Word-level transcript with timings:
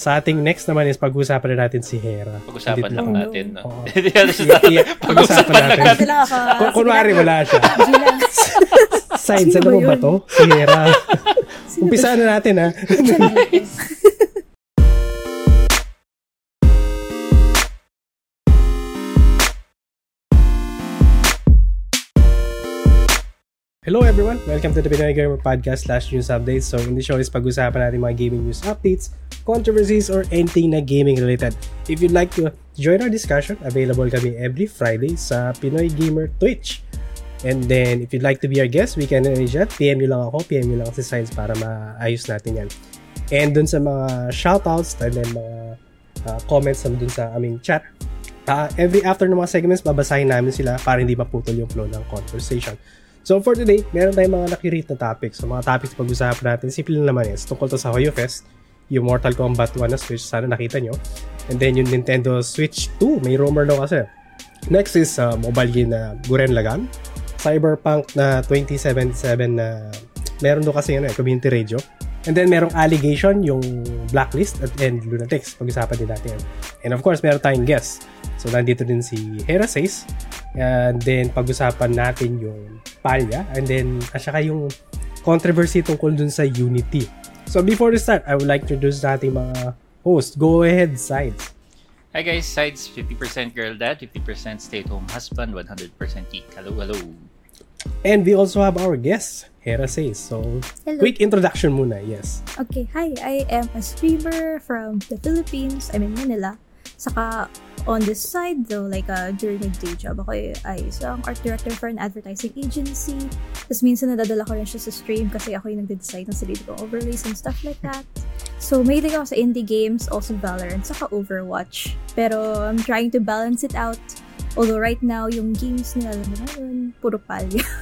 sa 0.00 0.16
ating 0.16 0.40
next 0.40 0.64
naman 0.64 0.88
is 0.88 0.96
pag-usapan 0.96 1.52
na 1.52 1.68
natin 1.68 1.84
si 1.84 2.00
Hera. 2.00 2.40
Pag-usapan 2.48 2.88
Hindi- 2.88 2.96
lang 2.96 3.08
no. 3.12 3.18
natin, 3.20 3.44
no? 3.52 3.60
Oo. 3.68 3.80
Hindi 3.92 4.08
natin 4.16 4.32
siya 4.32 4.46
Yeah, 4.48 4.62
yeah. 4.72 4.86
Pag-usapan 4.96 5.54
natin. 5.60 5.84
Kasi 5.84 6.04
lang 6.08 6.20
ako. 6.24 6.36
Kung 6.56 6.72
kunwari 6.72 7.12
wala 7.12 7.34
siya. 7.44 7.60
Sides, 9.28 9.52
Sino 9.52 9.60
ano 9.60 9.68
ba 9.68 9.76
mo 9.76 9.80
ba 9.84 9.92
yun? 9.92 10.00
to? 10.00 10.12
Si 10.24 10.44
Hera. 10.48 10.80
Umpisa 11.84 12.16
na 12.16 12.24
natin 12.40 12.54
ha. 12.56 12.68
Hello 23.80 24.04
everyone! 24.04 24.38
Welcome 24.46 24.72
to 24.76 24.82
the 24.82 24.88
Pinoy 24.88 25.16
Gamer 25.16 25.36
Podcast 25.36 25.88
slash 25.88 26.12
news 26.12 26.28
updates. 26.28 26.68
So 26.68 26.78
in 26.78 26.94
this 26.94 27.04
show 27.04 27.16
is 27.16 27.32
pag-usapan 27.32 27.80
natin 27.80 28.00
mga 28.00 28.16
gaming 28.16 28.44
news 28.46 28.60
updates, 28.62 29.10
controversies, 29.44 30.10
or 30.10 30.24
anything 30.30 30.70
na 30.70 30.80
gaming 30.80 31.16
related. 31.16 31.56
If 31.88 32.00
you'd 32.00 32.14
like 32.14 32.30
to 32.36 32.52
join 32.78 33.02
our 33.02 33.08
discussion, 33.08 33.58
available 33.62 34.08
kami 34.08 34.36
every 34.36 34.66
Friday 34.66 35.16
sa 35.16 35.52
Pinoy 35.56 35.90
Gamer 35.92 36.32
Twitch. 36.40 36.82
And 37.40 37.64
then, 37.64 38.04
if 38.04 38.12
you'd 38.12 38.24
like 38.24 38.44
to 38.44 38.48
be 38.48 38.60
our 38.60 38.68
guest, 38.68 39.00
we 39.00 39.08
can 39.08 39.24
arrange 39.24 39.56
that. 39.56 39.72
PM 39.72 40.04
nyo 40.04 40.08
lang 40.12 40.22
ako, 40.28 40.44
PM 40.44 40.68
nyo 40.68 40.84
lang 40.84 40.92
si 40.92 41.00
Science 41.00 41.32
para 41.32 41.56
maayos 41.56 42.28
natin 42.28 42.64
yan. 42.64 42.68
And 43.32 43.56
dun 43.56 43.64
sa 43.64 43.80
mga 43.80 44.28
shoutouts, 44.28 45.00
and 45.00 45.16
then 45.16 45.28
mga 45.32 45.56
uh, 46.28 46.40
comments 46.44 46.84
dun 46.84 47.08
sa 47.08 47.32
aming 47.32 47.56
chat, 47.64 47.80
uh, 48.44 48.68
every 48.76 49.00
after 49.08 49.24
ng 49.24 49.38
mga 49.38 49.48
segments, 49.48 49.80
babasahin 49.80 50.28
namin 50.28 50.52
sila 50.52 50.76
para 50.84 51.00
hindi 51.00 51.16
maputol 51.16 51.56
yung 51.56 51.70
flow 51.70 51.88
ng 51.88 52.04
conversation. 52.12 52.76
So 53.22 53.38
for 53.38 53.52
today, 53.52 53.84
meron 53.92 54.16
tayong 54.16 54.32
mga 54.32 54.48
nakirate 54.56 54.88
na 54.90 54.96
topics. 54.96 55.40
So 55.40 55.46
mga 55.46 55.64
topics 55.64 55.92
pag-usapan 55.94 56.44
natin, 56.56 56.68
simple 56.72 56.96
naman 56.96 57.28
yan. 57.28 57.38
Tungkol 57.38 57.68
to 57.68 57.78
sa 57.78 57.92
Hoyo 57.92 58.10
Fest, 58.10 58.48
yung 58.90 59.06
Mortal 59.06 59.32
Kombat 59.38 59.78
1 59.78 59.86
na 59.86 59.98
Switch, 59.98 60.22
sana 60.22 60.50
nakita 60.50 60.82
nyo. 60.82 60.92
And 61.48 61.56
then 61.56 61.78
yung 61.78 61.88
Nintendo 61.88 62.42
Switch 62.42 62.90
2, 62.98 63.22
may 63.22 63.38
rumor 63.38 63.64
daw 63.64 63.86
kasi. 63.86 64.04
Next 64.68 64.98
is 64.98 65.16
uh, 65.16 65.38
mobile 65.40 65.70
game 65.72 65.90
na 65.94 66.18
Guren 66.26 66.52
Lagan. 66.52 66.90
Cyberpunk 67.40 68.12
na 68.18 68.44
2077 68.44 69.56
na 69.56 69.88
meron 70.44 70.60
doon 70.60 70.76
kasi 70.76 70.98
yun 70.98 71.08
eh, 71.08 71.14
community 71.16 71.48
radio. 71.48 71.80
And 72.28 72.36
then 72.36 72.52
merong 72.52 72.76
allegation, 72.76 73.40
yung 73.40 73.64
Blacklist 74.12 74.60
at 74.60 74.68
and 74.84 75.00
Lunatics. 75.08 75.56
Pag-usapan 75.56 75.96
din 75.96 76.10
natin 76.12 76.28
yan. 76.36 76.42
And 76.84 76.90
of 76.92 77.00
course, 77.00 77.24
meron 77.24 77.40
tayong 77.40 77.64
guest. 77.64 78.04
So 78.36 78.52
nandito 78.52 78.84
din 78.84 79.00
si 79.00 79.40
Hera 79.48 79.64
Says. 79.64 80.04
And 80.52 81.00
then 81.00 81.32
pag-usapan 81.32 81.96
natin 81.96 82.36
yung 82.36 82.84
Palya. 83.00 83.48
And 83.56 83.64
then 83.64 84.04
at 84.12 84.20
saka 84.20 84.44
yung 84.44 84.68
controversy 85.24 85.80
tungkol 85.80 86.12
dun 86.12 86.28
sa 86.28 86.44
Unity. 86.44 87.08
So 87.50 87.66
before 87.66 87.90
we 87.90 87.98
start, 87.98 88.22
I 88.30 88.38
would 88.38 88.46
like 88.46 88.70
to 88.70 88.78
introduce 88.78 89.02
natin 89.02 89.34
mga 89.34 89.74
host. 90.06 90.38
Go 90.38 90.62
ahead, 90.62 90.94
Sides. 90.94 91.50
Hi 92.14 92.22
guys, 92.22 92.46
sides 92.46 92.86
50% 92.86 93.58
girl 93.58 93.74
dad, 93.74 93.98
50% 93.98 94.62
stay-at-home 94.62 95.10
husband, 95.10 95.50
100% 95.58 95.90
geek. 96.30 96.46
Hello, 96.54 96.70
hello. 96.78 96.94
And 98.06 98.22
we 98.22 98.38
also 98.38 98.62
have 98.62 98.78
our 98.78 98.94
guest, 98.94 99.50
Hera 99.66 99.90
Says. 99.90 100.22
So, 100.22 100.62
Hello. 100.86 101.02
quick 101.02 101.18
introduction 101.18 101.74
muna, 101.74 101.98
yes. 101.98 102.38
Okay, 102.54 102.86
hi. 102.94 103.18
I 103.18 103.42
am 103.50 103.66
a 103.74 103.82
streamer 103.82 104.62
from 104.62 105.02
the 105.10 105.18
Philippines. 105.18 105.90
I'm 105.90 106.06
in 106.06 106.14
Manila. 106.14 106.54
Saka, 107.00 107.48
on 107.88 108.04
this 108.04 108.20
side 108.20 108.68
though, 108.68 108.84
like 108.84 109.08
uh, 109.08 109.32
during 109.40 109.56
my 109.64 109.72
day 109.80 109.96
job, 109.96 110.20
ako 110.20 110.36
ay, 110.36 110.52
ay 110.68 110.84
isang 110.84 111.24
art 111.24 111.40
director 111.40 111.72
for 111.72 111.88
an 111.88 111.96
advertising 111.96 112.52
agency. 112.60 113.16
Tapos 113.56 113.80
minsan 113.80 114.12
nadadala 114.12 114.44
ko 114.44 114.52
rin 114.52 114.68
siya 114.68 114.84
sa 114.84 114.92
stream 114.92 115.32
kasi 115.32 115.56
ako 115.56 115.72
yung 115.72 115.88
nagde-design 115.88 116.28
ng 116.28 116.36
sarili 116.36 116.60
kong 116.68 116.76
overlays 116.84 117.24
and 117.24 117.32
stuff 117.32 117.56
like 117.64 117.80
that. 117.80 118.04
So, 118.60 118.84
mahilig 118.84 119.16
ako 119.16 119.32
sa 119.32 119.36
indie 119.40 119.64
games, 119.64 120.12
also 120.12 120.36
Valorant, 120.36 120.84
saka 120.84 121.08
Overwatch. 121.08 121.96
Pero, 122.12 122.68
I'm 122.68 122.76
trying 122.76 123.08
to 123.16 123.20
balance 123.24 123.64
it 123.64 123.72
out. 123.72 123.96
Although 124.60 124.76
right 124.76 125.00
now, 125.00 125.32
yung 125.32 125.56
games 125.56 125.96
nila, 125.96 126.12
alam 126.12 126.26
mo 126.28 126.36
na 126.36 126.48
yun, 126.60 126.76
puro 127.00 127.16
palya. 127.16 127.64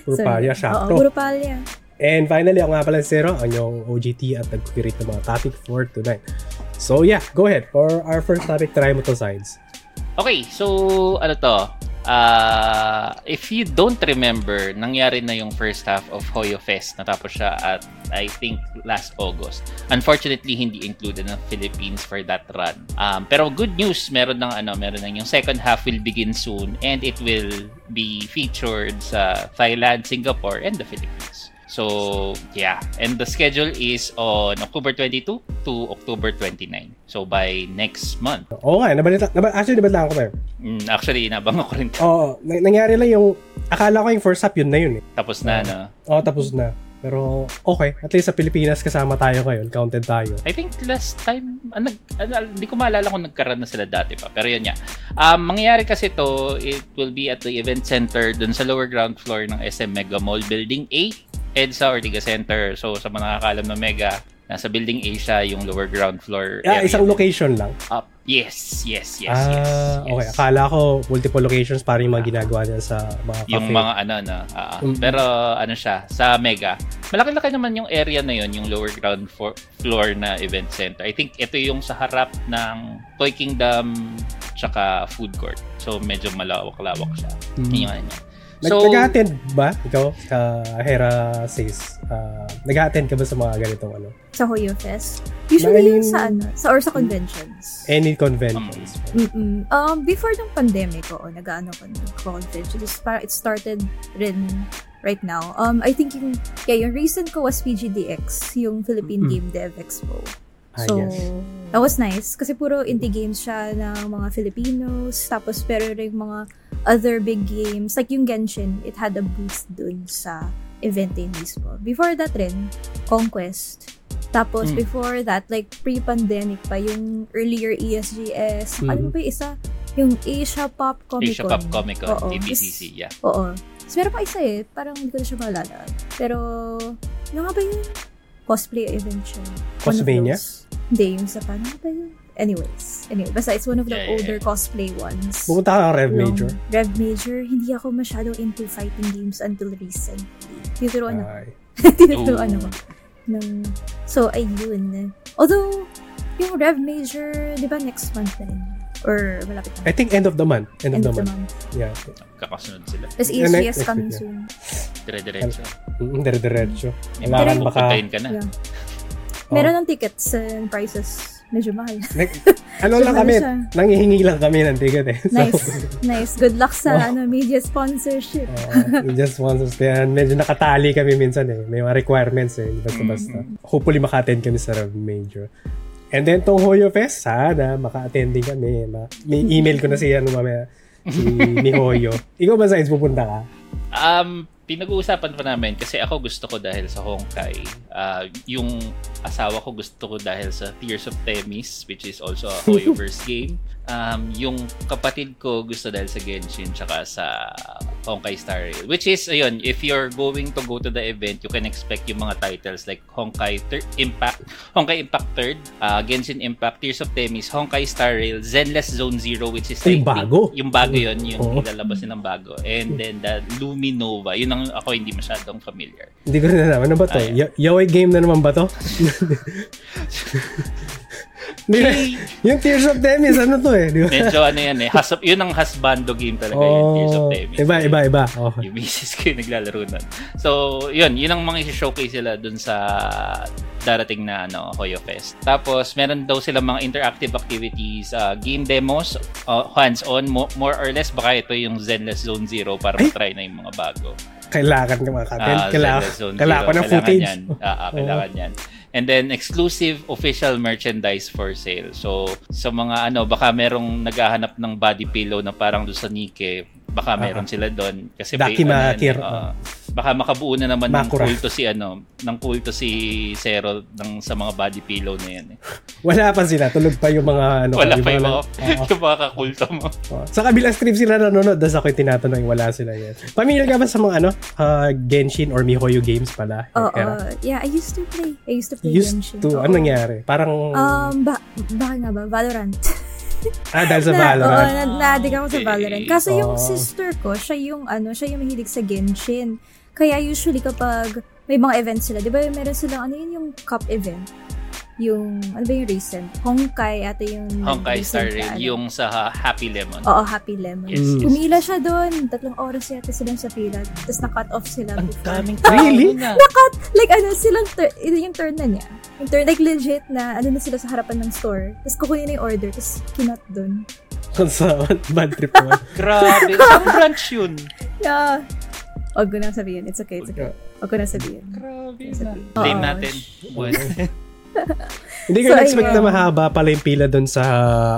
Puro 0.00 0.16
So, 0.16 0.24
palya, 0.24 0.50
Oo, 0.50 0.58
sakto. 0.58 0.92
puro 0.96 1.10
palya. 1.12 1.60
And 2.00 2.24
finally, 2.24 2.64
ako 2.64 2.72
nga 2.72 2.84
pala 2.88 2.98
si 3.04 3.20
Zero, 3.20 3.36
ang 3.36 3.52
yung 3.52 3.84
OGT 3.84 4.40
at 4.40 4.48
nag-create 4.48 4.96
ng 5.04 5.12
mga 5.12 5.22
topic 5.28 5.52
for 5.68 5.84
tonight. 5.84 6.24
So 6.80 7.04
yeah, 7.04 7.20
go 7.36 7.46
ahead. 7.46 7.68
For 7.68 8.00
our 8.08 8.24
first 8.24 8.48
topic, 8.48 8.72
try 8.72 8.96
mo 8.96 9.04
to 9.04 9.12
sides. 9.12 9.60
Okay, 10.16 10.40
so 10.48 11.20
ano 11.20 11.36
to? 11.36 11.56
Uh, 12.08 13.12
if 13.28 13.52
you 13.52 13.68
don't 13.68 14.00
remember, 14.08 14.72
nangyari 14.72 15.20
na 15.20 15.36
yung 15.36 15.52
first 15.52 15.84
half 15.84 16.00
of 16.08 16.24
Hoyo 16.32 16.56
Fest. 16.56 16.96
Natapos 16.96 17.36
siya 17.36 17.60
at, 17.60 17.84
I 18.08 18.26
think, 18.26 18.56
last 18.88 19.12
August. 19.20 19.68
Unfortunately, 19.92 20.56
hindi 20.56 20.88
included 20.88 21.28
ng 21.28 21.36
Philippines 21.52 22.00
for 22.00 22.24
that 22.24 22.48
run. 22.56 22.80
Um, 22.96 23.28
pero 23.28 23.52
good 23.52 23.76
news, 23.76 24.08
meron 24.08 24.40
ng 24.40 24.48
ano, 24.48 24.72
meron 24.80 25.04
ng 25.04 25.20
yung 25.20 25.28
second 25.28 25.60
half 25.60 25.84
will 25.84 26.00
begin 26.00 26.32
soon 26.32 26.80
and 26.80 27.04
it 27.04 27.20
will 27.20 27.52
be 27.92 28.24
featured 28.24 28.96
sa 29.04 29.52
Thailand, 29.52 30.08
Singapore, 30.08 30.64
and 30.64 30.80
the 30.80 30.88
Philippines. 30.88 31.49
So, 31.70 32.34
yeah. 32.50 32.82
And 32.98 33.14
the 33.14 33.22
schedule 33.24 33.70
is 33.70 34.10
on 34.18 34.58
October 34.58 34.90
22 34.90 35.22
to 35.38 35.72
October 35.94 36.34
29. 36.34 36.66
So, 37.06 37.22
by 37.22 37.70
next 37.70 38.18
month. 38.18 38.50
Oo 38.66 38.82
nga, 38.82 38.90
nabalita, 38.90 39.30
naba, 39.30 39.54
actually 39.54 39.78
nabalita 39.78 40.10
ko 40.10 40.14
tayo. 40.18 40.30
Mm, 40.58 40.84
actually, 40.90 41.22
nabang 41.30 41.62
ako 41.62 41.72
rin. 41.78 41.88
Oo, 42.02 42.42
na- 42.42 42.58
nangyari 42.58 42.98
lang 42.98 43.14
yung, 43.14 43.38
akala 43.70 44.02
ko 44.02 44.10
yung 44.10 44.24
first 44.24 44.42
half 44.42 44.58
yun 44.58 44.66
na 44.66 44.82
yun 44.82 44.98
eh. 44.98 45.04
Tapos 45.14 45.46
na, 45.46 45.62
no? 45.62 45.86
Oo, 46.10 46.20
tapos 46.26 46.50
na. 46.50 46.74
Pero 47.00 47.48
okay, 47.64 47.96
at 48.04 48.12
least 48.12 48.28
sa 48.28 48.36
Pilipinas 48.36 48.84
kasama 48.84 49.16
tayo 49.16 49.40
ngayon, 49.40 49.72
counted 49.72 50.04
tayo. 50.04 50.36
I 50.44 50.52
think 50.52 50.76
last 50.84 51.16
time, 51.24 51.56
ah, 51.72 51.80
nag, 51.80 51.96
ano, 52.20 52.44
hindi 52.44 52.66
ko 52.68 52.76
maalala 52.76 53.08
kung 53.08 53.24
nagkaroon 53.24 53.56
na 53.56 53.64
sila 53.64 53.88
dati 53.88 54.20
pa. 54.20 54.28
Pero 54.28 54.52
yun 54.52 54.68
nga. 54.68 54.76
Um, 55.16 55.48
mangyayari 55.48 55.88
kasi 55.88 56.12
to, 56.12 56.60
it 56.60 56.84
will 57.00 57.08
be 57.14 57.32
at 57.32 57.40
the 57.40 57.56
event 57.56 57.88
center 57.88 58.36
dun 58.36 58.52
sa 58.52 58.68
lower 58.68 58.84
ground 58.84 59.16
floor 59.16 59.48
ng 59.48 59.64
SM 59.64 59.96
Mega 59.96 60.20
Mall 60.20 60.44
Building 60.44 60.84
A, 60.92 61.08
EDSA 61.54 61.90
Ortiga 61.90 62.20
Center. 62.22 62.74
So, 62.78 62.94
sa 62.94 63.10
mga 63.10 63.38
nakakaalam 63.38 63.66
na 63.66 63.76
Mega, 63.76 64.12
nasa 64.50 64.66
Building 64.66 65.06
A 65.06 65.10
siya, 65.14 65.38
yung 65.46 65.62
lower 65.62 65.86
ground 65.86 66.18
floor 66.18 66.66
Ah, 66.66 66.82
area. 66.82 66.90
isang 66.90 67.06
location 67.06 67.54
lang. 67.54 67.70
Up. 67.86 68.10
Yes, 68.30 68.86
yes, 68.86 69.18
yes, 69.18 69.34
ah, 69.34 69.50
yes, 69.50 69.70
okay. 70.06 70.14
yes. 70.22 70.30
Akala 70.38 70.70
ko 70.70 71.02
multiple 71.10 71.42
locations 71.42 71.82
para 71.82 71.98
yung 71.98 72.14
mga 72.14 72.30
ginagawa 72.30 72.62
niya 72.62 72.78
sa 72.78 72.98
mga 73.26 73.42
cafe. 73.42 73.54
Yung 73.58 73.66
mga 73.74 73.92
ano, 74.06 74.14
no. 74.22 74.38
ah, 74.54 74.78
ah. 74.78 74.78
Mm. 74.82 74.96
Pero 75.02 75.22
ano 75.58 75.74
siya, 75.74 76.06
sa 76.06 76.38
Mega, 76.38 76.78
malaki-laki 77.10 77.50
naman 77.50 77.74
yung 77.74 77.88
area 77.90 78.22
na 78.22 78.34
yon 78.38 78.54
yung 78.54 78.66
lower 78.70 78.90
ground 78.94 79.26
for, 79.26 79.50
floor 79.82 80.14
na 80.14 80.38
event 80.38 80.70
center. 80.70 81.02
I 81.02 81.10
think 81.10 81.34
ito 81.42 81.58
yung 81.58 81.82
sa 81.82 81.98
harap 81.98 82.30
ng 82.46 83.02
Toy 83.18 83.34
Kingdom 83.34 83.98
tsaka 84.54 85.10
food 85.10 85.34
court. 85.34 85.58
So 85.82 85.98
medyo 85.98 86.30
malawak-lawak 86.38 87.10
siya. 87.18 87.32
Mm. 87.58 87.70
Yun 87.70 87.82
yung 87.82 87.94
ano 87.98 88.29
So, 88.60 88.84
nag-attend 88.84 89.32
ba 89.56 89.72
ikaw, 89.88 90.12
uh, 90.28 90.76
Hera 90.84 91.44
says, 91.48 91.96
uh, 92.12 92.44
nag-attend 92.68 93.08
ka 93.08 93.16
ba 93.16 93.24
sa 93.24 93.32
mga 93.32 93.56
ganitong 93.56 93.92
ano? 93.96 94.08
sa 94.36 94.44
Hoyo 94.44 94.72
Fest. 94.76 95.32
Usually 95.48 95.96
yun 95.96 96.04
sa 96.04 96.28
ano, 96.28 96.44
sa 96.52 96.68
or 96.72 96.80
sa 96.80 96.92
conventions. 96.92 97.84
Any 97.88 98.12
conventions? 98.14 99.00
Mm-mm. 99.12 99.64
Um, 99.68 100.04
before 100.04 100.32
ng 100.32 100.48
pandemic, 100.52 101.08
oo, 101.08 101.24
nag-ano 101.28 101.72
ko 101.76 101.88
ng 101.88 102.08
conventions. 102.20 103.00
Para 103.00 103.20
it 103.20 103.32
started 103.32 103.80
rin 104.16 104.44
right 105.00 105.20
now. 105.24 105.56
Um, 105.56 105.80
I 105.80 105.92
think 105.96 106.12
yung, 106.12 106.36
yeah, 106.68 106.76
yung 106.84 106.92
recent 106.92 107.32
ko 107.32 107.48
was 107.48 107.60
PGDX, 107.64 108.56
yung 108.56 108.84
Philippine 108.84 109.24
Mm. 109.24 109.30
Game 109.32 109.48
Dev 109.52 109.72
Expo. 109.80 110.20
Ah, 110.76 110.86
So, 110.86 111.00
yes. 111.02 111.16
that 111.72 111.80
was 111.80 111.98
nice. 111.98 112.36
Kasi 112.36 112.54
puro 112.54 112.84
indie 112.84 113.10
games 113.10 113.42
siya 113.42 113.72
ng 113.72 114.08
mga 114.08 114.28
Filipinos. 114.30 115.26
Tapos, 115.26 115.64
pero 115.64 115.90
rin 115.90 116.12
mga 116.12 116.46
other 116.86 117.20
big 117.20 117.46
games. 117.46 117.96
Like 117.96 118.10
yung 118.10 118.24
Genshin, 118.26 118.84
it 118.84 118.96
had 118.96 119.16
a 119.16 119.24
booth 119.24 119.66
dun 119.72 120.04
sa 120.06 120.48
event 120.80 121.12
din 121.14 121.32
mismo. 121.36 121.76
Before 121.84 122.16
that 122.16 122.32
rin, 122.32 122.68
Conquest. 123.04 124.00
Tapos, 124.30 124.70
Mm. 124.70 124.76
before 124.78 125.16
that, 125.26 125.42
like, 125.50 125.66
pre-pandemic 125.82 126.62
pa, 126.70 126.78
yung 126.78 127.26
earlier 127.34 127.74
ESGS. 127.74 128.78
Mm. 128.78 128.88
Ano 128.88 129.04
ba 129.10 129.18
yung 129.18 129.30
isa? 129.30 129.48
Yung 129.98 130.14
Asia 130.22 130.70
Pop 130.70 131.02
Comic 131.10 131.34
Asia 131.34 131.42
Con. 131.42 131.50
Pop 131.50 131.64
Comic 131.68 131.98
Con, 131.98 132.14
Oo. 132.14 132.30
ABCC, 132.30 132.94
yeah. 132.94 133.10
Oo. 133.26 133.50
Tapos, 133.58 133.94
meron 133.98 134.12
pa 134.14 134.22
isa 134.22 134.38
eh. 134.38 134.62
Parang 134.70 134.94
hindi 134.94 135.10
ko 135.10 135.18
na 135.18 135.26
siya 135.26 135.38
maalala. 135.42 135.76
Pero, 136.14 136.38
yung 137.34 137.42
nga 137.42 137.52
ba 137.52 137.60
yun? 137.60 137.80
Cosplay 138.46 138.86
event 138.86 139.22
siya. 139.26 139.42
Cosmania? 139.82 140.38
Hindi, 140.94 141.06
yung 141.18 141.26
sa 141.26 141.42
paano 141.42 141.66
ba 141.82 141.90
yun? 141.90 142.14
Anyways. 142.36 143.08
Anyway, 143.10 143.30
basta 143.30 143.54
it's 143.54 143.66
one 143.66 143.78
of 143.78 143.86
the 143.88 143.98
Yeah, 143.98 144.12
older 144.14 144.36
yeah. 144.38 144.46
cosplay 144.46 144.90
ones. 144.98 145.44
Pumunta 145.44 145.72
ka 145.74 145.88
Rev 145.96 146.12
Yung 146.14 146.20
Major? 146.32 146.48
Rev 146.70 146.90
Major, 146.96 147.38
hindi 147.42 147.68
ako 147.74 147.90
masyado 147.90 148.30
into 148.38 148.64
fighting 148.70 149.08
games 149.10 149.42
until 149.42 149.74
recently. 149.76 150.26
Tinuturoan 150.78 151.20
ako. 151.20 151.30
Ooh. 152.16 152.38
ako. 152.38 152.68
Ng, 153.30 153.46
so, 154.06 154.30
ayun. 154.34 155.14
Although, 155.38 155.86
yung 156.40 156.56
Rev 156.56 156.78
Major, 156.80 157.54
di 157.58 157.68
ba 157.68 157.78
next 157.78 158.14
month 158.16 158.34
na 158.40 158.48
rin? 158.48 158.60
Or 159.08 159.40
malapit 159.48 159.72
na? 159.80 159.88
I 159.88 159.92
think 159.92 160.12
end 160.12 160.28
of 160.28 160.36
the 160.36 160.44
month. 160.44 160.68
End, 160.84 160.92
End 160.92 161.08
of 161.08 161.16
the 161.16 161.24
month. 161.24 161.52
Yeah. 161.72 161.92
Kakasunod 162.36 162.84
sila. 162.84 163.08
Tapos 163.08 163.32
ESGS 163.32 163.52
next 163.52 163.84
coming 163.88 164.12
soon. 164.12 164.44
Dire-diretso. 165.08 165.64
Mm, 166.00 166.20
dire-diretso. 166.20 166.88
Kang 167.16 167.64
baka... 167.64 167.96
ka 167.96 168.18
na. 168.20 168.30
Yeah. 168.40 168.46
Oh. 169.50 169.54
Meron 169.56 169.82
ng 169.82 169.86
tickets 169.88 170.36
and 170.36 170.70
prices 170.70 171.39
medyo 171.50 171.70
mahal. 171.70 171.98
Nag, 172.18 172.30
ano 172.80 172.94
So, 172.96 173.04
lang 173.04 173.14
kami, 173.16 173.34
siya? 173.36 173.54
nangihingi 173.72 174.18
lang 174.22 174.38
kami 174.38 174.58
ng 174.62 174.76
ticket 174.76 175.06
eh. 175.06 175.18
So, 175.20 175.36
Nice. 175.36 175.62
nice. 176.02 176.32
Good 176.34 176.56
luck 176.56 176.72
sa 176.72 176.90
Oh. 176.94 177.06
ano 177.06 177.26
media 177.26 177.58
sponsorship. 177.58 178.48
uh, 178.70 179.02
we 179.02 179.12
just 179.12 179.36
want 179.36 179.58
to 179.58 179.66
stay. 179.66 179.90
And 179.90 180.14
medyo 180.14 180.34
nakatali 180.34 180.90
kami 180.90 181.14
minsan 181.14 181.46
eh. 181.46 181.60
May 181.64 181.80
mga 181.80 181.94
requirements 181.96 182.56
eh. 182.56 182.70
Basta-basta. 182.80 183.44
Hopefully 183.62 183.98
maka-attend 183.98 184.40
kami 184.40 184.56
sa 184.56 184.72
major. 184.90 185.50
And 186.10 186.26
then 186.26 186.42
tong 186.42 186.58
Hoyo 186.58 186.90
Fest, 186.90 187.22
sana 187.22 187.76
maka-attend 187.76 188.32
din 188.32 188.42
kami. 188.42 188.86
Ma- 188.86 189.06
may 189.24 189.46
email 189.46 189.78
ko 189.78 189.86
na 189.86 189.94
si 189.94 190.10
ano 190.10 190.30
mamaya, 190.30 190.66
si 191.06 191.22
Mihoyo. 191.64 192.10
Ikaw 192.34 192.54
ba 192.54 192.66
sa 192.66 192.82
pupunta 192.82 193.22
ka? 193.22 193.38
Um, 193.90 194.46
pinag-uusapan 194.70 195.34
pa 195.34 195.42
namin 195.42 195.74
kasi 195.74 195.98
ako 195.98 196.30
gusto 196.30 196.46
ko 196.46 196.62
dahil 196.62 196.86
sa 196.86 197.02
Honkai. 197.02 197.58
Ah, 197.90 198.22
yung 198.46 198.78
asawa 199.26 199.58
ko 199.58 199.74
gusto 199.74 200.06
ko 200.06 200.14
dahil 200.14 200.54
sa 200.54 200.70
Tears 200.78 201.10
of 201.10 201.18
Themis, 201.26 201.82
which 201.90 202.06
is 202.06 202.22
also 202.22 202.46
a 202.46 202.58
Hoyoverse 202.70 203.18
game. 203.26 203.58
Um, 203.86 204.30
yung 204.32 204.54
kapatid 204.86 205.36
ko 205.36 205.62
gusto 205.62 205.88
dahil 205.88 206.06
sa 206.06 206.18
Genshin 206.18 206.70
tsaka 206.70 207.02
sa 207.02 207.50
Honkai 208.04 208.34
Star 208.34 208.62
Rail. 208.62 208.86
Which 208.86 209.04
is, 209.04 209.26
ayun, 209.26 209.58
if 209.60 209.82
you're 209.82 210.08
going 210.10 210.50
to 210.52 210.60
go 210.62 210.78
to 210.78 210.88
the 210.88 211.02
event, 211.02 211.40
you 211.40 211.48
can 211.48 211.64
expect 211.64 212.06
yung 212.06 212.18
mga 212.18 212.38
titles 212.38 212.86
like 212.86 213.00
Honkai 213.08 213.58
Thir- 213.66 213.82
Impact, 213.96 214.46
Honkai 214.72 215.00
Impact 215.00 215.26
3rd, 215.34 215.56
uh, 215.80 216.00
Genshin 216.02 216.38
Impact, 216.38 216.78
Tears 216.78 217.00
of 217.00 217.08
Themis, 217.10 217.48
Honkai 217.48 217.82
Star 217.82 218.14
Rail, 218.14 218.38
Zenless 218.40 218.90
Zone 218.90 219.18
Zero, 219.18 219.50
which 219.50 219.68
is 219.68 219.78
Ay, 219.82 219.98
think- 219.98 220.06
bago. 220.06 220.48
yung 220.54 220.70
bago 220.70 220.94
yun, 220.94 221.18
yung 221.20 221.40
Oo. 221.42 221.58
ilalabas 221.58 221.98
nilang 222.00 222.22
bago. 222.22 222.54
And 222.62 222.94
then 222.94 223.18
the 223.18 223.42
Luminova, 223.58 224.32
yun 224.32 224.50
ang 224.50 224.70
ako 224.70 224.92
hindi 224.92 225.10
masyadong 225.10 225.58
familiar. 225.58 226.08
Hindi 226.22 226.38
ko 226.38 226.44
rin 226.46 226.58
alam. 226.62 226.80
Ano 226.80 226.94
ba 226.94 227.04
to? 227.04 227.18
Ah, 227.18 227.26
Ya- 227.26 227.52
yaoi 227.58 227.84
game 227.84 228.10
na 228.10 228.22
naman 228.22 228.38
ba 228.38 228.54
to? 228.54 228.64
Yung 232.42 232.58
Tears 232.58 232.84
of 232.84 232.98
Themis, 232.98 233.36
ano 233.36 233.56
to 233.56 233.70
eh? 233.72 233.88
Di 233.88 234.00
ba? 234.02 234.08
Medyo 234.08 234.40
ano 234.42 234.60
yan 234.60 234.78
eh, 234.80 234.90
has, 234.90 235.08
yun 235.20 235.38
ang 235.38 235.52
hasbando 235.52 236.12
game 236.12 236.36
talaga 236.36 236.60
yun, 236.60 236.84
Tears 236.94 237.14
of 237.14 237.22
Oh, 237.22 237.30
Themis. 237.30 237.56
iba, 237.58 237.76
iba, 237.80 237.98
iba. 238.04 238.22
Okay. 238.26 238.62
Yung 238.66 238.74
misis 238.74 239.10
ko 239.12 239.30
yung 239.30 239.38
naglalaro 239.38 239.80
nun. 239.86 240.04
So, 240.36 240.50
yun, 240.90 241.14
yun 241.14 241.30
ang 241.30 241.42
mga 241.42 241.68
showcase 241.70 242.12
sila 242.12 242.34
dun 242.34 242.56
sa 242.56 242.74
darating 243.80 244.24
na 244.24 244.44
ano, 244.44 244.72
Hoyo 244.76 245.00
Fest. 245.00 245.40
Tapos, 245.40 245.96
meron 245.96 246.24
daw 246.24 246.36
silang 246.38 246.66
mga 246.66 246.84
interactive 246.84 247.32
activities, 247.32 248.12
uh, 248.12 248.36
game 248.36 248.60
demos, 248.60 249.16
uh, 249.48 249.64
hands-on, 249.72 250.28
mo- 250.28 250.52
more 250.54 250.76
or 250.76 250.92
less, 250.92 251.08
baka 251.08 251.40
ito 251.40 251.52
yung 251.52 251.80
Zenless 251.80 252.28
Zone 252.28 252.44
Zero 252.44 252.76
para 252.76 253.00
Ay! 253.00 253.08
matry 253.08 253.30
na 253.32 253.42
yung 253.42 253.56
mga 253.58 253.72
bago. 253.72 254.12
Kailangan 254.50 254.98
ka 254.98 255.10
maka-attend. 255.14 255.56
Ah, 255.56 255.68
kailangan, 255.70 256.02
Zelda 256.02 256.18
Zone 256.18 256.34
kailangan 256.36 256.64
ko 256.66 256.72
ng 256.74 256.86
footage. 256.90 257.22
Yan. 257.22 257.40
Ah, 257.56 257.70
ah, 257.70 257.90
kailangan 257.94 258.30
yan. 258.34 258.52
And 258.90 259.06
then, 259.06 259.30
exclusive 259.30 260.02
official 260.10 260.58
merchandise 260.58 261.30
for 261.30 261.54
sale. 261.54 261.94
So, 261.94 262.26
sa 262.50 262.74
mga 262.74 263.14
ano, 263.14 263.22
baka 263.22 263.54
merong 263.54 264.02
naghahanap 264.02 264.58
ng 264.58 264.72
body 264.74 265.06
pillow 265.06 265.38
na 265.38 265.54
parang 265.54 265.86
doon 265.86 265.94
sa 265.94 266.10
Nike, 266.10 266.66
baka 266.90 267.14
meron 267.14 267.46
sila 267.46 267.70
doon. 267.70 268.10
Kasi 268.18 268.34
Daki 268.34 268.66
ano 268.66 268.74
yan, 268.74 268.94
Makir. 268.98 269.16
ah, 269.22 269.54
baka 269.90 270.10
makabuo 270.12 270.54
na 270.54 270.66
naman 270.66 270.88
ng 270.88 271.02
Makura. 271.02 271.26
kulto 271.26 271.46
si 271.46 271.62
ano, 271.64 271.88
ng 272.16 272.36
kulto 272.38 272.70
si 272.70 272.88
Zero 273.34 273.82
ng 273.84 274.18
sa 274.18 274.32
mga 274.32 274.52
body 274.52 274.80
pillow 274.80 275.14
na 275.16 275.30
yan. 275.32 275.46
Eh. 275.52 275.58
Wala 276.08 276.30
pa 276.30 276.42
sila. 276.42 276.68
Tulog 276.68 276.96
pa 276.96 277.08
yung 277.08 277.24
mga 277.24 277.46
ano. 277.64 277.74
Wala 277.74 277.94
pa 277.96 278.08
yung 278.08 278.24
mga, 278.24 278.40
yung 278.88 279.02
mga 279.02 279.16
kakulto 279.20 279.66
mo. 279.68 279.86
Oo. 280.10 280.24
Sa 280.24 280.40
kabilang 280.40 280.70
stream 280.70 280.94
sila 280.94 281.18
nanonood. 281.18 281.56
Tapos 281.56 281.76
ako 281.76 281.86
yung 281.88 282.00
tinatanong, 282.00 282.42
wala 282.44 282.66
sila 282.70 282.92
yan. 282.92 283.14
Pamilya 283.30 283.64
ka 283.64 283.76
ba 283.76 283.86
sa 283.86 283.98
mga 283.98 284.14
ano? 284.16 284.30
ah, 284.56 284.90
Genshin 284.94 285.50
or 285.50 285.60
MiHoYo 285.60 286.00
games 286.00 286.30
pala? 286.30 286.70
Oo. 286.72 286.92
Era? 286.92 287.34
yeah, 287.40 287.58
I 287.58 287.68
used 287.68 287.92
to 287.92 288.06
play. 288.06 288.32
I 288.44 288.52
used 288.54 288.70
to 288.70 288.76
play 288.76 288.90
Used 288.90 289.18
Genshin. 289.18 289.38
to. 289.40 289.58
Ano 289.58 289.74
nangyari? 289.74 290.22
Parang, 290.22 290.50
Um, 290.70 291.22
ba, 291.22 291.36
baka 291.74 291.94
nga 291.96 292.10
ba? 292.10 292.22
Valorant. 292.24 292.74
ah, 293.76 293.84
dahil 293.84 294.02
sa 294.02 294.12
na, 294.12 294.16
Oo, 294.16 294.24
Valorant. 294.38 294.68
na, 294.68 294.84
na-addict 294.96 295.34
ako 295.34 295.46
sa. 295.48 295.58
Valorant. 295.66 296.04
Kaso 296.06 296.28
yung 296.30 296.54
Oo. 296.54 296.60
sister 296.60 297.10
ko, 297.18 297.32
siya 297.32 297.56
yung, 297.56 297.82
ano, 297.84 298.12
siya 298.12 298.32
yung 298.32 298.40
mahilig 298.40 298.68
sa 298.68 298.80
Genshin. 298.80 299.56
Kaya 299.92 300.16
usually 300.16 300.60
kapag 300.60 301.20
may 301.44 301.58
mga 301.58 301.74
events 301.78 302.06
sila, 302.06 302.18
di 302.18 302.30
ba 302.30 302.40
meron 302.46 302.72
silang, 302.72 303.10
ano 303.10 303.14
yun 303.14 303.30
yung 303.32 303.46
cup 303.64 303.82
event? 303.88 304.22
Yung, 305.00 305.40
ano 305.56 305.64
ba 305.64 305.72
yung 305.72 305.88
recent? 305.88 306.28
Honkai 306.44 307.08
ata 307.08 307.24
yung 307.24 307.48
Honkai 307.64 308.04
Star 308.04 308.28
Rail, 308.28 308.52
ano. 308.52 308.60
yung 308.60 308.82
sa 308.92 309.32
Happy 309.32 309.72
Lemon. 309.72 310.04
Oo, 310.04 310.20
Happy 310.20 310.60
Lemon. 310.60 310.92
Yes, 310.92 311.00
yes. 311.00 311.24
Pumila 311.24 311.56
siya 311.56 311.80
doon. 311.80 312.28
Tatlong 312.28 312.52
oras 312.60 312.92
yata 312.92 313.08
sila 313.08 313.32
sa 313.32 313.48
pila. 313.48 313.80
Tapos 313.80 314.20
na-cut 314.20 314.48
off 314.52 314.68
sila. 314.68 315.00
Ang 315.00 315.08
before. 315.08 315.24
daming 315.24 315.56
Really? 315.72 316.08
na. 316.12 316.36
Na-cut! 316.36 316.72
Like 316.92 317.08
ano, 317.16 317.32
silang, 317.32 317.64
tur- 317.72 317.96
ito 317.96 318.12
yung 318.14 318.36
turn 318.36 318.54
na 318.60 318.68
niya. 318.68 318.84
Yung 319.16 319.28
turn, 319.32 319.48
like 319.48 319.56
legit 319.58 320.04
na, 320.12 320.36
ano 320.36 320.52
na 320.52 320.60
sila 320.60 320.76
sa 320.76 320.92
harapan 320.92 321.24
ng 321.24 321.32
store. 321.32 321.72
Tapos 321.80 321.96
kukunin 321.96 322.28
na 322.28 322.32
yung 322.36 322.44
order. 322.44 322.68
Tapos 322.68 323.00
kinot 323.16 323.40
doon. 323.48 323.72
sa 324.52 324.84
bad 325.16 325.32
trip 325.32 325.52
naman. 325.56 325.80
Grabe. 325.98 326.60
Saan 326.60 326.84
branch 326.84 327.24
yun? 327.32 327.52
Yeah. 328.04 328.44
Huwag 329.14 329.28
ko 329.30 329.36
na 329.42 329.50
sabihin. 329.50 329.84
It's 329.90 330.00
okay, 330.02 330.22
it's 330.22 330.30
okay. 330.30 330.54
Huwag 330.78 330.90
ko 330.90 330.96
na 330.96 331.06
sabihin. 331.06 331.42
Grabe 331.50 332.06
na. 332.14 332.32
Blame 332.54 332.80
natin. 332.82 333.14
Hindi 335.30 335.46
ko 335.46 335.48
So, 335.50 335.56
na-expect 335.56 335.90
ayun. 335.94 335.96
na 335.98 336.02
mahaba 336.02 336.44
pala 336.50 336.74
yung 336.74 336.82
pila 336.82 337.06
doon 337.06 337.26
sa, 337.26 337.42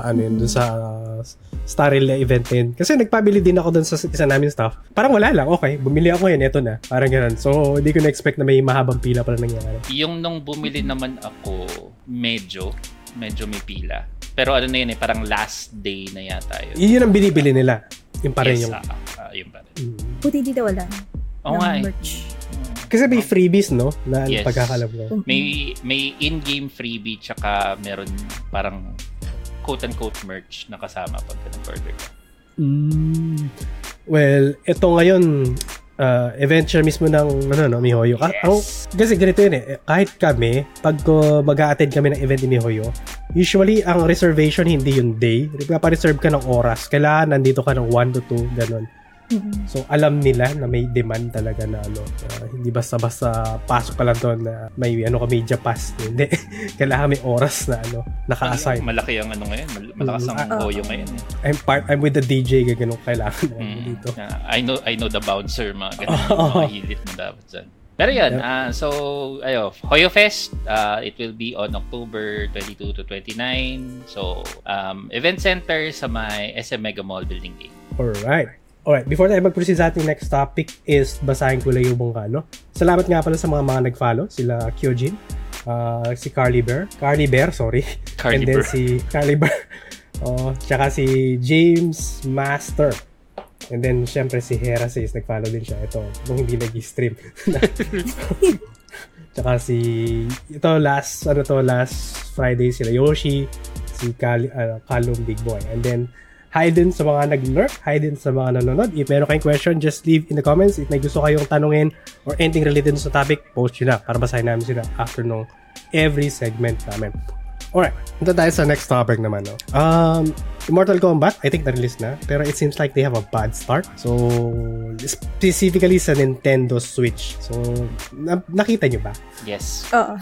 ano 0.05 0.21
yun, 0.21 0.37
doon 0.37 0.53
sa 0.53 0.65
uh, 0.77 1.21
Star 1.65 1.97
Rail 1.97 2.05
na 2.05 2.17
event 2.21 2.45
na 2.53 2.57
yun. 2.61 2.69
Kasi 2.77 2.93
nagpabili 2.99 3.41
din 3.41 3.57
ako 3.57 3.73
doon 3.73 3.87
sa 3.89 3.97
isa 3.97 4.27
namin 4.29 4.53
staff. 4.53 4.77
Parang 4.93 5.17
wala 5.17 5.33
lang, 5.33 5.49
okay, 5.49 5.81
bumili 5.81 6.13
ako 6.13 6.29
yun, 6.29 6.45
eto 6.45 6.61
na. 6.61 6.77
Parang 6.85 7.09
ganun. 7.09 7.41
So, 7.41 7.81
hindi 7.81 7.89
ko 7.97 8.05
na-expect 8.05 8.37
na 8.37 8.45
may 8.45 8.61
mahabang 8.61 9.01
pila 9.01 9.25
pala 9.25 9.41
nangyari. 9.41 9.81
yung 9.89 10.21
nung 10.21 10.45
bumili 10.45 10.85
naman 10.85 11.17
ako, 11.25 11.65
medyo, 12.05 12.77
medyo 13.17 13.49
may 13.49 13.63
pila. 13.65 14.05
Pero 14.33 14.53
ano 14.57 14.69
na 14.69 14.77
yun 14.81 14.93
eh, 14.93 14.99
parang 15.01 15.25
last 15.25 15.77
day 15.77 16.09
na 16.13 16.21
yata 16.25 16.57
yun. 16.61 16.77
Yun 16.77 17.03
ang 17.05 17.13
binibili 17.13 17.53
nila. 17.53 17.85
Yung 18.21 18.37
pa 18.37 18.45
rin 18.45 18.61
yes, 18.61 18.69
yung... 18.69 18.73
ah, 18.77 18.85
ah, 19.21 19.33
yun 19.33 19.49
pa 19.49 19.61
rin. 19.61 19.73
Mm. 19.89 20.12
Puti 20.23 20.39
dito 20.41 20.63
wala. 20.63 20.87
Oo 21.43 21.59
nga 21.59 21.75
eh. 21.75 21.83
merch. 21.83 22.31
Kasi 22.87 23.09
may 23.09 23.25
freebies, 23.25 23.73
no? 23.73 23.91
Na 24.05 24.29
Yes. 24.29 24.45
pagkakalam 24.45 24.87
ko. 24.87 25.05
Mm-mm. 25.11 25.25
May, 25.25 25.43
may 25.83 26.15
in-game 26.21 26.69
freebie 26.69 27.19
tsaka 27.19 27.75
meron 27.81 28.07
parang 28.49 28.93
quote-unquote 29.65 30.23
merch 30.23 30.69
na 30.69 30.77
kasama 30.77 31.17
pag 31.19 31.39
nag-order 31.43 31.95
ka. 31.97 32.09
Mm. 32.61 33.49
Well, 34.05 34.55
ito 34.63 34.87
ngayon, 34.87 35.57
uh, 35.97 36.37
event 36.37 36.69
siya 36.69 36.85
mismo 36.85 37.09
ng 37.09 37.49
ano, 37.49 37.63
no, 37.67 37.81
Mihoyo. 37.81 38.21
Ah, 38.21 38.29
Yes. 38.29 38.45
ang- 38.45 38.65
kasi 38.93 39.17
ganito 39.17 39.41
yun 39.41 39.55
eh. 39.57 39.81
Kahit 39.83 40.11
kami, 40.17 40.63
pag 40.79 41.01
uh, 41.03 41.41
mag-a-attend 41.41 41.91
kami 41.91 42.13
ng 42.13 42.21
event 42.21 42.41
ni 42.45 42.49
Mihoyo, 42.53 42.87
usually 43.33 43.81
ang 43.83 44.05
reservation 44.05 44.69
hindi 44.69 45.01
yung 45.01 45.17
day. 45.17 45.49
Nagpapa-reserve 45.49 46.21
ka 46.21 46.29
ng 46.29 46.45
oras. 46.45 46.87
Kailangan 46.87 47.33
nandito 47.33 47.65
ka 47.65 47.73
ng 47.73 47.89
1 47.89 48.13
to 48.13 48.21
2, 48.29 48.53
ganun. 48.55 48.85
Mm-mm. 49.33 49.65
So, 49.65 49.81
alam 49.87 50.19
nila 50.19 50.53
na 50.53 50.67
may 50.67 50.85
demand 50.87 51.33
talaga 51.33 51.65
na 51.65 51.81
ano, 51.81 52.05
uh, 52.05 52.47
hindi 52.53 52.69
basta-basta 52.69 53.29
pasok 53.65 53.95
pa 53.95 54.05
lang 54.05 54.19
doon 54.19 54.39
na 54.45 54.69
may 54.75 55.01
ano 55.03 55.17
ka 55.17 55.27
media 55.27 55.57
pass. 55.57 55.95
Hindi. 56.03 56.29
Kailangan 56.77 57.09
may 57.09 57.23
oras 57.23 57.67
na 57.67 57.81
ano, 57.81 58.05
naka-assign. 58.27 58.85
Malaki 58.85 59.17
ang 59.17 59.31
ano 59.31 59.45
ngayon. 59.47 59.69
mal- 59.71 59.95
Malakas 59.95 60.25
ang 60.27 60.39
Mm. 60.43 60.61
hoyo 60.61 60.83
ngayon. 60.85 61.09
Eh. 61.09 61.47
I'm 61.49 61.59
part 61.59 61.83
I'm 61.87 61.99
with 61.99 62.13
the 62.13 62.23
DJ 62.23 62.63
ganun 62.69 63.01
kailangan 63.01 63.49
na 63.49 63.57
Mm. 63.59 63.81
dito. 63.87 64.09
Ah, 64.15 64.37
I 64.47 64.61
know 64.61 64.77
I 64.83 64.93
know 64.95 65.09
the 65.09 65.21
bouncer 65.21 65.73
mga 65.73 65.95
ganun, 65.99 66.21
Oo. 66.33 66.47
mga 66.59 66.69
hilit 66.69 67.01
mo 67.01 67.13
dapat 67.15 67.45
dyan. 67.49 67.67
Pero 67.93 68.09
yun, 68.11 68.33
Yep. 68.35 68.43
ah, 68.43 68.69
so 68.73 68.87
ayo, 69.41 69.69
Hoyo 69.85 70.09
Fest, 70.09 70.57
ah, 70.65 70.99
it 70.99 71.15
will 71.17 71.33
be 71.33 71.53
on 71.53 71.71
October 71.73 72.49
22 72.51 72.91
to 72.91 73.05
29. 73.05 74.03
So, 74.07 74.43
um, 74.65 75.07
event 75.11 75.39
center 75.39 75.93
sa 75.93 76.07
may 76.07 76.53
SM 76.55 76.81
Mega 76.81 77.01
Mall 77.01 77.23
Building 77.23 77.53
A. 77.61 77.69
Alright. 77.95 78.62
Alright, 78.83 79.07
before 79.07 79.31
tayo 79.31 79.39
mag-proceed 79.47 79.79
sa 79.79 79.95
ating 79.95 80.03
next 80.03 80.27
topic 80.27 80.75
is 80.83 81.23
basahin 81.23 81.63
ko 81.63 81.71
lang 81.71 81.87
yung 81.87 82.03
mga 82.03 82.27
ano. 82.27 82.43
Salamat 82.75 83.07
nga 83.07 83.23
pala 83.23 83.39
sa 83.39 83.47
mga 83.47 83.63
mga 83.63 83.81
nag-follow, 83.87 84.27
sila 84.27 84.75
Kyojin, 84.75 85.15
uh, 85.71 86.11
si 86.19 86.35
Carly 86.35 86.67
Bear, 86.67 86.91
Carly 86.99 87.31
Bear, 87.31 87.55
sorry. 87.55 87.87
Carly 88.19 88.43
And 88.43 88.51
then 88.51 88.59
Bear. 88.59 88.67
si 88.67 88.99
Carly 89.07 89.39
Bear. 89.39 89.55
oh, 90.27 90.51
tsaka 90.59 90.91
si 90.91 91.39
James 91.39 92.27
Master. 92.27 92.91
And 93.71 93.79
then, 93.79 94.03
syempre, 94.03 94.43
si 94.43 94.59
Hera 94.59 94.91
says, 94.91 95.15
nag-follow 95.15 95.47
din 95.47 95.63
siya. 95.63 95.79
Ito, 95.87 96.03
nung 96.27 96.43
hindi 96.43 96.59
nag-stream. 96.59 97.15
tsaka 99.39 99.63
si, 99.63 99.79
ito, 100.51 100.71
last, 100.83 101.31
ano 101.31 101.47
to, 101.47 101.63
last 101.63 102.35
Friday, 102.35 102.75
sila 102.75 102.91
Yoshi, 102.91 103.47
si 103.95 104.11
Kal, 104.19 104.51
uh, 104.51 104.83
Kalum 104.91 105.23
Big 105.23 105.39
Boy. 105.47 105.63
And 105.71 105.87
then, 105.87 106.11
hi 106.53 106.69
din 106.69 106.93
sa 106.93 107.03
mga 107.09 107.33
nag-lurk, 107.33 107.73
hi 107.83 107.97
din 107.97 108.13
sa 108.13 108.29
mga 108.29 108.61
nanonood. 108.61 108.93
If 108.93 109.09
meron 109.09 109.25
kayong 109.25 109.45
question, 109.45 109.75
just 109.81 110.05
leave 110.05 110.29
in 110.29 110.37
the 110.37 110.45
comments. 110.45 110.77
If 110.77 110.93
may 110.93 111.01
gusto 111.01 111.25
kayong 111.25 111.49
tanungin 111.49 111.97
or 112.29 112.37
anything 112.37 112.69
related 112.69 113.01
sa 113.01 113.09
topic, 113.09 113.41
post 113.57 113.81
yun 113.81 113.89
na 113.89 113.97
para 113.97 114.21
basahin 114.21 114.47
namin 114.53 114.65
sila 114.69 114.85
after 115.01 115.25
nung 115.25 115.49
every 115.97 116.29
segment 116.29 116.77
namin. 116.93 117.11
Alright, 117.73 117.97
punta 118.21 118.37
tayo 118.37 118.53
sa 118.53 118.69
next 118.69 118.85
topic 118.85 119.17
naman. 119.17 119.49
No? 119.49 119.57
Um, 119.73 120.29
Immortal 120.69 121.01
Kombat, 121.01 121.41
I 121.41 121.49
think 121.49 121.65
na-release 121.65 121.97
na, 122.05 122.21
pero 122.29 122.45
it 122.45 122.53
seems 122.53 122.77
like 122.77 122.93
they 122.93 123.01
have 123.01 123.17
a 123.17 123.25
bad 123.33 123.57
start. 123.57 123.89
So, 123.97 124.13
specifically 125.01 125.97
sa 125.97 126.13
Nintendo 126.13 126.77
Switch. 126.77 127.41
So, 127.41 127.57
na- 128.13 128.45
nakita 128.53 128.93
nyo 128.93 129.01
ba? 129.01 129.17
Yes. 129.49 129.89
Oo. 129.97 130.21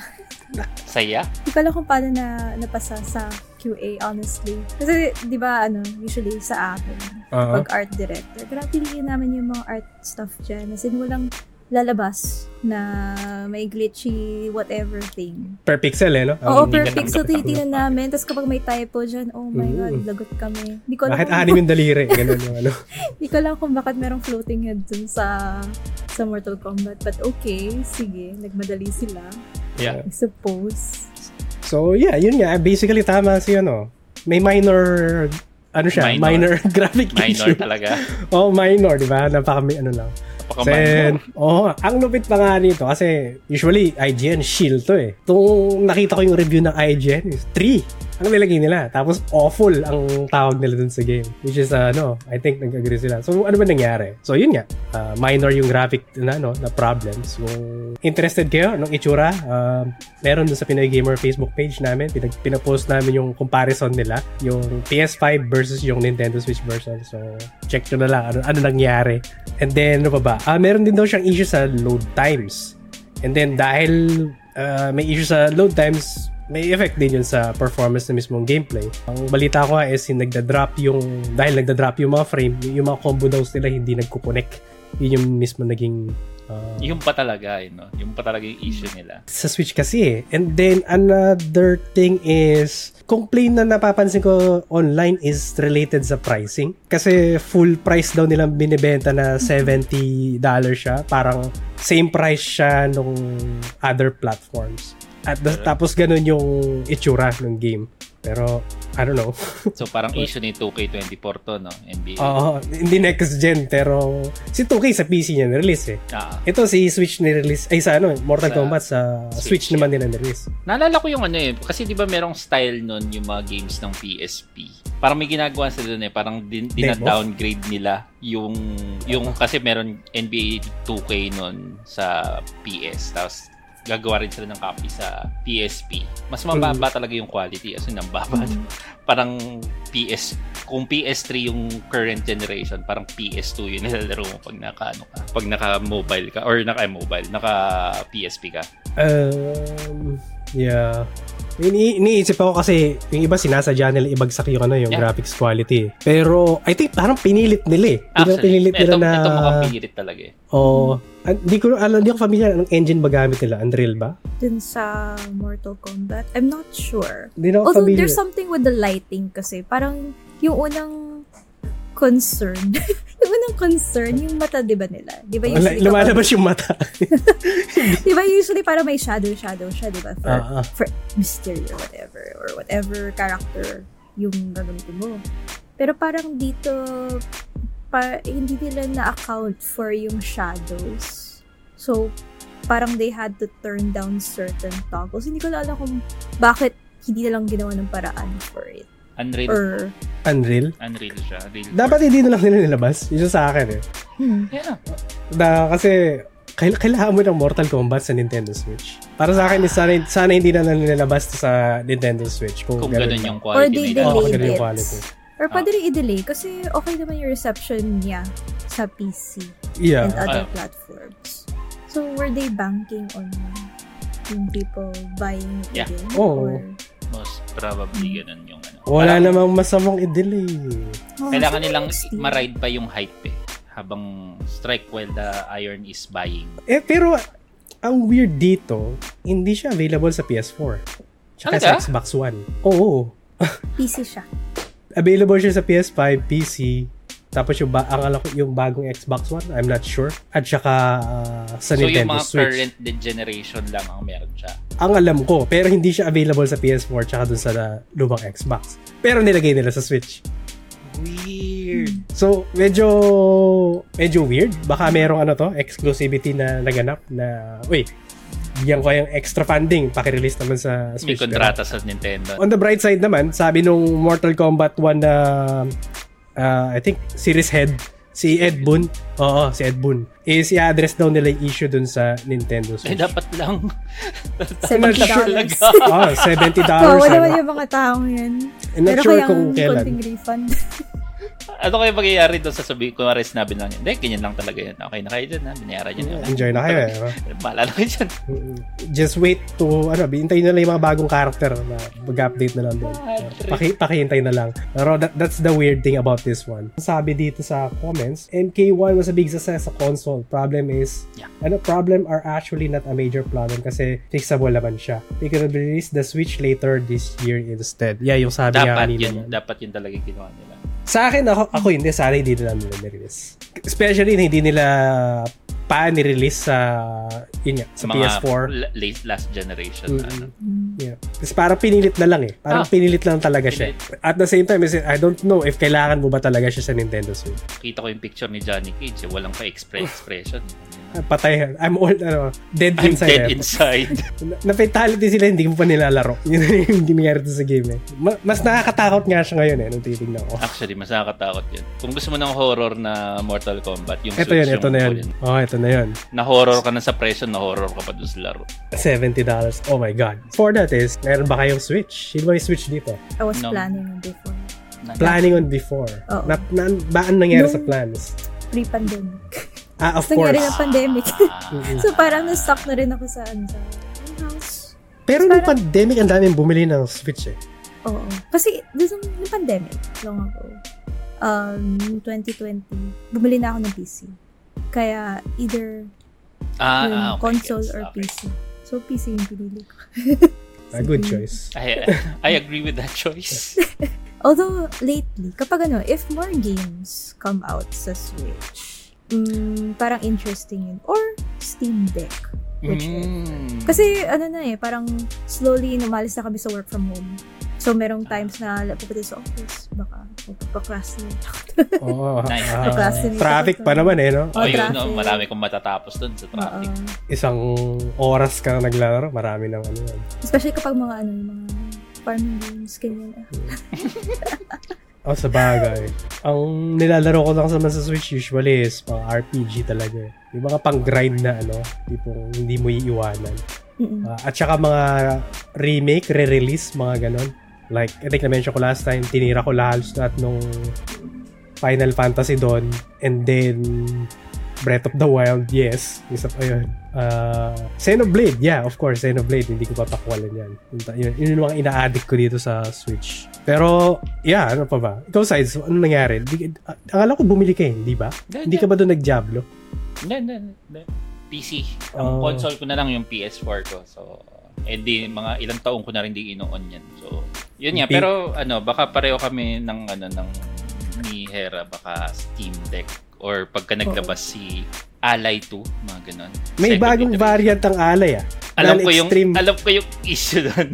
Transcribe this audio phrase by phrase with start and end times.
[0.86, 1.26] Saya?
[1.42, 3.26] Hindi ko alam kung paano na napasa sa
[3.60, 4.56] QA, honestly.
[4.74, 6.96] Kasi, di ba, ano, usually sa akin,
[7.30, 7.60] Oo.
[7.60, 10.72] pag art director, grabe piliin namin yung mga art stuff dyan.
[10.72, 11.28] As in, walang
[11.70, 13.14] lalabas na
[13.46, 15.54] may glitchy whatever thing.
[15.62, 16.34] Per pixel eh, no?
[16.42, 18.10] Oo, Ang- per pixel tinitingnan namin.
[18.10, 19.76] Tapos kapag may typo dyan, oh my Mm.
[19.76, 20.82] god, lagot kami.
[20.82, 22.10] Hindi ko Bakit anim yung daliri?
[22.10, 22.70] Ganun yung ano.
[23.14, 25.56] Hindi ko alam kung bakit merong floating head dun sa
[26.10, 27.06] sa Mortal Kombat.
[27.06, 28.34] But okay, sige.
[28.34, 29.22] Nagmadali sila.
[29.78, 30.02] Yeah.
[30.02, 31.06] I suppose.
[31.70, 32.58] So, yeah, yun nga.
[32.58, 33.94] Basically, tama si ano.
[34.26, 34.82] May minor,
[35.70, 36.52] ano siya, minor, Minor.
[36.76, 37.54] graphic Minor issue.
[37.54, 37.94] talaga.
[38.34, 39.30] Oh, minor, di ba?
[39.30, 40.10] Napaka may ano lang.
[40.66, 41.38] Then, Napaka-minor.
[41.38, 45.14] oh, ang lupit pa nga nito kasi usually IGN shield to eh.
[45.14, 48.92] Itong nakita ko yung review ng IGN is 3 ang nilagay nila.
[48.92, 51.24] Tapos awful ang tawag nila dun sa game.
[51.40, 53.24] Which is, uh, ano, I think nag-agree sila.
[53.24, 54.20] So, ano ba nangyari?
[54.20, 54.64] So, yun nga.
[54.92, 57.40] uh, minor yung graphic na, ano, na problems.
[57.40, 59.88] Kung interested kayo ng itsura, uh,
[60.20, 62.12] meron dun sa Pinoy Gamer Facebook page namin.
[62.12, 64.20] Pinag, pinapost namin yung comparison nila.
[64.44, 67.00] Yung PS5 versus yung Nintendo Switch version.
[67.08, 67.16] So,
[67.72, 69.16] check nyo na lang ano, ano nangyari.
[69.64, 70.34] And then, ano pa ba?
[70.44, 72.76] Ah, meron din daw siyang issue sa load times.
[73.24, 78.10] And then, dahil uh, may issue sa load times, may effect din yun sa performance
[78.10, 78.84] na mismong gameplay.
[79.06, 81.00] Ang balita ko nga is yung nagda-drop yung,
[81.38, 84.48] dahil nagda-drop yung mga frame, yung mga combo daws nila hindi nagkukonek.
[84.98, 86.10] Yun yung mismo naging
[86.50, 87.86] uh, Yung pa talaga, eh, no?
[87.94, 89.22] Yung pa talaga yung issue nila.
[89.30, 90.18] sa Switch kasi eh.
[90.34, 96.74] And then another thing is complaint na napapansin ko online is related sa pricing.
[96.90, 100.42] Kasi full price daw nilang binibenta na $70
[100.74, 101.06] siya.
[101.06, 101.46] Parang
[101.78, 103.14] same price siya nung
[103.86, 104.98] other platforms.
[105.28, 106.46] At the- tapos ganun yung
[106.88, 107.84] itsura ng game.
[108.20, 108.60] Pero,
[109.00, 109.32] I don't know.
[109.78, 111.72] So parang issue ni 2K24 to, no?
[111.88, 112.20] NBA.
[112.20, 114.20] Oo, hindi next gen, pero
[114.52, 115.98] si 2K sa PC niya nirelease eh.
[116.12, 116.36] Ah.
[116.44, 118.98] Ito si Switch nirelease, ay sa ano, Mortal Sa Kombat sa
[119.32, 120.52] Switch, Switch, naman nila nirelease.
[120.68, 123.92] Naalala ko yung ano eh, kasi di ba merong style nun yung mga games ng
[123.96, 124.68] PSP.
[125.00, 128.52] Parang may ginagawa sila dun eh, parang din, dina-downgrade nila yung,
[129.08, 132.36] yung kasi meron NBA 2K nun sa
[132.68, 133.16] PS.
[133.16, 133.48] Tapos
[133.90, 136.06] gagawa rin sila ng copy sa PSP.
[136.30, 138.46] Mas mababa talaga yung quality as in ang baba.
[139.08, 139.58] parang
[139.90, 140.38] PS
[140.70, 145.44] kung PS3 yung current generation, parang PS2 yung nilalaro mo pag naka ano ka, pag
[145.50, 147.52] naka mobile ka or naka mobile, naka
[148.14, 148.62] PSP ka.
[148.94, 150.14] Um,
[150.54, 151.02] yeah.
[151.60, 155.04] Ini iniisip ako kasi yung iba sinasadya nila ibagsak yung ano yung Yeah.
[155.04, 155.92] graphics quality.
[156.00, 157.98] Pero I think parang pinilit nila eh.
[158.00, 160.32] Parang Actually, pinilit nila ito, na ito mukhang pinilit talaga eh.
[160.50, 164.16] Oh, hindi ko alam, hindi ko familiar anong engine ba gamit nila, Unreal ba?
[164.40, 167.28] Dun sa Mortal Kombat, I'm not sure.
[167.36, 167.98] Hindi na ako Although familiar.
[168.00, 169.60] there's something with the lighting kasi.
[169.60, 170.92] Parang yung unang
[171.92, 172.56] concern.
[173.20, 175.20] yung unang concern, yung mata, di ba nila?
[175.28, 176.72] Di ba usually, lumalabas yung mata.
[178.06, 180.16] di ba usually parang may shadow, shadow siya, di ba?
[180.16, 180.64] For, ah.
[180.64, 180.86] for
[181.20, 182.22] mystery or whatever.
[182.40, 183.84] Or whatever character
[184.16, 185.20] yung gagamitin mo.
[185.76, 186.72] Pero parang dito,
[187.92, 191.40] pa, hindi nila na-account for yung shadows.
[191.76, 192.08] So,
[192.68, 195.24] parang they had to turn down certain toggles.
[195.24, 196.00] Hindi ko na alam kung
[196.40, 196.72] bakit
[197.04, 198.89] hindi na lang ginawa ng paraan for it.
[199.20, 199.64] Unreal, Or,
[200.24, 200.66] Unreal.
[200.80, 201.38] unreal siya.
[201.46, 203.08] Real Dapat hindi na lang nila nilabas.
[203.08, 203.80] Yun yung sa akin eh.
[204.16, 204.76] hmm, Yeah.
[205.30, 206.20] Da, kasi
[206.52, 208.96] kail- kailangan mo ng Mortal Kombat sa Nintendo Switch.
[209.14, 211.50] Para sa akin, sana, sana hindi na lang nilabas sa
[211.80, 212.64] Nintendo Switch.
[212.64, 214.02] Kung, Kung ganun yung Or quality they nila.
[214.06, 214.60] Oo, delayed ganun yung it.
[214.60, 214.98] quality.
[215.36, 218.20] or pwede rin i-delay kasi okay naman yung reception niya
[218.66, 219.40] sa PC
[219.76, 220.04] Yeah.
[220.04, 220.52] and other Ah.
[220.52, 221.48] platforms.
[221.88, 223.32] So, were they banking on
[224.28, 225.88] yung people buying it Yeah.
[225.88, 226.12] again?
[226.14, 226.44] Oo.
[226.44, 226.60] Or,
[227.10, 228.78] Most probably ganun yung ano.
[228.86, 230.46] Wala Parang namang masamang i-delay.
[231.18, 233.36] Oh, Kailangan nilang ma-ride pa yung hype eh.
[233.74, 236.46] Habang strike while the iron is buying.
[236.66, 237.18] Eh, pero
[237.80, 240.74] ang weird dito, hindi siya available sa PS4.
[241.40, 241.80] Tsaka sa Talaga?
[241.80, 242.38] Xbox One.
[242.68, 243.08] Oo.
[243.80, 244.24] PC siya.
[244.92, 246.84] Available siya sa PS5, PC,
[247.30, 250.10] tapos yung, ba- ang alam ko, yung bagong Xbox One, I'm not sure.
[250.34, 252.42] At saka ah, sa so yung Nintendo mga Switch.
[252.42, 254.50] current generation lang ang meron siya.
[254.82, 258.82] Ang alam ko, pero hindi siya available sa PS4 tsaka dun sa ah, lumang Xbox.
[258.98, 260.26] Pero nilagay nila sa Switch.
[260.98, 262.02] Weird.
[262.10, 262.90] So, medyo
[263.94, 264.50] medyo weird.
[264.66, 267.86] Baka merong ano to, exclusivity na naganap na, uy,
[268.58, 271.22] bigyan ko yung extra funding, paki-release naman sa May Switch.
[271.22, 272.36] kontrata sa Nintendo.
[272.42, 275.14] On the bright side naman, sabi nung Mortal Kombat 1 na
[275.62, 275.64] uh,
[276.70, 277.76] I think series head
[278.10, 278.84] si Ed Boon,
[279.16, 283.00] oo, si Ed Boon, is i-address daw nila yung issue dun sa Nintendo Ay, Switch.
[283.00, 283.70] dapat lang.
[284.68, 285.56] I'm not sure $70.
[285.88, 286.66] oh, $70.
[286.66, 288.34] Kawawa naman yung mga tao yan.
[288.76, 289.84] I'm not Pero sure kung kailan.
[289.86, 290.44] konting refund.
[291.60, 294.76] ano kayo mangyayari doon sa sabi ko, rin sinabi lang hindi, ganyan lang talaga yun.
[294.76, 295.52] Okay na kayo dyan, ha?
[295.52, 296.24] Binayaran niyo na yun.
[296.26, 296.92] Enjoy na kayo eh.
[297.44, 298.08] Bahala na kayo dyan.
[298.90, 302.76] Just wait to, ano, hintayin na lang yung mga bagong character na mag-update na lang
[302.80, 302.96] doon.
[302.96, 303.20] Ah.
[303.46, 304.48] Paki, pakihintay na lang.
[304.72, 306.72] Pero that, that's the weird thing about this one.
[306.80, 310.24] Sabi dito sa comments, MK1 was a big success sa console.
[310.26, 311.28] Problem is, Yeah.
[311.44, 315.04] ano, problem are actually not a major problem kasi fixable naman siya.
[315.20, 318.00] They could release the Switch later this year instead.
[318.00, 319.04] Yeah, yung sabi nga Dapat kanina.
[319.04, 320.54] yun, dapat yun talaga ginawa nila.
[320.90, 321.94] Sa akin, ako, ako hindi.
[321.94, 323.38] Sana hindi nila nila nirelease.
[323.62, 324.64] Especially na hindi nila
[325.70, 326.56] pa nirelease sa,
[327.46, 328.42] yun nga, sa mga PS4.
[328.50, 329.86] l- late last generation.
[329.88, 330.02] Mm-mm.
[330.02, 330.26] Ano.
[330.82, 330.98] Yeah.
[331.14, 332.34] Kasi parang pinilit na lang eh.
[332.34, 332.66] Parang Ah.
[332.66, 333.70] pinilit lang talaga siya.
[334.02, 336.72] At the same time, is I don't know if kailangan mo ba talaga siya sa
[336.74, 337.38] Nintendo Switch.
[337.62, 340.42] Kita ko yung picture ni Johnny Cage, eh, walang pa-express expression.
[340.42, 341.54] Ah, Patay.
[341.56, 343.08] I'm old, ano, dead I'm inside.
[343.08, 343.34] dead eh.
[343.34, 343.94] inside.
[344.26, 346.18] Na- Na-fatality sila, hindi mo pa nilalaro.
[346.26, 347.80] Yun yung ginagari sa game eh.
[347.94, 350.34] Ma- mas nakakatakot nga siya ngayon eh, nung titignan ko.
[350.36, 351.64] Actually, mas nakakatakot yun.
[351.78, 354.94] Kung gusto mo ng horror na Mortal Kombat, yung Ito yun, ito yung na yun.
[354.98, 355.10] full.
[355.22, 355.88] Oh, ito na yun.
[356.10, 358.42] Na-horror ka na sa presyo, na-horror ka pa doon sa laro.
[358.74, 359.22] $70.
[359.70, 360.18] Oh my God.
[360.32, 362.10] For that is, meron ba kayong Switch?
[362.10, 362.98] Sino ba yung Switch dito?
[363.16, 363.50] I was No.
[363.50, 364.34] planning on before.
[364.96, 365.92] Planning on before.
[366.10, 366.22] Oo.
[366.24, 368.18] Na, na, ba ang nangyari Nung- sa plans?
[368.50, 369.22] Pre-pandemic.
[369.80, 370.30] Ah, of course.
[370.30, 371.06] Nangyari ng pandemic.
[371.50, 373.58] Ah, so parang na-stuck na rin ako sa, ano, sa
[374.22, 374.78] house.
[375.02, 377.34] Pero nung Parang- pandemic, ang daming bumili ng Switch eh.
[377.82, 377.98] Oo.
[378.30, 379.74] Kasi, doon ng pandemic,
[380.06, 380.46] long ago,
[381.18, 381.74] um,
[382.06, 382.62] 2020,
[383.10, 383.96] bumili na ako ng PC.
[384.70, 385.82] Kaya, either
[386.62, 387.74] ah, yung ah, okay, console gets.
[387.74, 388.04] or Okay.
[388.04, 388.18] PC.
[388.62, 389.74] So, PC yung pinili ko.
[390.70, 391.10] A good Sige.
[391.26, 391.50] choice.
[391.58, 391.82] I,
[392.22, 393.58] I agree with that choice.
[394.24, 398.69] Although, lately, kapag ano, if more games come out sa Switch,
[399.10, 400.78] mm, parang interesting yun.
[400.84, 400.98] Or
[401.38, 402.12] Steam Deck.
[402.60, 403.64] Which Mm.
[403.64, 404.84] Kasi, ano na eh, parang
[405.24, 407.16] slowly numalis na kami sa work from home.
[407.56, 411.40] So, merong times na pupunta sa office, baka magpaprocrastinate ako.
[411.84, 412.20] Oo.
[412.22, 412.48] Nice.
[412.48, 414.28] ah, Procrastinate traffic pa naman eh, no?
[414.30, 416.68] Oh, Oh, yun, no, marami kong matatapos doon sa traffic.
[416.68, 416.84] Oo.
[417.08, 417.36] Isang
[417.96, 420.00] oras ka na naglalaro, marami ng ano yan.
[420.20, 421.44] Especially kapag mga ano, yung mga
[422.00, 423.12] farming games, ganyan.
[425.04, 425.12] ah.
[425.12, 425.88] Oh, sa bagay.
[426.28, 430.12] Ang nilalaro ko lang sa sa Switch usually is mga RPG talaga eh.
[430.36, 431.56] Yung mga pang-grind na ano,
[431.88, 433.36] tipong hindi mo iiwanan.
[434.04, 434.82] Ah, at saka mga
[435.56, 437.32] remake, re-release, mga ganon.
[437.72, 440.42] Like, I think na-mention ko last time, tinira ko lahat lahat nung
[441.56, 442.68] Final Fantasy doon.
[443.00, 443.56] And then,
[444.60, 446.04] Breath of the Wild, yes.
[446.12, 446.68] Isa pa yun.
[446.90, 449.48] Uh, Xenoblade, yeah, of course, Xenoblade.
[449.48, 450.50] Hindi ko papakwalan yan.
[450.70, 453.24] Yun, yun, yun yung mga ina-addict ko dito sa Switch.
[453.42, 454.92] Pero, yeah, ano pa ba?
[455.08, 456.20] Ikaw, Sides, ano nangyari?
[456.20, 458.12] Di, uh, akala ko bumili ka eh, di ba?
[458.28, 459.40] Hindi, Hindi ka ba doon nag-Diablo?
[460.04, 460.82] Hindi, hindi, hindi.
[461.30, 461.50] PC.
[461.94, 462.22] Ang Oh.
[462.26, 463.78] console ko na lang yung PS4 ko.
[463.86, 464.20] So,
[464.66, 466.84] eh di, mga ilang taong ko na rin di ino-on yan.
[467.00, 467.22] So,
[467.56, 467.86] yun nga.
[467.86, 470.28] Pero, ano, baka pareho kami ng, ano, ng
[471.06, 472.84] ni Hera, baka Steam Deck.
[473.20, 474.64] Or pagka naglabas si
[475.00, 476.32] Ally 2, mga ganon.
[476.60, 477.28] May Second bagong iteration.
[477.28, 478.24] variant ang alay ah.
[478.60, 480.68] Alam ko yung, extreme, alam ko yung issue doon.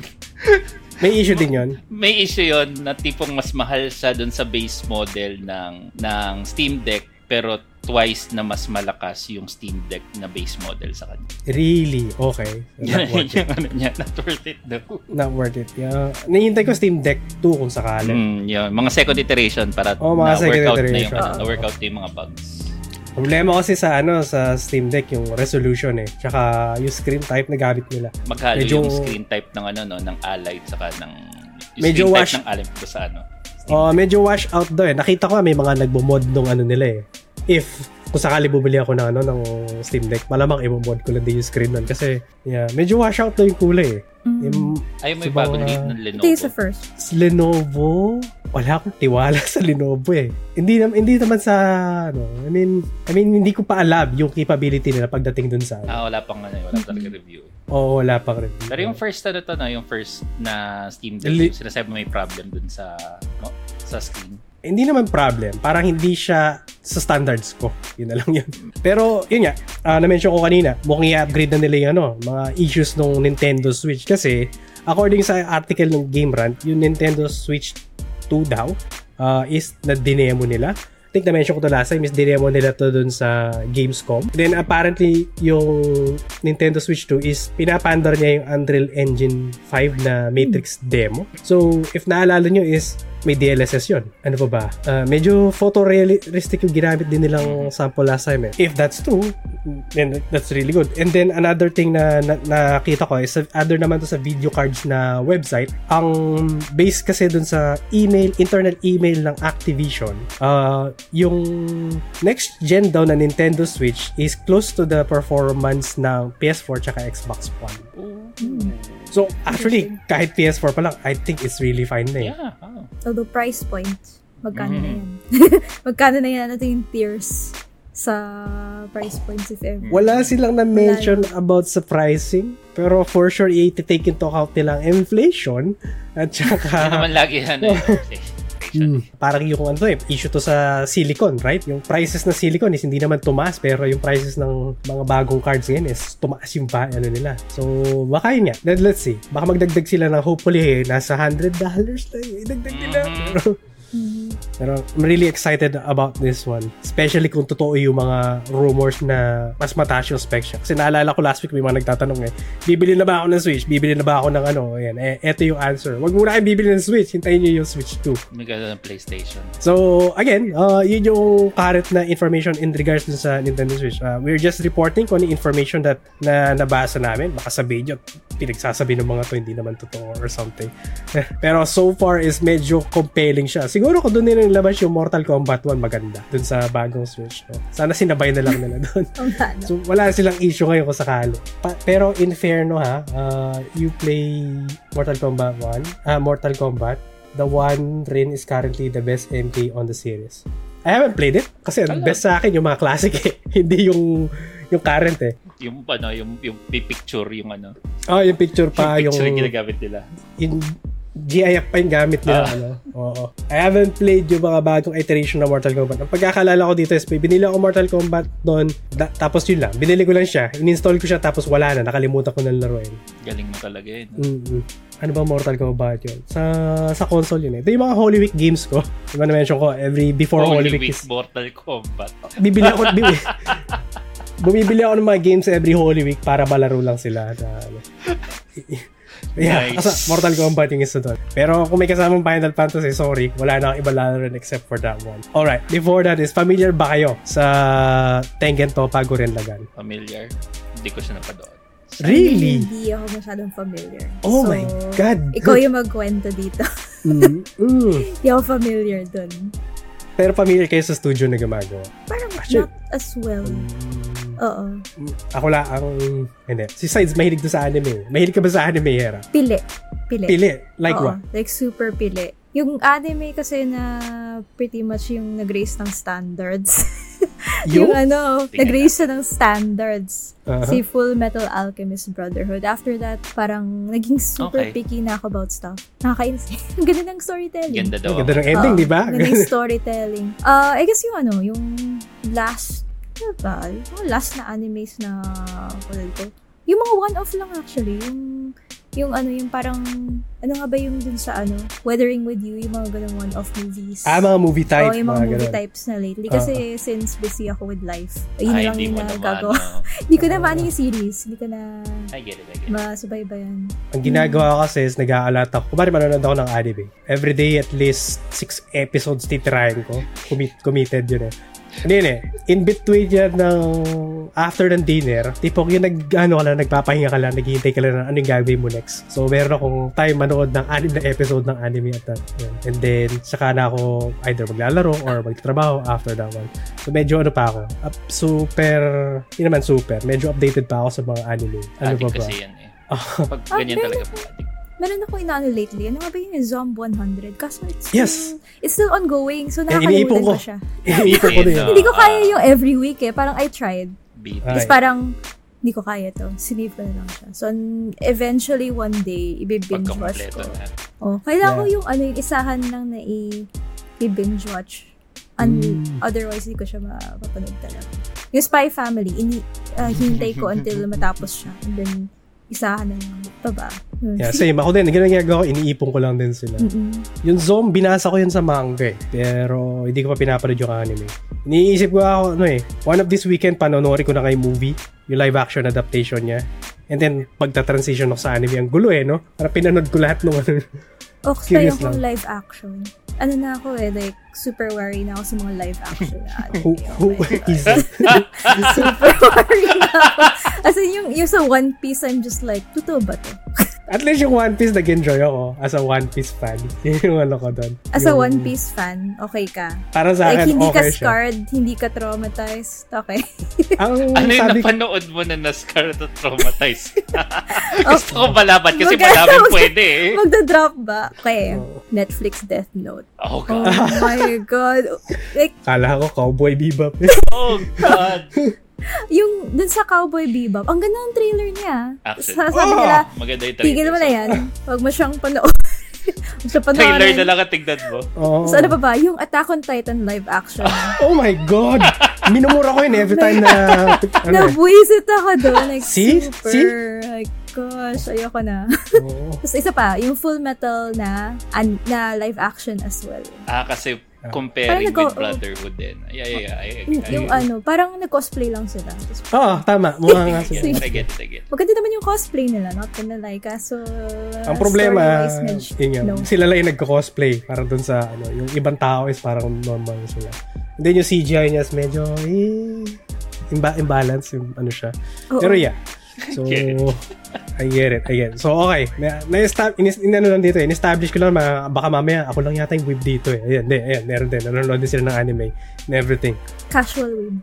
[1.03, 1.71] may issue din yon
[2.03, 6.83] May issue yon na tipong mas mahal siya doon sa base model ng ng Steam
[6.83, 11.27] Deck pero twice na mas malakas yung Steam Deck na base model sa kanya.
[11.47, 12.11] Really?
[12.13, 12.67] Okay.
[12.77, 13.47] Not Yan worth it.
[13.49, 14.83] ano niya, not worth it daw.
[15.09, 15.71] Not worth it.
[15.73, 16.11] Yeah.
[16.25, 18.11] Nahihintay ko Steam Deck 2 kung sakali.
[18.11, 18.69] Mm, yun.
[18.73, 22.45] Mga second iteration para Oh, mga na-workout na yung, ano, na-workout na yung mga bugs.
[23.13, 26.09] Problema kasi sa ano sa Steam Deck yung resolution eh.
[26.11, 26.41] Tsaka
[26.77, 28.13] yung screen type na gamit nila.
[28.27, 31.13] Maghalo Medyo- yung screen type ng ano no, ng Allied saka ng
[31.73, 33.21] yung Medyo screen wash- type ng Allied ko sa ano.
[33.67, 34.95] Oh, medyo wash out daw eh.
[34.95, 37.01] Nakita ko nga may mga nagbo-mod nung ano nila eh.
[37.49, 37.67] If
[38.07, 39.41] kung sakali bumili ako ng ano ng
[39.83, 43.35] Steam Deck, malamang i-mod ko lang din yung screen nun kasi yeah, medyo wash out
[43.35, 44.03] daw yung kulay eh.
[44.23, 44.41] Mm.
[44.45, 44.59] Yung
[44.99, 46.57] Ay, may Sa bagong mga- lead ng Ito yung sa Lenovo.
[46.57, 46.81] first.
[47.13, 47.91] Lenovo,
[48.53, 50.31] wala akong tiwala sa Lenovo eh.
[50.55, 51.55] Hindi naman hindi naman sa
[52.09, 52.71] ano, I mean,
[53.07, 55.83] I mean hindi ko pa alam yung capability nila pagdating dun sa.
[55.85, 57.46] Ah, wala pang ano, wala talaga review.
[57.67, 58.71] Oo, wala pang review.
[58.71, 62.07] Pero yung first ano to na, yung first na Steam Deck, Li- yung sinasabi may
[62.07, 62.95] problem dun sa
[63.43, 63.51] no,
[63.83, 64.39] sa screen.
[64.63, 65.55] hindi naman problem.
[65.63, 67.71] Parang hindi siya sa standards ko.
[67.99, 68.51] Yun na lang yun.
[68.83, 72.99] Pero, yun nga, ah, na-mention ko kanina, mukhang i-upgrade na nila yung ano, mga issues
[72.99, 74.03] ng Nintendo Switch.
[74.03, 74.51] Kasi,
[74.83, 77.79] according sa article ng Game Rant, yung Nintendo Switch
[78.27, 78.71] 2 daw
[79.19, 80.75] ah, is na dinemo nila.
[81.17, 84.29] Think na-mention ko to last time is dinemo nila to dun sa Gamescom.
[84.37, 85.81] Then apparently yung
[86.45, 91.25] Nintendo Switch 2 is pinapandar niya yung Unreal Engine 5 na Matrix demo.
[91.41, 94.05] So if naalala nyo is may DLSS yun.
[94.23, 94.65] Ano pa ba?
[94.87, 98.53] Uh, medyo photorealistic yung ginamit din nilang sample last time eh.
[98.57, 99.35] If that's true,
[99.93, 100.87] then that's really good.
[100.95, 102.39] And then another thing na, na
[102.79, 105.75] nakita ko is other naman to sa video cards na website.
[105.91, 106.47] Ang
[106.79, 111.43] base kasi dun sa email, internal email ng Activision, uh, yung
[112.23, 117.51] next gen daw na Nintendo Switch is close to the performance ng PS4 tsaka Xbox
[117.59, 117.77] One.
[119.17, 122.29] So, actually, kahit PS4 pa lang, I think it's really fine na eh.
[122.37, 122.53] Yeah.
[122.61, 122.85] Oh.
[123.09, 123.97] Although price point,
[124.45, 124.93] magkano na Mhm.
[124.93, 125.09] yan?
[125.89, 126.47] magkano na yan?
[126.53, 127.57] Ano yung tiers
[127.97, 128.13] sa
[128.93, 129.89] price points if ever?
[129.89, 135.73] Wala silang na-mention about sa pricing, pero for sure, i-take into account nilang inflation
[136.13, 137.73] at saka naman lagi ano
[138.77, 138.87] eh.
[138.87, 141.65] Mm, parang yung ano eh, issue to sa silicon, right?
[141.65, 145.67] Yung prices ng silicon is hindi naman tumaas pero yung prices ng mga bagong cards
[145.67, 147.35] ngayon is tumaas yung pa, ano nila.
[147.49, 147.63] So,
[148.07, 148.57] baka yun nga.
[148.63, 149.17] Let, let's see.
[149.33, 152.99] Baka magdagdag sila ng hopefully eh, nasa $100 lang yung idagdag nila.
[153.33, 153.75] Pero, Mhm.
[154.57, 156.65] pero I'm really excited about this one.
[156.81, 160.59] Especially kung totoo yung mga rumors na mas mataas yung specs siya.
[160.65, 162.33] Kasi naalala ko last week may mga nagtatanong eh,
[162.65, 163.65] bibili na ba ako ng Switch?
[163.69, 164.63] Bibili na ba ako ng ano?
[164.81, 166.01] Ayan, eh, eto yung answer.
[166.01, 167.13] Wag muna kayong bibili ng Switch.
[167.13, 168.37] Hintayin nyo yung Switch 2.
[168.37, 169.45] May gano'n ng PlayStation.
[169.61, 174.01] So, again, uh, yun yung current na information in regards dun sa Nintendo Switch.
[174.01, 177.37] Uh, we're just reporting kung ano yung information that na nabasa namin.
[177.37, 177.97] Baka sabihin nyo,
[178.37, 180.69] pinagsasabi ng mga to, hindi naman totoo or something.
[181.45, 183.69] Pero so far is medyo compelling siya.
[183.69, 186.21] Siguro kung doon nila labas yung Mortal Kombat 1, maganda.
[186.29, 187.47] Dun sa bagong Switch.
[187.51, 187.59] No?
[187.71, 188.89] Sana sinabay na lang nila ano.
[189.67, 191.39] So, wala silang issue ngayon kung sakali.
[191.63, 194.43] Pa- pero in fairno ha, uh, you play
[194.93, 196.99] Mortal Kombat 1, ah Mortal Kombat,
[197.37, 200.43] the one rin is currently the best MK on the series.
[200.87, 203.35] I haven't played it kasi ang best sa akin yung mga classic eh.
[203.59, 204.31] Hindi yung
[204.71, 205.35] yung current eh.
[205.63, 207.75] Yung ano, yung yung picture yung ano.
[208.07, 210.01] Oh, yung picture pa, yung yung, picture yung ginagamit nila.
[210.39, 210.63] yung
[211.25, 212.45] GIF pa yung gamit nila.
[212.45, 212.53] Ah.
[212.53, 212.69] Ano?
[212.93, 213.23] Oo.
[213.49, 216.05] I haven't played yung mga bagong iteration ng Mortal Kombat.
[216.05, 219.73] Ang pagkakalala ko dito is may binili ako Mortal Kombat doon, da- tapos yun lang.
[219.81, 221.89] Binili ko lang siya, in-install ko siya, tapos wala na.
[221.89, 222.93] Nakalimutan ko na laruin.
[223.25, 224.09] Galing mo talaga yun.
[224.13, 224.61] mm
[224.97, 226.21] Ano ba Mortal Kombat yun?
[226.29, 226.41] Sa
[226.93, 227.63] sa console yun eh.
[227.65, 228.85] Ito yung mga Holy Week games ko.
[229.13, 232.13] Diba na-mention ko, every before Holy, Holy Week Week is, Mortal Kombat.
[232.45, 233.17] bibili ako, bibili,
[234.45, 237.33] bumibili ako ng mga games every Holy Week para malaro lang sila.
[237.37, 237.79] Na, ano.
[239.37, 239.85] Yeah, Nice.
[239.85, 241.21] kasi Mortal Kombat yung isa doon.
[241.31, 244.81] Pero kung may kasamang Final Fantasy, sorry, wala na akong iba laro rin except for
[244.81, 245.21] that one.
[245.31, 247.45] Alright, before that is, familiar ba kayo sa
[248.37, 249.69] Tengen Toppa Gurren Lagann?
[249.73, 250.25] Familiar.
[250.75, 251.53] Hindi ko siya napadoon.
[251.99, 252.61] Really?
[252.61, 254.05] Hindi ako masyadong familiar.
[254.23, 254.65] Oh So, my
[254.97, 255.19] God.
[255.33, 256.65] Ikaw yung magkwento dito.
[257.05, 257.97] Mm, mm.
[258.17, 259.29] Hindi ako familiar dun.
[260.13, 261.85] Pero familiar kayo sa studio na gumagawa.
[262.09, 263.45] Parang Actually- not as well.
[263.45, 264.16] Mm.
[264.39, 264.65] Oo.
[265.33, 265.87] Ako lang ang...
[266.45, 266.65] Hindi.
[266.73, 268.07] Si Sides, mahilig to sa anime.
[268.09, 269.21] Mahilig ka ba sa anime, Hera?
[269.31, 269.59] Pili.
[270.07, 270.27] Pili.
[270.27, 270.51] Pili.
[270.77, 271.19] Like Oo, what?
[271.31, 272.33] Like super pili.
[272.57, 274.01] Yung anime kasi na
[274.57, 276.73] pretty much yung nag-raise ng standards.
[277.69, 277.93] yung Yung?
[277.93, 280.33] ano, Tingnan nag-raise siya ng standards.
[280.47, 280.65] Uh-huh.
[280.65, 282.65] Si Full Metal Alchemist Brotherhood.
[282.65, 284.73] After that, parang naging super Okay.
[284.73, 285.77] picky na ako about stuff.
[286.01, 286.49] Nakakainis.
[286.79, 287.77] Ang ganda ng storytelling.
[287.77, 288.15] Ganda daw.
[288.15, 289.03] Ang ganda ng ending, Oo, di ba?
[289.05, 290.27] Ganda ng storytelling.
[290.41, 291.61] Uh, I guess yung ano, yung
[292.33, 292.86] last,
[293.17, 293.55] ano ba?
[293.69, 295.21] Yung last na animes na,
[295.89, 296.29] kulay ko.
[296.67, 297.97] Yung mga one-off lang actually.
[298.03, 298.19] Yung,
[298.97, 299.77] yung ano, yung parang,
[300.41, 304.03] ano nga ba yung dun sa ano, Weathering With You, yung mga ganung one-off movies.
[304.03, 304.89] ah, mga movie type.
[304.91, 305.53] Oo, yung mga, movie ganun.
[305.53, 306.27] Types na lately.
[306.27, 309.55] Kasi since busy ako with life, ayun Ay, lang yung nagagawa.
[310.09, 311.17] Hindi ko na maano yung series.
[311.29, 311.61] Hindi ko na
[312.11, 312.73] I get it, I get it.
[312.73, 313.59] masubaybayan.
[313.95, 315.65] Ang ginagawa ko kasi is nag-aalat ako.
[315.71, 316.85] Kumari manonood ako ng anime.
[317.07, 320.03] Every day at least six episodes titirahin ko.
[320.27, 321.35] Commit, committed yun eh.
[321.83, 322.19] Hindi eh.
[322.47, 323.61] In between yan ng
[324.37, 327.93] after ng dinner, tipong yung nag, ano ka lang, nagpapahinga ka lang, naghihintay ka lang
[327.97, 329.09] ng ano yung gagawin mo next.
[329.09, 332.21] So, meron akong time manood ng anim na episode ng anime at that.
[332.39, 332.53] Yun.
[332.69, 336.49] And then, saka na ako either maglalaro or magtatrabaho after that one.
[336.85, 337.61] So, medyo ano pa ako.
[337.83, 338.81] Up, super,
[339.35, 339.99] hindi naman super.
[340.05, 341.61] Medyo updated pa ako sa mga anime.
[341.81, 342.17] Ano ba ba?
[342.21, 342.69] kasi yan eh.
[343.33, 344.15] Pag ganyan talaga ako.
[344.15, 344.56] po addict.
[344.77, 345.89] Meron ako inaano lately.
[345.89, 347.35] Ano nga ba yung Zomb 100?
[347.35, 348.37] Kaso it's still, Yes.
[348.61, 349.49] it's still ongoing.
[349.49, 350.33] So, Eh, nakakalimutan ko.
[350.33, 350.57] ko siya.
[350.85, 351.41] Iniipon ko.
[351.43, 353.11] Ayun, Hindi ko ah, kaya yung every week eh.
[353.11, 353.89] Parang I tried.
[354.43, 355.17] Tapos parang,
[355.57, 356.29] hindi ko kaya to.
[356.37, 357.29] Sinave ko na lang siya.
[357.33, 360.45] So, n- eventually one day, ibibinge watch ko.
[360.45, 360.69] na.
[360.99, 361.75] Oh, kailangan ko Yeah.
[361.75, 363.49] yung ano, yung isahan lang na i-
[363.99, 364.93] i-binge watch.
[365.37, 366.01] And Mm.
[366.01, 367.89] otherwise, hindi ko siya mapapanood talaga.
[368.29, 369.41] Yung Spy Family, ini,
[369.75, 371.53] ah, hintay ko until matapos siya.
[371.63, 371.93] And then,
[372.49, 373.21] isahan na lang.
[373.43, 373.69] Pa ba?
[373.97, 374.17] Hmm.
[374.21, 374.61] Yeah, same.
[374.61, 376.61] Ako din, ginagawa ko, iniipon ko lang din sila.
[376.61, 376.93] Mm-mm.
[377.25, 378.97] Yung Zom, binasa ko yun sa manga eh.
[379.09, 381.07] Pero hindi ko pa pinapanood yung anime.
[381.49, 384.77] Iniisip ko ako, ano eh, one of this weekend, panonori ko na kay movie,
[385.09, 386.45] yung live action adaptation niya.
[386.87, 389.19] And then, pagta-transition ako sa anime, ang gulo eh, no?
[389.35, 390.63] Parang pinanood ko lahat ng ano.
[391.27, 391.99] Okay, yung lang.
[391.99, 392.87] live action.
[393.19, 396.63] ano na ako eh, like, super worry na ako sa mga live action na anime.
[396.63, 396.71] Who,
[397.03, 397.83] who Oh is it?
[398.79, 400.23] super worry na ako.
[400.67, 403.33] As in, yung, yung sa One Piece, I'm just like, totoo ba to?
[403.87, 406.59] At least yung One Piece nag-enjoy ako as a One Piece fan.
[406.83, 407.71] Yun yung ano ko doon.
[407.95, 409.79] As a Yung- One Piece fan, okay ka.
[409.95, 410.99] Para sa Like, akin, hindi ka okay siya.
[410.99, 413.23] scarred, hindi ka traumatized, okay.
[413.79, 416.99] Ang Ano yung sabi napanood mo na na-scar at traumatized?
[417.87, 420.07] Gusto ko malaman kasi Mag- malaman pwede eh.
[420.19, 421.03] Magda-drop ba?
[421.15, 421.55] Okay.
[421.55, 421.79] Oo.
[421.87, 423.07] Netflix Death Note.
[423.23, 423.71] Oh Oh God.
[424.03, 424.83] my God.
[425.31, 426.99] Like, kala ko Cowboy Bebop.
[427.31, 428.35] Oh God.
[429.09, 431.77] Yung dun sa Cowboy Bebop, ang ganda ng trailer niya.
[432.03, 432.35] Action.
[432.35, 432.79] Sa, sabi Oh!
[432.79, 433.67] nila, Maganda yung trailer.
[433.73, 434.29] tigil mo na yan.
[434.65, 435.13] Huwag mo siyang.
[435.19, 435.51] Huwag mo
[436.47, 436.63] siya Trailer
[437.03, 437.17] panoorin.
[437.17, 437.99] na lang ang tignan mo.
[438.15, 438.47] Oo.
[438.47, 438.93] So, ano pa ba?
[438.95, 440.63] Yung Attack on Titan live action.
[441.03, 441.83] Oh my God!
[442.29, 443.51] Minumura ko yun every time na...
[444.23, 444.33] ano eh.
[444.47, 445.63] Nabuisit ako doon.
[445.69, 446.23] Like, See?
[446.23, 446.47] super.
[446.49, 446.67] See?
[447.03, 448.71] Like, gosh, ayoko na.
[448.97, 449.35] Oo.
[449.35, 453.23] Tapos isa pa, yung Full Metal na, an, na live action as well.
[453.45, 455.97] Ah, kasi comparing nag- with Brotherhood din.
[456.09, 456.57] Yeah, yeah, yeah.
[456.57, 458.91] I, I, Yung, I, yung ano, parang nag-cosplay lang sila.
[459.31, 459.95] Oo, tama.
[459.97, 460.79] Mukha nga sila.
[460.79, 461.49] I get it, I get it.
[461.49, 463.39] maganda naman yung cosplay nila, not gonna lie.
[463.39, 463.81] Kaso,
[464.43, 465.29] Ang problema,
[465.77, 466.19] yun nga, no.
[466.21, 467.43] sila lang yung nagko-cosplay.
[467.43, 470.31] Parang dun sa, ano, yung ibang tao is parang normal sila.
[470.77, 472.85] And then yung CGI niya is medyo, eh,
[473.49, 474.91] imba- imbalance yung ano siya.
[475.31, 475.39] Oo.
[475.39, 475.77] Pero yeah.
[476.37, 476.45] So.
[477.57, 478.41] I get it, I get it.
[478.41, 478.85] So, okay.
[479.01, 479.37] Na, na
[479.81, 480.69] inis, inano lang dito eh.
[480.69, 483.41] In-establish ko lang, mga, baka mamaya, ako lang yata yung whip dito eh.
[483.41, 484.45] Ayan, di, ayan, meron din.
[484.45, 485.47] Nanonood din sila ng anime
[485.89, 486.37] and everything.
[486.69, 487.41] Casual win.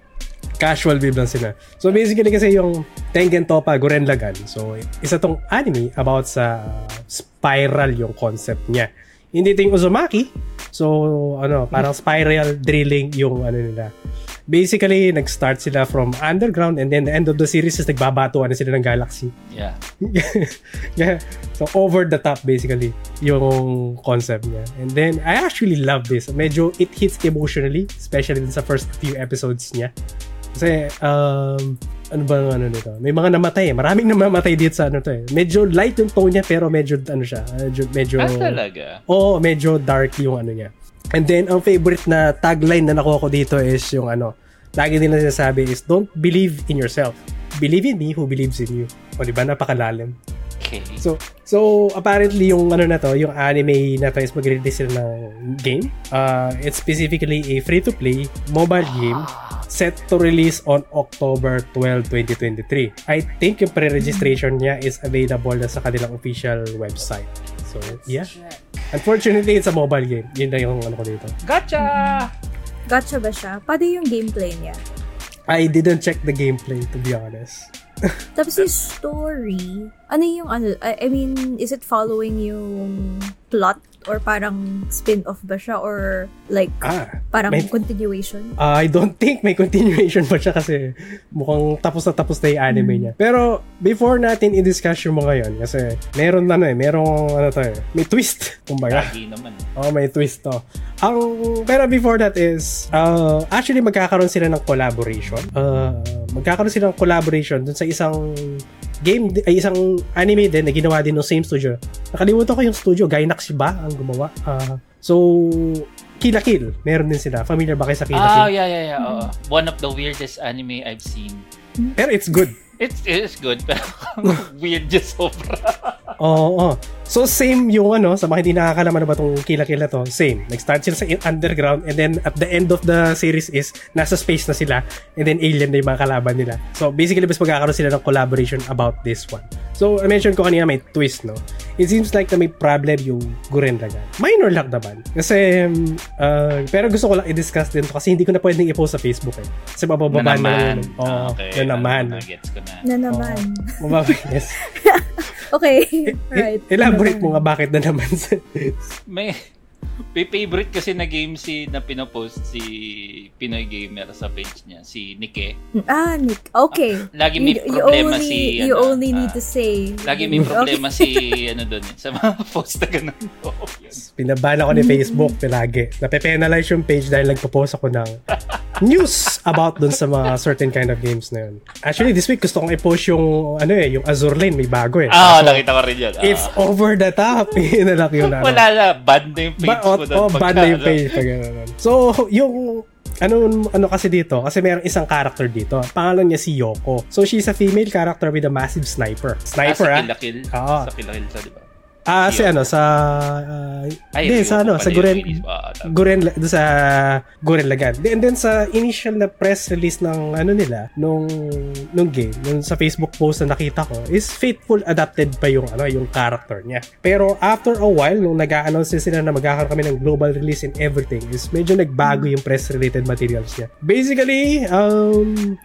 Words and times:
Casual 0.62 1.02
wave 1.02 1.18
lang 1.18 1.26
sila. 1.26 1.58
So, 1.82 1.90
basically 1.90 2.30
kasi 2.30 2.54
yung 2.54 2.86
Tengen 3.10 3.50
Toppa 3.50 3.74
Guren 3.82 4.06
Lagann. 4.06 4.38
So, 4.46 4.78
isa 5.02 5.18
tong 5.18 5.42
anime 5.50 5.90
about 5.98 6.30
sa 6.30 6.62
spiral 7.10 7.98
yung 7.98 8.14
concept 8.14 8.70
niya. 8.70 8.94
Hindi 9.34 9.58
ito 9.58 9.66
yung 9.66 9.74
Uzumaki. 9.74 10.30
So, 10.70 10.86
ano, 11.42 11.66
parang 11.66 11.98
spiral 11.98 12.62
drilling 12.62 13.18
yung 13.18 13.42
ano 13.42 13.58
nila. 13.58 13.90
Basically, 14.44 15.08
nag-start 15.16 15.64
sila 15.64 15.88
from 15.88 16.12
underground 16.20 16.76
and 16.76 16.92
then 16.92 17.08
the 17.08 17.14
end 17.16 17.32
of 17.32 17.40
the 17.40 17.48
series 17.48 17.80
is 17.80 17.88
nagbabatuan 17.88 18.52
na 18.52 18.56
sila 18.60 18.76
ng 18.76 18.84
galaxy. 18.84 19.32
Yeah. 19.56 19.72
yeah. 21.00 21.24
So, 21.56 21.64
over 21.72 22.04
the 22.04 22.20
top 22.20 22.44
basically 22.44 22.92
yung 23.24 23.96
concept 24.04 24.44
niya. 24.52 24.68
And 24.84 24.92
then, 24.92 25.24
I 25.24 25.40
actually 25.40 25.80
love 25.80 26.12
this. 26.12 26.28
Medyo 26.28 26.76
it 26.76 26.92
hits 26.92 27.24
emotionally, 27.24 27.88
especially 27.88 28.44
sa 28.52 28.60
first 28.60 28.92
few 29.00 29.16
episodes 29.16 29.72
niya. 29.72 29.96
Kasi, 30.54 30.92
um, 31.00 31.80
ano 32.14 32.24
ba 32.28 32.36
ang 32.38 32.62
ano 32.62 32.66
nito? 32.70 32.94
May 33.00 33.10
mga 33.10 33.40
namatay 33.40 33.72
eh. 33.72 33.76
Maraming 33.76 34.06
namamatay 34.14 34.54
dito 34.60 34.76
sa 34.76 34.92
ano 34.92 35.00
to 35.00 35.10
eh. 35.10 35.24
Medyo 35.32 35.72
light 35.72 35.98
yung 35.98 36.12
tone 36.12 36.36
niya, 36.36 36.44
pero 36.44 36.68
medyo, 36.68 37.00
ano 37.10 37.24
siya, 37.24 37.42
medyo, 37.64 37.88
medyo, 37.96 38.18
Ah, 38.22 38.28
talaga? 38.28 39.02
Oo, 39.08 39.40
medyo 39.40 39.80
dark 39.80 40.20
yung 40.20 40.38
ano 40.44 40.52
niya. 40.52 40.70
And 41.12 41.28
then, 41.28 41.52
ang 41.52 41.60
favorite 41.60 42.08
na 42.08 42.32
tagline 42.32 42.88
na 42.88 42.96
nakuha 42.96 43.20
ko 43.20 43.28
dito 43.28 43.60
is 43.60 43.84
yung 43.92 44.08
ano, 44.08 44.34
lagi 44.74 44.98
nila 44.98 45.20
sinasabi 45.20 45.68
is, 45.68 45.84
don't 45.84 46.10
believe 46.18 46.63
in 46.72 46.80
yourself. 46.80 47.13
Believe 47.60 47.86
in 47.86 48.00
me 48.00 48.16
who 48.16 48.26
believes 48.26 48.63
in 48.63 48.72
you. 48.72 48.88
O, 49.20 49.28
di 49.28 49.36
ba? 49.36 49.46
Napakalalim. 49.46 50.18
Okay. 50.63 50.82
So, 50.98 51.20
so 51.46 51.92
apparently 51.94 52.50
yung 52.50 52.74
ano 52.74 52.89
na 52.89 52.98
to, 52.98 53.13
yung 53.13 53.36
anime 53.36 54.02
na 54.02 54.10
to 54.10 54.24
is 54.24 54.34
mag-release 54.34 54.82
sila 54.82 55.06
ng 55.06 55.60
game. 55.62 55.92
Uh, 56.10 56.50
it's 56.63 56.82
specifically 56.82 57.46
a 57.54 57.62
free-to-play 57.62 58.26
mobile 58.50 58.88
game 58.98 59.22
set 59.70 59.98
to 60.06 60.22
release 60.22 60.62
on 60.70 60.86
October 60.94 61.62
12, 61.74 62.10
2023. 62.10 63.10
I 63.10 63.22
think 63.42 63.62
yung 63.66 63.74
pre-registration 63.74 64.62
niya 64.62 64.82
is 64.82 65.02
available 65.02 65.58
na 65.58 65.66
sa 65.66 65.82
kanilang 65.82 66.13
official 66.13 66.62
website. 66.78 67.26
So, 67.74 67.82
yeah. 68.06 68.30
Unfortunately, 68.94 69.58
it's 69.58 69.66
a 69.66 69.74
mobile 69.74 70.06
game. 70.06 70.30
Yun 70.38 70.50
na 70.54 70.60
yung 70.62 70.78
ano 70.86 70.94
ko 70.94 71.02
dito. 71.02 71.26
Gotcha! 71.50 71.82
Gotcha 72.86 73.18
ba 73.18 73.34
siya? 73.34 73.58
Paano 73.66 73.82
yung 73.90 74.06
gameplay 74.06 74.54
niya? 74.62 74.78
I 75.50 75.66
didn't 75.66 76.06
check 76.06 76.22
the 76.22 76.32
gameplay, 76.32 76.86
to 76.94 76.98
be 77.02 77.18
honest. 77.18 77.68
Tapos 78.38 78.56
yung 78.62 78.70
story, 78.70 79.90
ano 80.08 80.24
yung 80.24 80.50
ano, 80.52 80.78
I, 80.86 81.04
I 81.04 81.08
mean, 81.10 81.58
is 81.58 81.74
it 81.74 81.82
following 81.82 82.38
yung 82.38 83.18
plot 83.50 83.82
or 84.06 84.18
parang 84.18 84.84
spin-off 84.88 85.39
ba 85.42 85.56
siya 85.56 85.78
or 85.78 86.28
like 86.48 86.72
Ah, 86.80 87.24
parang 87.30 87.52
may- 87.52 87.66
continuation? 87.66 88.56
Uh, 88.56 88.76
I 88.76 88.88
don't 88.88 89.16
think 89.16 89.42
may 89.42 89.54
continuation 89.54 90.24
pa 90.26 90.38
siya 90.38 90.52
kasi 90.52 90.92
mukhang 91.30 91.80
tapos 91.80 92.04
na 92.04 92.13
tapos 92.13 92.38
na 92.39 92.50
yung 92.50 92.63
anime 92.63 92.94
niya. 93.00 93.13
Pero 93.16 93.62
before 93.80 94.18
natin 94.18 94.54
i-discuss 94.54 95.04
yung 95.04 95.18
mga 95.18 95.34
yon 95.42 95.54
kasi 95.60 95.96
meron 96.13 96.46
na 96.46 96.56
ano 96.56 96.66
eh, 96.68 96.76
merong 96.76 97.34
ano 97.34 97.48
to 97.50 97.62
eh, 97.62 97.74
may 97.92 98.04
twist, 98.04 98.60
kumbaga. 98.63 99.08
Lagi 99.08 99.28
naman. 99.28 99.52
Oh, 99.74 99.89
may 99.89 100.08
twist 100.08 100.44
to. 100.44 100.56
Ang 101.02 101.18
pero 101.63 101.84
before 101.86 102.16
that 102.16 102.36
is 102.36 102.88
uh, 102.89 103.44
actually 103.50 103.82
magkakaroon 103.82 104.30
sila 104.30 104.48
ng 104.48 104.63
collaboration. 104.63 105.42
Uh, 105.52 106.00
magkakaroon 106.32 106.72
sila 106.72 106.92
ng 106.92 106.98
collaboration 106.98 107.60
dun 107.62 107.76
sa 107.76 107.84
isang 107.84 108.32
game 109.04 109.30
ay 109.44 109.60
isang 109.60 109.76
anime 110.16 110.48
din 110.48 110.63
na 110.63 110.72
ginawa 110.72 111.04
din 111.04 111.13
ng 111.13 111.22
same 111.22 111.44
studio. 111.44 111.76
Nakalimutan 112.10 112.56
ko 112.56 112.62
yung 112.63 112.74
studio, 112.74 113.04
Gainax 113.06 113.52
ba 113.54 113.76
ang 113.78 113.94
gumawa? 113.94 114.32
Uh, 114.48 114.80
so 114.98 115.13
Kill 116.18 116.32
la 116.32 116.39
Kill, 116.39 116.72
meron 116.82 117.12
din 117.12 117.20
sila. 117.20 117.44
Familiar 117.44 117.76
ba 117.76 117.84
kayo 117.84 118.00
sa 118.00 118.08
Kill 118.08 118.16
la 118.16 118.24
Ah, 118.24 118.48
Kill? 118.48 118.56
yeah, 118.56 118.68
yeah, 118.68 118.84
yeah. 118.96 119.00
oo. 119.04 119.28
One 119.52 119.68
of 119.68 119.76
the 119.78 119.92
weirdest 119.92 120.39
anime 120.39 120.80
I've 120.82 121.04
seen. 121.04 121.36
Pero 122.00 122.16
it's 122.16 122.32
good. 122.32 122.48
It's, 122.82 123.06
it's 123.06 123.38
good, 123.38 123.62
pero 123.66 123.86
weird 124.62 124.90
just 124.90 125.14
sobra. 125.14 125.54
Oo, 126.18 126.48
oo. 126.58 126.70
So 127.04 127.30
same 127.30 127.70
yung 127.70 128.02
ano, 128.02 128.18
sa 128.18 128.26
mga 128.26 128.40
hindi 128.42 128.54
nakakalaman 128.58 129.06
na 129.06 129.08
ba 129.08 129.16
itong 129.18 129.38
Kill 129.46 129.60
la 129.62 129.68
Kill 129.68 129.82
na 129.82 129.92
to, 129.92 130.02
same. 130.10 130.48
Nag-start 130.50 130.82
sila 130.82 130.98
sa 130.98 131.06
underground 131.30 131.86
and 131.86 131.96
then 132.00 132.18
at 132.26 132.34
the 132.40 132.50
end 132.50 132.74
of 132.74 132.82
the 132.88 133.14
series 133.14 133.54
is 133.54 133.76
nasa 133.94 134.18
space 134.18 134.50
na 134.50 134.56
sila 134.58 134.82
and 135.20 135.30
then 135.30 135.38
alien 135.44 135.70
na 135.70 135.84
yung 135.84 135.90
mga 135.94 136.02
kalaban 136.02 136.36
nila. 136.40 136.58
So 136.74 136.90
basically, 136.90 137.30
mas 137.30 137.38
magkakaroon 137.38 137.78
sila 137.78 137.94
ng 137.94 138.02
collaboration 138.02 138.62
about 138.72 139.04
this 139.06 139.30
one. 139.30 139.46
So 139.74 139.98
I 140.00 140.08
mentioned 140.08 140.38
ko 140.38 140.46
kanina 140.46 140.70
may 140.70 140.80
twist, 140.94 141.26
no? 141.26 141.34
It 141.82 141.90
seems 141.90 142.14
like 142.14 142.30
na 142.30 142.38
may 142.38 142.48
problem 142.48 143.02
yung 143.02 143.22
Guren 143.50 143.82
Lagann. 143.82 144.06
Minor 144.22 144.54
lang 144.54 144.70
naman. 144.70 145.02
Kasi, 145.18 145.66
um, 145.66 145.98
uh, 146.22 146.62
pero 146.70 146.86
gusto 146.88 147.10
ko 147.10 147.18
lang 147.18 147.26
i-discuss 147.26 147.74
din 147.74 147.82
to 147.82 147.94
kasi 147.98 148.14
hindi 148.14 148.24
ko 148.24 148.32
na 148.32 148.38
pwedeng 148.38 148.70
i-post 148.70 148.94
sa 148.94 149.02
Facebook 149.02 149.34
eh. 149.42 149.48
Kasi 149.74 149.90
mabababa 149.90 150.22
na 150.22 150.38
na, 150.38 150.38
naman. 150.38 150.76
Ah, 151.02 151.34
okay. 151.34 151.50
na 151.58 151.74
naman. 151.74 152.04
Gets 152.22 152.54
ko 152.54 152.62
na. 152.62 152.74
Na 152.86 152.96
naman. 153.10 153.38
Mababa, 153.82 154.14
yes. 154.30 154.54
Okay. 155.54 155.86
I- 155.86 156.18
right. 156.34 156.62
elaborate 156.66 157.22
Na 157.22 157.24
mo 157.24 157.28
nga 157.38 157.44
bakit 157.46 157.70
na 157.70 157.78
naman. 157.78 158.10
May, 159.06 159.38
may 160.14 160.26
favorite 160.26 160.70
kasi 160.70 160.94
na 160.94 161.06
game 161.06 161.34
si 161.34 161.66
na 161.70 161.82
pinopost 161.82 162.42
si 162.46 162.62
Pinoy 163.38 163.66
Gamer 163.66 164.14
sa 164.14 164.30
page 164.30 164.66
niya, 164.70 164.86
si 164.86 165.18
Nike. 165.18 165.58
Ah, 165.90 166.16
Nick. 166.16 166.50
Okay. 166.54 166.98
Lagi 167.14 167.38
may 167.42 167.58
You, 167.58 167.66
you 167.66 167.82
problema 167.82 168.14
only, 168.16 168.30
si 168.30 168.40
you 168.62 168.76
ano, 168.78 168.86
only 168.94 169.10
need 169.14 169.32
ah, 169.32 169.38
to 169.38 169.42
say. 169.42 169.74
Lagi 170.06 170.24
may 170.30 170.42
problema 170.42 170.88
si 170.94 171.08
ano 171.52 171.64
doon 171.66 171.84
eh, 171.84 171.96
sa 171.98 172.10
mga 172.14 172.30
post 172.54 172.76
na 172.82 172.88
ganun. 172.90 173.20
Oo, 173.46 173.66
yun. 173.82 173.96
Pinaban 174.14 174.62
ako 174.62 174.72
ni 174.78 174.84
Facebook 174.86 175.34
palagi. 175.38 175.84
Nape-penalize 175.98 176.68
yung 176.74 176.84
page 176.86 177.10
dahil 177.10 177.30
nagpo-post 177.34 177.78
ako 177.78 177.90
ng 177.90 178.10
news 178.82 179.40
about 179.46 179.78
dun 179.78 179.94
sa 179.94 180.10
mga 180.10 180.34
certain 180.40 180.72
kind 180.74 180.90
of 180.90 180.98
games 181.00 181.30
na 181.30 181.48
yun. 181.48 181.62
Actually, 181.86 182.16
this 182.16 182.26
week 182.26 182.42
gusto 182.42 182.64
kong 182.64 182.74
i-post 182.74 183.12
yung 183.12 183.58
ano 183.60 183.74
eh, 183.76 183.94
yung 183.94 184.04
Azure 184.08 184.36
Lane, 184.36 184.56
may 184.58 184.70
bago 184.70 185.04
eh. 185.04 185.10
Ah, 185.12 185.40
Kaso, 185.44 185.52
nakita 185.52 185.72
ko 185.72 185.82
rin 185.86 185.98
yun. 186.00 186.14
Ah. 186.16 186.24
It's 186.24 186.46
over 186.58 186.92
the 186.96 187.12
top. 187.14 187.54
Yun 187.76 187.90
lang 187.94 188.12
yun. 188.12 188.32
ano. 188.32 188.46
Wala 188.46 188.64
na, 188.72 188.86
banned 188.98 189.34
na 189.36 189.42
yung 189.52 189.58
page 189.60 189.70
Ba- 189.70 189.83
ko 189.83 189.83
oh, 189.84 189.96
oh, 190.00 190.28
ban 190.32 190.56
na 190.56 190.63
yung 190.65 190.80
Pagka- 190.80 190.88
page. 190.88 191.72
So, 191.78 191.91
yung 192.32 192.84
ano 193.22 193.36
ano 193.69 193.86
kasi 193.88 194.10
dito 194.10 194.41
kasi 194.41 194.58
merong 194.58 194.82
isang 194.82 195.06
character 195.06 195.46
dito 195.46 195.78
pangalan 195.93 196.34
niya 196.34 196.39
si 196.41 196.58
Yoko 196.58 197.06
so 197.13 197.22
she's 197.22 197.46
a 197.46 197.54
female 197.54 197.86
character 197.88 198.34
with 198.34 198.41
a 198.41 198.50
massive 198.50 198.89
sniper 198.89 199.38
Ah, 199.38 199.46
sniper 199.46 199.86
sa 199.86 199.93
ah, 199.93 200.02
Kill 200.02 200.17
Kill. 200.17 200.38
Oo. 200.50 200.78
Sa 200.82 200.91
Kill 200.91 201.08
Kill 201.08 201.26
siya, 201.30 201.39
di 201.39 201.52
ba? 201.54 201.62
Ah, 202.04 202.28
si 202.28 202.44
Yun. 202.44 202.52
ano, 202.56 202.62
sa... 202.68 202.80
ah, 203.44 203.88
Ay, 204.16 204.28
hindi, 204.28 204.44
sa 204.44 204.63
ano, 204.63 204.76
sa 204.76 204.92
Guren... 204.92 205.18
Ah. 205.48 205.72
Guren, 205.88 206.20
sa 206.44 206.62
Guren 207.39 207.68
Lagan. 207.72 207.96
And 208.04 208.20
then 208.20 208.36
sa 208.36 208.68
initial 208.72 209.16
na 209.16 209.32
press 209.32 209.72
release 209.72 210.04
ng 210.04 210.36
ano 210.36 210.52
nila, 210.52 210.92
nung, 211.00 211.28
nung 211.96 212.10
game, 212.12 212.36
nung 212.44 212.60
sa 212.60 212.76
Facebook 212.76 213.16
post 213.16 213.44
na 213.44 213.56
nakita 213.56 213.88
ko, 213.88 213.96
is 214.12 214.28
Faithful 214.28 214.84
adapted 214.84 215.32
pa 215.39 215.48
yung 215.48 215.68
ano, 215.72 215.88
yung 215.88 216.08
character 216.12 216.60
niya. 216.63 216.84
Pero 217.00 217.39
after 217.39 217.80
a 217.80 217.88
while, 217.88 218.20
nung 218.20 218.36
nag-a-announce 218.36 219.00
sila 219.00 219.24
na 219.24 219.32
magkakaroon 219.32 219.72
kami 219.72 219.84
ng 219.88 219.98
global 220.04 220.32
release 220.36 220.68
and 220.68 220.76
everything, 220.84 221.24
is 221.32 221.48
medyo 221.56 221.80
nagbago 221.80 222.28
yung 222.28 222.44
press-related 222.44 223.08
materials 223.08 223.56
niya. 223.56 223.72
Basically, 223.80 224.68
um, 224.68 225.56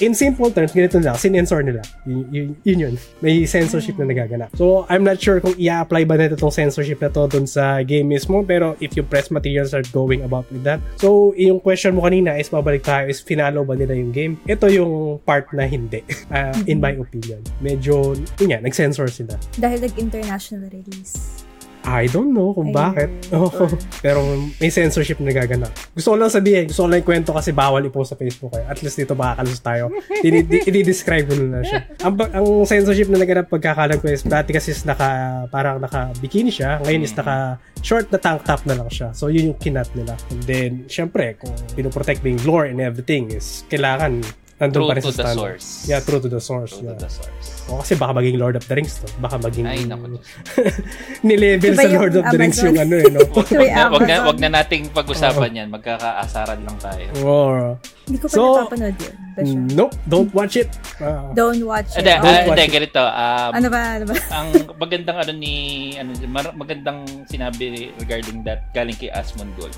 in 0.00 0.12
simple 0.12 0.50
terms, 0.52 0.76
ganito 0.76 1.00
na 1.00 1.12
lang, 1.12 1.16
sinensor 1.16 1.64
nila. 1.64 1.80
Y- 2.04 2.28
y- 2.28 2.54
yun 2.68 2.78
yun. 2.78 2.94
May 3.24 3.48
censorship 3.48 3.96
na 3.96 4.04
nagaganap. 4.04 4.52
So, 4.56 4.84
I'm 4.92 5.04
not 5.04 5.20
sure 5.20 5.40
kung 5.40 5.56
i-apply 5.56 6.04
ba 6.04 6.20
nito 6.20 6.36
itong 6.36 6.52
censorship 6.52 7.00
na 7.00 7.08
to 7.08 7.24
dun 7.28 7.48
sa 7.48 7.80
game 7.80 8.12
mismo, 8.12 8.44
pero 8.44 8.76
if 8.80 8.92
yung 8.92 9.08
press 9.08 9.32
materials 9.32 9.72
are 9.72 9.84
going 9.96 10.20
about 10.20 10.44
with 10.52 10.64
that. 10.68 10.84
So, 11.00 11.32
yung 11.36 11.60
question 11.60 11.96
mo 11.96 12.04
kanina 12.04 12.36
is 12.36 12.52
babalik 12.52 12.84
tayo, 12.84 13.08
is 13.08 13.24
finalo 13.24 13.64
ba 13.64 13.72
nila 13.72 13.96
yung 13.96 14.12
game? 14.12 14.36
Ito 14.44 14.68
yung 14.68 15.24
part 15.24 15.48
na 15.56 15.64
hindi, 15.64 16.04
uh, 16.28 16.52
in 16.70 16.80
my 16.80 16.92
opinion. 17.00 17.40
Medyo, 17.64 18.12
yun 18.36 18.48
nga, 18.52 18.60
nag-censor 18.60 19.08
sila. 19.08 19.40
Dahil 19.56 19.80
nag-international 19.80 20.68
release. 20.68 21.45
I 21.86 22.10
don't 22.10 22.34
know 22.34 22.50
kung 22.50 22.70
Ayun. 22.70 22.76
bakit. 22.76 23.08
Oh, 23.36 23.46
Or- 23.46 23.78
pero 24.00 24.22
may 24.58 24.70
censorship 24.70 25.18
na 25.18 25.30
nagaganap. 25.30 25.70
Gusto 25.92 26.14
ko 26.14 26.16
lang 26.16 26.30
sabihin, 26.30 26.66
gusto 26.66 26.82
ko 26.82 26.88
lang 26.88 27.00
ikwento 27.00 27.30
kasi 27.30 27.50
bawal 27.50 27.82
i-post 27.82 28.14
sa 28.14 28.18
Facebook 28.18 28.54
eh. 28.54 28.66
At 28.66 28.82
least 28.82 28.96
dito 28.96 29.14
makakalos 29.14 29.58
tayo. 29.60 29.90
Dini- 30.24 30.42
di- 30.42 30.62
I-describe 30.66 31.26
ko 31.26 31.34
na 31.38 31.62
siya. 31.62 31.86
Ang, 32.02 32.14
ang 32.22 32.46
censorship 32.64 33.06
na 33.06 33.18
naganap 33.18 33.46
pagkakalam 33.46 33.98
ko 33.98 34.06
is 34.06 34.22
dati 34.22 34.50
kasi 34.50 34.74
is 34.74 34.82
naka, 34.82 35.06
parang 35.48 35.78
naka-bikini 35.78 36.50
siya. 36.50 36.82
Ngayon 36.82 37.02
is 37.02 37.14
naka 37.14 37.58
short 37.82 38.10
na 38.10 38.18
tank 38.18 38.42
top 38.42 38.62
na 38.66 38.74
lang 38.74 38.90
siya. 38.90 39.14
So 39.14 39.30
yun 39.30 39.54
yung 39.54 39.58
kinat 39.58 39.90
nila. 39.94 40.14
And 40.30 40.42
then, 40.42 40.70
syempre, 40.86 41.38
kung 41.38 41.54
pinoprotect 41.74 42.22
mo 42.22 42.34
yung 42.34 42.42
lore 42.42 42.66
and 42.66 42.82
everything 42.82 43.30
is 43.30 43.62
kailangan 43.66 44.22
nandun 44.56 44.72
True 44.74 44.88
pa 44.88 44.94
rin 44.94 45.02
to 45.02 45.08
sa 45.08 45.12
the 45.12 45.24
standard. 45.26 45.60
source. 45.60 45.68
Yeah, 45.84 46.00
true 46.00 46.16
to 46.16 46.28
the 46.28 46.40
source. 46.40 46.72
True 46.72 46.88
yeah. 46.88 46.96
to 46.96 47.04
the 47.04 47.10
source. 47.10 47.46
O 47.66 47.80
kasi 47.80 47.92
baka 47.94 48.12
maging 48.14 48.36
Lord 48.36 48.56
of 48.56 48.64
the 48.64 48.72
Rings 48.72 48.96
to. 48.96 49.06
Baka 49.18 49.36
maging 49.38 49.66
Ay, 49.66 49.84
naku. 49.84 50.16
nilevel 51.26 51.74
sa 51.74 51.88
Lord 51.90 52.14
of 52.14 52.24
the 52.24 52.38
Rings 52.38 52.58
yung 52.58 52.78
ano 52.78 52.94
eh, 52.94 53.08
no? 53.10 53.20
Wag, 53.36 53.48
na, 53.50 53.60
wag, 53.60 53.68
na, 53.68 53.84
Amazon. 53.84 54.24
wag 54.24 54.38
na 54.38 54.48
nating 54.56 54.84
pag-usapan 54.90 55.50
yan. 55.54 55.68
Magkakaasaran 55.68 56.60
lang 56.62 56.76
tayo. 56.78 57.04
Or, 57.20 57.76
Hindi 58.06 58.18
ko 58.18 58.26
pa 58.26 58.32
So, 58.32 58.42
napapanood 58.56 58.96
yun. 58.96 59.14
Basya. 59.36 59.58
nope, 59.76 59.94
don't 60.08 60.32
watch 60.32 60.56
it. 60.56 60.70
Ah, 60.96 61.28
Don't 61.34 61.60
watch 61.60 61.92
it. 61.92 62.00
Hindi, 62.00 62.12
Oh, 62.14 62.16
ah, 62.16 62.24
watch 62.24 62.48
hindi, 62.48 62.64
it. 62.64 62.72
ganito. 62.72 63.02
Um, 63.04 63.50
ano 63.52 63.68
ba, 63.68 63.80
ano 64.00 64.04
ba? 64.06 64.14
ang 64.32 64.48
magandang 64.74 65.18
ano 65.20 65.32
ni 65.34 65.54
ano 65.94 66.10
mar- 66.24 66.56
magandang 66.56 66.98
sinabi 67.28 67.92
regarding 67.98 68.40
that 68.40 68.64
galing 68.72 68.96
kay 68.96 69.12
Asmongold. 69.12 69.76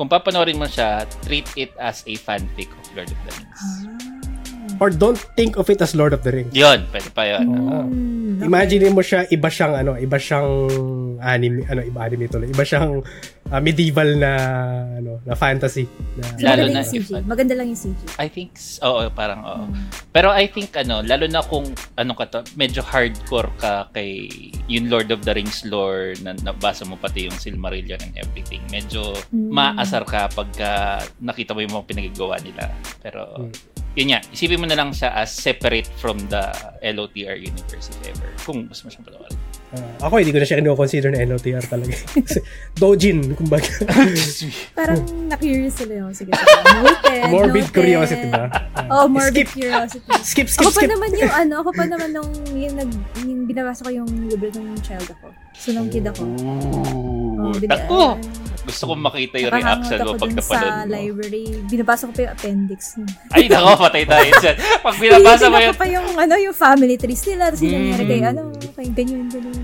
Kung 0.00 0.08
papanoorin 0.08 0.56
mo 0.56 0.64
siya, 0.64 1.04
treat 1.28 1.44
it 1.60 1.76
as 1.76 2.00
a 2.08 2.16
fanfic 2.16 2.72
of 2.72 2.88
Lord 2.96 3.12
of 3.12 3.20
the 3.20 3.32
Rings. 3.36 4.19
Or 4.80 4.88
don't 4.88 5.20
think 5.36 5.54
of 5.54 5.68
it 5.68 5.78
as 5.78 5.92
Lord 5.92 6.10
of 6.10 6.24
the 6.24 6.32
Rings. 6.32 6.50
Yun, 6.50 6.88
pwede 6.90 7.08
pa 7.12 7.22
yun. 7.22 7.44
Oo. 7.46 7.80
Hmm, 7.84 8.40
okay. 8.40 8.48
Imagine 8.48 8.88
mo 8.90 9.00
siya, 9.00 9.28
iba 9.28 9.46
siyang 9.46 9.76
ano, 9.76 9.92
iba 9.94 10.16
siyang 10.16 10.48
anime, 11.20 11.68
ano, 11.68 11.80
iba 11.82 12.00
anime 12.00 12.24
tuloy. 12.26 12.48
Iba 12.48 12.64
siyang 12.64 13.04
ah, 13.46 13.60
medieval 13.60 14.16
na 14.16 14.32
ano, 14.96 15.20
na 15.20 15.34
fantasy. 15.34 15.84
Na, 16.16 16.56
Lalo 16.56 16.64
Maganda 16.64 16.72
na 16.72 16.80
yung 16.80 16.88
CG. 16.88 17.08
Maganda 17.22 17.54
lang 17.54 17.66
yung 17.68 17.76
CG. 17.78 18.00
I 18.16 18.26
think, 18.26 18.56
s- 18.56 18.80
oo, 18.80 19.04
parang 19.10 19.40
oo. 19.42 19.64
Pero 20.08 20.32
I 20.32 20.46
think, 20.46 20.72
ano, 20.74 21.04
lalo 21.04 21.28
na 21.28 21.42
kung, 21.42 21.68
ano 21.94 22.12
ka 22.14 22.24
to, 22.26 22.40
medyo 22.54 22.80
hardcore 22.80 23.52
ka 23.56 23.92
kay 23.92 24.32
yung 24.66 24.88
Lord 24.88 25.10
of 25.10 25.20
the 25.20 25.34
Rings 25.34 25.66
lore 25.66 26.16
na 26.20 26.32
nabasa 26.32 26.82
mo 26.82 26.96
pati 26.96 27.28
yung 27.28 27.36
Silmarillion 27.36 28.00
and 28.00 28.16
everything. 28.16 28.64
Medyo 28.70 29.12
Mm. 29.28 29.50
maasar 29.52 30.02
ka 30.02 30.26
pagka 30.26 30.70
nakita 31.20 31.52
mo 31.52 31.60
yung 31.60 31.74
mga 31.74 31.86
pinagagawa 31.86 32.40
nila. 32.40 32.72
Pero, 32.98 33.20
Mm. 33.36 33.52
Yun 33.92 34.14
nga, 34.14 34.20
isipin 34.30 34.62
mo 34.62 34.66
na 34.70 34.78
lang 34.78 34.94
siya 34.94 35.10
as 35.12 35.34
separate 35.34 35.90
from 35.98 36.14
the 36.30 36.42
LOTR 36.80 37.34
universe 37.34 37.90
if 37.90 37.98
ever. 38.06 38.30
Kung 38.40 38.70
gusto 38.70 38.86
mo 38.86 38.90
siyang 38.90 39.06
panoorin. 39.06 39.38
ah, 39.70 40.06
ako, 40.06 40.18
hindi 40.18 40.30
ko 40.30 40.38
na 40.38 40.46
siya 40.46 40.62
consider 40.74 41.10
na 41.10 41.26
LOTR 41.26 41.64
talaga. 41.66 41.94
Dojin, 42.80 43.34
kumbaga. 43.34 43.66
Parang 44.78 44.98
na-curious 45.26 45.74
sila 45.74 46.06
yung 46.06 46.14
sige. 46.14 46.30
sige. 46.30 46.54
Noted, 46.82 47.22
Morbid 47.34 47.66
noted. 47.66 47.74
curiosity 47.74 48.26
ba? 48.30 48.46
Ah, 48.74 48.86
Oh, 48.90 49.06
morbid 49.06 49.46
skip, 49.50 49.58
curiosity. 49.58 50.06
skip, 50.22 50.48
skip, 50.48 50.66
Ako 50.66 50.70
pa 50.70 50.80
skip. 50.82 50.90
naman 50.90 51.10
yung 51.14 51.34
ano, 51.34 51.54
ako 51.62 51.70
pa 51.74 51.84
naman 51.86 52.10
nung 52.10 52.30
yung, 52.54 52.74
nag, 52.78 52.90
yung 53.22 53.40
binabasa 53.46 53.82
ko 53.82 53.90
yung 53.90 54.08
libro 54.26 54.50
ng 54.50 54.78
child 54.82 55.06
ako. 55.06 55.30
So, 55.60 55.70
nung 55.70 55.92
kid 55.92 56.08
ako. 56.08 56.24
Bin- 57.54 57.68
tako! 57.68 58.16
Gusto 58.60 58.92
kong 58.92 59.02
makita 59.02 59.40
yung 59.40 59.52
reaction 59.52 59.98
mo 59.98 60.12
pag 60.14 60.30
napanood 60.30 60.44
sa 60.68 60.84
mo. 60.84 60.92
library. 60.92 61.44
Binabasa 61.66 62.06
ko 62.06 62.12
pa 62.12 62.20
yung 62.22 62.32
appendix. 62.32 62.80
Ay, 63.28 63.48
nako, 63.48 63.72
patay 63.80 64.04
tayo 64.04 64.30
dyan. 64.44 64.56
Pag 64.78 64.96
binabasa 64.96 65.46
mo 65.48 65.58
yun. 65.58 65.74
pa 65.74 65.86
yung, 65.88 66.06
ano, 66.14 66.34
yung 66.38 66.52
family 66.54 66.94
trees 66.94 67.24
nila. 67.26 67.50
Tapos 67.50 67.60
yung 67.62 67.72
nangyari 67.74 68.04
kay, 68.06 68.20
Mm. 68.20 68.30
ano, 68.30 68.40
kay 68.70 68.88
ganyan, 68.90 69.26
ganyan. 69.26 69.56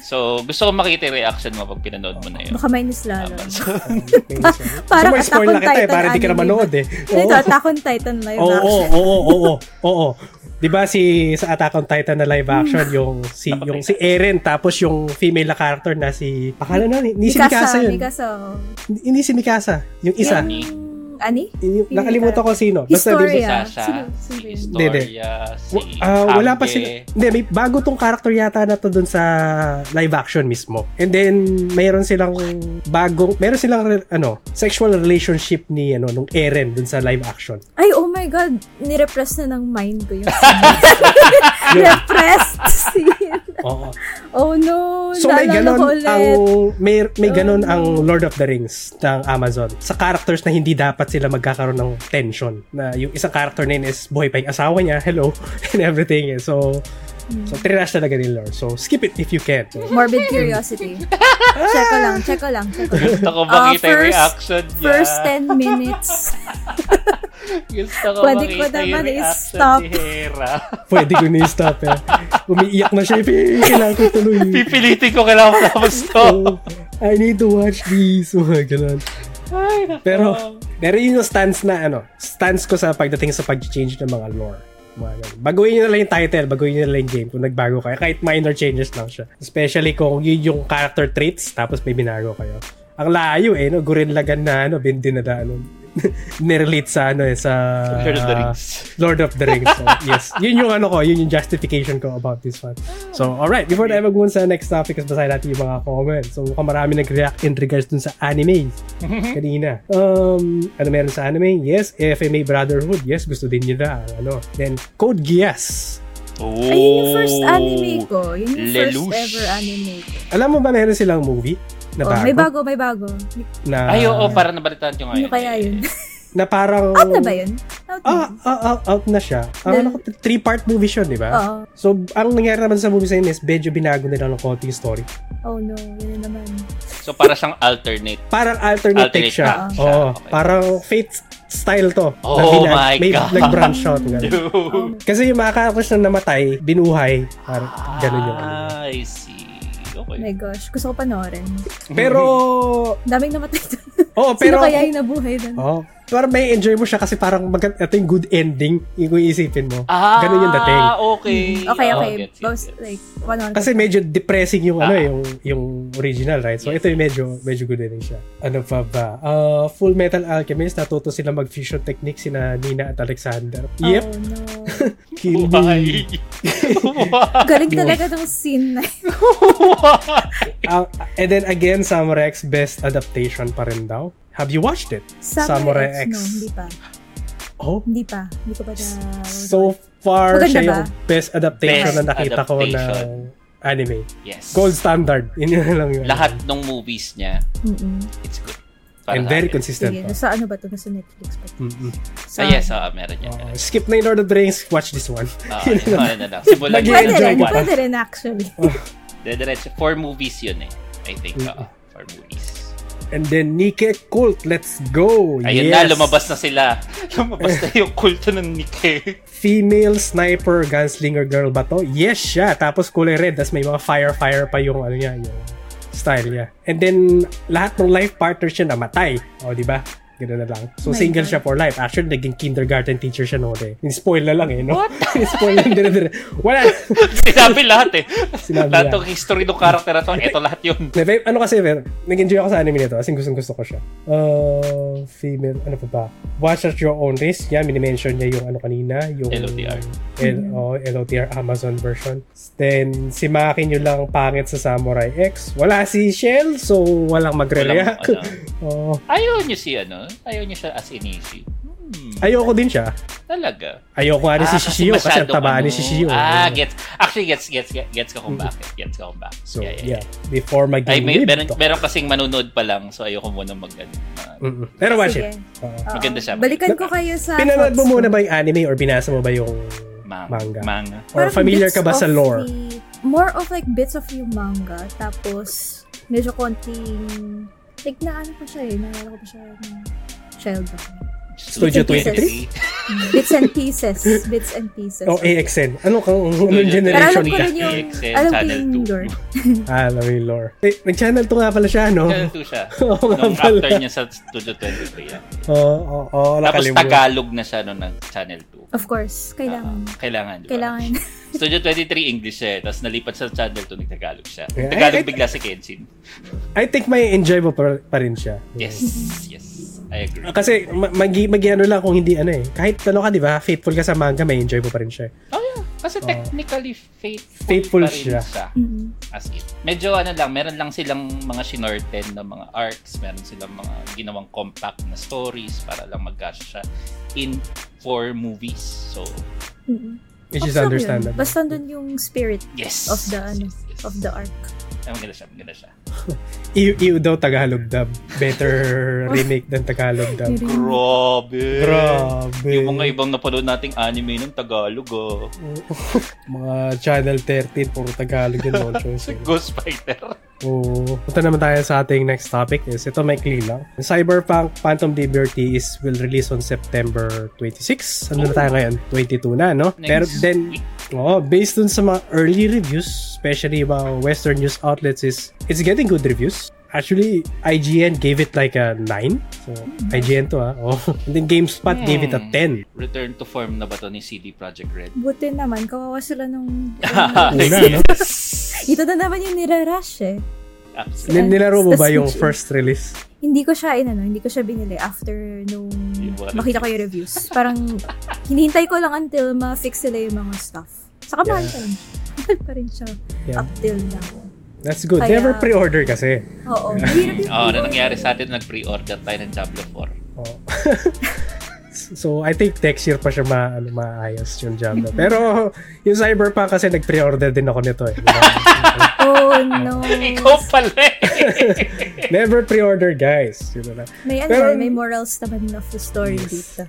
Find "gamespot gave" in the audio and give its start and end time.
381.24-382.00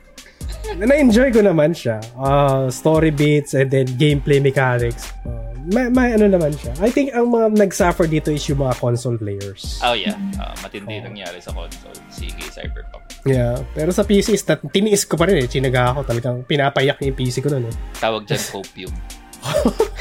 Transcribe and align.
na-enjoy 0.80 1.30
ko 1.30 1.46
naman 1.46 1.76
siya. 1.78 2.02
Uh, 2.18 2.72
story 2.74 3.12
beats 3.14 3.54
and 3.54 3.70
then 3.70 3.86
gameplay 4.02 4.42
mechanics. 4.42 5.12
Uh, 5.28 5.53
may, 5.70 5.88
may 5.88 6.10
ano 6.14 6.28
naman 6.28 6.52
siya. 6.54 6.74
I 6.84 6.90
think 6.90 7.12
ang 7.12 7.32
mga 7.32 7.56
nag-suffer 7.56 8.06
dito 8.06 8.30
is 8.30 8.44
yung 8.48 8.60
mga 8.60 8.76
console 8.78 9.16
players. 9.16 9.80
Oh 9.80 9.96
yeah, 9.96 10.16
uh, 10.40 10.52
matindi 10.60 11.00
Oo. 11.00 11.08
nangyari 11.08 11.40
sa 11.40 11.56
console. 11.56 11.96
Sige, 12.12 12.44
Cyberpunk. 12.52 13.04
Yeah. 13.24 13.64
Pero 13.72 13.96
sa 13.96 14.04
PC, 14.04 14.36
is 14.36 14.44
that, 14.46 14.60
tiniis 14.72 15.08
ko 15.08 15.16
pa 15.16 15.28
rin 15.28 15.40
eh. 15.40 15.48
Chinaga 15.48 15.96
ako 15.96 16.04
talagang 16.04 16.44
pinapayak 16.44 17.00
yung 17.00 17.16
PC 17.16 17.40
ko 17.40 17.48
nun 17.52 17.72
eh. 17.72 17.76
Tawag 17.98 18.28
dyan 18.28 18.44
copium. 18.54 18.94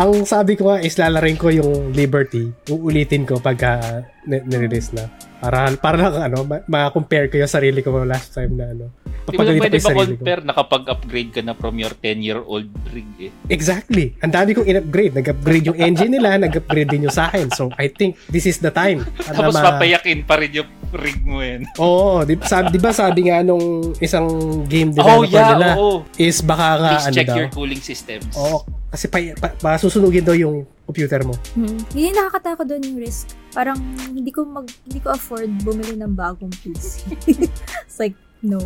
Ang 0.00 0.24
sabi 0.28 0.56
ko 0.60 0.68
nga 0.68 0.84
is 0.84 0.96
lalarin 1.00 1.40
ko 1.40 1.48
yung 1.48 1.92
Liberty. 1.96 2.52
Uulitin 2.68 3.24
ko 3.24 3.40
pagka 3.40 4.04
ni- 4.28 4.44
nirelease 4.44 4.92
na. 4.92 5.08
Para, 5.40 5.72
para 5.80 5.96
lang 5.96 6.14
ano, 6.32 6.44
ma- 6.44 6.64
ma-compare 6.68 7.32
ko 7.32 7.40
yung 7.40 7.48
sarili 7.50 7.80
ko 7.80 8.04
last 8.04 8.36
time 8.36 8.52
na 8.56 8.68
ano. 8.72 8.92
Di 9.22 9.36
ba 9.36 9.42
pwede 9.44 9.54
ko 9.54 9.62
yung 9.62 9.78
ba 9.78 9.90
sarili 9.94 10.02
ko. 10.02 10.18
compare 10.18 10.42
nakapag-upgrade 10.42 11.30
ka 11.30 11.40
na 11.40 11.54
from 11.54 11.74
your 11.76 11.94
10-year-old 11.94 12.68
rig 12.90 13.10
eh? 13.18 13.30
Exactly. 13.46 14.18
Ang 14.18 14.32
dami 14.32 14.50
kong 14.52 14.66
in-upgrade. 14.66 15.14
Nag-upgrade 15.14 15.64
yung 15.68 15.78
engine 15.78 16.12
nila, 16.12 16.34
nag-upgrade 16.44 16.90
din 16.90 17.06
yung 17.06 17.14
sa 17.14 17.30
akin. 17.30 17.48
So, 17.50 17.70
I 17.76 17.86
think 17.86 18.18
this 18.26 18.44
is 18.44 18.58
the 18.58 18.70
time. 18.70 19.06
Tapos 19.22 19.54
ma- 19.54 19.74
papayakin 19.74 20.26
pa 20.26 20.36
rin 20.36 20.50
yung 20.52 20.70
rig 20.92 21.22
mo 21.22 21.38
yan. 21.38 21.64
Oo, 21.78 22.20
di, 22.22 22.36
sabi, 22.42 22.74
di 22.74 22.80
ba 22.80 22.90
sabi 22.90 23.30
nga 23.30 23.40
nung 23.40 23.94
isang 23.96 24.26
game 24.66 24.92
Oh 24.92 25.24
developer 25.24 25.32
yeah, 25.32 25.50
nila 25.54 25.68
oo. 25.74 26.04
is 26.14 26.42
baka 26.42 26.66
nga 26.76 26.90
Please 26.92 27.06
ano 27.06 27.14
check 27.14 27.28
daw. 27.30 27.36
your 27.38 27.48
cooling 27.48 27.80
systems. 27.80 28.28
Oo, 28.36 28.60
kasi 28.88 29.08
pa, 29.08 29.18
pa, 29.40 29.48
pa, 29.56 29.80
susunugin 29.80 30.20
daw 30.20 30.36
yung 30.36 30.68
computer 30.84 31.24
mo. 31.24 31.32
Hmm. 31.56 31.80
Yun 31.96 32.12
yung 32.12 32.18
nakakatakot 32.18 32.68
doon 32.68 32.82
yung 32.84 32.98
risk. 33.00 33.32
Parang 33.50 33.80
hindi 34.04 34.28
ko 34.28 34.44
mag 34.44 34.68
hindi 34.84 35.00
ko 35.00 35.08
afford 35.08 35.48
bumili 35.64 35.96
ng 35.96 36.12
bagong 36.12 36.52
PC. 36.60 37.08
It's 37.88 37.96
like, 37.96 38.12
no. 38.42 38.58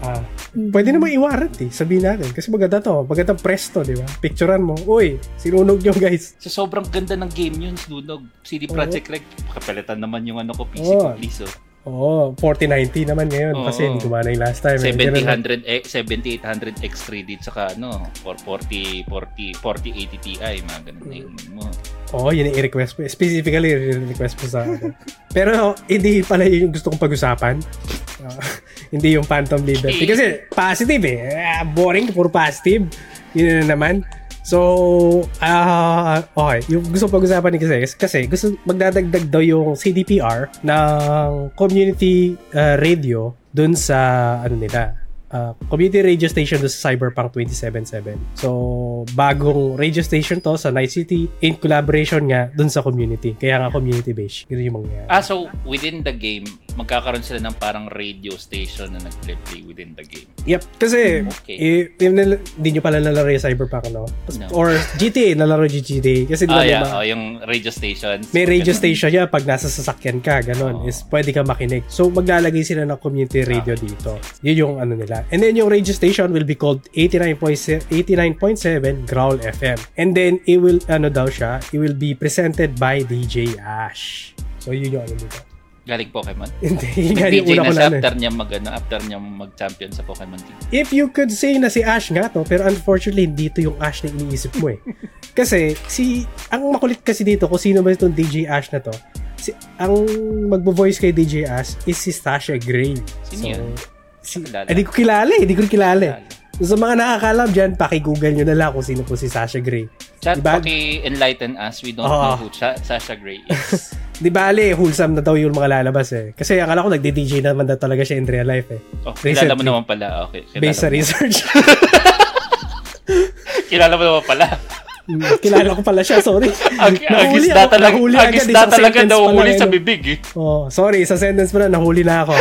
Ah, 0.00 0.24
Hindi. 0.50 0.72
pwede 0.72 0.88
naman 0.90 1.12
i-warranty, 1.12 1.68
sabihin 1.68 2.04
natin. 2.04 2.32
Kasi 2.32 2.48
maganda 2.48 2.80
to, 2.80 3.04
maganda 3.04 3.36
presto, 3.36 3.84
di 3.84 3.92
ba? 3.92 4.08
Picturean 4.18 4.64
mo, 4.64 4.74
uy, 4.84 5.20
sinunog 5.36 5.80
nyo 5.80 5.92
guys. 5.92 6.34
So 6.40 6.48
sobrang 6.48 6.88
ganda 6.88 7.14
ng 7.14 7.30
game 7.30 7.68
yun, 7.68 7.76
Slunog. 7.76 8.24
CD 8.40 8.64
Projekt 8.64 9.08
Red, 9.08 9.24
kapalitan 9.52 10.00
naman 10.00 10.24
yung 10.24 10.40
ano 10.40 10.56
ko, 10.56 10.64
PC 10.64 10.88
Oo. 10.88 11.00
ko, 11.04 11.16
please. 11.16 11.40
Oh. 11.44 11.52
Oo, 11.88 12.36
4090 12.36 13.08
naman 13.08 13.32
ngayon 13.32 13.64
kasi 13.64 13.80
Oo. 13.80 13.96
hindi 13.96 14.04
kumana 14.04 14.28
yung 14.28 14.44
last 14.44 14.60
time. 14.60 14.76
eh. 14.76 14.92
Ganun 14.92 15.24
lang. 15.24 15.40
7000 15.40 15.64
eh, 15.64 15.80
7800 15.80 16.84
X3D 16.84 17.30
tsaka 17.40 17.72
ano, 17.72 18.12
440 18.20 19.08
40 19.08 19.56
4080 19.56 20.20
Ti, 20.20 20.32
mga 20.60 20.80
ganun 20.84 21.04
na 21.08 21.16
yung 21.16 21.32
mo. 21.56 21.64
Oo, 22.12 22.28
yun 22.28 22.52
yung 22.52 22.58
i-request 22.60 22.98
mo. 22.98 23.08
Specifically, 23.08 23.72
i-request 23.72 24.36
mo 24.36 24.46
sa 24.48 24.68
akin. 24.68 24.92
Pero, 25.36 25.72
hindi 25.88 26.20
pala 26.20 26.44
yun 26.44 26.68
yung 26.68 26.74
gusto 26.76 26.92
kong 26.92 27.00
pag-usapan. 27.00 27.56
Hindi 28.94 29.14
yung 29.14 29.26
Phantom 29.26 29.60
Liberty. 29.62 30.04
Kasi, 30.04 30.48
positive 30.50 31.02
eh. 31.06 31.18
Ah, 31.34 31.64
boring, 31.64 32.10
puro 32.10 32.32
positive. 32.32 32.88
Yun 33.36 33.64
na 33.64 33.74
naman. 33.74 34.02
So, 34.48 35.28
ah 35.44 36.24
okay. 36.32 36.64
Yung 36.72 36.80
gusto 36.88 37.04
pag-usapan 37.12 37.52
ni 37.52 37.60
kasi, 37.60 37.84
kasi 38.00 38.18
gusto 38.24 38.56
magdadagdag 38.64 39.28
daw 39.28 39.44
yung 39.44 39.76
CDPR 39.76 40.48
ng 40.64 41.52
community 41.52 42.32
ah, 42.56 42.80
radio 42.80 43.36
dun 43.52 43.76
sa, 43.76 44.40
ano 44.40 44.56
nila, 44.56 44.96
ah, 45.28 45.52
community 45.68 46.00
radio 46.00 46.28
station 46.32 46.64
dun 46.64 46.72
sa 46.72 46.88
Cyberpunk 46.88 47.36
2077. 47.36 48.40
So, 48.40 48.48
bagong 49.12 49.76
radio 49.76 50.00
station 50.00 50.40
to 50.40 50.56
sa 50.56 50.72
Night 50.72 50.96
City 50.96 51.28
in 51.44 51.60
collaboration 51.60 52.24
nga 52.32 52.48
dun 52.48 52.72
sa 52.72 52.80
community. 52.80 53.36
Kaya 53.36 53.60
nga 53.60 53.68
community-based. 53.68 54.48
Yun 54.48 54.64
yung 54.64 54.76
mangyayari. 54.80 55.08
Ah, 55.12 55.20
so 55.20 55.52
within 55.68 56.00
the 56.00 56.14
game, 56.16 56.48
magkakaroon 56.78 57.20
sila 57.20 57.42
ng 57.42 57.54
parang 57.58 57.90
radio 57.90 58.38
station 58.38 58.94
na 58.94 59.02
nag-play 59.02 59.66
within 59.66 59.98
the 59.98 60.06
game. 60.06 60.30
Yep. 60.46 60.62
Kasi, 60.78 61.26
Okay. 61.26 61.56
eh, 61.58 61.80
hindi 61.98 62.68
nyo 62.70 62.80
pala 62.80 63.02
nalaro 63.02 63.26
yung 63.28 63.42
Cyberpunk, 63.42 63.90
no? 63.90 64.06
No. 64.38 64.46
Or 64.54 64.70
GTA, 64.94 65.34
nalaro 65.34 65.66
yung 65.66 65.82
GTA. 65.82 66.30
Kasi 66.30 66.46
di 66.46 66.54
ba 66.54 66.62
Ah, 66.62 66.64
may 66.64 66.70
yeah. 66.70 66.82
mga- 66.86 66.94
Oh, 66.94 67.04
yung 67.04 67.22
radio 67.42 67.70
stations. 67.74 68.24
may 68.30 68.46
radio 68.46 68.70
station 68.70 69.10
yan 69.10 69.26
pag 69.26 69.42
nasa 69.42 69.66
sasakyan 69.66 70.22
ka, 70.22 70.40
ganun, 70.40 70.82
Oo. 70.82 70.88
is 70.88 71.02
pwede 71.10 71.34
ka 71.34 71.42
makinig. 71.42 71.82
So, 71.90 72.06
maglalagay 72.08 72.62
sila 72.62 72.86
ng 72.86 72.98
community 73.02 73.42
radio 73.42 73.74
dito. 73.74 74.16
Yun 74.46 74.56
yung 74.56 74.74
ano 74.78 74.94
nila. 74.94 75.26
And 75.34 75.42
then, 75.42 75.58
yung 75.58 75.66
radio 75.68 75.90
station 75.90 76.30
will 76.30 76.46
be 76.46 76.54
called 76.54 76.86
89.7 76.94 77.82
89.7 77.90 79.02
Growl 79.04 79.40
FM. 79.40 79.78
And 79.96 80.14
then, 80.14 80.38
it 80.44 80.62
will, 80.62 80.78
ano 80.86 81.08
daw 81.08 81.26
siya, 81.26 81.58
it 81.72 81.78
will 81.80 81.96
be 81.96 82.14
presented 82.14 82.76
by 82.76 83.02
DJ 83.02 83.56
Ash. 83.58 84.32
So, 84.58 84.70
yun 84.70 84.94
yung 84.94 85.04
ano 85.04 85.16
dito. 85.16 85.47
Galing 85.88 86.12
Pokemon. 86.12 86.50
Hindi, 86.60 86.88
yung 87.00 87.16
Nag-DJ 87.16 87.48
una 87.56 87.62
na 87.64 87.64
ko 87.64 87.72
na 87.72 87.80
ano 87.80 87.96
eh. 87.96 88.00
after 88.04 88.14
niya 88.20 88.30
mag, 88.30 88.50
ano, 88.52 88.68
after 88.76 89.00
niya 89.08 89.18
mag-champion 89.18 89.90
sa 89.96 90.02
Pokemon 90.04 90.36
Team. 90.44 90.56
If 90.68 90.92
you 90.92 91.08
could 91.08 91.32
say 91.32 91.56
na 91.56 91.72
si 91.72 91.80
Ash 91.80 92.12
nga 92.12 92.28
to, 92.28 92.44
pero 92.44 92.68
unfortunately, 92.68 93.24
hindi 93.24 93.48
to 93.48 93.72
yung 93.72 93.80
Ash 93.80 94.04
na 94.04 94.12
iniisip 94.12 94.52
mo 94.60 94.68
eh. 94.68 94.78
kasi, 95.38 95.72
si, 95.88 96.28
ang 96.52 96.68
makulit 96.68 97.00
kasi 97.00 97.24
dito, 97.24 97.48
kung 97.48 97.56
sino 97.56 97.80
ba 97.80 97.96
itong 97.96 98.12
DJ 98.12 98.44
Ash 98.52 98.68
na 98.68 98.84
to, 98.84 98.92
si, 99.40 99.56
ang 99.80 100.04
magbo-voice 100.52 101.00
kay 101.00 101.08
DJ 101.08 101.48
Ash 101.48 101.80
is 101.88 101.96
si 101.96 102.12
Sasha 102.12 102.60
Gray. 102.60 102.92
Sino 103.24 103.56
yun? 103.56 103.72
Si, 104.20 104.44
hindi 104.44 104.84
ko 104.84 104.92
kilala 104.92 105.32
eh, 105.32 105.48
hindi 105.48 105.56
ko 105.56 105.64
kilala 105.64 106.04
eh. 106.04 106.14
Kilala. 106.20 106.37
So, 106.58 106.64
sa 106.64 106.76
mga 106.76 106.94
nakakalam 106.98 107.50
dyan, 107.50 107.70
paki-google 107.74 108.30
nyo 108.34 108.42
na 108.42 108.52
lang 108.52 108.70
kung 108.74 108.82
sino 108.82 109.00
po 109.00 109.14
si 109.14 109.26
Sasha 109.26 109.58
Gray. 109.58 109.86
Chat, 110.18 110.36
Diba? 110.36 110.58
paki-enlighten 110.58 111.54
us. 111.54 111.80
We 111.80 111.92
don't 111.92 112.02
Oo. 112.02 112.10
know 112.10 112.36
who 112.36 112.46
Sa- 112.50 112.74
Sasha 112.76 113.14
Grey 113.14 113.38
is. 113.46 113.94
Di 114.18 114.26
bale, 114.26 114.74
wholesome 114.74 115.14
na 115.14 115.22
daw 115.22 115.32
yung 115.32 115.54
mga 115.54 115.70
lalabas 115.72 116.10
eh. 116.10 116.34
Kasi 116.34 116.58
akala 116.58 116.82
ko 116.82 116.90
nagdi-DJ 116.90 117.38
naman 117.40 117.62
daw 117.62 117.78
talaga 117.78 118.02
siya 118.02 118.18
in 118.18 118.26
real 118.26 118.42
life 118.42 118.66
eh. 118.68 118.80
Oh, 119.06 119.14
kilala 119.14 119.54
mo 119.54 119.54
Recently. 119.54 119.64
naman 119.64 119.82
pala. 119.86 120.04
Okay. 120.26 120.42
Kilala 120.48 120.60
Based 120.60 120.76
sa 120.76 120.84
mo. 120.84 120.92
research. 120.92 121.36
Kilala 123.70 123.94
mo 123.94 124.02
naman 124.04 124.24
pala. 124.26 124.46
Kilala 125.38 125.68
ko 125.72 125.80
pala 125.80 126.02
siya, 126.02 126.18
sorry. 126.18 126.50
Nahuli 127.08 127.46
isda 127.46 127.64
ako- 127.64 127.70
talaga, 127.70 127.94
nahuli 127.94 128.16
isda 128.18 128.28
isang 128.34 128.68
talaga 128.68 128.98
sentence 128.98 129.08
daw 129.08 129.16
pa 129.16 129.24
lang 129.24 129.36
huli 129.38 129.48
eh, 129.48 129.56
sa 129.56 129.66
bibig 129.70 130.00
eh. 130.04 130.18
Oh, 130.34 130.66
sorry, 130.68 131.00
sa 131.06 131.14
sentence 131.14 131.48
pa 131.48 131.62
na 131.62 131.70
nahuli 131.70 132.02
na 132.02 132.26
ako. 132.26 132.34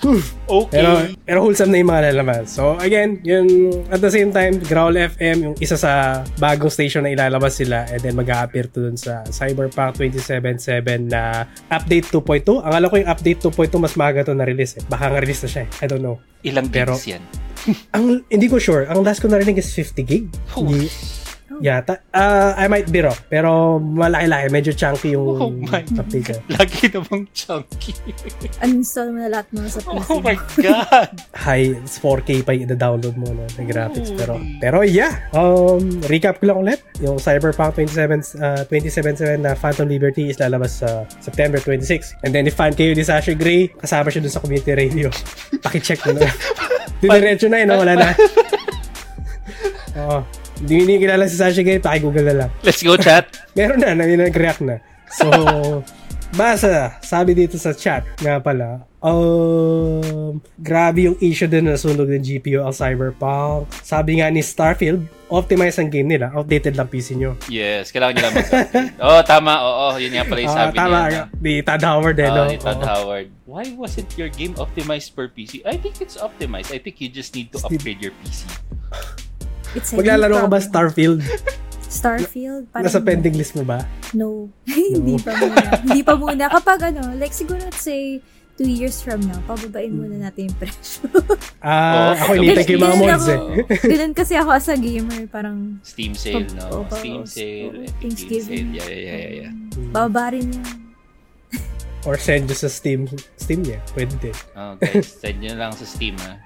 Okay. 0.50 0.82
Pero, 0.82 0.90
pero 1.22 1.38
wholesome 1.46 1.70
na 1.70 1.78
yung 1.78 1.90
mga 1.94 2.02
lalabas. 2.10 2.50
So, 2.50 2.74
again, 2.82 3.22
yun, 3.22 3.46
at 3.92 4.02
the 4.02 4.10
same 4.10 4.34
time, 4.34 4.58
Growl 4.66 4.98
FM, 4.98 5.36
yung 5.46 5.54
isa 5.62 5.78
sa 5.78 6.24
bagong 6.42 6.72
station 6.72 7.06
na 7.06 7.14
ilalabas 7.14 7.54
sila, 7.54 7.86
and 7.86 8.02
then 8.02 8.18
mag-a-appear 8.18 8.66
to 8.74 8.90
dun 8.90 8.98
sa 8.98 9.22
Cyberpunk 9.30 9.94
2077 10.02 11.06
na 11.06 11.46
update 11.70 12.10
2.2. 12.10 12.66
Ang 12.66 12.74
alam 12.74 12.88
ko 12.90 12.96
yung 12.98 13.10
update 13.10 13.40
2.2, 13.46 13.78
mas 13.78 13.94
maaga 13.94 14.26
to 14.26 14.34
na-release 14.34 14.80
eh. 14.80 14.84
Baka 14.90 15.14
nga 15.14 15.20
release 15.22 15.46
na 15.46 15.50
siya 15.54 15.62
eh. 15.68 15.82
I 15.82 15.86
don't 15.86 16.02
know. 16.02 16.18
Ilang 16.42 16.72
pero- 16.72 16.98
gigs 16.98 17.06
yan? 17.06 17.22
Ang, 17.94 18.24
hindi 18.32 18.48
ko 18.48 18.56
sure. 18.56 18.88
Ang 18.88 19.04
last 19.04 19.20
ko 19.20 19.28
narinig 19.28 19.60
is 19.60 19.68
50 19.68 20.00
gig. 20.08 20.26
Oh. 20.56 20.64
Hindi, 20.64 20.88
yata. 21.58 21.98
Ah, 22.14 22.54
I 22.54 22.70
might 22.70 22.86
be 22.86 23.02
wrong. 23.02 23.18
Pero 23.26 23.82
malaki-laki. 23.82 24.46
Medyo 24.54 24.72
chunky 24.78 25.18
yung 25.18 25.26
Oh 25.40 25.50
my 25.50 25.82
eh. 25.82 26.38
Lagi 26.54 26.86
namang 26.94 27.26
chunky. 27.34 27.90
Uninstall 28.62 29.10
mo 29.10 29.26
na 29.26 29.28
lahat 29.28 29.50
mga 29.50 29.68
sa 29.74 29.80
PC. 29.82 30.08
Oh 30.14 30.20
my 30.22 30.36
God. 30.62 31.10
high 31.46 31.72
it's 31.72 31.96
4K 31.98 32.44
pa 32.44 32.52
i-download 32.52 33.16
mo 33.16 33.32
no, 33.32 33.44
ng 33.46 33.66
graphics 33.66 34.12
pero 34.12 34.36
Holy. 34.36 34.58
pero 34.60 34.78
yeah 34.84 35.24
um 35.32 35.80
recap 36.06 36.42
ko 36.42 36.52
lang 36.52 36.58
ulit 36.60 36.80
yung 37.00 37.16
Cyberpunk 37.16 37.78
27 37.78 38.36
uh, 38.40 38.62
2077 38.68 39.40
na 39.40 39.56
Phantom 39.56 39.88
Liberty 39.88 40.28
is 40.28 40.36
lalabas 40.36 40.84
sa 40.84 41.08
September 41.22 41.58
26 41.58 42.26
and 42.26 42.30
then 42.34 42.44
if 42.44 42.54
fan 42.58 42.76
kayo 42.76 42.92
ni 42.92 43.04
Sasha 43.04 43.32
Gray 43.32 43.72
kasama 43.80 44.12
siya 44.12 44.20
dun 44.24 44.32
sa 44.32 44.42
community 44.42 44.72
radio 44.74 45.08
paki-check 45.64 46.02
mo 46.06 46.18
na 46.18 46.28
didiretso 47.02 47.48
na 47.48 47.64
yun 47.64 47.68
no? 47.72 47.80
wala 47.80 47.94
na 47.96 48.08
oo 50.04 50.39
hindi 50.60 50.74
hindi 50.78 50.94
kilala 50.98 51.24
si 51.24 51.34
Sasha 51.34 51.60
Gray 51.60 51.78
paki-google 51.78 52.26
na 52.26 52.34
lang 52.36 52.50
Let's 52.60 52.80
go, 52.80 52.94
chat. 52.94 53.32
meron 53.56 53.80
na, 53.80 53.92
nang 53.92 54.06
nag-react 54.06 54.60
na. 54.60 54.78
So, 55.10 55.26
basa, 56.38 57.00
sabi 57.00 57.34
dito 57.34 57.56
sa 57.56 57.72
chat 57.72 58.06
nga 58.20 58.38
pala, 58.38 58.84
um, 59.02 60.38
grabe 60.56 61.08
yung 61.08 61.18
issue 61.18 61.48
din 61.48 61.66
na 61.66 61.74
nasunog 61.74 62.06
ng 62.06 62.22
GPU 62.22 62.60
ang 62.60 62.70
Cyberpunk. 62.70 63.66
Sabi 63.82 64.20
nga 64.20 64.30
ni 64.30 64.38
Starfield, 64.38 65.02
optimize 65.26 65.80
ang 65.80 65.90
game 65.90 66.06
nila, 66.06 66.30
outdated 66.30 66.78
lang 66.78 66.86
PC 66.86 67.16
nyo. 67.16 67.34
Yes, 67.48 67.90
kailangan 67.90 68.14
nyo 68.14 68.22
lang 68.22 68.34
mag-update. 68.36 68.90
oh, 69.02 69.20
tama. 69.24 69.52
Oo, 69.58 69.86
yun 69.98 70.12
nga 70.12 70.22
pala 70.22 70.38
yung 70.38 70.54
sabi 70.54 70.74
tama, 70.76 70.98
niya. 71.08 71.22
ni 71.40 71.52
Todd 71.64 71.82
Howard 71.82 72.18
eh, 72.18 72.28
Ah, 72.28 72.34
no? 72.36 72.42
ni 72.46 72.56
Todd 72.60 72.78
Oo. 72.78 72.86
Howard. 72.86 73.26
Why 73.50 73.66
wasn't 73.74 74.10
your 74.14 74.30
game 74.30 74.54
optimized 74.54 75.18
per 75.18 75.26
PC? 75.26 75.66
I 75.66 75.74
think 75.74 75.98
it's 75.98 76.14
optimized. 76.14 76.70
I 76.70 76.78
think 76.78 77.02
you 77.02 77.10
just 77.10 77.34
need 77.34 77.50
to 77.50 77.58
upgrade 77.66 77.98
your 77.98 78.14
PC. 78.22 78.46
It's 79.74 79.92
a 79.92 79.96
Maglalaro 79.98 80.46
ka 80.46 80.48
ba. 80.50 80.58
Starfield? 80.58 81.20
Starfield? 81.90 82.70
Parang, 82.70 82.86
Nasa 82.86 83.02
pending 83.02 83.34
list 83.34 83.54
mo 83.54 83.62
ba? 83.66 83.82
No. 84.14 84.50
Hindi 84.66 85.18
pa 85.18 85.34
muna. 85.34 85.62
Hindi 85.82 86.00
pa 86.02 86.14
muna. 86.14 86.44
Kapag 86.46 86.94
ano, 86.94 87.14
like 87.18 87.34
siguro 87.34 87.58
let's 87.62 87.82
say, 87.82 88.22
two 88.54 88.68
years 88.68 89.00
from 89.00 89.24
now, 89.24 89.40
pababain 89.48 89.88
muna 89.90 90.20
natin 90.20 90.52
yung 90.52 90.56
presyo. 90.60 91.08
Ah, 91.60 92.12
Oo, 92.12 92.12
ako 92.16 92.32
ko 92.32 92.72
yung 92.72 92.84
mga 92.84 92.96
mods 93.00 93.26
eh. 93.28 93.40
Ganun 93.92 94.12
kasi 94.16 94.32
ako 94.32 94.48
as 94.52 94.68
a 94.68 94.76
gamer, 94.80 95.28
parang 95.28 95.76
Steam 95.84 96.16
sale, 96.16 96.48
Pag- 96.48 96.56
no? 96.56 96.64
oh, 96.72 96.84
Steam 96.88 97.20
oh, 97.20 97.28
sale, 97.28 97.68
Epic 97.68 97.76
Game 97.76 98.00
Thanksgiving. 98.00 98.66
sale. 98.72 98.78
Yeah, 98.80 98.88
yeah, 98.88 99.00
yeah, 99.00 99.16
yeah, 99.16 99.32
yeah. 99.44 99.52
bababa 99.92 100.32
rin 100.32 100.48
yan. 100.52 100.68
Or 102.08 102.16
send 102.16 102.48
nyo 102.48 102.56
sa 102.56 102.72
Steam. 102.72 103.04
Steam 103.36 103.60
niya, 103.60 103.76
pwede 103.92 104.16
din. 104.24 104.36
Oh, 104.56 104.72
guys, 104.80 105.04
send 105.20 105.44
nyo 105.44 105.52
lang 105.52 105.72
sa 105.76 105.84
Steam, 105.84 106.16
ha? 106.24 106.40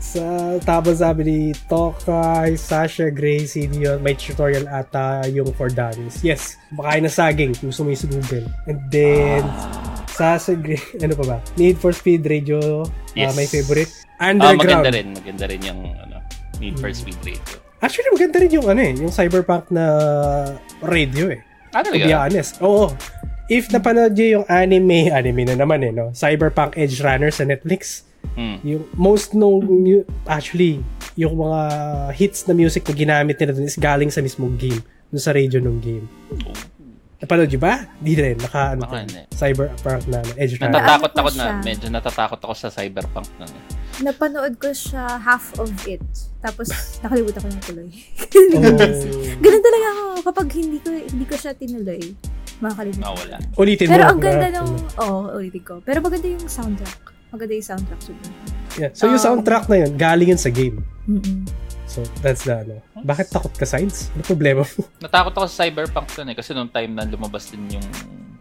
Sa 0.00 0.24
tapos 0.64 0.98
sabi 0.98 1.22
ni 1.22 1.38
Tokay, 1.68 2.56
Sasha 2.56 3.12
Gray, 3.12 3.44
sino 3.44 3.76
yun? 3.76 3.98
May 4.00 4.16
tutorial 4.16 4.64
ata 4.64 5.28
yung 5.28 5.52
for 5.52 5.68
dummies. 5.68 6.24
Yes, 6.24 6.56
makain 6.72 7.04
na 7.04 7.12
saging. 7.12 7.52
Gusto 7.54 7.84
mo 7.84 7.92
yung 7.92 8.08
Google. 8.08 8.46
And 8.64 8.80
then, 8.88 9.44
Sasha 10.08 10.56
Gray, 10.56 10.80
ano 11.04 11.12
pa 11.14 11.24
ba? 11.26 11.38
Need 11.54 11.76
for 11.76 11.92
Speed 11.92 12.24
Radio, 12.24 12.88
Yes. 13.12 13.28
uh, 13.28 13.36
my 13.36 13.44
favorite. 13.44 13.92
Ah, 14.16 14.32
Underground. 14.32 14.56
maganda 14.80 14.90
rin. 14.90 15.06
Maganda 15.12 15.44
rin 15.44 15.60
yung 15.60 15.80
ano, 16.00 16.16
Need 16.56 16.80
for 16.80 16.88
Speed 16.88 17.20
Radio. 17.20 17.54
Actually, 17.82 18.08
maganda 18.14 18.36
rin 18.40 18.52
yung 18.54 18.66
ano 18.66 18.80
eh, 18.80 18.92
yung 18.94 19.12
cyberpunk 19.12 19.68
na 19.68 19.84
radio 20.80 21.28
eh. 21.28 21.40
Ano 21.74 21.92
To 21.92 21.98
be 21.98 22.14
honest. 22.14 22.56
Oo. 22.62 22.88
If 23.50 23.68
napanood 23.68 24.14
nyo 24.14 24.40
yung 24.40 24.46
anime, 24.48 25.12
anime 25.12 25.44
na 25.44 25.60
naman 25.60 25.84
eh, 25.84 25.92
no? 25.92 26.08
Cyberpunk 26.14 26.78
Edge 26.78 27.02
Runner 27.04 27.28
sa 27.28 27.44
Netflix, 27.44 28.06
Hmm. 28.32 28.56
yung 28.64 28.82
most 28.96 29.36
nung 29.36 29.60
mu- 29.60 30.06
actually 30.24 30.80
yung 31.14 31.36
mga 31.36 31.60
hits 32.16 32.48
na 32.48 32.56
music 32.56 32.88
na 32.88 32.94
ginamit 32.96 33.36
nila 33.36 33.52
dun 33.52 33.68
is 33.68 33.76
galing 33.76 34.08
sa 34.08 34.24
mismong 34.24 34.56
game 34.56 34.80
dun 35.12 35.20
sa 35.20 35.36
radio 35.36 35.60
ng 35.60 35.76
game 35.78 36.08
napanood 37.22 37.54
nyo 37.54 37.60
ba? 37.62 37.86
di 38.02 38.18
rin 38.18 38.34
naka 38.34 38.74
ano, 38.74 38.82
hindi. 38.90 39.22
cyberpunk 39.30 40.02
na 40.10 40.18
edge 40.34 40.58
runner 40.58 40.74
Natatakot 40.74 41.10
ko 41.14 41.18
ako 41.22 41.30
na, 41.30 41.38
siya? 41.38 41.52
medyo 41.62 41.86
natatakot 41.86 42.40
ako 42.42 42.54
sa 42.58 42.68
cyberpunk 42.68 43.30
na. 43.38 43.46
Napanood 44.02 44.58
ko 44.58 44.74
siya 44.74 45.22
half 45.22 45.54
of 45.62 45.70
it. 45.86 46.02
Tapos, 46.42 46.66
nakalimutan 47.06 47.38
ko 47.38 47.48
na 47.54 47.62
tuloy. 47.62 47.88
oh, 48.58 48.74
Ganun 49.46 49.62
talaga 49.62 49.86
ako. 49.94 50.02
Kapag 50.26 50.46
hindi 50.58 50.78
ko 50.82 50.90
hindi 50.90 51.24
ko 51.30 51.34
siya 51.38 51.54
tinuloy, 51.54 52.02
makakalimutan. 52.58 53.06
Nawala. 53.06 53.36
ulitin 53.54 53.86
Pero 53.86 54.02
mo 54.02 54.10
ang 54.10 54.18
ganda 54.18 54.48
na- 54.50 54.56
ng... 54.58 54.68
Oo, 54.98 55.18
oh, 55.30 55.38
ulitin 55.38 55.62
ko. 55.62 55.74
Pero 55.86 56.02
maganda 56.02 56.26
yung 56.26 56.42
soundtrack. 56.42 57.00
Maganda 57.32 57.52
yung 57.52 57.64
soundtrack 57.66 58.00
siguro. 58.00 58.30
yeah. 58.76 58.92
so 58.92 59.04
yung 59.04 59.16
Um, 59.16 59.26
soundtrack 59.26 59.64
na 59.66 59.76
yun 59.78 59.92
galing 59.94 60.28
yun 60.28 60.38
sa 60.38 60.48
game 60.48 60.84
Mm-mm. 61.04 61.48
so 61.84 62.00
that's 62.20 62.44
the 62.44 62.54
ano 62.54 62.78
bakit 63.02 63.26
takot 63.28 63.50
ka 63.50 63.64
sides? 63.64 64.12
ano 64.12 64.22
problema 64.22 64.62
mo? 64.62 64.80
Natakot 65.00 65.34
ako 65.34 65.46
sa 65.46 65.64
cyberpunk 65.64 66.06
dun 66.08 66.30
eh. 66.30 66.36
Kasi 66.36 66.52
nung 66.52 66.68
time 66.68 66.92
na 66.92 67.02
lumabas 67.02 67.50
din 67.50 67.66
yung 67.72 67.88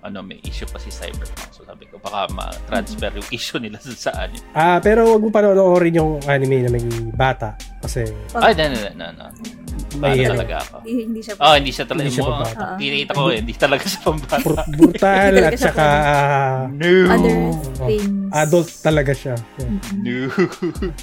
ano, 0.02 0.26
may 0.26 0.42
issue 0.42 0.66
pa 0.66 0.82
si 0.82 0.90
cyberpunk. 0.90 1.54
So 1.54 1.62
sabi 1.62 1.86
ko, 1.86 2.02
baka 2.02 2.26
ma-transfer 2.34 3.14
yung 3.14 3.30
issue 3.30 3.62
nila 3.62 3.78
sa 3.78 3.94
saan. 4.10 4.34
ah 4.58 4.82
pero 4.82 5.06
wag 5.06 5.22
mo 5.22 5.30
panoorin 5.30 5.94
yung 5.98 6.18
anime 6.26 6.66
na 6.66 6.74
may 6.74 6.82
bata 7.14 7.54
kasi. 7.82 8.06
Ay, 8.34 8.54
no, 8.58 8.66
no, 8.70 8.80
no, 8.98 9.06
no. 9.14 9.26
May 10.00 10.24
ano, 10.24 10.40
talaga 10.40 10.64
ako? 10.64 10.88
Hindi, 10.88 11.04
hindi 11.04 11.20
siya... 11.20 11.36
Oh, 11.36 11.52
hindi 11.52 11.72
siya 11.76 11.84
talaga. 11.84 12.08
Hindi 12.08 12.16
siya 12.16 12.24
mo. 12.24 12.32
Oo. 12.40 12.80
Pinita 12.80 13.12
ko 13.12 13.28
eh, 13.28 13.38
hindi 13.44 13.54
talaga 13.60 13.84
sa 13.92 14.00
pambata. 14.00 14.40
bur- 14.40 14.64
brutal 14.72 15.12
Hindi 15.12 15.28
at 15.28 15.36
talaga 15.36 15.58
saka 15.60 15.84
ah, 15.84 16.64
No. 16.72 16.92
Other 17.12 17.36
Oo. 17.36 17.52
things. 17.92 18.32
adult 18.32 18.70
talaga 18.80 19.12
siya. 19.12 19.36
Yeah. 19.60 19.72
No. 20.00 20.32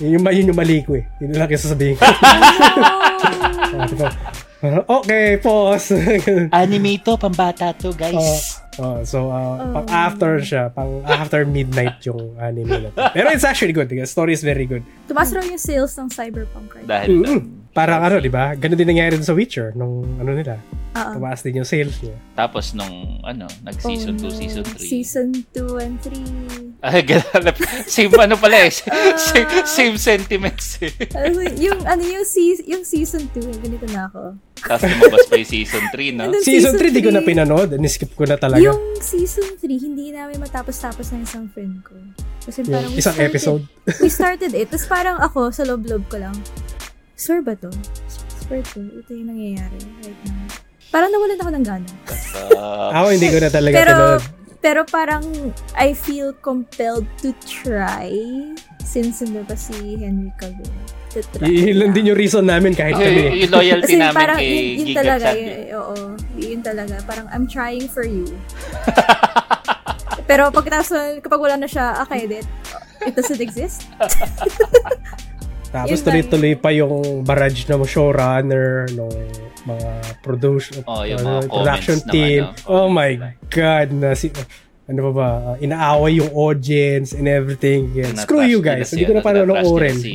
Yun 0.01 0.11
yung, 0.17 0.25
yun 0.33 0.49
yung 0.49 0.57
mali 0.59 0.81
ko 0.89 0.97
eh. 0.97 1.05
Yun 1.21 1.37
lang 1.37 1.53
yung 1.53 1.61
sasabihin 1.61 2.01
ko. 2.01 2.05
Diba? 4.59 4.83
Okay, 4.99 5.39
pause. 5.39 5.95
Anime 6.53 6.99
to, 7.01 7.15
pambata 7.15 7.71
to, 7.79 7.95
guys. 7.95 8.59
Oh, 8.79 9.03
so, 9.03 9.31
uh, 9.31 9.59
Oh. 9.59 9.83
pang 9.83 9.89
after 9.91 10.39
siya, 10.39 10.71
pang 10.71 11.03
after 11.03 11.43
midnight 11.43 11.99
yung 12.07 12.39
anime 12.39 12.87
na 12.87 12.91
to. 12.91 13.11
Pero 13.11 13.31
it's 13.31 13.43
actually 13.43 13.75
good. 13.75 13.91
The 13.91 14.07
story 14.07 14.35
is 14.35 14.43
very 14.43 14.67
good. 14.67 14.87
Tumaas 15.11 15.35
raw 15.35 15.43
yung 15.43 15.59
sales 15.59 15.99
ng 15.99 16.11
Cyberpunk 16.11 16.75
right? 16.75 16.87
Dahil 16.87 17.11
Mm-mm. 17.11 17.43
Parang 17.79 18.03
ano, 18.03 18.19
di 18.19 18.27
ba? 18.29 18.59
Ganun 18.59 18.75
din 18.75 18.91
nangyari 18.91 19.15
dun 19.15 19.23
sa 19.23 19.33
Witcher 19.33 19.71
nung 19.73 20.03
ano 20.19 20.35
nila. 20.35 20.59
Oo. 20.99 21.13
Tumaas 21.15 21.47
din 21.47 21.63
yung 21.63 21.69
sales 21.69 21.95
niya. 22.03 22.17
Tapos 22.35 22.75
nung, 22.75 23.23
ano, 23.23 23.47
nag-season 23.63 24.19
2, 24.19 24.27
Oh, 24.27 24.35
season 24.35 24.65
3. 24.67 24.83
Season 24.83 25.29
2 25.55 25.79
and 25.79 25.97
3. 26.03 26.83
Ay, 26.83 27.07
ganun. 27.07 27.43
Same 27.87 28.11
ano 28.15 28.35
pala 28.35 28.67
eh. 28.67 28.73
Same, 29.15 29.47
same 29.63 29.97
sentiments 29.97 30.79
eh. 30.79 30.91
Ano, 31.15 31.39
yung, 31.55 31.79
ano, 31.87 32.03
yung, 32.03 32.27
se- 32.27 32.67
yung 32.67 32.83
season 32.83 33.31
2, 33.31 33.63
ganito 33.63 33.87
na 33.91 34.11
ako. 34.11 34.35
Tapos 34.59 34.91
lumabas 34.91 35.23
pa 35.27 35.39
yung 35.39 35.47
season 35.49 35.85
3, 35.95 36.19
no? 36.19 36.23
Ano, 36.27 36.43
Season 36.43 36.75
3, 36.75 36.91
di 36.91 36.99
ko 36.99 37.15
na 37.15 37.23
pinanood. 37.23 37.79
Niskip 37.79 38.19
ko 38.19 38.27
na 38.27 38.35
talaga. 38.35 38.59
Yung 38.59 38.79
season 38.99 39.55
3, 39.55 39.63
hindi 39.63 40.11
namin 40.11 40.43
matapos-tapos 40.43 41.15
ng 41.15 41.23
isang 41.23 41.47
friend 41.47 41.79
ko. 41.87 41.95
Kasi 42.43 42.65
parang 42.65 42.91
we 42.91 42.99
isang 42.99 43.15
started, 43.15 43.31
episode. 43.31 43.63
we 44.03 44.09
started 44.09 44.51
it. 44.53 44.67
Tapos 44.67 44.87
parang 44.87 45.17
ako, 45.21 45.55
sa 45.55 45.63
loob-loob 45.63 46.03
ko 46.09 46.19
lang, 46.19 46.35
swear 47.19 47.43
ba 47.43 47.59
to? 47.59 47.69
To? 48.49 48.81
Ito 48.81 49.13
yung 49.13 49.29
nangyayari 49.29 49.77
right 50.01 50.23
now. 50.25 50.49
Parang 50.89 51.13
nawalan 51.13 51.37
ako 51.37 51.51
ng 51.53 51.65
gana. 51.69 51.91
Uh, 52.49 52.89
Ako 52.97 53.07
hindi 53.13 53.29
ko 53.29 53.39
na 53.39 53.51
talaga 53.53 53.75
Pero, 53.77 53.93
pinanood. 53.93 54.23
pero 54.59 54.81
parang 54.89 55.25
I 55.77 55.93
feel 55.93 56.33
compelled 56.41 57.05
to 57.21 57.37
try 57.45 58.09
since 58.81 59.21
nandun 59.21 59.45
pa 59.45 59.53
si 59.53 60.01
Henry 60.01 60.33
Cavill. 60.41 60.73
To 61.13 61.21
try. 61.29 61.45
Y- 61.45 61.69
yun 61.69 61.77
lang 61.77 61.91
din 61.93 62.09
yung 62.09 62.17
reason 62.17 62.49
namin 62.49 62.73
kahit 62.73 62.97
yung, 62.97 63.05
kami. 63.05 63.45
yung 63.45 63.53
loyalty 63.53 63.85
Kasi 63.85 64.01
namin 64.01 64.17
parang 64.17 64.39
kay 64.41 64.49
yun, 64.49 64.65
yun 64.65 64.87
Giga 64.89 65.01
talaga, 65.05 65.29
yun, 65.29 65.53
oo, 65.77 65.95
yun 66.35 66.61
talaga. 66.65 66.95
Parang 67.05 67.27
I'm 67.29 67.45
trying 67.45 67.85
for 67.85 68.09
you. 68.09 68.25
Pero 70.29 70.49
pagkatapos, 70.49 71.21
kapag 71.21 71.37
wala 71.37 71.61
na 71.61 71.69
siya, 71.69 72.01
okay, 72.01 72.25
that, 72.27 72.49
it 73.05 73.13
doesn't 73.13 73.45
exist. 73.45 73.85
Tapos 75.69 76.01
tuloy-tuloy 76.01 76.55
pa 76.55 76.71
yung 76.71 77.23
barrage 77.23 77.65
ng 77.65 77.85
showrunner, 77.85 78.89
ng 78.89 79.11
mga 79.63 79.91
production, 80.19 80.81
Oh, 80.83 81.03
yung 81.03 81.21
ano, 81.21 81.29
mga 81.39 81.43
production 81.47 81.99
comments 81.99 82.07
ng 82.07 82.15
team. 82.15 82.43
ano, 82.43 82.57
oh 82.67 82.87
comments 82.87 83.21
my. 83.21 83.33
God, 83.49 83.89
na 83.93 84.09
si, 84.13 84.27
ano 84.87 85.01
ba 85.03 85.13
ba, 85.13 85.29
uh, 85.47 85.57
inaaway 85.59 86.13
yung 86.17 86.33
audience 86.33 87.13
and 87.13 87.27
everything. 87.27 87.93
Yeah. 87.93 88.17
Screw 88.17 88.43
you 88.43 88.59
guys, 88.59 88.89
hindi 88.89 89.05
ko 89.05 89.13
na 89.13 89.21
ano, 89.21 89.27
paano 89.27 89.39
na-trash 89.43 89.61
nila 89.61 89.71
orin. 89.71 89.97
Si 89.99 90.15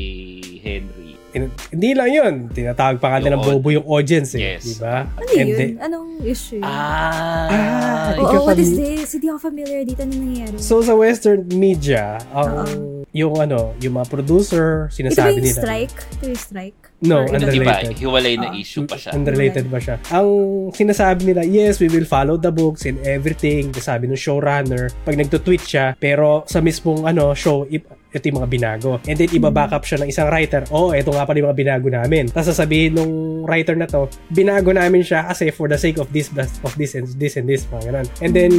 Henry. 0.60 1.02
In- 1.34 1.50
hindi 1.72 1.90
lang 1.94 2.10
yun, 2.10 2.34
tinatawag 2.48 2.98
pa 2.98 3.08
nga 3.12 3.26
ng 3.26 3.42
bobo 3.42 3.70
yung 3.70 3.86
audience 3.86 4.34
eh, 4.34 4.54
Yes. 4.54 4.62
di 4.64 4.76
ba? 4.78 5.06
Ano 5.08 5.30
And 5.32 5.38
yun? 5.44 5.58
the- 5.60 5.78
Anong 5.80 6.10
issue? 6.24 6.58
yun? 6.58 6.66
Ah, 6.66 7.50
Ah, 7.50 8.10
Oo, 8.14 8.22
ikaw 8.22 8.42
what 8.48 8.58
is 8.58 8.70
this? 8.72 9.14
Hindi 9.14 9.28
ako 9.28 9.40
familiar 9.44 9.82
dito. 9.82 10.02
Ano 10.02 10.14
nangyayari? 10.14 10.58
So 10.58 10.82
sa 10.82 10.94
western 10.94 11.50
media, 11.50 12.22
ang 12.30 12.70
yung 13.14 13.38
ano, 13.38 13.78
yung 13.78 13.94
mga 13.94 14.10
producer, 14.10 14.68
ito 14.84 14.90
ba 14.90 14.98
sinasabi 14.98 15.38
yung 15.38 15.46
nila. 15.46 15.62
strike? 15.62 15.98
Ito 16.12 16.24
yung 16.26 16.42
strike? 16.42 16.80
No, 17.00 17.18
Or 17.20 17.30
unrelated. 17.30 17.92
Iba, 17.92 18.00
hiwalay 18.00 18.34
na 18.36 18.48
Ah. 18.50 18.58
issue 18.58 18.84
pa 18.84 18.96
siya. 18.96 19.12
Unrelated 19.14 19.66
ba 19.68 19.78
siya? 19.78 19.96
Ang 20.10 20.30
sinasabi 20.72 21.22
nila, 21.26 21.42
yes, 21.44 21.78
we 21.78 21.88
will 21.88 22.06
follow 22.06 22.36
the 22.36 22.50
books 22.50 22.84
and 22.84 22.98
everything. 23.04 23.70
Sabi 23.76 24.08
ng 24.08 24.16
showrunner, 24.16 24.90
pag 25.04 25.14
nagto-tweet 25.14 25.62
siya, 25.62 25.86
pero 25.96 26.42
sa 26.46 26.58
mismong 26.58 27.06
ano 27.06 27.32
show, 27.34 27.68
ip- 27.68 27.92
ito 28.14 28.24
yung 28.30 28.40
mga 28.46 28.50
binago. 28.50 28.92
And 29.10 29.18
then, 29.18 29.30
iba-back 29.34 29.74
up 29.74 29.84
siya 29.84 30.06
ng 30.06 30.10
isang 30.10 30.30
writer. 30.30 30.64
Oh, 30.70 30.94
ito 30.94 31.10
nga 31.10 31.26
pala 31.26 31.38
yung 31.42 31.50
mga 31.50 31.60
binago 31.60 31.88
namin. 31.90 32.30
Tapos 32.30 32.54
sasabihin 32.54 32.96
nung 32.96 33.44
writer 33.44 33.76
na 33.76 33.90
to, 33.90 34.08
binago 34.30 34.72
namin 34.72 35.02
siya 35.02 35.26
kasi 35.28 35.50
for 35.50 35.66
the 35.68 35.78
sake 35.78 35.98
of 35.98 36.08
this, 36.14 36.30
of 36.64 36.74
this 36.78 36.94
and 36.94 37.10
this 37.18 37.36
and 37.36 37.50
this, 37.50 37.66
mga 37.74 37.92
ganun. 37.92 38.08
And 38.22 38.32
then, 38.32 38.54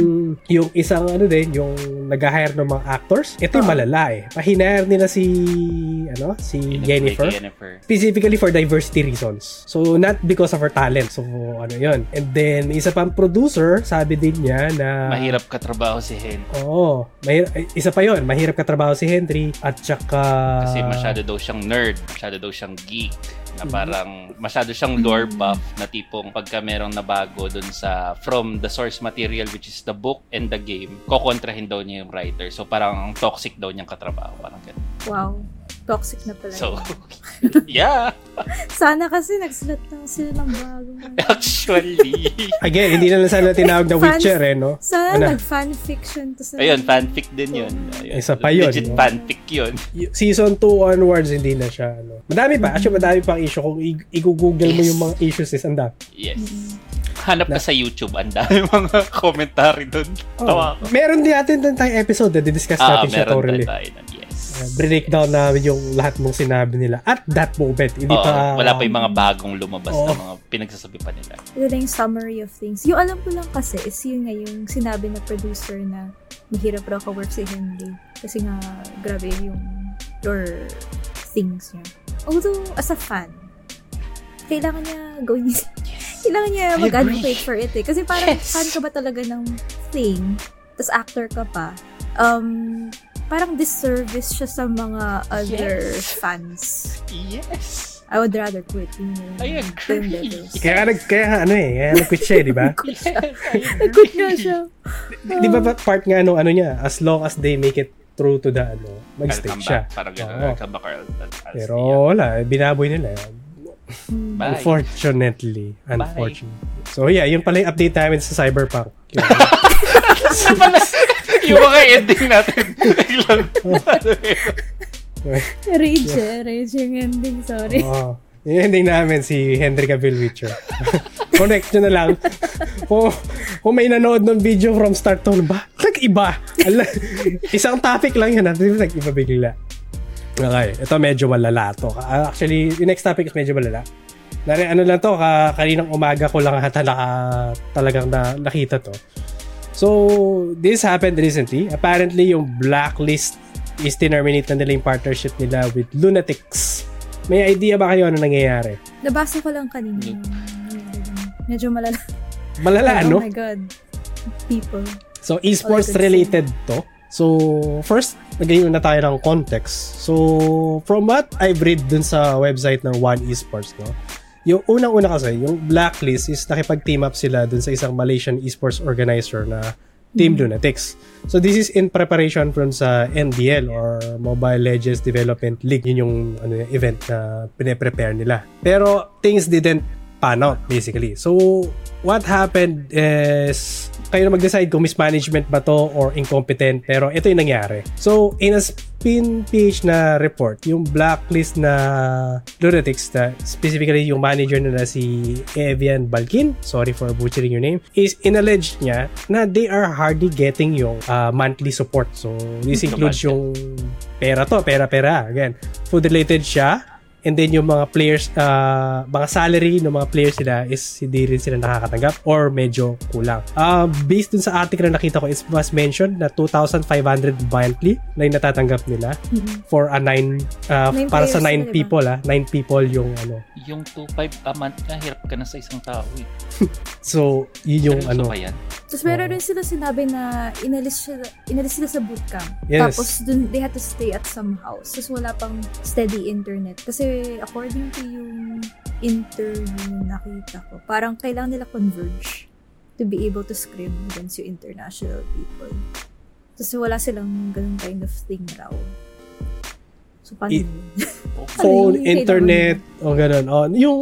yung 0.51 0.69
isang 0.75 1.07
ano 1.07 1.25
din, 1.25 1.55
yung 1.55 1.73
nag-hire 2.11 2.53
ng 2.53 2.67
mga 2.67 2.83
actors, 2.85 3.39
ito 3.39 3.55
yung 3.57 3.67
Oo. 3.67 3.73
malala 3.73 4.01
eh. 4.13 4.21
Pahinire 4.35 4.85
nila 4.85 5.07
si, 5.07 5.23
ano, 6.11 6.35
si 6.37 6.59
Yun 6.59 6.83
Jennifer 6.85 7.79
specifically 7.85 8.37
for 8.37 8.49
diversity 8.49 9.05
reasons. 9.05 9.63
So, 9.69 9.95
not 9.95 10.19
because 10.25 10.53
of 10.53 10.61
her 10.61 10.73
talent. 10.73 11.13
So, 11.13 11.21
ano 11.61 11.75
yon 11.75 12.05
And 12.11 12.25
then, 12.33 12.73
isa 12.73 12.89
pang 12.89 13.13
producer, 13.13 13.81
sabi 13.85 14.17
din 14.17 14.35
niya 14.41 14.73
na... 14.75 15.13
Mahirap 15.13 15.45
katrabaho 15.45 16.01
si 16.01 16.17
Henry. 16.17 16.45
Oo. 16.65 17.05
mahir- 17.25 17.49
isa 17.77 17.93
pa 17.93 18.01
yon 18.01 18.25
Mahirap 18.25 18.57
katrabaho 18.57 18.97
si 18.97 19.05
Henry 19.05 19.44
at 19.65 19.75
saka... 19.81 20.23
Kasi 20.65 20.79
masyado 20.85 21.19
daw 21.25 21.37
siyang 21.37 21.61
nerd, 21.65 21.97
masyado 22.09 22.35
daw 22.39 22.51
siyang 22.53 22.75
geek, 22.87 23.13
Mm-hmm. 23.55 23.71
na 23.71 23.71
parang 23.71 24.11
masyado 24.35 24.75
siyang 24.75 24.99
lore 24.99 25.31
buff 25.31 25.59
na 25.79 25.87
tipong 25.87 26.27
pagka 26.35 26.59
merong 26.59 26.91
nabago 26.91 27.47
dun 27.47 27.63
sa 27.71 28.11
from 28.19 28.59
the 28.59 28.67
source 28.67 28.99
material 28.99 29.47
which 29.55 29.71
is 29.71 29.79
the 29.87 29.95
book 29.95 30.27
and 30.35 30.51
the 30.51 30.59
game, 30.59 30.99
kokontrahin 31.07 31.71
daw 31.71 31.79
niya 31.79 32.03
yung 32.03 32.11
writer. 32.11 32.51
So 32.51 32.67
parang 32.67 33.15
toxic 33.15 33.55
daw 33.55 33.71
niyang 33.71 33.87
katrabaho, 33.87 34.35
parang 34.43 34.59
ganun. 34.67 34.83
Wow. 35.07 35.31
Toxic 35.85 36.17
na 36.25 36.33
pala. 36.33 36.49
So, 36.49 36.81
yeah, 37.69 38.09
Sana 38.67 39.05
kasi 39.05 39.37
nagsulat 39.37 39.77
lang 39.85 40.03
sila 40.03 40.33
ng 40.35 40.49
bagong 40.51 40.99
ano. 40.99 41.15
actually. 41.29 42.25
Again, 42.59 42.97
hindi 42.97 43.07
na 43.07 43.21
lang 43.21 43.29
sana 43.29 43.53
tinawag 43.53 43.85
na 43.85 43.95
Witcher 43.95 44.41
eh, 44.41 44.53
no? 44.53 44.75
Sana 44.77 45.15
Ano? 45.15 45.25
nag-fanfiction 45.31 46.33
to 46.33 46.41
sa... 46.41 46.57
Ayun, 46.57 46.81
fanfic 46.81 47.29
din 47.31 47.61
yun. 47.61 47.73
Ayun. 47.95 48.13
Isa 48.13 48.33
pa 48.33 48.49
yun, 48.49 48.67
Legit 48.67 48.87
no? 48.87 48.95
fanfic 48.95 49.45
yun. 49.47 49.73
Season 50.09 50.51
2 50.51 50.59
onwards, 50.91 51.29
hindi 51.29 51.53
na 51.53 51.67
siya, 51.67 51.95
ano. 51.95 52.25
Madami 52.25 52.57
pa. 52.57 52.73
Actually, 52.73 52.95
madami 52.95 53.19
pang 53.21 53.37
issue. 53.37 53.61
Kung 53.61 53.77
i- 53.77 54.05
i-google 54.11 54.51
mo 54.67 54.81
Yes. 54.81 54.89
yung 54.89 54.99
mga 55.01 55.15
issues, 55.21 55.49
is 55.51 55.63
ang 55.63 55.77
dami. 55.77 55.93
Yes. 56.11 56.41
Hanap 57.23 57.47
ka 57.47 57.57
sa 57.57 57.71
YouTube, 57.71 58.11
ang 58.11 58.29
dami 58.29 58.65
mga 58.75 58.99
commentary 59.11 59.85
doon. 59.85 60.09
Oh, 60.37 60.45
Tawa 60.45 60.75
ako. 60.75 60.89
meron 60.89 61.21
din 61.21 61.31
natin 61.31 61.57
din 61.57 61.73
tayong 61.73 61.97
episode 61.99 62.31
na 62.31 62.41
didiscuss 62.41 62.77
Ah, 62.77 62.99
natin 62.99 63.09
siya 63.11 63.21
meron 63.23 63.31
thoroughly. 63.31 63.65
tayo 63.65 63.87
tayo 63.87 64.14
breakdown 64.75 65.29
namin 65.29 65.61
yung 65.67 65.81
lahat 65.93 66.19
ng 66.19 66.31
sinabi 66.31 66.75
nila 66.79 67.03
at 67.03 67.21
that 67.27 67.51
moment. 67.59 67.91
Hindi 67.95 68.15
Oo, 68.15 68.23
pa... 68.23 68.55
wala 68.55 68.71
pa 68.75 68.81
yung 68.83 68.95
mga 68.95 69.11
bagong 69.11 69.53
lumabas 69.59 69.93
Oo. 69.93 70.07
na 70.07 70.15
mga 70.15 70.33
pinagsasabi 70.47 70.97
pa 71.03 71.11
nila. 71.11 71.33
Na 71.55 71.75
yung 71.75 71.91
summary 71.91 72.39
of 72.39 72.49
things. 72.51 72.87
Yung 72.87 72.99
alam 72.99 73.19
ko 73.21 73.35
lang 73.35 73.47
kasi 73.51 73.75
is 73.83 73.99
yun 74.05 74.25
nga 74.27 74.33
yung 74.33 74.65
sinabi 74.65 75.11
na 75.11 75.19
producer 75.23 75.79
na 75.81 76.09
mahirap 76.53 76.85
raw 76.87 76.99
ka-work 77.01 77.29
si 77.29 77.43
Henry. 77.43 77.91
Kasi 78.15 78.41
nga, 78.41 78.55
grabe 79.03 79.29
yung 79.43 79.59
lore 80.23 80.65
things 81.35 81.75
niya. 81.75 81.85
Although, 82.25 82.63
as 82.79 82.89
a 82.89 82.97
fan, 82.97 83.29
kailangan 84.47 84.81
niya 84.85 84.99
gawin 85.25 85.51
niya. 85.51 85.67
kailangan 86.25 86.49
niya 86.53 86.67
mag-advocate 86.81 87.41
for 87.43 87.53
it 87.53 87.73
eh. 87.75 87.85
Kasi 87.85 88.01
parang 88.01 88.33
Yes. 88.33 88.49
fan 88.49 88.67
ka 88.71 88.79
ba 88.81 88.89
talaga 88.89 89.21
ng 89.21 89.43
thing, 89.93 90.37
tas 90.73 90.89
actor 90.89 91.29
ka 91.29 91.45
pa, 91.53 91.75
um, 92.17 92.89
parang 93.25 93.55
disservice 93.55 94.31
siya 94.31 94.45
sa 94.45 94.63
mga 94.63 95.03
other 95.29 95.91
Yes. 95.91 96.13
fans. 96.13 96.61
Yes. 97.09 97.91
I 98.05 98.21
would 98.21 98.31
rather 98.31 98.61
quit. 98.61 98.93
Yun 99.01 99.17
I 99.41 99.59
agree. 99.59 100.29
Kaya 100.55 100.85
nag, 100.85 100.99
kaya 101.03 101.41
ano 101.41 101.53
eh, 101.53 101.69
kaya 101.73 101.91
nag-quit 101.97 102.21
siya 102.21 102.37
eh, 102.37 102.43
di 102.45 102.53
ba? 102.53 102.67
Siya. 103.01 103.17
Nag-quit 103.81 104.11
nga 104.13 104.27
agree. 104.29 104.43
siya. 104.45 104.57
di 105.41 105.47
ba 105.49 105.59
ba 105.59 105.73
part 105.73 106.05
nga 106.05 106.21
ano, 106.21 106.37
ano 106.37 106.49
niya, 106.49 106.77
as 106.79 107.01
long 107.01 107.25
as 107.25 107.33
they 107.35 107.57
make 107.57 107.75
it 107.75 107.89
through 108.13 108.37
to 108.37 108.53
the 108.53 108.61
ano, 108.61 109.01
mag-stay 109.17 109.49
siya. 109.57 109.89
back. 109.89 109.97
Parang 109.97 110.13
gano'n. 110.13 110.37
I'll- 110.37 110.53
I'll- 110.53 111.01
I'll 111.01 111.51
Pero 111.51 111.75
wala, 112.07 112.25
eh, 112.37 112.45
binaboy 112.45 112.87
nila. 112.87 113.17
Hmm. 114.05 114.37
Bye. 114.37 114.53
Unfortunately. 114.53 115.73
Unfortunately. 115.85 116.65
So 116.89 117.05
yeah, 117.05 117.25
yun 117.25 117.41
pala 117.41 117.61
yung 117.61 117.69
update 117.69 117.93
namin 117.93 118.17
sa 118.17 118.33
Cyberpunk. 118.35 118.89
Yun. 119.13 119.25
Pala? 120.57 120.79
yung 121.45 121.61
mga 121.61 121.79
ending 121.91 122.23
natin. 122.25 122.64
Biglang. 122.93 123.41
Rage 125.81 126.13
eh. 126.13 126.37
Rage 126.45 126.73
yung 126.77 126.93
ending. 127.01 127.37
Sorry. 127.41 127.81
Oo. 127.81 128.21
Yung 128.45 128.59
ending 128.61 128.85
namin 128.85 129.25
si 129.25 129.57
Henry 129.57 129.89
Cavill 129.89 130.21
Witcher. 130.21 130.53
Connect 131.39 131.73
nyo 131.73 131.81
na 131.81 131.91
lang. 131.91 132.09
kung, 132.85 133.09
kung 133.65 133.73
may 133.73 133.89
nanood 133.89 134.21
ng 134.21 134.37
video 134.37 134.77
from 134.77 134.93
start 134.93 135.25
to 135.25 135.33
ba? 135.41 135.65
Nag-iba. 135.81 136.37
Ala, 136.61 136.85
isang 137.49 137.81
topic 137.81 138.13
lang 138.13 138.37
yan. 138.37 138.45
Natin 138.45 138.77
nag-iba 138.77 139.09
bigla. 139.09 139.51
Okay. 140.35 140.75
Ito 140.77 140.99
medyo 140.99 141.25
malala 141.31 141.73
to. 141.73 141.89
Ah, 141.95 142.29
Actually, 142.29 142.69
yung 142.75 142.91
next 142.91 143.01
topic 143.01 143.25
is 143.25 143.35
medyo 143.35 143.57
malala. 143.57 143.81
Nari, 144.45 144.69
ano 144.69 144.85
lang 144.85 145.01
to, 145.01 145.17
ka, 145.17 145.57
kaninang 145.57 145.89
umaga 145.89 146.29
ko 146.29 146.37
lang 146.37 146.61
hata 146.61 146.85
naka, 146.85 147.09
talagang 147.73 148.05
na, 148.13 148.37
nakita 148.37 148.77
to. 148.77 148.93
So, 149.75 150.55
this 150.55 150.87
happened 150.87 151.19
recently. 151.19 151.67
Apparently, 151.67 152.31
yung 152.31 152.47
Blacklist 152.63 153.35
is 153.83 153.99
terminate 153.99 154.47
na 154.47 154.55
nila 154.55 154.79
yung 154.79 154.85
partnership 154.87 155.35
nila 155.35 155.67
with 155.75 155.91
Lunatics. 155.91 156.87
May 157.27 157.43
idea 157.43 157.75
ba 157.75 157.91
kayo 157.91 158.07
ano 158.07 158.15
nangyayari? 158.15 158.79
Nabasa 159.03 159.43
ko 159.43 159.51
lang 159.51 159.67
kanina. 159.67 160.15
Medyo 161.51 161.67
malala. 161.75 161.99
Malala, 162.63 163.03
oh 163.03 163.09
no? 163.11 163.17
my 163.19 163.33
God. 163.35 163.59
People. 164.47 164.87
So, 165.19 165.43
esports 165.43 165.91
related 165.91 166.47
to. 166.71 166.79
So, 167.11 167.83
first, 167.83 168.15
nagayon 168.39 168.71
na 168.71 168.79
tayo 168.79 169.03
ng 169.03 169.27
context. 169.27 169.99
So, 170.07 170.83
from 170.87 171.11
what 171.11 171.27
I've 171.43 171.59
read 171.59 171.83
dun 171.91 172.03
sa 172.03 172.39
website 172.39 172.87
ng 172.87 172.95
One 173.03 173.19
Esports, 173.27 173.75
no? 173.75 173.91
Yung 174.45 174.61
unang-una 174.69 175.09
kasi, 175.09 175.41
yung 175.41 175.57
Blacklist 175.65 176.29
is 176.29 176.45
nakipag-team 176.45 177.01
up 177.01 177.17
sila 177.17 177.49
dun 177.49 177.65
sa 177.65 177.73
isang 177.73 177.97
Malaysian 177.97 178.37
esports 178.45 178.77
organizer 178.77 179.41
na 179.41 179.73
Team 180.15 180.37
Lunatics. 180.37 180.95
So, 181.27 181.41
this 181.41 181.57
is 181.57 181.73
in 181.73 181.89
preparation 181.89 182.53
from 182.53 182.71
sa 182.71 183.09
MDL 183.11 183.67
or 183.67 183.99
Mobile 184.21 184.61
Legends 184.61 185.01
Development 185.01 185.59
League. 185.65 185.83
Yun 185.83 185.97
yung 185.97 186.13
ano, 186.39 186.61
event 186.71 187.01
na 187.09 187.49
pine-prepare 187.57 188.13
nila. 188.13 188.45
Pero, 188.61 189.17
things 189.19 189.49
didn't 189.49 189.83
pan 190.21 190.45
out, 190.45 190.61
basically. 190.69 191.17
So, 191.17 191.65
what 192.05 192.23
happened 192.23 192.93
is 192.93 193.89
kayo 194.09 194.27
na 194.27 194.31
mag-decide 194.33 194.69
kung 194.69 194.83
mismanagement 194.83 195.45
ba 195.49 195.61
to 195.61 195.89
or 195.93 196.13
incompetent 196.13 196.85
pero 196.85 197.09
ito 197.09 197.29
yung 197.29 197.41
nangyari. 197.41 197.81
So, 197.97 198.37
in 198.39 198.57
a 198.57 198.61
spin 198.61 199.45
page 199.45 199.85
na 199.85 200.17
report, 200.17 200.65
yung 200.65 200.85
blacklist 200.89 201.61
na 201.61 202.41
Lunatics 202.57 203.13
na 203.13 203.37
specifically 203.45 204.01
yung 204.09 204.21
manager 204.21 204.57
nila 204.57 204.87
si 204.87 205.37
Evian 205.53 206.09
Balkin, 206.09 206.57
sorry 206.65 206.95
for 206.95 207.13
butchering 207.13 207.53
your 207.53 207.61
name, 207.61 207.77
is 207.93 208.17
inalleged 208.25 208.81
niya 208.81 209.11
na 209.29 209.45
they 209.45 209.69
are 209.69 209.85
hardly 209.85 210.29
getting 210.33 210.73
yung 210.73 210.97
uh, 211.05 211.29
monthly 211.29 211.69
support. 211.69 212.09
So, 212.17 212.33
this 212.65 212.81
includes 212.81 213.21
yung 213.21 213.53
pera 214.17 214.47
to, 214.47 214.63
pera-pera. 214.65 215.29
Again, 215.29 215.53
food 215.85 216.05
related 216.09 216.41
siya 216.41 216.94
And 217.25 217.33
then 217.33 217.49
yung 217.51 217.65
mga 217.65 217.89
players, 217.89 218.29
uh, 218.37 219.01
mga 219.09 219.27
salary 219.27 219.81
ng 219.81 219.89
mga 219.89 220.07
players 220.13 220.35
nila 220.37 220.69
is 220.69 220.81
hindi 221.01 221.25
rin 221.25 221.41
sila 221.41 221.57
nakakatanggap 221.57 222.21
or 222.23 222.53
medyo 222.53 223.01
kulang. 223.09 223.41
Uh, 223.57 223.89
based 224.05 224.31
dun 224.37 224.45
sa 224.45 224.61
article 224.61 224.85
na 224.85 225.01
nakita 225.01 225.17
ko, 225.17 225.25
it 225.25 225.41
was 225.49 225.73
mentioned 225.73 226.21
na 226.21 226.29
2,500 226.29 226.85
monthly 227.49 227.97
na 228.13 228.29
yung 228.29 228.35
natatanggap 228.37 228.85
nila 228.85 229.17
for 229.65 229.89
a 229.89 229.97
nine, 229.97 230.37
uh, 230.69 230.93
Nine 230.93 231.09
para 231.09 231.25
sa 231.25 231.41
players 231.41 231.49
nine 231.49 231.65
sila, 231.65 231.73
diba? 231.73 231.75
people 231.75 232.03
ah. 232.05 232.17
Nine 232.29 232.45
people 232.45 232.85
yung 232.85 233.09
ano. 233.25 233.41
yung 233.65 233.81
2.5 233.81 234.45
a 234.45 234.53
month 234.61 234.77
na, 234.85 234.93
hirap 235.01 235.25
ka 235.25 235.33
na 235.33 235.41
sa 235.41 235.57
isang 235.57 235.81
tao. 235.81 236.05
Eh. 236.21 236.27
So, 237.05 237.45
yun 237.65 237.93
yung 237.93 238.01
Seryoso 238.01 238.13
ano. 238.17 238.23
ba 238.29 238.37
yan? 238.37 238.55
Tapos 238.95 239.11
meron 239.11 239.27
rin 239.27 239.43
sila 239.43 239.59
sinabi 239.59 240.07
na 240.07 240.55
inalis 240.63 241.03
sila, 241.03 241.27
inalis 241.51 241.75
sila 241.75 241.87
sa 241.91 241.99
bootcamp. 241.99 242.47
Yes. 242.71 242.95
Tapos 242.95 243.27
dun, 243.27 243.51
they 243.51 243.59
had 243.59 243.75
to 243.75 243.83
stay 243.83 244.15
at 244.15 244.23
some 244.23 244.55
house. 244.63 244.95
Tapos 244.95 245.19
wala 245.19 245.35
pang 245.35 245.59
steady 245.83 246.31
internet. 246.31 246.79
Kasi 246.79 247.35
according 247.43 247.91
to 247.91 248.07
yung 248.07 248.63
interview 249.03 249.67
na 250.07 250.15
nakita 250.15 250.63
ko, 250.71 250.79
parang 250.87 251.19
kailangan 251.19 251.59
nila 251.59 251.67
converge 251.67 252.47
to 252.95 253.03
be 253.03 253.27
able 253.27 253.43
to 253.43 253.51
scrim 253.51 253.91
against 254.15 254.39
yung 254.39 254.55
international 254.55 255.27
people. 255.35 255.75
Tapos 256.55 256.71
wala 256.79 256.95
silang 256.95 257.51
ganun 257.51 257.75
kind 257.75 257.99
of 257.99 258.15
thing 258.31 258.47
raw. 258.55 258.71
So, 260.23 260.39
paano 260.39 260.55
I- 260.55 260.63
yun? 260.63 260.71
phone, 261.59 261.99
internet, 261.99 262.79
o 263.05 263.13
ganun. 263.13 263.45
Oh, 263.45 263.65
yung, 263.69 263.99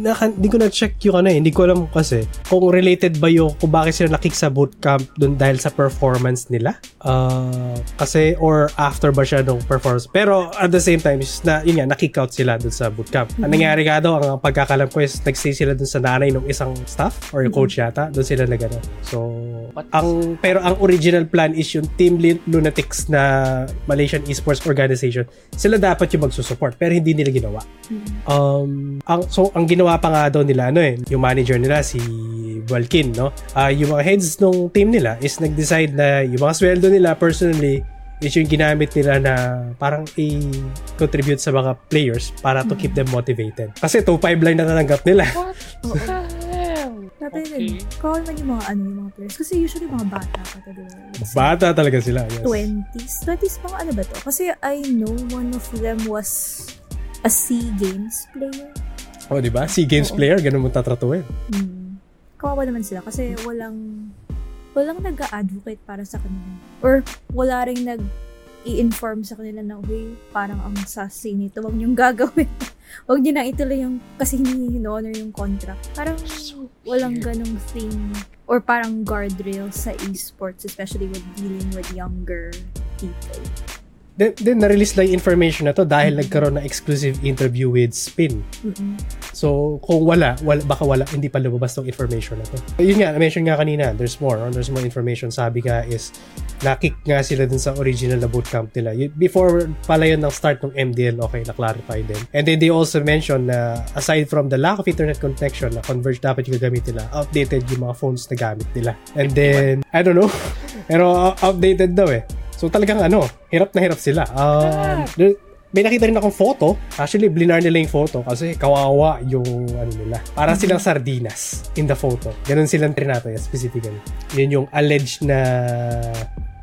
naka, 0.00 0.32
hindi 0.32 0.48
ko 0.48 0.56
na-check 0.56 0.96
yung 1.04 1.20
ano 1.20 1.28
eh. 1.28 1.36
Hindi 1.36 1.52
ko 1.52 1.68
alam 1.68 1.84
kasi 1.92 2.24
kung 2.48 2.72
related 2.72 3.20
ba 3.20 3.28
yung 3.28 3.52
kung 3.60 3.68
bakit 3.68 3.92
sila 3.94 4.16
nakik 4.16 4.32
sa 4.32 4.48
bootcamp 4.48 5.04
dun 5.20 5.36
dahil 5.36 5.60
sa 5.60 5.68
performance 5.68 6.48
nila. 6.48 6.80
Ah, 7.04 7.76
kasi, 8.00 8.32
or 8.40 8.72
after 8.80 9.12
ba 9.12 9.22
siya 9.22 9.44
nung 9.44 9.60
performance. 9.62 10.08
Pero 10.08 10.48
at 10.56 10.72
the 10.72 10.80
same 10.80 10.98
time, 10.98 11.20
is 11.20 11.44
na, 11.44 11.60
yun 11.60 11.78
nga, 11.78 11.92
nakick 11.92 12.16
out 12.16 12.32
sila 12.32 12.56
dun 12.56 12.72
sa 12.72 12.88
bootcamp. 12.88 13.36
Ang 13.36 13.46
Mhm. 13.46 13.52
nangyari 13.52 13.82
nga 13.84 14.00
daw, 14.00 14.16
ang 14.16 14.40
pagkakalam 14.40 14.88
ko 14.88 15.04
is 15.04 15.20
nagstay 15.20 15.52
sila 15.52 15.76
dun 15.76 15.86
sa 15.86 16.00
nanay 16.00 16.32
ng 16.32 16.48
isang 16.48 16.72
staff 16.88 17.30
or 17.36 17.44
yung 17.44 17.52
Mhm. 17.52 17.58
coach 17.60 17.76
yata. 17.76 18.08
Dun 18.08 18.24
sila 18.24 18.48
nag 18.48 18.62
ano. 18.64 18.80
So, 19.04 19.16
What? 19.76 19.92
ang 19.92 20.40
pero 20.40 20.64
ang 20.64 20.80
original 20.80 21.28
plan 21.28 21.52
is 21.52 21.68
yung 21.76 21.84
Team 22.00 22.16
Lunatics 22.48 23.12
na 23.12 23.22
Malaysian 23.84 24.24
Esports 24.24 24.64
Organization. 24.64 25.28
Sila 25.52 25.76
dapat 25.76 26.08
yung 26.14 26.24
magsusupport 26.24 26.78
pero 26.78 26.96
hindi 26.96 27.12
nila 27.12 27.28
ginawa. 27.28 27.60
Mhm. 27.92 28.08
Um, 28.38 29.02
ang 29.02 29.26
so 29.26 29.50
ang 29.50 29.66
ginawa 29.66 29.98
pa 29.98 30.08
nga 30.14 30.22
daw 30.30 30.46
nila 30.46 30.70
ano 30.70 30.78
eh, 30.78 30.94
yung 31.10 31.26
manager 31.26 31.58
nila 31.58 31.82
si 31.82 31.98
Valkin, 32.68 33.10
no? 33.16 33.34
Ah, 33.56 33.72
yung 33.74 33.90
mga 33.90 34.04
heads 34.04 34.38
ng 34.38 34.70
team 34.70 34.94
nila 34.94 35.18
is 35.18 35.42
nag-decide 35.42 35.90
na 35.90 36.22
yung 36.22 36.38
mga 36.38 36.54
sweldo 36.54 36.86
nila 36.86 37.18
personally 37.18 37.82
is 38.20 38.34
yung 38.34 38.50
ginamit 38.50 38.90
nila 38.94 39.22
na 39.22 39.34
parang 39.78 40.02
i-contribute 40.18 41.38
sa 41.38 41.54
mga 41.54 41.78
players 41.86 42.34
para 42.42 42.66
to 42.66 42.74
keep 42.74 42.90
them 42.92 43.06
motivated. 43.14 43.70
Kasi 43.78 44.02
2.5 44.02 44.42
lang 44.42 44.58
natatanggap 44.58 45.00
nila. 45.06 45.24
What 45.34 45.54
hell? 46.10 46.94
Natin 47.18 47.42
Okay. 47.46 47.78
Call 47.98 48.20
man 48.26 48.34
yung 48.42 48.50
mga 48.58 48.64
ano 48.74 48.80
yung 48.82 48.98
mga 49.06 49.10
players. 49.14 49.36
Kasi 49.38 49.52
usually 49.62 49.86
mga 49.86 50.06
bata 50.10 50.40
pa 50.42 50.58
talaga. 50.66 50.94
Kasi 51.14 51.34
Bata 51.34 51.66
talaga 51.70 51.98
sila. 52.02 52.20
Yes. 52.26 52.42
20s. 52.42 53.14
20s 53.22 53.56
mga 53.62 53.76
ano 53.86 53.90
ba 53.94 54.02
to? 54.02 54.16
Kasi 54.26 54.42
I 54.50 54.76
know 54.90 55.14
one 55.30 55.54
of 55.54 55.62
them 55.78 55.98
was 56.10 56.30
a 57.22 57.30
SEA 57.30 57.72
Games 57.78 58.26
player. 58.30 58.70
Oh, 59.28 59.42
di 59.42 59.52
ba? 59.52 59.68
SEA 59.68 59.84
Games 59.84 60.10
Oo. 60.12 60.16
player, 60.16 60.38
ganun 60.40 60.64
mo 60.64 60.70
tatratuin. 60.70 61.24
Hmm. 61.52 61.98
Kawawa 62.38 62.62
naman 62.64 62.86
sila 62.86 63.02
kasi 63.02 63.34
walang 63.42 64.08
walang 64.78 65.02
nag-advocate 65.02 65.82
para 65.82 66.06
sa 66.06 66.22
kanila. 66.22 66.50
Or 66.80 66.94
wala 67.34 67.66
ring 67.66 67.82
nag 67.82 68.02
i-inform 68.66 69.22
sa 69.22 69.38
kanila 69.38 69.62
na, 69.62 69.78
hey, 69.86 70.12
parang 70.34 70.58
ang 70.60 70.76
sasi 70.84 71.32
nito, 71.32 71.62
wag 71.62 71.72
niyong 71.72 71.96
gagawin. 71.96 72.50
wag 73.08 73.18
niyo 73.22 73.32
na 73.32 73.46
ituloy 73.46 73.80
yung, 73.80 74.02
kasi 74.18 74.36
hindi 74.36 74.76
honor 74.82 75.14
yung 75.14 75.32
contract. 75.32 75.88
Parang 75.94 76.18
walang 76.84 77.16
ganong 77.22 77.56
thing 77.72 78.12
or 78.50 78.58
parang 78.60 79.06
guardrails 79.06 79.88
sa 79.88 79.94
esports, 80.10 80.68
especially 80.68 81.06
with 81.08 81.24
dealing 81.38 81.68
with 81.72 81.88
younger 81.94 82.50
people. 82.98 83.42
Then, 84.18 84.34
then 84.42 84.58
na-release 84.58 84.98
yung 84.98 85.14
information 85.14 85.70
na 85.70 85.72
to 85.78 85.86
dahil 85.86 86.18
nagkaroon 86.18 86.58
ng 86.58 86.66
exclusive 86.66 87.22
interview 87.22 87.70
with 87.70 87.94
Spin. 87.94 88.42
Mm-mm. 88.66 88.98
So, 89.30 89.78
kung 89.86 90.02
wala, 90.02 90.34
wala 90.42 90.58
baka 90.66 90.82
wala, 90.82 91.06
hindi 91.14 91.30
pa 91.30 91.38
lumabas 91.38 91.78
tong 91.78 91.86
information 91.86 92.42
na 92.42 92.46
to. 92.50 92.58
Yun 92.82 92.98
nga, 92.98 93.14
na-mention 93.14 93.46
nga 93.46 93.54
kanina, 93.54 93.94
there's 93.94 94.18
more, 94.18 94.42
oh, 94.42 94.50
there's 94.50 94.74
more 94.74 94.82
information. 94.82 95.30
Sabi 95.30 95.62
nga 95.62 95.86
is, 95.86 96.10
nakick 96.66 96.98
nga 97.06 97.22
sila 97.22 97.46
dun 97.46 97.62
sa 97.62 97.78
original 97.78 98.18
na 98.18 98.26
bootcamp 98.26 98.74
nila. 98.74 98.90
Before 99.14 99.70
pala 99.86 100.10
yun 100.10 100.18
ng 100.26 100.34
start 100.34 100.66
ng 100.66 100.74
MDL, 100.74 101.22
okay, 101.22 101.46
na-clarify 101.46 102.02
din. 102.02 102.18
And 102.34 102.42
then 102.42 102.58
they 102.58 102.74
also 102.74 102.98
mentioned 102.98 103.54
na 103.54 103.86
aside 103.94 104.26
from 104.26 104.50
the 104.50 104.58
lack 104.58 104.82
of 104.82 104.90
internet 104.90 105.22
connection, 105.22 105.70
na 105.78 105.82
Converge 105.86 106.18
dapat 106.18 106.50
yung 106.50 106.58
gagamit 106.58 106.82
nila, 106.90 107.06
outdated 107.14 107.62
yung 107.70 107.86
mga 107.86 107.94
phones 107.94 108.26
na 108.26 108.34
gamit 108.34 108.66
nila. 108.74 108.98
And 109.14 109.30
then, 109.30 109.86
I 109.94 110.02
don't 110.02 110.18
know, 110.18 110.26
pero 110.90 111.14
uh, 111.14 111.38
outdated 111.38 111.94
daw 111.94 112.10
eh. 112.10 112.26
So 112.58 112.66
talagang 112.66 112.98
ano, 112.98 113.22
hirap 113.54 113.70
na 113.70 113.80
hirap 113.86 114.02
sila. 114.02 114.26
Um, 114.34 115.06
may 115.70 115.84
nakita 115.86 116.10
rin 116.10 116.16
akong 116.18 116.34
photo. 116.34 116.74
Actually, 116.98 117.30
blinar 117.30 117.62
nila 117.62 117.78
yung 117.78 117.92
photo 117.92 118.24
kasi 118.26 118.58
kawawa 118.58 119.22
yung 119.22 119.46
ano 119.78 119.92
nila. 119.94 120.18
Para 120.34 120.58
silang 120.58 120.82
sardinas 120.82 121.70
in 121.78 121.86
the 121.86 121.94
photo. 121.94 122.34
Ganun 122.48 122.66
silang 122.66 122.96
trinato 122.96 123.30
yan 123.30 123.38
specifically. 123.38 124.00
Yun 124.34 124.50
yung 124.50 124.66
alleged 124.74 125.22
na 125.22 125.38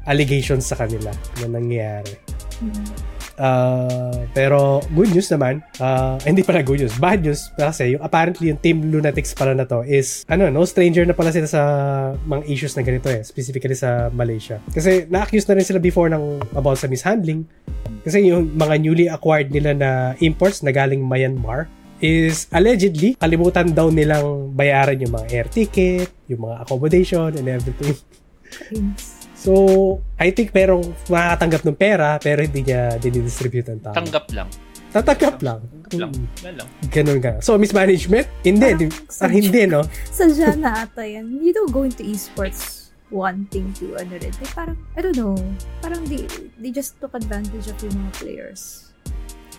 allegations 0.03 0.67
sa 0.67 0.75
kanila 0.75 1.15
na 1.39 1.47
nangyayari. 1.47 2.17
Mm. 2.59 3.14
Uh, 3.35 4.27
pero 4.31 4.79
good 4.95 5.11
news 5.11 5.27
naman, 5.27 5.59
uh, 5.83 6.15
hindi 6.23 6.39
pala 6.39 6.63
good 6.63 6.79
news, 6.79 6.95
bad 6.95 7.19
news 7.19 7.51
kasi 7.59 7.95
yung 7.95 8.03
apparently 8.03 8.47
yung 8.51 8.59
Team 8.63 8.87
Lunatics 8.87 9.35
pala 9.35 9.51
na 9.51 9.67
to 9.67 9.83
is 9.83 10.23
ano, 10.31 10.47
no 10.47 10.63
stranger 10.63 11.03
na 11.03 11.11
pala 11.11 11.35
sila 11.35 11.47
sa 11.47 11.61
mga 12.23 12.47
issues 12.47 12.73
na 12.79 12.83
ganito 12.87 13.11
eh, 13.11 13.27
specifically 13.27 13.75
sa 13.75 14.07
Malaysia. 14.11 14.63
Kasi 14.71 15.07
na-accuse 15.11 15.47
na 15.51 15.55
rin 15.59 15.65
sila 15.67 15.79
before 15.83 16.07
ng 16.07 16.39
about 16.55 16.79
sa 16.79 16.87
mishandling. 16.87 17.43
Kasi 18.07 18.23
yung 18.23 18.55
mga 18.55 18.75
newly 18.79 19.05
acquired 19.11 19.51
nila 19.51 19.75
na 19.75 19.89
imports 20.23 20.63
na 20.63 20.71
galing 20.71 21.03
Myanmar 21.03 21.67
is 22.03 22.51
allegedly 22.51 23.15
kalimutan 23.15 23.71
daw 23.71 23.87
nilang 23.87 24.51
bayaran 24.51 24.99
yung 24.99 25.15
mga 25.15 25.27
air 25.31 25.47
ticket, 25.47 26.11
yung 26.27 26.47
mga 26.47 26.55
accommodation 26.63 27.29
and 27.35 27.47
everything. 27.47 27.95
So, 29.45 29.53
I 30.17 30.33
think 30.33 30.49
merong 30.49 30.89
makakatanggap 31.05 31.61
ng 31.69 31.77
pera 31.77 32.17
pero 32.17 32.41
hindi 32.41 32.65
niya 32.65 32.97
dinidistribute 32.97 33.69
ang 33.69 33.81
tao. 33.85 33.93
Tanggap 33.93 34.25
lang. 34.33 34.49
Tatanggap 34.89 35.37
lang. 35.45 35.59
Tanggap 35.85 35.91
lang. 36.01 36.11
Mm. 36.17 36.89
Ganun 36.89 37.19
ka. 37.21 37.31
So, 37.45 37.53
mismanagement? 37.61 38.25
Hindi. 38.41 38.89
Parang 38.89 39.37
Di, 39.37 39.45
hindi, 39.45 39.61
no? 39.69 39.85
Sadya 40.09 40.57
na 40.57 40.89
ata 40.89 41.05
yan. 41.05 41.29
You 41.45 41.53
don't 41.53 41.69
go 41.69 41.85
into 41.85 42.01
esports 42.01 42.89
wanting 43.13 43.69
to, 43.77 43.93
ano 44.01 44.17
rin. 44.17 44.33
Like, 44.33 44.55
parang, 44.57 44.81
I 44.97 45.05
don't 45.05 45.13
know. 45.13 45.37
Parang 45.77 46.01
they, 46.09 46.25
they 46.57 46.73
just 46.73 46.97
took 46.97 47.13
advantage 47.13 47.69
of 47.69 47.77
yung 47.85 47.93
mga 47.93 48.11
players. 48.17 48.89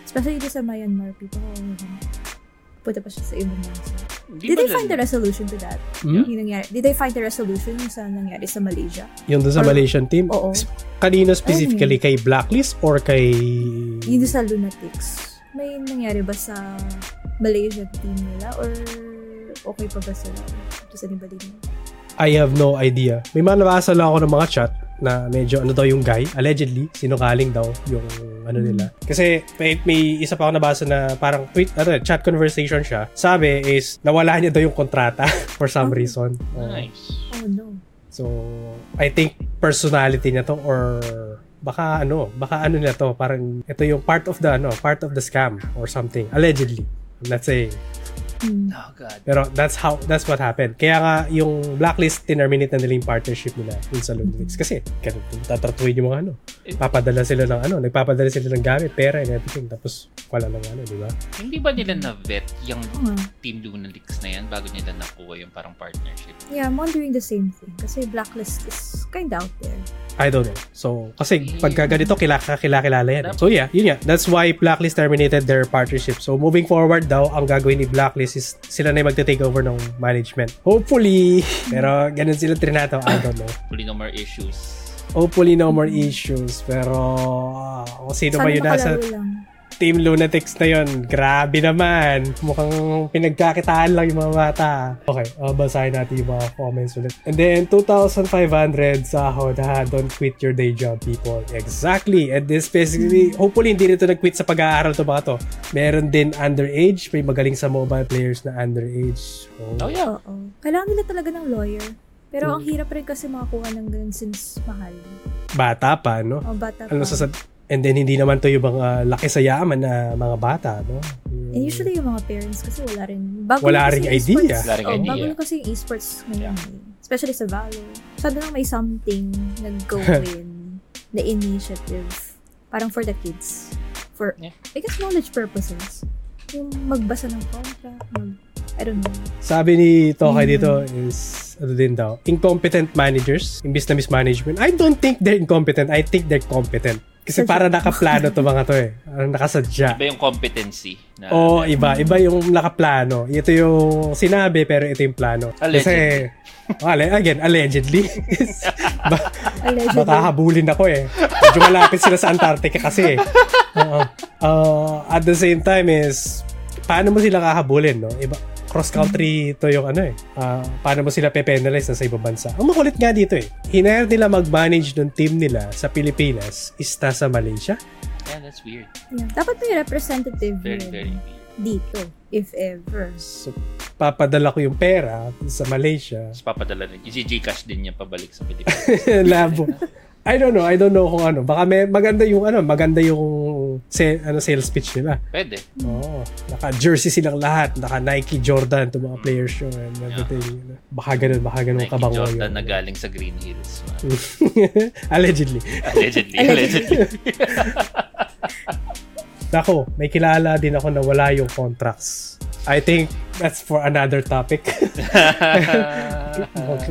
Especially 0.03 0.35
dito 0.35 0.51
sa 0.51 0.59
Myanmar, 0.59 1.15
people, 1.15 1.39
punta 2.87 3.03
pa 3.03 3.11
siya 3.11 3.23
sa 3.27 3.35
ibang 3.35 3.59
bansa. 3.59 3.95
Di 4.39 4.47
Did 4.47 4.57
they 4.63 4.69
find 4.71 4.87
the 4.87 4.95
resolution 4.95 5.43
to 5.51 5.57
that? 5.59 5.75
Hmm? 5.99 6.23
Yung 6.23 6.39
nangyari? 6.47 6.63
Did 6.71 6.83
they 6.87 6.95
find 6.95 7.11
the 7.11 7.23
resolution 7.27 7.75
sa 7.91 8.07
nangyari 8.07 8.47
sa 8.47 8.63
Malaysia? 8.63 9.03
Yung 9.27 9.43
doon 9.43 9.51
sa 9.51 9.59
Or- 9.59 9.67
Malaysian 9.67 10.07
team? 10.07 10.31
Oo. 10.31 10.55
Kanino 11.03 11.35
specifically? 11.35 11.99
Kay 11.99 12.15
Blacklist 12.23 12.79
or 12.79 13.03
kay... 13.03 13.35
Yung 14.07 14.23
sa 14.23 14.39
Lunatics. 14.47 15.35
May 15.51 15.75
nangyari 15.83 16.23
ba 16.23 16.31
sa 16.31 16.55
Malaysia 17.43 17.83
team 17.99 18.15
nila? 18.15 18.55
Or 18.55 18.71
okay 19.75 19.87
pa 19.91 19.99
ba 19.99 20.13
sila? 20.15 20.39
Just 20.87 21.03
anybody 21.03 21.35
know? 21.43 21.59
I 22.17 22.33
have 22.39 22.55
no 22.55 22.79
idea. 22.79 23.21
May 23.35 23.43
mga 23.43 23.61
nabasa 23.67 23.91
lang 23.93 24.09
ako 24.09 24.25
ng 24.25 24.31
mga 24.31 24.47
chat 24.47 24.71
na 24.97 25.29
medyo 25.29 25.61
ano 25.61 25.69
daw 25.75 25.85
yung 25.85 26.01
guy, 26.01 26.25
allegedly, 26.33 26.89
sinungaling 26.97 27.53
daw 27.53 27.69
yung 27.85 28.01
ano 28.47 28.59
nila. 28.59 28.89
Kasi 29.03 29.43
may, 29.55 29.77
may 29.83 29.99
isa 30.19 30.33
pa 30.33 30.47
ako 30.47 30.51
nabasa 30.55 30.83
na 30.83 31.13
parang 31.13 31.45
tweet, 31.51 31.69
ano, 31.75 31.99
chat 31.99 32.23
conversation 32.23 32.81
siya. 32.81 33.11
Sabi 33.11 33.61
is, 33.67 33.99
nawala 34.01 34.39
niya 34.39 34.49
daw 34.49 34.63
yung 34.63 34.73
kontrata 34.73 35.27
for 35.59 35.67
some 35.67 35.91
Oh. 35.91 35.95
reason. 35.95 36.33
Oo. 36.55 36.67
Nice. 36.67 37.11
Oh 37.35 37.45
no. 37.45 37.75
So, 38.07 38.23
I 38.97 39.07
think 39.07 39.35
personality 39.59 40.31
niya 40.31 40.41
to 40.43 40.57
or 40.57 40.99
baka 41.59 42.01
ano, 42.01 42.31
baka 42.33 42.63
ano 42.63 42.77
niya 42.77 42.93
to, 42.93 43.13
parang 43.13 43.61
ito 43.63 43.81
yung 43.83 44.01
part 44.01 44.25
of 44.25 44.39
the 44.39 44.55
ano, 44.55 44.71
part 44.79 45.03
of 45.03 45.13
the 45.13 45.21
scam 45.21 45.57
or 45.75 45.85
something. 45.85 46.25
Allegedly. 46.31 46.81
I'm 47.17 47.29
not 47.29 47.41
saying. 47.41 47.73
Hmm. 48.43 48.69
Oh, 48.69 48.91
God. 48.93 49.19
Pero 49.25 49.41
that's 49.55 49.79
how 49.79 49.97
that's 50.05 50.27
what 50.27 50.37
happened. 50.37 50.77
Kaya 50.77 50.97
nga 50.99 51.15
yung 51.33 51.79
blacklist 51.81 52.27
terminate 52.27 52.69
na 52.75 52.79
nila 52.83 53.01
yung 53.01 53.07
partnership 53.07 53.57
nila 53.57 53.73
dun 53.89 54.03
sa 54.03 54.13
Lunatics 54.13 54.59
kasi 54.59 54.85
ganun 55.01 55.23
tatratuhin 55.47 55.97
yung 55.97 56.11
mga 56.11 56.19
ano. 56.27 56.31
Papadala 56.77 57.23
sila 57.23 57.47
ng 57.47 57.61
ano, 57.71 57.75
nagpapadala 57.81 58.29
sila 58.29 58.53
ng 58.53 58.63
gamit, 58.63 58.91
pera 58.93 59.23
and 59.23 59.31
everything 59.31 59.65
tapos 59.65 60.11
wala 60.29 60.51
nang 60.51 60.65
ano, 60.69 60.83
di 60.83 60.97
ba? 60.99 61.09
Hindi 61.39 61.57
ba 61.63 61.71
nila 61.71 61.97
na-vet 61.97 62.45
yung 62.67 62.83
nga. 62.83 63.15
Team 63.41 63.63
Lunatics 63.63 64.19
na 64.21 64.37
yan 64.37 64.45
bago 64.51 64.67
nila 64.69 64.91
nakuha 64.93 65.39
yung 65.39 65.51
parang 65.55 65.73
partnership? 65.79 66.35
Yeah, 66.51 66.67
I'm 66.67 66.77
wondering 66.77 67.15
the 67.15 67.23
same 67.23 67.55
thing. 67.55 67.73
Kasi 67.79 68.05
Blacklist 68.05 68.67
is 68.67 69.07
kind 69.09 69.31
of 69.31 69.47
out 69.47 69.53
there. 69.61 69.81
I 70.17 70.33
don't 70.33 70.49
know. 70.49 70.57
So, 70.73 71.13
kasi 71.13 71.45
pagka 71.61 71.85
ganito, 71.85 72.17
kilala, 72.17 72.57
kilala 72.57 73.05
yan. 73.05 73.25
eh. 73.29 73.33
So, 73.37 73.47
yeah, 73.47 73.69
yun 73.69 73.93
nga. 73.93 73.97
That's 74.01 74.25
why 74.25 74.49
Blacklist 74.49 74.97
terminated 74.97 75.45
their 75.45 75.61
partnership. 75.63 76.17
So, 76.17 76.41
moving 76.41 76.65
forward 76.65 77.05
daw, 77.05 77.29
ang 77.29 77.45
gagawin 77.45 77.77
ni 77.77 77.85
Blacklist 77.85 78.33
is 78.33 78.57
sila 78.65 78.89
na 78.89 79.05
yung 79.05 79.13
magte-take 79.13 79.45
over 79.45 79.61
ng 79.61 79.77
management. 80.01 80.57
Hopefully. 80.65 81.45
Pero, 81.73 82.09
ganun 82.09 82.33
sila 82.33 82.57
trinato. 82.57 82.97
I 83.05 83.21
don't 83.21 83.37
know. 83.37 83.45
Hopefully 83.69 83.85
no 83.85 83.93
more 83.93 84.09
issues. 84.09 84.57
Hopefully, 85.15 85.55
no 85.55 85.71
more 85.71 85.87
issues. 85.87 86.61
Pero, 86.67 86.93
ah, 87.55 87.85
kung 87.87 88.11
sino 88.13 88.37
ba 88.37 88.51
yun 88.51 88.59
nasa 88.61 88.99
lang. 88.99 89.36
Team 89.77 90.01
Lunatics 90.01 90.57
na 90.57 90.67
yun, 90.67 91.05
grabe 91.05 91.61
naman. 91.61 92.33
Mukhang 92.41 92.73
pinagkakitaan 93.13 93.93
lang 93.93 94.09
yung 94.09 94.19
mga 94.19 94.33
bata. 94.33 94.69
Okay, 95.05 95.27
uh, 95.37 95.53
basahin 95.53 95.93
natin 95.93 96.25
yung 96.25 96.33
mga 96.33 96.47
comments 96.57 96.97
ulit. 96.97 97.13
And 97.23 97.37
then, 97.37 97.69
2,500 97.69 98.25
sahod 99.05 99.61
ha. 99.61 99.85
Don't 99.85 100.09
quit 100.09 100.41
your 100.41 100.51
day 100.51 100.73
job, 100.73 100.97
people. 100.99 101.45
Exactly. 101.53 102.33
And 102.33 102.49
this 102.49 102.65
basically, 102.67 103.37
hopefully 103.37 103.71
hindi 103.71 103.93
nito 103.93 104.09
nag-quit 104.09 104.33
sa 104.33 104.43
pag-aaral 104.43 104.97
to 104.97 105.05
mga 105.05 105.21
to. 105.23 105.35
Meron 105.71 106.09
din 106.09 106.33
underage. 106.35 107.13
May 107.13 107.21
magaling 107.21 107.53
sa 107.53 107.69
mobile 107.69 108.03
players 108.03 108.41
na 108.41 108.57
underage. 108.57 109.45
Oh, 109.77 109.87
yeah. 109.87 110.17
Oo. 110.17 110.49
Kailangan 110.57 110.87
nila 110.89 111.03
talaga 111.05 111.29
ng 111.31 111.45
lawyer. 111.47 111.85
Pero 112.27 112.51
Hmm. 112.51 112.55
ang 112.59 112.63
hirap 112.65 112.89
rin 112.91 113.05
kasi 113.07 113.31
makakuha 113.31 113.71
ng 113.71 113.87
ganun 113.87 114.11
since 114.11 114.59
mahal. 114.67 114.91
Bata 115.55 115.95
pa, 115.95 116.19
no? 116.19 116.43
O 116.43 116.51
bata 116.57 116.83
pa. 116.83 116.91
Ano 116.91 117.07
sa 117.07 117.29
And 117.67 117.83
then, 117.83 117.95
hindi 117.95 118.15
naman 118.15 118.39
to 118.39 118.47
yung 118.47 118.63
mga 118.63 119.03
laki 119.05 119.27
sa 119.27 119.39
yaman 119.39 119.83
na 119.83 120.15
mga 120.15 120.35
bata, 120.37 120.71
no? 120.81 121.03
And 121.51 121.59
usually 121.61 121.95
yung 121.95 122.07
mga 122.07 122.23
parents 122.23 122.63
kasi 122.63 122.79
wala 122.85 123.03
rin. 123.05 123.43
Bago 123.43 123.59
Wala 123.61 123.91
yung 123.91 124.07
idea. 124.07 124.15
esports. 124.15 124.63
Wala 124.63 124.73
ring 124.73 124.87
Oh, 124.87 124.95
idea. 124.95 125.11
Bago 125.11 125.35
kasi 125.35 125.53
yung 125.59 125.67
esports 125.67 126.07
ngayon. 126.27 126.55
eh. 126.55 126.79
Especially 126.97 127.31
sa 127.31 127.43
Valo. 127.45 127.83
Sabi 128.15 128.35
lang 128.37 128.51
may 128.51 128.63
something 128.63 129.31
nag-gawin 129.59 130.47
na 131.15 131.21
initiative. 131.21 132.07
Parang 132.67 132.87
for 132.87 133.03
the 133.03 133.15
kids. 133.19 133.75
For, 134.13 134.33
Yeah. 134.37 134.55
I 134.71 134.79
guess, 134.79 134.95
knowledge 134.97 135.29
purposes. 135.29 136.07
Yung 136.51 136.71
magbasa 136.85 137.27
ng 137.27 137.43
contract, 137.49 138.07
mag, 138.11 138.31
I 138.75 138.83
don't 138.83 138.99
know. 138.99 139.11
Sabi 139.39 139.75
ni 139.75 139.89
Tokay 140.11 140.47
Mm. 140.47 140.51
dito 140.53 140.71
is, 141.03 141.17
ano 141.59 141.73
din 141.73 141.93
daw, 141.93 142.15
incompetent 142.23 142.91
managers, 142.93 143.59
imbis 143.61 143.83
na 143.85 143.93
mismanagement. 143.93 144.55
I 144.57 144.71
don't 144.71 144.95
think 144.95 145.19
they're 145.19 145.35
incompetent. 145.35 145.89
I 145.89 145.99
think 145.99 146.27
they're 146.27 146.39
competent. 146.41 147.03
Kasi 147.27 147.43
para 147.43 147.67
nakaplano 147.67 148.31
to 148.31 148.39
mga 148.39 148.61
to 148.63 148.73
eh. 148.73 148.89
Parang 149.03 149.29
nakasadya. 149.29 149.99
Iba 149.99 150.05
yung 150.07 150.15
competency. 150.17 150.95
Na, 151.19 151.27
Oo, 151.29 151.67
iba. 151.67 151.93
Iba 151.93 152.15
yung 152.17 152.39
nakaplano. 152.47 153.27
Ito 153.27 153.51
yung 153.51 153.79
sinabi, 154.15 154.63
pero 154.63 154.87
ito 154.87 155.03
yung 155.03 155.11
plano. 155.11 155.51
Kasi, 155.53 156.23
oh, 156.79 156.87
ale- 156.87 157.11
again, 157.11 157.43
allegedly. 157.43 158.07
ba- 159.11 159.27
Allegedly. 159.61 159.97
baka 159.99 160.15
habulin 160.23 160.67
ako 160.67 160.87
eh. 160.87 161.03
Medyo 161.19 161.59
malapit 161.61 161.99
sila 161.99 162.15
sa 162.15 162.31
Antarctica 162.31 162.79
kasi 162.79 163.15
eh. 163.15 163.19
Oo. 163.77 164.01
Uh, 164.39 164.95
at 165.07 165.21
the 165.21 165.35
same 165.35 165.59
time 165.59 165.91
is, 165.91 166.47
paano 166.87 167.11
mo 167.11 167.19
sila 167.19 167.43
kahabulin, 167.43 167.99
no? 167.99 168.11
Iba, 168.17 168.39
cross-country 168.77 169.57
to 169.57 169.73
yung 169.73 169.89
ano 169.89 170.05
eh. 170.05 170.13
Ah, 170.37 170.61
paano 170.85 171.01
mo 171.01 171.09
sila 171.09 171.33
pe-penalize 171.33 171.89
na 171.89 171.97
sa 171.97 172.05
ibang 172.05 172.21
bansa? 172.21 172.53
Ang 172.61 172.69
makulit 172.69 172.93
nga 172.93 173.09
dito 173.09 173.33
eh. 173.33 173.49
Hinire 173.73 174.05
nila 174.05 174.29
mag-manage 174.29 174.93
ng 174.93 175.09
team 175.09 175.41
nila 175.41 175.65
sa 175.73 175.89
Pilipinas 175.89 176.77
is 176.77 176.93
sa 176.93 177.25
Malaysia. 177.25 177.73
Yeah, 178.29 178.39
that's 178.45 178.61
weird. 178.61 178.85
Yeah. 179.09 179.25
Dapat 179.33 179.55
may 179.65 179.73
representative 179.81 180.61
Very, 180.61 180.85
very 180.93 181.15
weird. 181.17 181.35
dito, 181.57 182.05
if 182.29 182.53
ever. 182.53 183.09
So, 183.17 183.49
papadala 183.97 184.53
ko 184.53 184.61
yung 184.61 184.77
pera 184.77 185.33
sa 185.49 185.65
Malaysia. 185.65 186.29
Tapos 186.29 186.45
papadala 186.45 186.85
rin. 186.85 187.01
Si 187.01 187.25
Gcash 187.25 187.65
din 187.65 187.89
niya 187.89 187.97
pabalik 187.97 188.29
sa 188.29 188.45
Pilipinas. 188.47 188.77
Labo. 189.25 189.65
I 190.27 190.35
don't 190.35 190.51
know. 190.51 190.67
I 190.67 190.75
don't 190.75 190.91
know 190.91 191.07
kung 191.07 191.23
ano. 191.23 191.39
Baka 191.39 191.63
may 191.63 191.87
maganda 191.87 192.27
yung 192.27 192.43
ano, 192.43 192.59
maganda 192.59 192.99
yung 192.99 193.23
se- 193.87 194.19
ano 194.19 194.43
sales 194.43 194.67
pitch 194.67 194.99
nila. 194.99 195.23
Pwede. 195.31 195.55
Oo. 195.87 196.19
Naka-jersey 196.51 197.07
silang 197.07 197.39
lahat. 197.39 197.79
Naka-Nike 197.79 198.43
Jordan 198.43 198.91
to 198.91 198.99
mga 198.99 199.17
players 199.23 199.55
yun 199.55 199.71
and 199.71 199.95
everything. 200.03 200.43
Baka 200.91 201.15
ganun, 201.15 201.39
baka 201.39 201.59
ganun 201.63 201.79
Nike 201.79 201.93
kabango 201.95 202.27
Jordan 202.27 202.43
yun. 202.43 202.51
na 202.51 202.61
galing 202.61 202.97
sa 202.99 203.07
Green 203.07 203.39
Hills. 203.39 203.87
Allegedly. 205.15 205.63
Allegedly. 205.95 206.35
Allegedly. 206.35 206.37
Allegedly. 206.43 206.97
Nako, 209.47 209.87
may 209.95 210.11
kilala 210.11 210.59
din 210.59 210.75
ako 210.75 210.91
na 210.91 210.99
wala 210.99 211.31
yung 211.31 211.47
contracts. 211.47 212.35
I 212.67 212.83
think 212.83 213.07
that's 213.39 213.63
for 213.63 213.79
another 213.79 214.19
topic. 214.21 214.67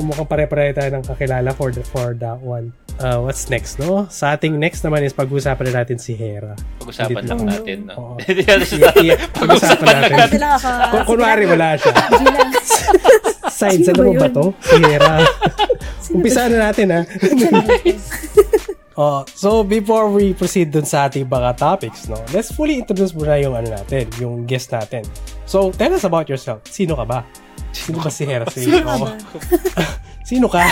Mukhang 0.00 0.24
pare-pare 0.24 0.72
tayo 0.72 0.88
ng 0.96 1.04
kakilala 1.04 1.52
for 1.52 1.68
the, 1.68 1.84
for 1.84 2.16
that 2.16 2.40
one. 2.40 2.72
Uh, 2.96 3.20
what's 3.20 3.52
next, 3.52 3.76
no? 3.76 4.08
Sa 4.08 4.32
ating 4.32 4.56
next 4.56 4.80
naman 4.80 5.04
is 5.04 5.12
pag-usapan 5.12 5.68
na 5.68 5.84
natin 5.84 6.00
si 6.00 6.16
Hera. 6.16 6.56
Pag-usapan 6.80 7.12
Hindi 7.12 7.28
lang 7.28 7.40
lang. 7.44 7.48
natin. 7.52 7.78
No? 7.84 7.94
Oo. 8.00 8.14
Natin 8.24 8.76
Yeah. 9.04 9.20
Pag-usapan 9.36 9.86
natin. 9.86 10.40
Lang 10.40 10.52
ako. 10.56 10.68
Kung 10.88 11.04
kunwari 11.12 11.44
wala 11.44 11.76
siya. 11.76 11.92
Sino 13.52 13.92
ano 13.92 13.92
ba 13.92 14.02
mo 14.04 14.12
ba 14.16 14.28
to? 14.32 14.44
Si 14.64 14.76
Hera. 14.80 15.12
Sino 16.00 16.14
Umpisa 16.24 16.48
na 16.48 16.72
natin 16.72 16.86
ha. 16.88 17.00
Oh, 18.96 19.28
so 19.36 19.60
before 19.60 20.08
we 20.08 20.32
proceed 20.32 20.72
dun 20.72 20.88
sa 20.88 21.04
ating 21.04 21.28
mga 21.28 21.60
topics, 21.60 22.08
no, 22.08 22.16
let's 22.32 22.48
fully 22.48 22.80
introduce 22.80 23.12
muna 23.12 23.36
yung 23.36 23.52
ano 23.52 23.76
natin, 23.76 24.08
yung 24.16 24.48
guest 24.48 24.72
natin. 24.72 25.04
So, 25.44 25.68
tell 25.68 25.92
us 25.92 26.08
about 26.08 26.32
yourself. 26.32 26.64
Sino 26.64 26.96
ka 26.96 27.04
ba? 27.04 27.20
Sino 27.76 28.00
ba 28.00 28.08
si 28.08 28.24
ka 28.24 28.40
Oo. 28.40 29.04
ba? 29.04 29.12
Sino 30.32 30.48
ka? 30.48 30.64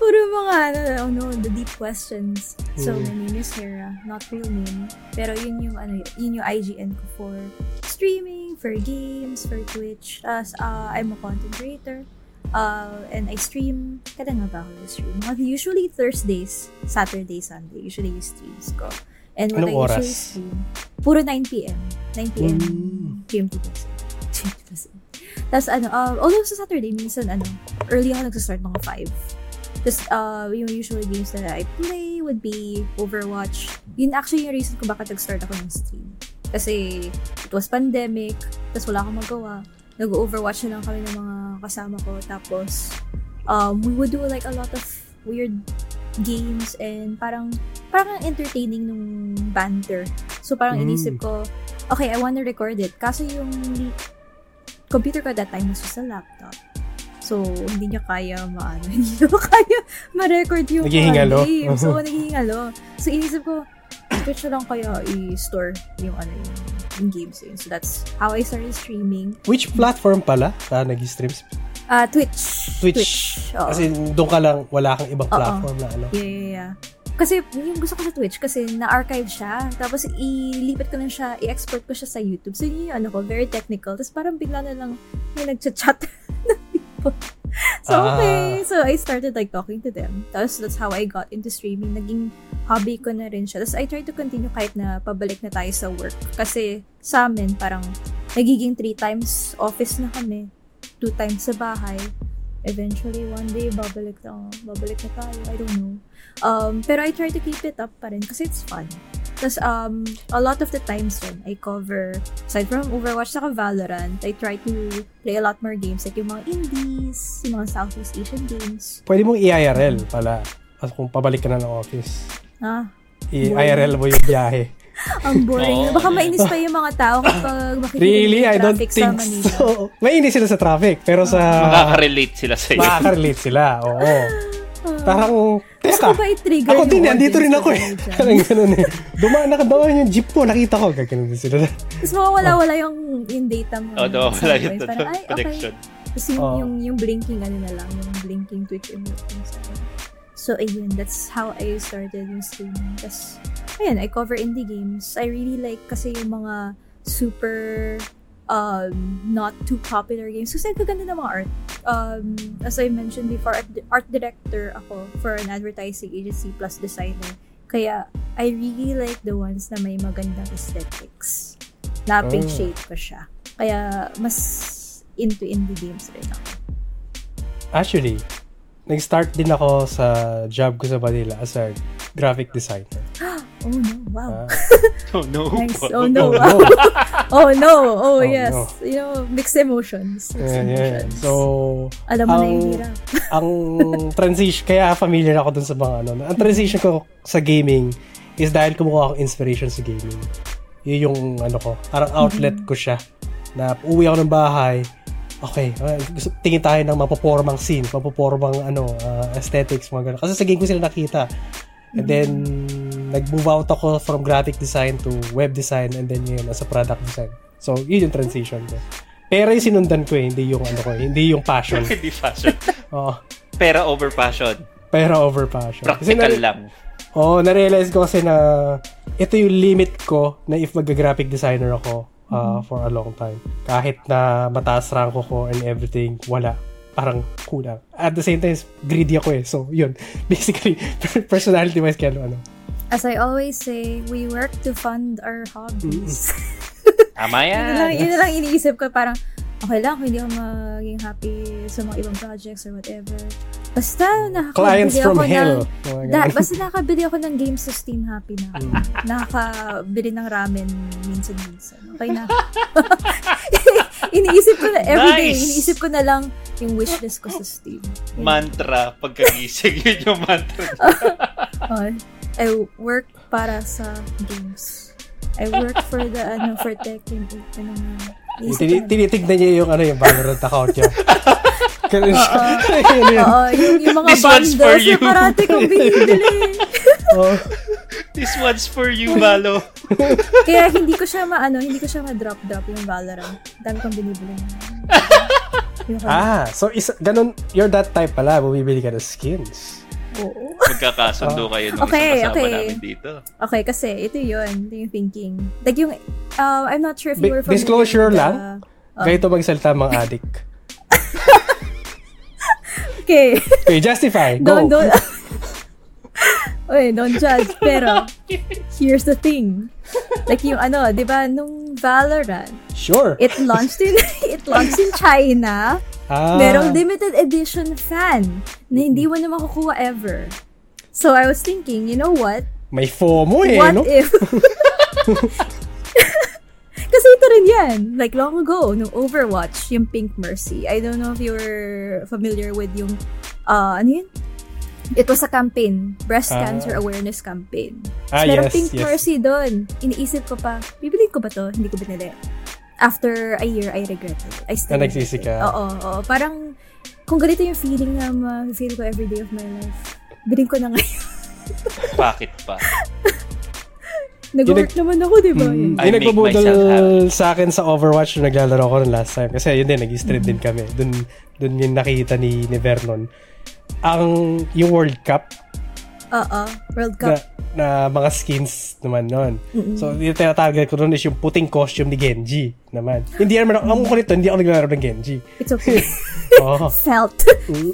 Puro 0.00 0.18
mga, 0.40 0.54
ano, 0.72 0.80
oh 1.04 1.10
no, 1.12 1.28
the 1.30 1.52
deep 1.52 1.68
questions. 1.78 2.56
So, 2.80 2.96
Mm. 2.96 3.04
my 3.06 3.14
name 3.28 3.36
is 3.38 3.52
Hera. 3.52 3.92
Not 4.08 4.24
real 4.32 4.48
name. 4.48 4.88
Pero 5.14 5.36
yun 5.36 5.62
yung, 5.62 5.76
ano, 5.78 6.00
yun 6.16 6.40
yung 6.40 6.46
IGN 6.48 6.90
ko 6.96 7.04
for 7.14 7.34
streaming, 7.86 8.56
for 8.56 8.72
games, 8.74 9.44
for 9.46 9.60
Twitch. 9.68 10.24
Tapos, 10.24 10.56
uh, 10.58 10.90
I'm 10.90 11.12
a 11.12 11.18
content 11.20 11.52
creator. 11.54 12.08
Uh, 12.54 13.04
and 13.12 13.28
I 13.28 13.36
stream, 13.36 14.00
kada 14.16 14.32
nga 14.32 14.48
ba 14.48 14.58
ako 14.64 14.70
stream? 14.88 15.12
Mga 15.20 15.36
usually 15.38 15.86
Thursdays, 15.88 16.72
Saturday, 16.88 17.44
Sunday. 17.44 17.84
Usually 17.84 18.08
yung 18.08 18.24
streams 18.24 18.72
ko. 18.72 18.88
And 19.36 19.52
what 19.52 19.68
Anong 19.68 19.70
I 19.70 19.76
oras? 19.76 19.96
usually 20.00 20.16
stream, 20.16 20.56
puro 21.04 21.20
9pm. 21.20 21.78
9pm 22.16 22.56
Mm. 22.58 23.22
GMT 23.28 23.54
kasi. 23.60 23.86
GMT 24.32 24.60
kasi. 24.64 24.88
Tapos 25.48 25.68
ano, 25.68 25.86
uh, 25.92 26.16
although 26.18 26.42
sa 26.42 26.64
Saturday, 26.64 26.90
minsan 26.90 27.28
ano, 27.28 27.44
early 27.92 28.10
ako 28.10 28.32
nagsastart 28.32 28.64
mga 28.64 28.80
5. 28.82 29.84
Tapos 29.84 29.98
uh, 30.10 30.50
yung 30.50 30.66
usual 30.72 31.04
games 31.06 31.30
that 31.30 31.46
I 31.46 31.62
play 31.78 32.18
would 32.18 32.42
be 32.42 32.82
Overwatch. 32.98 33.70
Yun 33.94 34.10
actually 34.12 34.48
yung 34.48 34.56
reason 34.56 34.74
kung 34.80 34.90
bakit 34.90 35.12
nag-start 35.14 35.44
ako 35.46 35.54
ng 35.54 35.70
stream. 35.70 36.08
Kasi 36.48 37.06
it 37.44 37.52
was 37.52 37.68
pandemic, 37.68 38.34
tapos 38.72 38.88
wala 38.88 39.04
akong 39.04 39.18
magawa. 39.20 39.54
Nag-overwatch 39.98 40.66
na 40.66 40.78
lang 40.78 40.82
kami 40.86 40.98
ng 41.04 41.14
mga 41.14 41.36
kasama 41.60 41.96
ko. 42.02 42.12
Tapos, 42.22 42.94
um, 43.44 43.82
we 43.82 43.92
would 43.92 44.10
do 44.10 44.22
like 44.24 44.46
a 44.46 44.54
lot 44.54 44.70
of 44.70 44.82
weird 45.26 45.52
games 46.22 46.74
and 46.78 47.18
parang 47.18 47.50
parang 47.90 48.18
ang 48.18 48.24
entertaining 48.26 48.86
nung 48.86 49.04
banter. 49.50 50.02
So 50.42 50.54
parang 50.54 50.82
Mm. 50.82 50.90
inisip 50.90 51.14
ko, 51.18 51.42
okay, 51.90 52.10
I 52.10 52.18
wanna 52.18 52.42
record 52.42 52.78
it. 52.78 52.94
Kaso 52.98 53.22
yung 53.26 53.50
computer 54.88 55.20
ko 55.20 55.30
that 55.32 55.50
time 55.50 55.68
was 55.68 55.78
just 55.78 55.98
a 56.00 56.04
laptop. 56.04 56.54
So, 57.20 57.44
hindi 57.44 57.92
niya 57.92 58.00
kaya 58.08 58.40
maano, 58.48 58.88
hindi 58.94 59.04
niya 59.04 59.28
kaya 59.28 59.78
ma-record 60.16 60.64
yung 60.72 60.88
mga 60.88 61.28
games. 61.36 61.76
So, 61.84 61.92
naghihingalo. 62.00 62.58
So, 62.96 63.12
inisip 63.12 63.44
ko, 63.44 63.68
Twitch 64.24 64.44
na 64.48 64.58
lang 64.58 64.64
kaya 64.68 64.90
i-store 65.08 65.72
yung 66.04 66.16
ano 66.16 66.28
yung, 66.32 66.56
yung 67.00 67.08
games 67.08 67.40
yun. 67.40 67.56
So, 67.56 67.72
that's 67.72 68.04
how 68.20 68.32
I 68.32 68.44
started 68.44 68.74
streaming. 68.74 69.36
Which 69.48 69.72
platform 69.72 70.20
pala 70.20 70.52
ka 70.68 70.84
nag-streams? 70.84 71.44
Ah, 71.88 72.04
Twitch. 72.04 72.68
Twitch. 72.84 73.52
oo. 73.56 73.72
Kasi 73.72 73.88
doon 74.12 74.28
ka 74.28 74.38
lang, 74.38 74.68
wala 74.68 74.92
kang 75.00 75.08
ibang 75.08 75.28
Oo. 75.32 75.38
platform 75.40 75.76
na 75.80 75.88
ano. 75.88 76.06
Yeah, 76.12 76.28
yeah, 76.28 76.50
yeah. 76.52 76.72
Kasi 77.18 77.42
yung 77.56 77.82
gusto 77.82 77.98
ko 77.98 78.06
sa 78.06 78.14
Twitch 78.14 78.38
kasi 78.38 78.62
na-archive 78.78 79.26
siya. 79.26 79.66
Tapos 79.74 80.06
ilipat 80.06 80.86
ko 80.92 81.02
lang 81.02 81.10
siya, 81.10 81.34
i-export 81.42 81.82
ko 81.82 81.96
siya 81.96 82.06
sa 82.06 82.20
YouTube. 82.22 82.54
So 82.54 82.68
yun 82.68 82.92
yung 82.92 82.94
ano 83.02 83.06
ko, 83.10 83.24
very 83.24 83.48
technical. 83.48 83.98
Tapos 83.98 84.14
parang 84.14 84.38
bigla 84.38 84.62
na 84.62 84.76
lang 84.76 84.94
may 85.34 85.48
nagchat-chat. 85.48 85.98
So 87.82 87.96
Ah. 87.96 88.14
okay. 88.14 88.62
So 88.68 88.84
I 88.84 88.94
started 89.00 89.32
like 89.32 89.50
talking 89.50 89.80
to 89.82 89.90
them. 89.90 90.28
Tapos 90.30 90.60
that's 90.60 90.76
how 90.76 90.92
I 90.92 91.08
got 91.08 91.32
into 91.32 91.48
streaming. 91.48 91.96
Naging 91.96 92.28
hobby 92.68 93.00
ko 93.00 93.10
na 93.10 93.32
rin 93.32 93.48
siya. 93.48 93.64
Tapos 93.64 93.74
I 93.74 93.88
try 93.88 94.04
to 94.04 94.12
continue 94.12 94.52
kahit 94.52 94.76
na 94.76 95.00
pabalik 95.00 95.40
na 95.40 95.48
tayo 95.48 95.72
sa 95.72 95.88
work. 95.88 96.14
Kasi 96.36 96.84
sa 97.00 97.26
amin, 97.26 97.56
parang 97.56 97.80
nagiging 98.36 98.76
three 98.76 98.92
times 98.92 99.56
office 99.56 99.96
na 99.98 100.12
kami. 100.12 100.52
Two 101.00 101.10
times 101.16 101.48
sa 101.48 101.56
bahay. 101.56 101.96
Eventually, 102.68 103.24
one 103.32 103.48
day, 103.54 103.70
babalik 103.72 104.18
na, 104.20 104.50
babalik 104.66 104.98
na 105.08 105.10
tayo. 105.16 105.40
I 105.48 105.56
don't 105.56 105.74
know. 105.78 105.94
Um, 106.44 106.74
pero 106.84 107.00
I 107.06 107.14
try 107.14 107.32
to 107.32 107.40
keep 107.40 107.62
it 107.64 107.80
up 107.80 107.94
pa 108.02 108.12
rin 108.12 108.20
kasi 108.20 108.44
it's 108.44 108.60
fun. 108.66 108.84
Tapos, 109.38 109.54
um, 109.62 110.02
a 110.34 110.40
lot 110.42 110.58
of 110.58 110.74
the 110.74 110.82
times 110.82 111.22
rin, 111.22 111.38
I 111.46 111.54
cover, 111.54 112.10
aside 112.42 112.66
from 112.66 112.90
Overwatch 112.90 113.30
saka 113.30 113.54
Valorant, 113.54 114.18
I 114.26 114.34
try 114.34 114.58
to 114.66 114.90
play 115.22 115.38
a 115.38 115.44
lot 115.44 115.62
more 115.62 115.78
games, 115.78 116.02
like 116.02 116.18
yung 116.18 116.26
mga 116.26 116.42
indies, 116.50 117.46
yung 117.46 117.62
mga 117.62 117.70
Southeast 117.70 118.18
Asian 118.18 118.42
games. 118.50 119.06
Pwede 119.06 119.22
mong 119.22 119.38
i-IRL 119.38 120.02
pala. 120.10 120.42
As 120.82 120.90
kung 120.90 121.06
pabalik 121.06 121.42
ka 121.42 121.48
na 121.50 121.62
ng 121.62 121.70
office. 121.70 122.26
Ah, 122.58 122.90
I-IRL 123.30 123.94
mo 123.94 124.10
yung 124.10 124.24
biyahe. 124.26 124.74
ang 125.26 125.46
boring. 125.46 125.90
Oo. 125.90 125.94
Baka 125.94 126.08
mainis 126.10 126.42
pa 126.42 126.58
yung 126.58 126.74
mga 126.74 126.90
tao 126.98 127.16
kapag 127.22 127.78
makikita 127.78 128.02
Really? 128.02 128.42
yung 128.42 128.50
I 128.50 128.56
don't 128.58 128.74
traffic 128.74 128.90
sa 128.90 128.98
think 128.98 129.14
Manila. 129.22 129.50
so. 129.54 129.64
May 130.02 130.12
hindi 130.18 130.30
sila 130.34 130.46
sa 130.50 130.58
traffic. 130.58 130.96
Pero 131.06 131.22
sa... 131.22 131.38
Makaka-relate 131.38 132.34
sila 132.34 132.54
sa 132.58 132.68
iyo. 132.74 132.82
Makaka-relate 132.82 133.38
sila. 133.38 133.62
Oo. 133.86 134.10
Parang, 135.04 135.32
teka. 135.80 136.10
ko 136.10 136.16
ba 136.16 136.26
i-trigger 136.28 136.70
Ako 136.72 136.82
din, 136.88 137.02
andito 137.08 137.36
audience 137.38 137.42
rin 137.42 137.52
ko 137.52 137.60
ako 137.60 137.68
eh. 137.72 137.82
Parang 138.18 138.38
ganun 138.44 138.72
eh. 138.74 138.86
Dumaan, 139.18 139.48
nakadaan 139.50 140.00
yung 140.04 140.10
jeep 140.10 140.28
ko. 140.32 140.44
Nakita 140.44 140.74
ko. 140.76 140.86
Gaganon 140.92 141.26
din 141.28 141.40
sila. 141.40 141.64
Tapos 141.66 142.12
mawawala-wala 142.14 142.72
yung, 142.78 142.96
yung 143.28 143.46
data 143.46 143.76
mo. 143.80 143.90
Oh, 143.96 144.08
no, 144.08 144.30
sa 144.32 144.42
wala 144.48 144.54
yung 144.58 144.76
Parang, 144.80 145.08
ay, 145.08 145.22
okay. 145.22 145.28
connection. 145.28 145.72
Tapos 146.08 146.26
yung, 146.32 146.42
Oo. 146.42 146.56
yung, 146.58 146.72
yung 146.82 146.96
blinking, 146.98 147.40
ano 147.44 147.56
na 147.62 147.72
lang, 147.76 147.88
yung 147.92 148.10
blinking 148.24 148.62
Twitch 148.66 148.90
emote. 148.90 149.22
So, 150.38 150.56
ayun, 150.56 150.94
that's 150.94 151.28
how 151.28 151.52
I 151.58 151.76
started 151.76 152.24
yung 152.24 152.40
streaming. 152.40 152.96
Tapos, 152.96 153.36
ayun, 153.82 153.98
I 154.00 154.06
cover 154.08 154.38
indie 154.38 154.64
games. 154.64 155.18
I 155.18 155.28
really 155.28 155.58
like 155.58 155.82
kasi 155.90 156.14
yung 156.14 156.30
mga 156.30 156.78
super 157.04 157.98
um, 158.48 159.20
not 159.24 159.54
too 159.66 159.78
popular 159.78 160.28
games. 160.30 160.52
Kasi 160.52 160.72
ang 160.72 160.76
gaganda 160.76 161.04
ng 161.08 161.16
mga 161.16 161.30
art. 161.30 161.50
Um, 161.88 162.36
as 162.64 162.76
I 162.80 162.88
mentioned 162.88 163.28
before, 163.30 163.54
art, 163.54 163.68
art 163.92 164.06
director 164.12 164.72
ako 164.76 165.06
for 165.20 165.36
an 165.36 165.48
advertising 165.48 166.12
agency 166.12 166.52
plus 166.56 166.76
designer. 166.76 167.32
Kaya, 167.68 168.08
I 168.36 168.48
really 168.52 168.96
like 168.96 169.20
the 169.22 169.36
ones 169.36 169.68
na 169.70 169.80
may 169.84 170.00
magandang 170.00 170.48
aesthetics. 170.52 171.60
Na-appreciate 172.08 172.80
ko 172.88 172.96
siya. 172.96 173.28
Kaya, 173.60 174.08
mas 174.20 175.04
into 175.20 175.44
indie 175.44 175.76
games 175.76 176.08
rin 176.16 176.24
ako. 176.24 176.44
Actually, 177.76 178.16
nag-start 178.88 179.36
din 179.36 179.52
ako 179.52 179.84
sa 179.84 180.06
job 180.48 180.80
ko 180.80 180.88
sa 180.88 180.96
Manila 180.96 181.36
as 181.36 181.52
a 181.60 181.76
graphic 182.16 182.48
designer. 182.56 183.04
Oh 183.58 183.74
no, 183.74 183.90
wow. 184.08 184.30
Ah. 184.30 184.46
Oh 185.16 185.24
no. 185.24 185.48
Nice. 185.50 185.80
Oh 185.88 186.06
no, 186.06 186.28
Oh, 186.28 186.32
wow. 186.32 186.58
no. 186.58 186.68
Oh 187.34 187.48
no, 187.50 187.74
oh, 187.90 188.16
Oh, 188.16 188.20
yes. 188.20 188.52
no. 188.52 188.64
You 188.80 188.96
know, 188.96 189.12
mixed 189.26 189.56
emotions. 189.56 190.30
Mixed 190.30 190.38
Yeah, 190.38 190.62
yeah. 190.62 190.78
emotions. 191.02 191.14
So, 191.18 191.30
Alam 192.06 192.24
mo 192.24 192.34
na 192.34 192.44
yung 192.44 192.52
ang- 192.54 192.70
hirap. 192.70 192.94
ang 193.36 193.48
transition, 194.12 194.62
kaya 194.64 194.94
familiar 194.94 195.36
ako 195.36 195.48
dun 195.52 195.66
sa 195.66 195.74
mga 195.74 195.94
ano. 196.04 196.22
Ang 196.24 196.38
transition 196.38 196.78
ko 196.78 196.90
sa 197.22 197.40
gaming 197.40 197.90
is 198.36 198.48
dahil 198.48 198.72
kumukuha 198.72 199.12
akong 199.12 199.20
inspiration 199.20 199.66
sa 199.66 199.82
gaming. 199.82 200.14
Yun 200.86 200.98
yung 201.04 201.18
ano 201.38 201.58
ko, 201.58 201.74
parang 201.88 202.14
outlet 202.14 202.54
ko 202.62 202.72
siya. 202.72 202.96
Na 203.52 203.74
uwi 203.82 204.06
ako 204.06 204.22
ng 204.22 204.30
bahay, 204.30 204.86
okay, 205.40 205.74
ah, 205.80 205.98
gusto, 206.08 206.30
tingin 206.40 206.62
tayo 206.62 206.80
ng 206.80 206.94
mapopormang 206.96 207.58
scene, 207.58 207.84
mapopormang 207.88 208.54
ano, 208.62 208.86
ah, 209.02 209.26
aesthetics, 209.34 209.90
mga 209.90 210.14
ganun. 210.14 210.20
Kasi 210.20 210.32
sa 210.32 210.46
game 210.46 210.56
ko 210.56 210.64
sila 210.64 210.80
nakita. 210.80 211.26
And 211.88 212.04
then, 212.04 212.30
nag-move 213.10 213.48
out 213.48 213.68
ako 213.70 213.98
from 213.98 214.22
graphic 214.22 214.56
design 214.56 214.96
to 215.00 215.10
web 215.32 215.52
design 215.52 215.92
and 215.96 216.08
then 216.08 216.24
yun, 216.24 216.44
as 216.48 216.60
a 216.60 216.68
product 216.68 217.00
design. 217.04 217.32
So, 217.58 217.74
yun 217.84 218.08
yung 218.08 218.14
transition 218.14 218.62
ko. 218.68 218.78
Pero 219.28 219.52
yung 219.52 219.64
sinundan 219.64 220.08
ko 220.08 220.16
eh, 220.16 220.24
hindi 220.32 220.48
yung 220.48 220.64
ano 220.64 220.80
ko, 220.80 220.90
eh, 220.96 221.04
hindi 221.04 221.36
yung 221.36 221.44
passion. 221.44 221.84
Hindi 221.90 222.08
fashion. 222.08 222.56
Oo. 222.96 223.12
Pero 223.60 223.84
over 223.84 224.08
passion. 224.08 224.56
Pero 224.88 225.20
over 225.20 225.44
passion. 225.44 225.84
Kasi 225.84 226.16
Practical 226.16 226.32
na- 226.40 226.40
lang. 226.40 226.58
Oo, 227.12 227.36
oh, 227.36 227.44
na-realize 227.44 227.92
ko 227.92 228.04
kasi 228.04 228.24
na 228.24 228.34
ito 229.20 229.34
yung 229.36 229.52
limit 229.52 230.00
ko 230.08 230.40
na 230.48 230.56
if 230.56 230.72
mag-graphic 230.72 231.28
designer 231.28 231.76
ako 231.76 232.08
uh, 232.32 232.60
for 232.64 232.84
a 232.84 232.90
long 232.92 233.12
time. 233.16 233.36
Kahit 233.68 234.00
na 234.08 234.48
mataas 234.48 234.88
ranko 234.92 235.20
ko 235.24 235.38
and 235.48 235.60
everything, 235.64 236.16
wala. 236.28 236.56
Parang 236.96 237.22
kulang. 237.44 237.78
At 237.94 238.16
the 238.16 238.24
same 238.24 238.40
time, 238.40 238.56
greedy 238.84 239.16
ako 239.20 239.30
eh. 239.36 239.42
So, 239.44 239.68
yun. 239.70 239.92
Basically, 240.32 240.76
personality-wise, 241.32 242.00
kaya 242.00 242.16
ano. 242.16 242.38
As 242.88 243.04
I 243.04 243.20
always 243.20 243.60
say, 243.60 244.00
we 244.08 244.28
work 244.32 244.52
to 244.64 244.72
fund 244.72 245.20
our 245.20 245.44
hobbies. 245.52 246.32
Tama 247.18 247.44
yun, 247.44 247.60
na 247.60 247.74
lang, 247.76 247.92
yan. 247.92 248.00
yun 248.00 248.12
lang 248.16 248.30
iniisip 248.32 248.80
ko. 248.80 248.88
Parang, 248.88 249.12
okay 249.60 249.78
lang 249.84 250.00
kung 250.00 250.08
hindi 250.08 250.22
ako 250.24 250.30
maging 250.40 251.00
happy 251.04 251.34
sa 251.68 251.84
mga 251.84 251.96
ibang 252.00 252.16
projects 252.16 252.64
or 252.64 252.72
whatever. 252.80 253.18
Basta 253.76 254.06
nakakabili 254.32 254.56
Clients 254.56 254.96
from 255.04 255.16
ako 255.20 255.22
hell. 255.28 255.52
ng... 255.60 255.68
Mga 255.84 256.04
Da, 256.08 256.20
basta 256.32 256.52
nakakabili 256.56 257.02
ako 257.04 257.16
ng 257.20 257.34
games 257.36 257.62
sa 257.68 257.72
Steam, 257.76 258.08
happy 258.08 258.34
na 258.40 258.46
ako. 258.56 258.66
Nakakabili 259.04 260.10
ng 260.16 260.26
ramen 260.30 260.68
minsan-minsan. 261.12 261.80
Okay 261.92 262.08
na. 262.08 262.24
iniisip 264.18 264.56
ko 264.56 264.66
na, 264.72 264.80
everyday, 264.80 265.36
Nice! 265.36 265.44
iniisip 265.44 265.76
ko 265.76 265.92
na 265.92 266.00
lang 266.00 266.32
yung 266.64 266.72
wishlist 266.72 267.20
ko 267.20 267.28
sa 267.28 267.44
Steam. 267.44 267.84
Mantra. 268.16 268.96
Pagkagising, 268.96 269.76
yun 269.84 269.98
yung 270.08 270.20
mantra. 270.24 270.64
Oh, 271.68 271.92
I 272.38 272.46
work 272.78 273.06
para 273.28 273.58
sa 273.60 273.92
games. 274.24 274.94
I 275.38 275.50
work 275.52 275.78
for 275.86 276.02
the, 276.02 276.22
ano, 276.34 276.54
for 276.56 276.74
tech 276.74 277.02
and 277.10 277.26
ano 277.54 277.72
nga. 277.74 278.14
Iniisip 278.38 278.54
ko 278.54 278.58
Tini- 278.58 278.78
na- 278.78 278.86
tinitignan 278.86 279.36
niya 279.36 279.50
yung 279.56 279.70
ano 279.70 279.82
yung 279.82 279.98
Valorant 279.98 280.38
account 280.38 280.70
niya. 280.72 280.86
Ganun 281.88 282.12
siya. 282.12 282.40
Yun 282.84 283.06
yun. 283.16 283.24
Oo, 283.24 283.46
yung, 283.50 283.76
yung 283.80 283.96
mga 283.96 284.08
This 284.08 284.22
one's 284.22 284.52
for 284.52 284.60
bundles 284.68 284.84
you. 284.84 284.94
na 284.94 285.02
parati 285.02 285.42
kong 285.42 285.62
binibili. 285.64 286.14
Oh, 287.10 287.34
This 288.12 288.32
one's 288.36 288.66
for 288.66 288.88
you, 288.88 289.16
Valo. 289.16 289.64
Kaya 290.44 290.68
hindi 290.68 290.92
ko 290.92 291.02
siya 291.02 291.24
maano, 291.24 291.58
hindi 291.58 291.80
ko 291.80 291.88
siya 291.88 292.04
ma-drop-drop 292.04 292.64
yung 292.68 292.84
Valorant. 292.84 293.36
Dami 293.58 293.78
kong 293.80 293.94
binibili. 293.96 294.36
Yung 295.88 295.98
ah, 296.04 296.44
so 296.46 296.68
isa, 296.68 296.92
ganun, 297.00 297.32
you're 297.50 297.66
that 297.66 297.90
type 297.90 298.12
pala, 298.12 298.38
bumibili 298.38 298.78
ka 298.78 298.92
ng 298.92 299.00
skins. 299.00 299.80
Oo. 300.18 300.54
Magkakasundo 300.58 301.46
kayo 301.48 301.66
nung 301.72 301.82
Okay, 301.86 302.22
isang 302.22 302.34
kasama 302.34 302.34
okay. 302.34 302.50
namin 302.52 302.78
dito. 302.78 303.10
Okay, 303.38 303.60
kasi 303.62 303.88
ito 304.04 304.18
yun. 304.18 304.50
Ito 304.66 304.74
yung 304.74 304.92
thinking. 304.92 305.32
Like 305.62 305.78
yung, 305.78 305.92
uh, 306.36 306.62
I'm 306.66 306.82
not 306.82 306.98
sure 306.98 307.12
if 307.14 307.18
you 307.18 307.30
were 307.30 307.42
familiar 307.42 307.58
disclosure 307.62 308.10
with 308.10 308.18
the- 308.18 308.22
lang? 308.22 308.34
Ganito 308.98 309.30
magsalita 309.30 309.70
mga 309.72 309.94
addict. 309.94 310.32
Okay. 313.08 313.40
Okay, 313.64 313.80
justify. 313.80 314.36
Go. 314.36 314.60
don't, 314.60 314.68
don't. 314.68 314.92
Uy, 316.72 316.92
don't 316.92 317.16
judge. 317.16 317.48
Pero, 317.60 318.04
here's 318.76 319.04
the 319.04 319.14
thing. 319.16 319.70
Like 320.28 320.44
yung 320.44 320.58
ano, 320.60 320.92
di 320.92 321.04
ba, 321.04 321.24
nung 321.26 321.72
Valorant, 321.78 322.52
Sure. 322.74 323.16
it 323.16 323.32
launched 323.40 323.80
in, 323.80 323.94
it 324.34 324.44
launched 324.46 324.78
in 324.78 324.90
China. 324.92 325.80
ah, 326.10 326.36
Merong 326.36 326.74
limited 326.74 327.14
edition 327.16 327.72
fan 327.76 328.42
na 328.68 328.78
hindi 328.84 329.06
mo 329.06 329.16
na 329.16 329.28
makukuha 329.32 329.78
ever. 329.78 330.28
So, 330.92 331.14
I 331.14 331.24
was 331.30 331.40
thinking, 331.40 331.86
you 331.88 331.96
know 331.96 332.10
what? 332.12 332.44
may 332.68 332.84
FOMO 332.84 333.48
eh, 333.48 333.56
What 333.56 333.80
no? 333.80 333.82
if... 333.88 334.12
Kasi 336.88 337.06
ito 337.14 337.26
rin 337.28 337.44
yan. 337.46 337.76
Like, 338.00 338.16
long 338.16 338.36
ago, 338.40 338.72
nung 338.72 338.88
Overwatch, 338.96 339.68
yung 339.72 339.84
Pink 339.86 340.16
Mercy. 340.16 340.64
I 340.68 340.80
don't 340.80 340.96
know 341.00 341.12
if 341.12 341.20
you 341.20 341.32
were 341.36 342.04
familiar 342.08 342.52
with 342.56 342.72
yung, 342.72 342.92
uh, 343.44 343.76
ano 343.76 344.02
yun? 344.02 344.08
It 344.94 345.04
was 345.04 345.20
a 345.20 345.28
campaign. 345.28 345.96
Breast 346.04 346.30
Ah. 346.30 346.42
cancer 346.42 346.72
awareness 346.74 347.20
campaign. 347.20 347.82
Ah, 348.08 348.22
So, 348.22 348.32
yes, 348.34 348.48
Pink 348.50 348.68
yes. 348.72 348.82
Mercy 348.82 349.14
doon. 349.16 349.68
Iniisip 349.78 350.24
ko 350.24 350.34
pa, 350.34 350.56
bibilin 350.78 351.08
ko 351.08 351.18
ba 351.18 351.28
to? 351.28 351.50
Hindi 351.50 351.68
ko 351.68 351.76
binili. 351.76 352.08
After 352.78 353.34
a 353.34 353.44
year, 353.44 353.68
I 353.68 353.82
regretted 353.84 354.16
it. 354.24 354.42
I 354.46 354.54
still 354.54 354.78
Na 354.78 354.86
nagsisi 354.86 355.18
regret 355.18 355.34
it. 355.34 355.42
ka. 355.42 355.46
Oo, 355.46 355.64
oo. 355.76 355.98
Parang, 356.02 356.54
kung 357.04 357.18
ganito 357.18 357.42
yung 357.42 357.58
feeling 357.58 357.92
na 357.94 358.08
ma-feel 358.08 358.72
ko 358.72 358.82
every 358.82 359.04
day 359.04 359.18
of 359.18 359.28
my 359.28 359.44
life, 359.58 359.98
bilhin 360.24 360.46
ko 360.46 360.56
na 360.56 360.70
ngayon. 360.70 361.02
Bakit 362.00 362.30
pa? 362.44 362.56
Nag-work 364.28 364.76
naman 364.76 365.00
ako, 365.00 365.14
di 365.18 365.32
ba? 365.32 365.48
Mm, 365.48 365.80
I 365.80 365.88
nagbubudol 365.90 366.44
sa 367.08 367.32
akin 367.32 367.48
sa 367.48 367.64
Overwatch 367.64 368.14
nung 368.14 368.28
naglalaro 368.28 368.60
ko 368.62 368.76
ng 368.78 368.92
last 368.92 369.16
time. 369.16 369.32
Kasi 369.32 369.56
yun 369.56 369.64
din, 369.64 369.80
nag-stream 369.80 370.20
Mm-hmm. 370.20 370.28
din 370.28 370.38
kami. 370.38 370.62
Dun, 370.76 370.90
dun 371.34 371.52
yung 371.56 371.72
nakita 371.72 372.14
ni, 372.14 372.44
ni 372.44 372.60
Vernon. 372.60 373.08
Ang, 373.80 374.02
yung 374.52 374.70
World 374.70 374.98
Cup, 375.02 375.30
Oo, 376.08 376.40
World 376.72 376.96
na, 376.96 377.06
Cup. 377.14 377.20
na 377.52 377.66
mga 377.86 378.08
skins 378.10 378.52
naman 378.80 379.06
nun. 379.06 379.36
So, 379.76 379.92
yung 379.92 380.12
tinatarget 380.12 380.66
ko 380.66 380.74
nun 380.74 380.90
is 380.90 381.04
yung 381.04 381.14
puting 381.14 381.46
costume 381.46 381.88
ni 381.88 381.96
Genji 381.96 382.44
naman. 382.70 383.04
Hindi 383.14 383.36
naman 383.36 383.60
ako, 383.60 383.64
ang 383.68 383.84
kulit 383.84 384.04
to, 384.04 384.16
hindi 384.16 384.26
ako 384.26 384.40
naglalaro 384.40 384.68
ng 384.68 384.80
Genji. 384.80 385.16
It's 385.36 385.52
okay. 385.52 385.84
Oh, 386.38 386.70
Felt. 386.86 387.18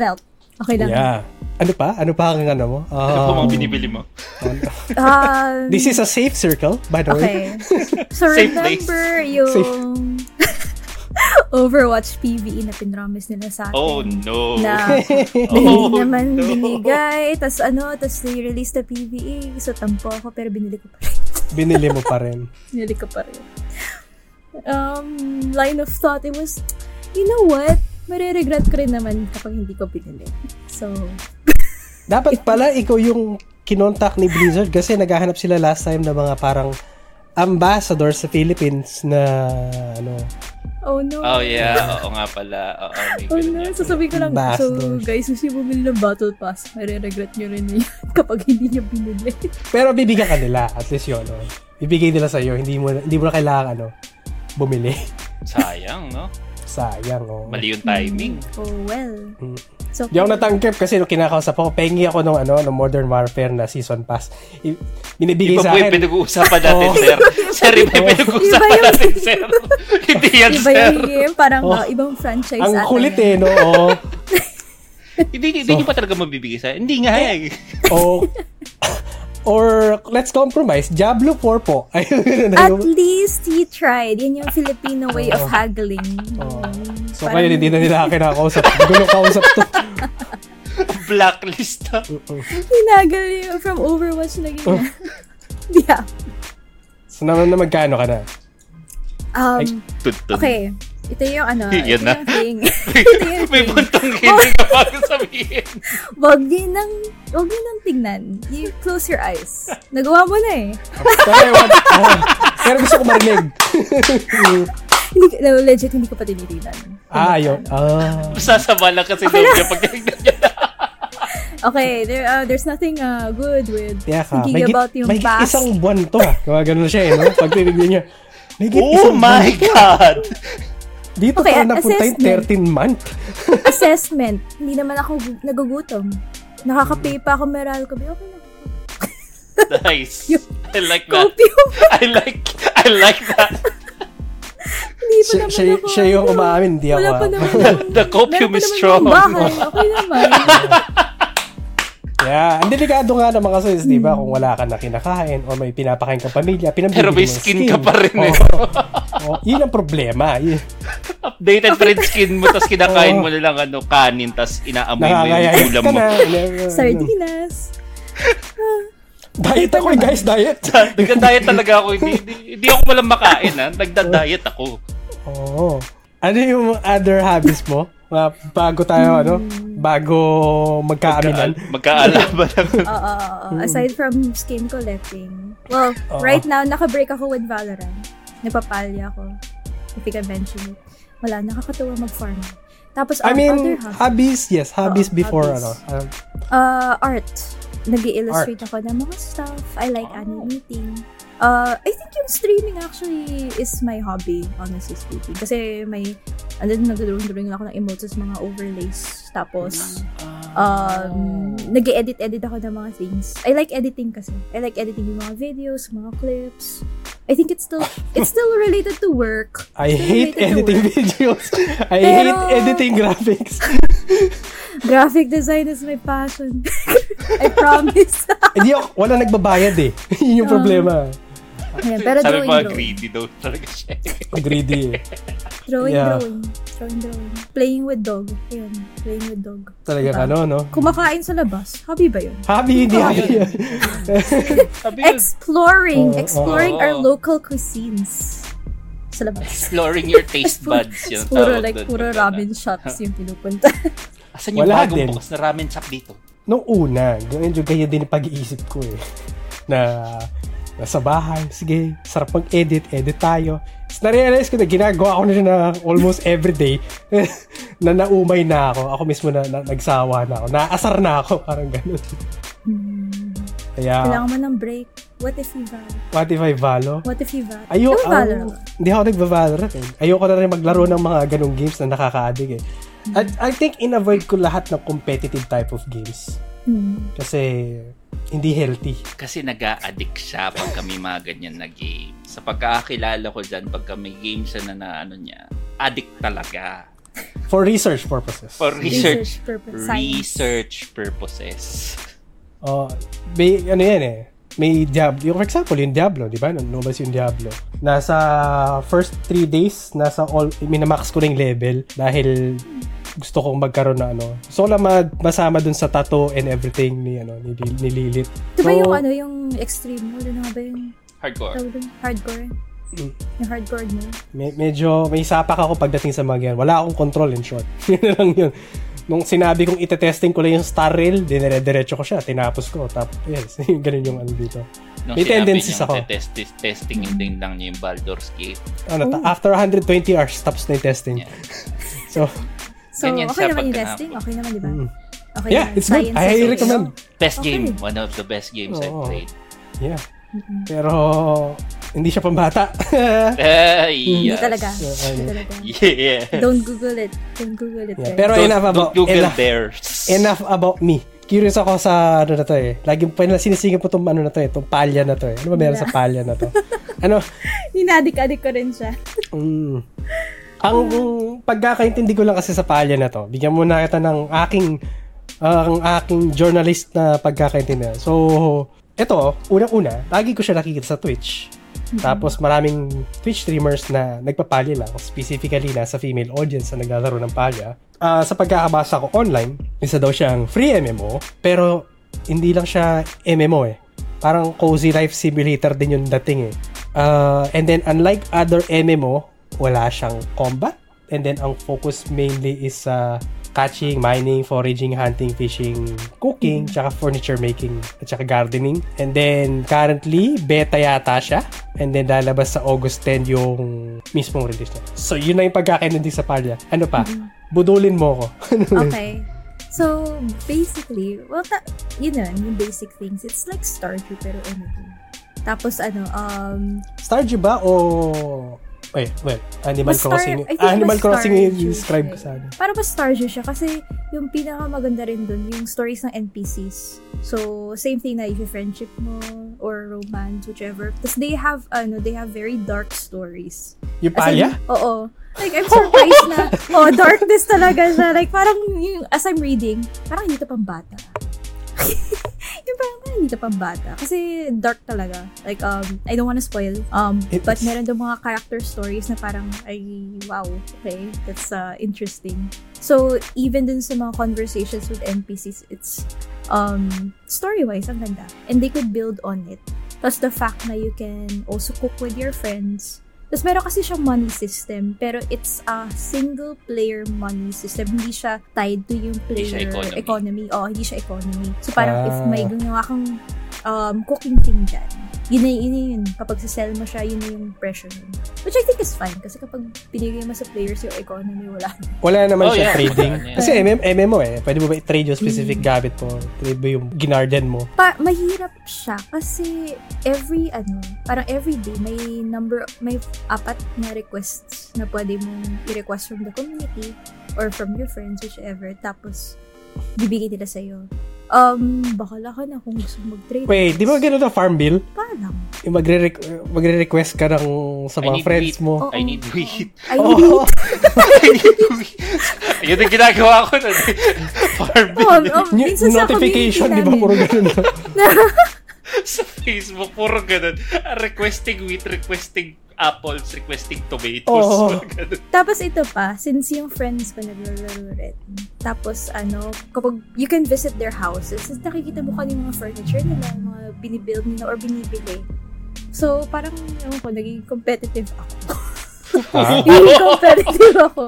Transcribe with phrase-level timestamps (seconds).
[0.00, 0.24] Felt.
[0.56, 0.88] Okay lang.
[0.88, 1.20] yeah.
[1.54, 1.94] Ano pa?
[1.94, 2.78] Ano pa ang ano mo?
[2.88, 4.08] Ano po Um, mga binibili mo?
[4.96, 7.52] Um, this is a safe circle, by the way.
[7.54, 8.08] okay.
[8.14, 8.82] So, Safe place.
[8.82, 10.18] remember yung
[11.54, 13.76] Overwatch PvE na pinromise nila sa atin.
[13.76, 14.58] Oh, no.
[14.58, 14.98] Na,
[15.50, 16.42] na Oh, hindi naman no.
[16.42, 17.38] binigay.
[17.38, 19.36] Tapos ano, tapos they-release na PvE.
[19.58, 21.14] So, tampo ako, pero binili ko pa rin.
[21.54, 22.38] Binili mo pa rin.
[22.70, 23.38] binili ko pa rin.
[24.66, 25.06] Um,
[25.50, 26.62] line of thought, it was,
[27.14, 27.78] you know what?
[28.06, 30.26] Mariregret ko rin naman kapag hindi ko binili.
[30.66, 30.92] So,
[32.04, 36.68] Dapat pala ikaw yung kinontak ni Blizzard kasi naghahanap sila last time na mga parang
[37.34, 39.50] ambassador sa Philippines na
[39.98, 40.14] ano
[40.84, 41.24] oh no.
[41.24, 41.96] Oh, yeah.
[41.98, 42.76] Oo nga pala.
[42.78, 42.92] Oo,
[43.32, 45.00] Oh ganun no, sasabihin ko lang, so Ambassadors.
[45.02, 47.84] guys, gusto yung bumili ng Battle Pass, mariregret nyo rin yun
[48.16, 49.32] kapag hindi nyo binili.
[49.72, 51.40] pero bibigyan ka nila at least yun no?
[51.80, 53.86] bibigay nila sa iyo hindi mo hindi mo na kailangan ano
[54.54, 54.92] bumili
[55.44, 56.28] Sayang, no?
[56.64, 58.34] sayang oh Mali yung timing.
[58.56, 59.14] Oh well.
[59.38, 59.56] Mm.
[59.94, 63.48] So, Di ako natanggap kasi nung kinakausap ako, pengi ako nung ano, nung Modern Warfare
[63.48, 64.26] na season pass.
[64.60, 64.74] I-
[65.16, 65.94] binibigay Iba sa po yung akin.
[65.96, 66.98] pinag-uusapan natin, Oo.
[66.98, 67.18] sir.
[67.54, 69.38] Sir, iba yung pinag-uusapan Iba yung- natin, sir.
[70.10, 70.74] Hindi yan, iba sir.
[70.90, 71.72] yung game, parang Oh.
[71.72, 73.46] uh, ibang franchise Ang kulit eh, no?
[73.46, 73.94] Oo.
[75.30, 77.46] Hindi, hindi nyo pa talaga mabibigay sa Hindi nga eh.
[77.88, 78.26] O,
[79.44, 80.88] or let's compromise.
[80.88, 81.86] Diablo 4 po.
[81.94, 84.20] Ayun, At least he tried.
[84.20, 86.02] Yan yung Filipino way of haggling.
[86.40, 86.60] Oh.
[87.12, 88.64] So Parang- ngayon, hindi na nila kinakausap.
[88.88, 89.62] Gulo kausap to.
[91.08, 92.00] Blacklist na.
[92.02, 94.80] Hinagal yung from Overwatch naging Oh.
[95.70, 96.02] yeah.
[97.06, 98.18] So naman na magkano ka na?
[99.34, 100.34] Um, Tuntun.
[100.34, 100.60] okay.
[101.04, 102.12] Ito yung ano, Yan ito na.
[102.14, 102.56] yung thing.
[102.96, 103.68] ito yung May thing.
[103.70, 105.66] buntong hindi ka pa sabihin.
[106.16, 106.90] Wag din nang,
[107.30, 108.22] wag din nang tingnan.
[108.48, 109.68] You close your eyes.
[109.90, 110.68] Nagawa mo na eh.
[111.20, 112.16] Pero, what, oh,
[112.58, 113.44] pero gusto ko marinig.
[115.14, 116.74] Hindi, no, legit, hindi ko pa tinitingnan.
[117.06, 117.62] ah, yun.
[117.70, 118.34] Ah.
[118.34, 120.34] Sasama lang kasi loob niya pag tinignan niya.
[121.62, 125.06] Okay, there, uh, there's nothing uh, good with Kaya ka, thinking may, git, about yung
[125.06, 125.48] may past.
[125.48, 126.34] isang buwan to ah.
[126.42, 127.30] Gawa ganun siya eh, no?
[127.30, 128.02] Pag tinignan niya.
[128.58, 129.70] May Oh my to.
[129.70, 130.16] God!
[131.14, 132.46] Dito Okay, pa napunta yung assessment.
[132.50, 133.02] 13 month.
[133.70, 134.38] Assessment.
[134.58, 136.10] Hindi naman ako gu- nagugutom.
[136.64, 137.94] Nakaka-pay pa ako meral ko.
[137.94, 138.38] Okay na.
[139.86, 140.26] Nice.
[140.76, 141.30] I like that.
[142.02, 142.42] I like
[142.74, 143.54] I like that.
[144.98, 145.86] Hindi pa Siya, naman siya, ako.
[145.86, 146.98] siya yung umaamin, hindi ako.
[146.98, 147.30] Wala pa ah.
[147.30, 147.52] naman.
[147.92, 149.02] The copium is naman strong.
[149.06, 149.52] bahay.
[149.54, 150.28] Okay naman.
[152.24, 155.76] Yeah, ang delikado nga naman kasi, di ba, kung wala ka na kinakain o may
[155.76, 158.32] pinapakain kang pamilya, pinabibili Pero may skin ka pa rin eh.
[158.32, 158.66] Oo.
[159.24, 160.36] Oo, yun ang problema.
[160.40, 160.60] Yun.
[161.20, 165.68] Updated print skin mo, tapos kinakain mo na lang ano, kanin, tapos inaamoy mo yung
[165.70, 165.98] ulam ka mo.
[166.00, 166.08] na.
[166.72, 167.54] Sardinas.
[169.34, 170.62] Diet ako eh, guys, diet.
[170.94, 171.98] Nagda-diet talaga ako.
[171.98, 173.66] Hindi, hindi, hindi ako walang makain, ha?
[173.74, 174.78] Nagda-diet ako.
[175.26, 175.82] Oo.
[176.22, 177.90] Ano yung other hobbies mo?
[178.54, 179.42] Bago tayo, ano?
[179.84, 180.18] Bago
[180.80, 181.52] magkaaminan.
[181.68, 182.68] Magka- Magkaalaman lang.
[182.88, 183.60] Oo, oo, oo.
[183.60, 185.52] Aside from skin collecting.
[185.68, 186.20] Well, Oo.
[186.20, 188.08] right now, naka-break ako with Valorant.
[188.40, 189.28] Nagpapalya ako.
[189.94, 190.78] If you can mention it.
[191.20, 192.40] Wala, nakakatuwa mag-farm.
[192.92, 194.70] Tapos, I mean, other hobbies, yes.
[194.70, 195.76] Hobbies Oo, before, hobbies.
[195.84, 195.98] ano.
[196.00, 196.06] um,
[196.48, 197.28] uh, art.
[197.84, 199.60] nag illustrate ako ng mga stuff.
[199.76, 200.22] I like Oh.
[200.24, 201.04] animating.
[201.40, 205.34] Uh, I think yung streaming actually is my hobby, honestly speaking.
[205.34, 206.14] Kasi may,
[206.62, 209.00] ano din, nag-drawing ako ng emotes sa mga overlays.
[209.34, 210.00] Tapos,
[210.54, 213.34] um, nag edit edit ako ng mga things.
[213.42, 214.30] I like editing kasi.
[214.54, 216.86] I like editing yung mga videos, mga clips.
[217.26, 217.82] I think it's still,
[218.14, 219.66] it's still related to work.
[219.74, 221.50] I hate editing videos.
[221.90, 223.58] I Pero- hate editing graphics.
[224.84, 226.60] Graphic design is my passion.
[227.40, 228.26] I promise.
[228.52, 229.90] Hindi ako, wala nagbabayad eh.
[230.20, 230.54] Yun yung Ah.
[230.60, 230.92] problema.
[231.76, 232.70] Ayan, pero Sabi drawing, mo, drawing.
[232.70, 233.94] greedy daw talaga siya.
[234.46, 235.00] Greedy eh.
[235.64, 236.06] Drawing, Yeah.
[236.12, 236.38] drawing.
[236.74, 237.30] Drawing, drawing.
[237.50, 238.26] Playing with dog.
[238.48, 239.62] Ayun, playing with dog.
[239.82, 240.22] Talaga Diba?
[240.24, 240.58] ano, no?
[240.68, 241.82] Kumakain sa labas.
[241.84, 242.36] Hobby ba yun?
[242.44, 243.26] Hobby, hindi hobby.
[244.72, 246.06] Sabi yun, Exploring.
[246.10, 246.82] Oo, exploring oo.
[246.82, 248.42] our local cuisines.
[249.10, 249.46] Sa labas.
[249.46, 251.06] exploring your taste buds.
[251.06, 253.70] Yun, puro like puro ramen shops yung pinupunta.
[254.30, 255.08] Asan yung Wala bagong din.
[255.10, 256.12] bukas na ramen shop dito?
[256.44, 258.98] Nung una, medyo ganyan din yung pag-iisip ko eh.
[259.64, 260.04] Na
[260.74, 263.62] nasa bahay, sige, sarap mag-edit, edit tayo.
[263.86, 265.56] Tapos na-realize ko na ginagawa ko na na
[265.86, 266.82] almost everyday
[267.84, 268.82] na naumay na ako.
[268.90, 270.46] Ako mismo na, na nagsawa na ako.
[270.50, 272.02] Naasar na ako, parang ganun.
[272.66, 273.30] hmm.
[273.74, 274.86] Kaya, Kailangan mo ng break.
[275.18, 275.98] What if you valor?
[276.10, 276.94] what if I valo?
[277.06, 277.66] What if you valor?
[277.70, 279.86] Ayo, valor ang- hindi ako nagbavalorant eh.
[280.02, 282.62] Ayoko na rin maglaro ng mga ganong games na nakaka-addict eh.
[283.14, 286.38] At I think in-avoid ko lahat ng competitive type of games.
[286.66, 286.98] Hmm.
[287.14, 287.76] Kasi
[288.34, 288.98] hindi healthy.
[289.14, 292.12] Kasi nag addict siya pag kami mga ganyan na game.
[292.26, 295.46] Sa pagkakakilala ko dyan, pag kami game siya na, na ano niya,
[295.78, 296.90] addict talaga.
[297.46, 298.50] For research purposes.
[298.58, 299.86] For research, purpose.
[299.86, 300.18] Science.
[300.18, 301.62] research purposes.
[302.64, 302.90] Oh,
[303.38, 304.20] may ano yan eh.
[304.54, 305.22] May Diablo.
[305.30, 306.54] Yung, for example, yung Diablo, di ba?
[306.54, 307.50] Nung lumabas yung Diablo.
[307.82, 308.16] Nasa
[308.86, 312.58] first three days, nasa all, minamax ko na yung level dahil
[313.14, 314.34] gusto kong magkaroon na ano.
[314.42, 318.30] Gusto ko lang mag, masama dun sa tattoo and everything ni, ano, ni, ni Lilith.
[318.54, 320.16] Diba So, yung ano, yung extreme mo?
[320.18, 320.80] Ano nga ba yung
[321.18, 321.56] Hardcore.
[322.00, 322.46] Hardcore?
[322.94, 323.10] Mm.
[323.40, 324.02] Yung hardcore mo?
[324.30, 326.56] me- medyo may sapak ako pagdating sa mga yan.
[326.56, 327.64] Wala akong control in short.
[327.90, 328.52] yun na lang yun.
[329.04, 332.86] Nung sinabi kong itetesting ko lang yung star rail, dinire-diretso ko siya, tinapos ko.
[332.86, 334.62] Tapos, yes, ganun yung ano dito.
[335.04, 336.00] Nung May tendencies ako.
[336.08, 338.60] Test, test, testing din lang niya yung Baldur's Gate.
[338.88, 339.28] Ano, ta- Oh.
[339.28, 339.84] after 120
[340.14, 341.16] hours, tapos na yung testing.
[341.20, 341.32] Yeah.
[342.14, 342.30] So,
[342.94, 344.10] So, Ganyan okay siya naman yung testing?
[344.14, 344.70] Okay naman, di ba?
[344.70, 344.88] mm.
[345.34, 345.76] Okay yeah, naman.
[345.76, 346.06] it's good.
[346.06, 346.84] Science I highly recommend.
[347.18, 347.50] Best Okay.
[347.50, 347.64] game.
[347.78, 349.04] One of the best games I've Oo.
[349.04, 349.30] played.
[349.82, 349.98] Yeah.
[350.30, 350.62] Mm-mm.
[350.64, 350.92] Pero,
[351.90, 352.70] hindi siya pambata.
[353.86, 354.38] Ay, Hindi yes.
[354.38, 354.68] talaga.
[354.74, 355.30] Yeah, Hindi ano.
[355.30, 355.52] talaga.
[355.62, 356.22] Yeah.
[356.38, 357.12] Don't Google it.
[357.34, 357.96] Don't Google it.
[357.96, 359.78] Yeah, pero Don't, enough about, don't Google enough, theirs.
[360.06, 361.02] enough about me.
[361.24, 362.76] Curious ako sa ano na to eh.
[362.82, 365.38] Lagi pa nila sinisingin po tong ano na to eh, tong palya na to eh.
[365.38, 366.50] Ano ba meron sa palya na to?
[367.00, 367.22] ano?
[367.74, 368.90] Ninadik-adik ko rin siya.
[369.30, 369.80] Mm.
[370.64, 370.88] Ang
[371.44, 374.80] pagkakaintindi ko lang kasi sa palya na to, bigyan mo na kita ng aking
[375.44, 378.00] ah, ang aking journalist na pagkakaintindi.
[378.00, 381.52] So, ito, unang-una, lagi ko siya nakikita sa Twitch.
[382.00, 382.88] Tapos maraming
[383.20, 387.76] Twitch streamers na nagpapalya lang, specifically na sa female audience na naglalaro ng palya.
[388.00, 391.84] Ah, sa pagkakabasa ko online, isa daw siyang free MMO, pero
[392.24, 393.76] hindi lang siya MMO eh.
[394.16, 396.54] Parang cozy life simulator din yung dating eh.
[396.96, 400.78] Ah, and then unlike other MMO, wala siyang combat.
[401.12, 403.20] And then ang focus mainly is sa
[403.54, 408.82] catching, mining, foraging, hunting, fishing, cooking, tsaka furniture making, at tsaka gardening.
[408.98, 411.46] And then, currently, beta yata siya.
[411.78, 413.58] And then, lalabas sa August 10 yung
[414.12, 414.82] mismong release niya.
[414.98, 416.58] So, yun na yung pagkakaintindi sa palya.
[416.74, 417.06] Ano pa?
[417.54, 418.26] Budulin mo ko.
[418.84, 419.22] Okay.
[419.74, 420.06] So,
[420.46, 421.66] basically, well, ta-
[421.98, 423.26] yun na, yung basic things.
[423.26, 424.90] It's like Stardew, pero anything.
[425.42, 428.58] Tapos, ano, um, Stardew ba o...
[428.94, 430.46] Wait, well, Animal Star- Crossing.
[430.46, 432.46] Think Animal Crossing yung describe ko siya sa ano.
[432.54, 433.42] para ba Stardew siya?
[433.42, 433.82] Kasi
[434.14, 437.02] yung pinakamaganda rin dun, yung stories ng NPCs.
[437.18, 439.18] So, same thing na yung friendship mo
[439.58, 440.94] or romance, whichever.
[441.02, 443.74] Tapos they have, ano, they have very dark stories.
[443.98, 444.54] Yung palya?
[444.70, 445.10] Oo.
[445.34, 446.46] Like, I'm surprised na,
[446.78, 448.14] oh, darkness talaga siya.
[448.14, 450.94] Like, parang, yung, as I'm reading, parang hindi to pang bata.
[452.64, 453.90] yung parang, parang hindi to pang bata.
[454.00, 455.28] Kasi dark talaga.
[455.44, 456.72] Like, um, I don't wanna spoil.
[456.90, 459.84] Um, It but is- meron doon mga character stories na parang, ay,
[460.24, 460.48] wow,
[460.80, 462.48] okay, that's uh, interesting.
[462.80, 466.08] So, even dun sa mga conversations with NPCs, it's,
[466.48, 468.24] um, story-wise, ang ganda.
[468.48, 469.60] And they could build on it.
[470.00, 473.03] Plus, the fact na you can also cook with your friends.
[473.26, 477.88] Tapos, meron kasi siyang money system, pero it's a single-player money system.
[477.90, 480.44] Hindi siya tied to yung Hindi siya player economy.
[480.50, 481.50] Oh, hindi siya economy.
[481.58, 482.26] So, parang if Ah.
[482.26, 483.04] may ginawa kang
[483.64, 484.86] um, cooking thing dyan,
[485.28, 486.02] yun na yun, yun.
[486.14, 488.12] Kapag sell mo siya, yun na yung pressure nun.
[488.44, 489.16] Which I think is fine.
[489.18, 491.84] Kasi kapag binigay mo sa players yung economy, wala na.
[492.00, 492.76] Wala naman Oh, siya yeah.
[492.76, 493.12] trading.
[493.24, 493.36] Yeah.
[493.40, 494.44] Kasi MM, MMO eh.
[494.44, 495.64] Pwede mo ba i-trade yung specific Mm.
[495.64, 496.12] gamit mo?
[496.38, 497.60] Trade mo yung ginarden mo?
[497.72, 499.72] Pa, mahirap siya kasi
[500.04, 506.12] every ano, parang every day may number may apat na requests na pwede mong i-request
[506.12, 506.92] from the community
[507.34, 509.40] or from your friends whichever tapos
[509.96, 510.86] bibigay nila sa iyo.
[511.26, 513.48] Um, bakala ka na kung gusto mag-trade.
[513.48, 514.78] Wait, di ba ganun na farm bill?
[514.92, 515.32] Parang.
[515.64, 516.12] Yung magre
[516.46, 517.46] magre-request ka ng
[517.88, 518.60] sa I mga need friends wheat.
[518.60, 518.74] mo.
[518.92, 519.70] I need wheat.
[519.88, 520.44] I need Oo.
[520.44, 521.96] I need wheat.
[522.62, 523.76] Yun yung ginagawa ko nun.
[524.54, 525.18] Farm Oh, oh,
[525.50, 526.92] New- minsan sa notification, di ba?
[526.92, 527.54] Puro ganun na.
[529.08, 530.54] sa Facebook, puro ganun.
[531.00, 534.30] Requesting wheat, requesting apples, requesting tomatoes.
[534.30, 534.80] Oo.
[535.34, 538.16] Tapos ito pa, since yung friends ko naglalaro rin,
[538.58, 543.04] tapos ano, kapag you can visit their houses, tapos nakikita mo ano yung mga furniture
[543.04, 545.20] nila, yung mga binibuild nila or binibili.
[545.94, 548.56] So, parang, ewan ko, naging competitive ako.
[549.30, 551.04] Naging competitive ako.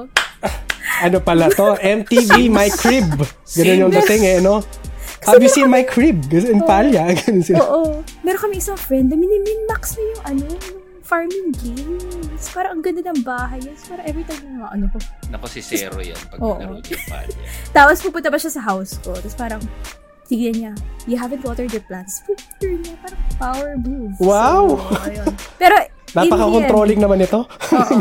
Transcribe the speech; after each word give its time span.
ano 1.03 1.17
pala 1.19 1.51
to? 1.51 1.75
MTV 1.81 2.47
My 2.47 2.71
Crib. 2.71 3.09
Ganun 3.57 3.89
yung 3.89 3.91
dating 3.91 4.23
eh, 4.23 4.39
no? 4.39 4.63
Have 5.27 5.43
you 5.43 5.51
seen 5.51 5.67
my 5.67 5.83
crib? 5.83 6.23
In 6.31 6.63
Oo. 6.63 6.67
Palya. 6.67 7.11
Ganun 7.11 7.43
sila. 7.43 7.59
Oo. 7.59 7.99
Meron 8.23 8.41
kami 8.47 8.63
isang 8.63 8.79
friend 8.79 9.11
na 9.11 9.19
mini-min-max 9.19 9.99
na 9.99 10.03
yung 10.07 10.21
ano, 10.23 10.45
yung 10.47 10.86
farming 11.07 11.55
games. 11.63 12.51
Parang 12.51 12.77
ang 12.77 12.83
ganda 12.83 12.99
ng 13.07 13.23
bahay. 13.23 13.63
Yes, 13.63 13.87
parang 13.87 14.03
every 14.03 14.27
time 14.27 14.43
yung 14.43 14.59
mga 14.59 14.69
ano 14.75 14.85
ko. 14.91 14.97
Nako 15.31 15.45
si 15.47 15.59
Zero 15.63 16.03
yan 16.03 16.19
pag 16.27 16.39
Oo. 16.43 16.59
nalaro 16.59 16.83
niya 16.83 16.99
pa 17.07 17.23
niya. 17.25 17.39
Tapos 17.71 17.97
pupunta 18.03 18.27
ba 18.27 18.35
siya 18.35 18.51
sa 18.51 18.61
house 18.61 18.99
ko? 18.99 19.15
Tapos 19.15 19.33
parang, 19.33 19.63
tignan 20.27 20.53
niya, 20.53 20.71
you 21.07 21.15
haven't 21.15 21.39
watered 21.47 21.71
your 21.71 21.83
plants. 21.87 22.19
Pupunta 22.27 22.67
niya, 22.83 22.95
parang 22.99 23.21
power 23.39 23.71
move. 23.79 24.13
Wow! 24.19 24.75
So, 24.75 25.07
ayun. 25.07 25.27
Pero, 25.55 25.75
Napaka-controlling 26.17 26.99
naman 26.99 27.23
ito. 27.23 27.47
Oo. 27.75 27.95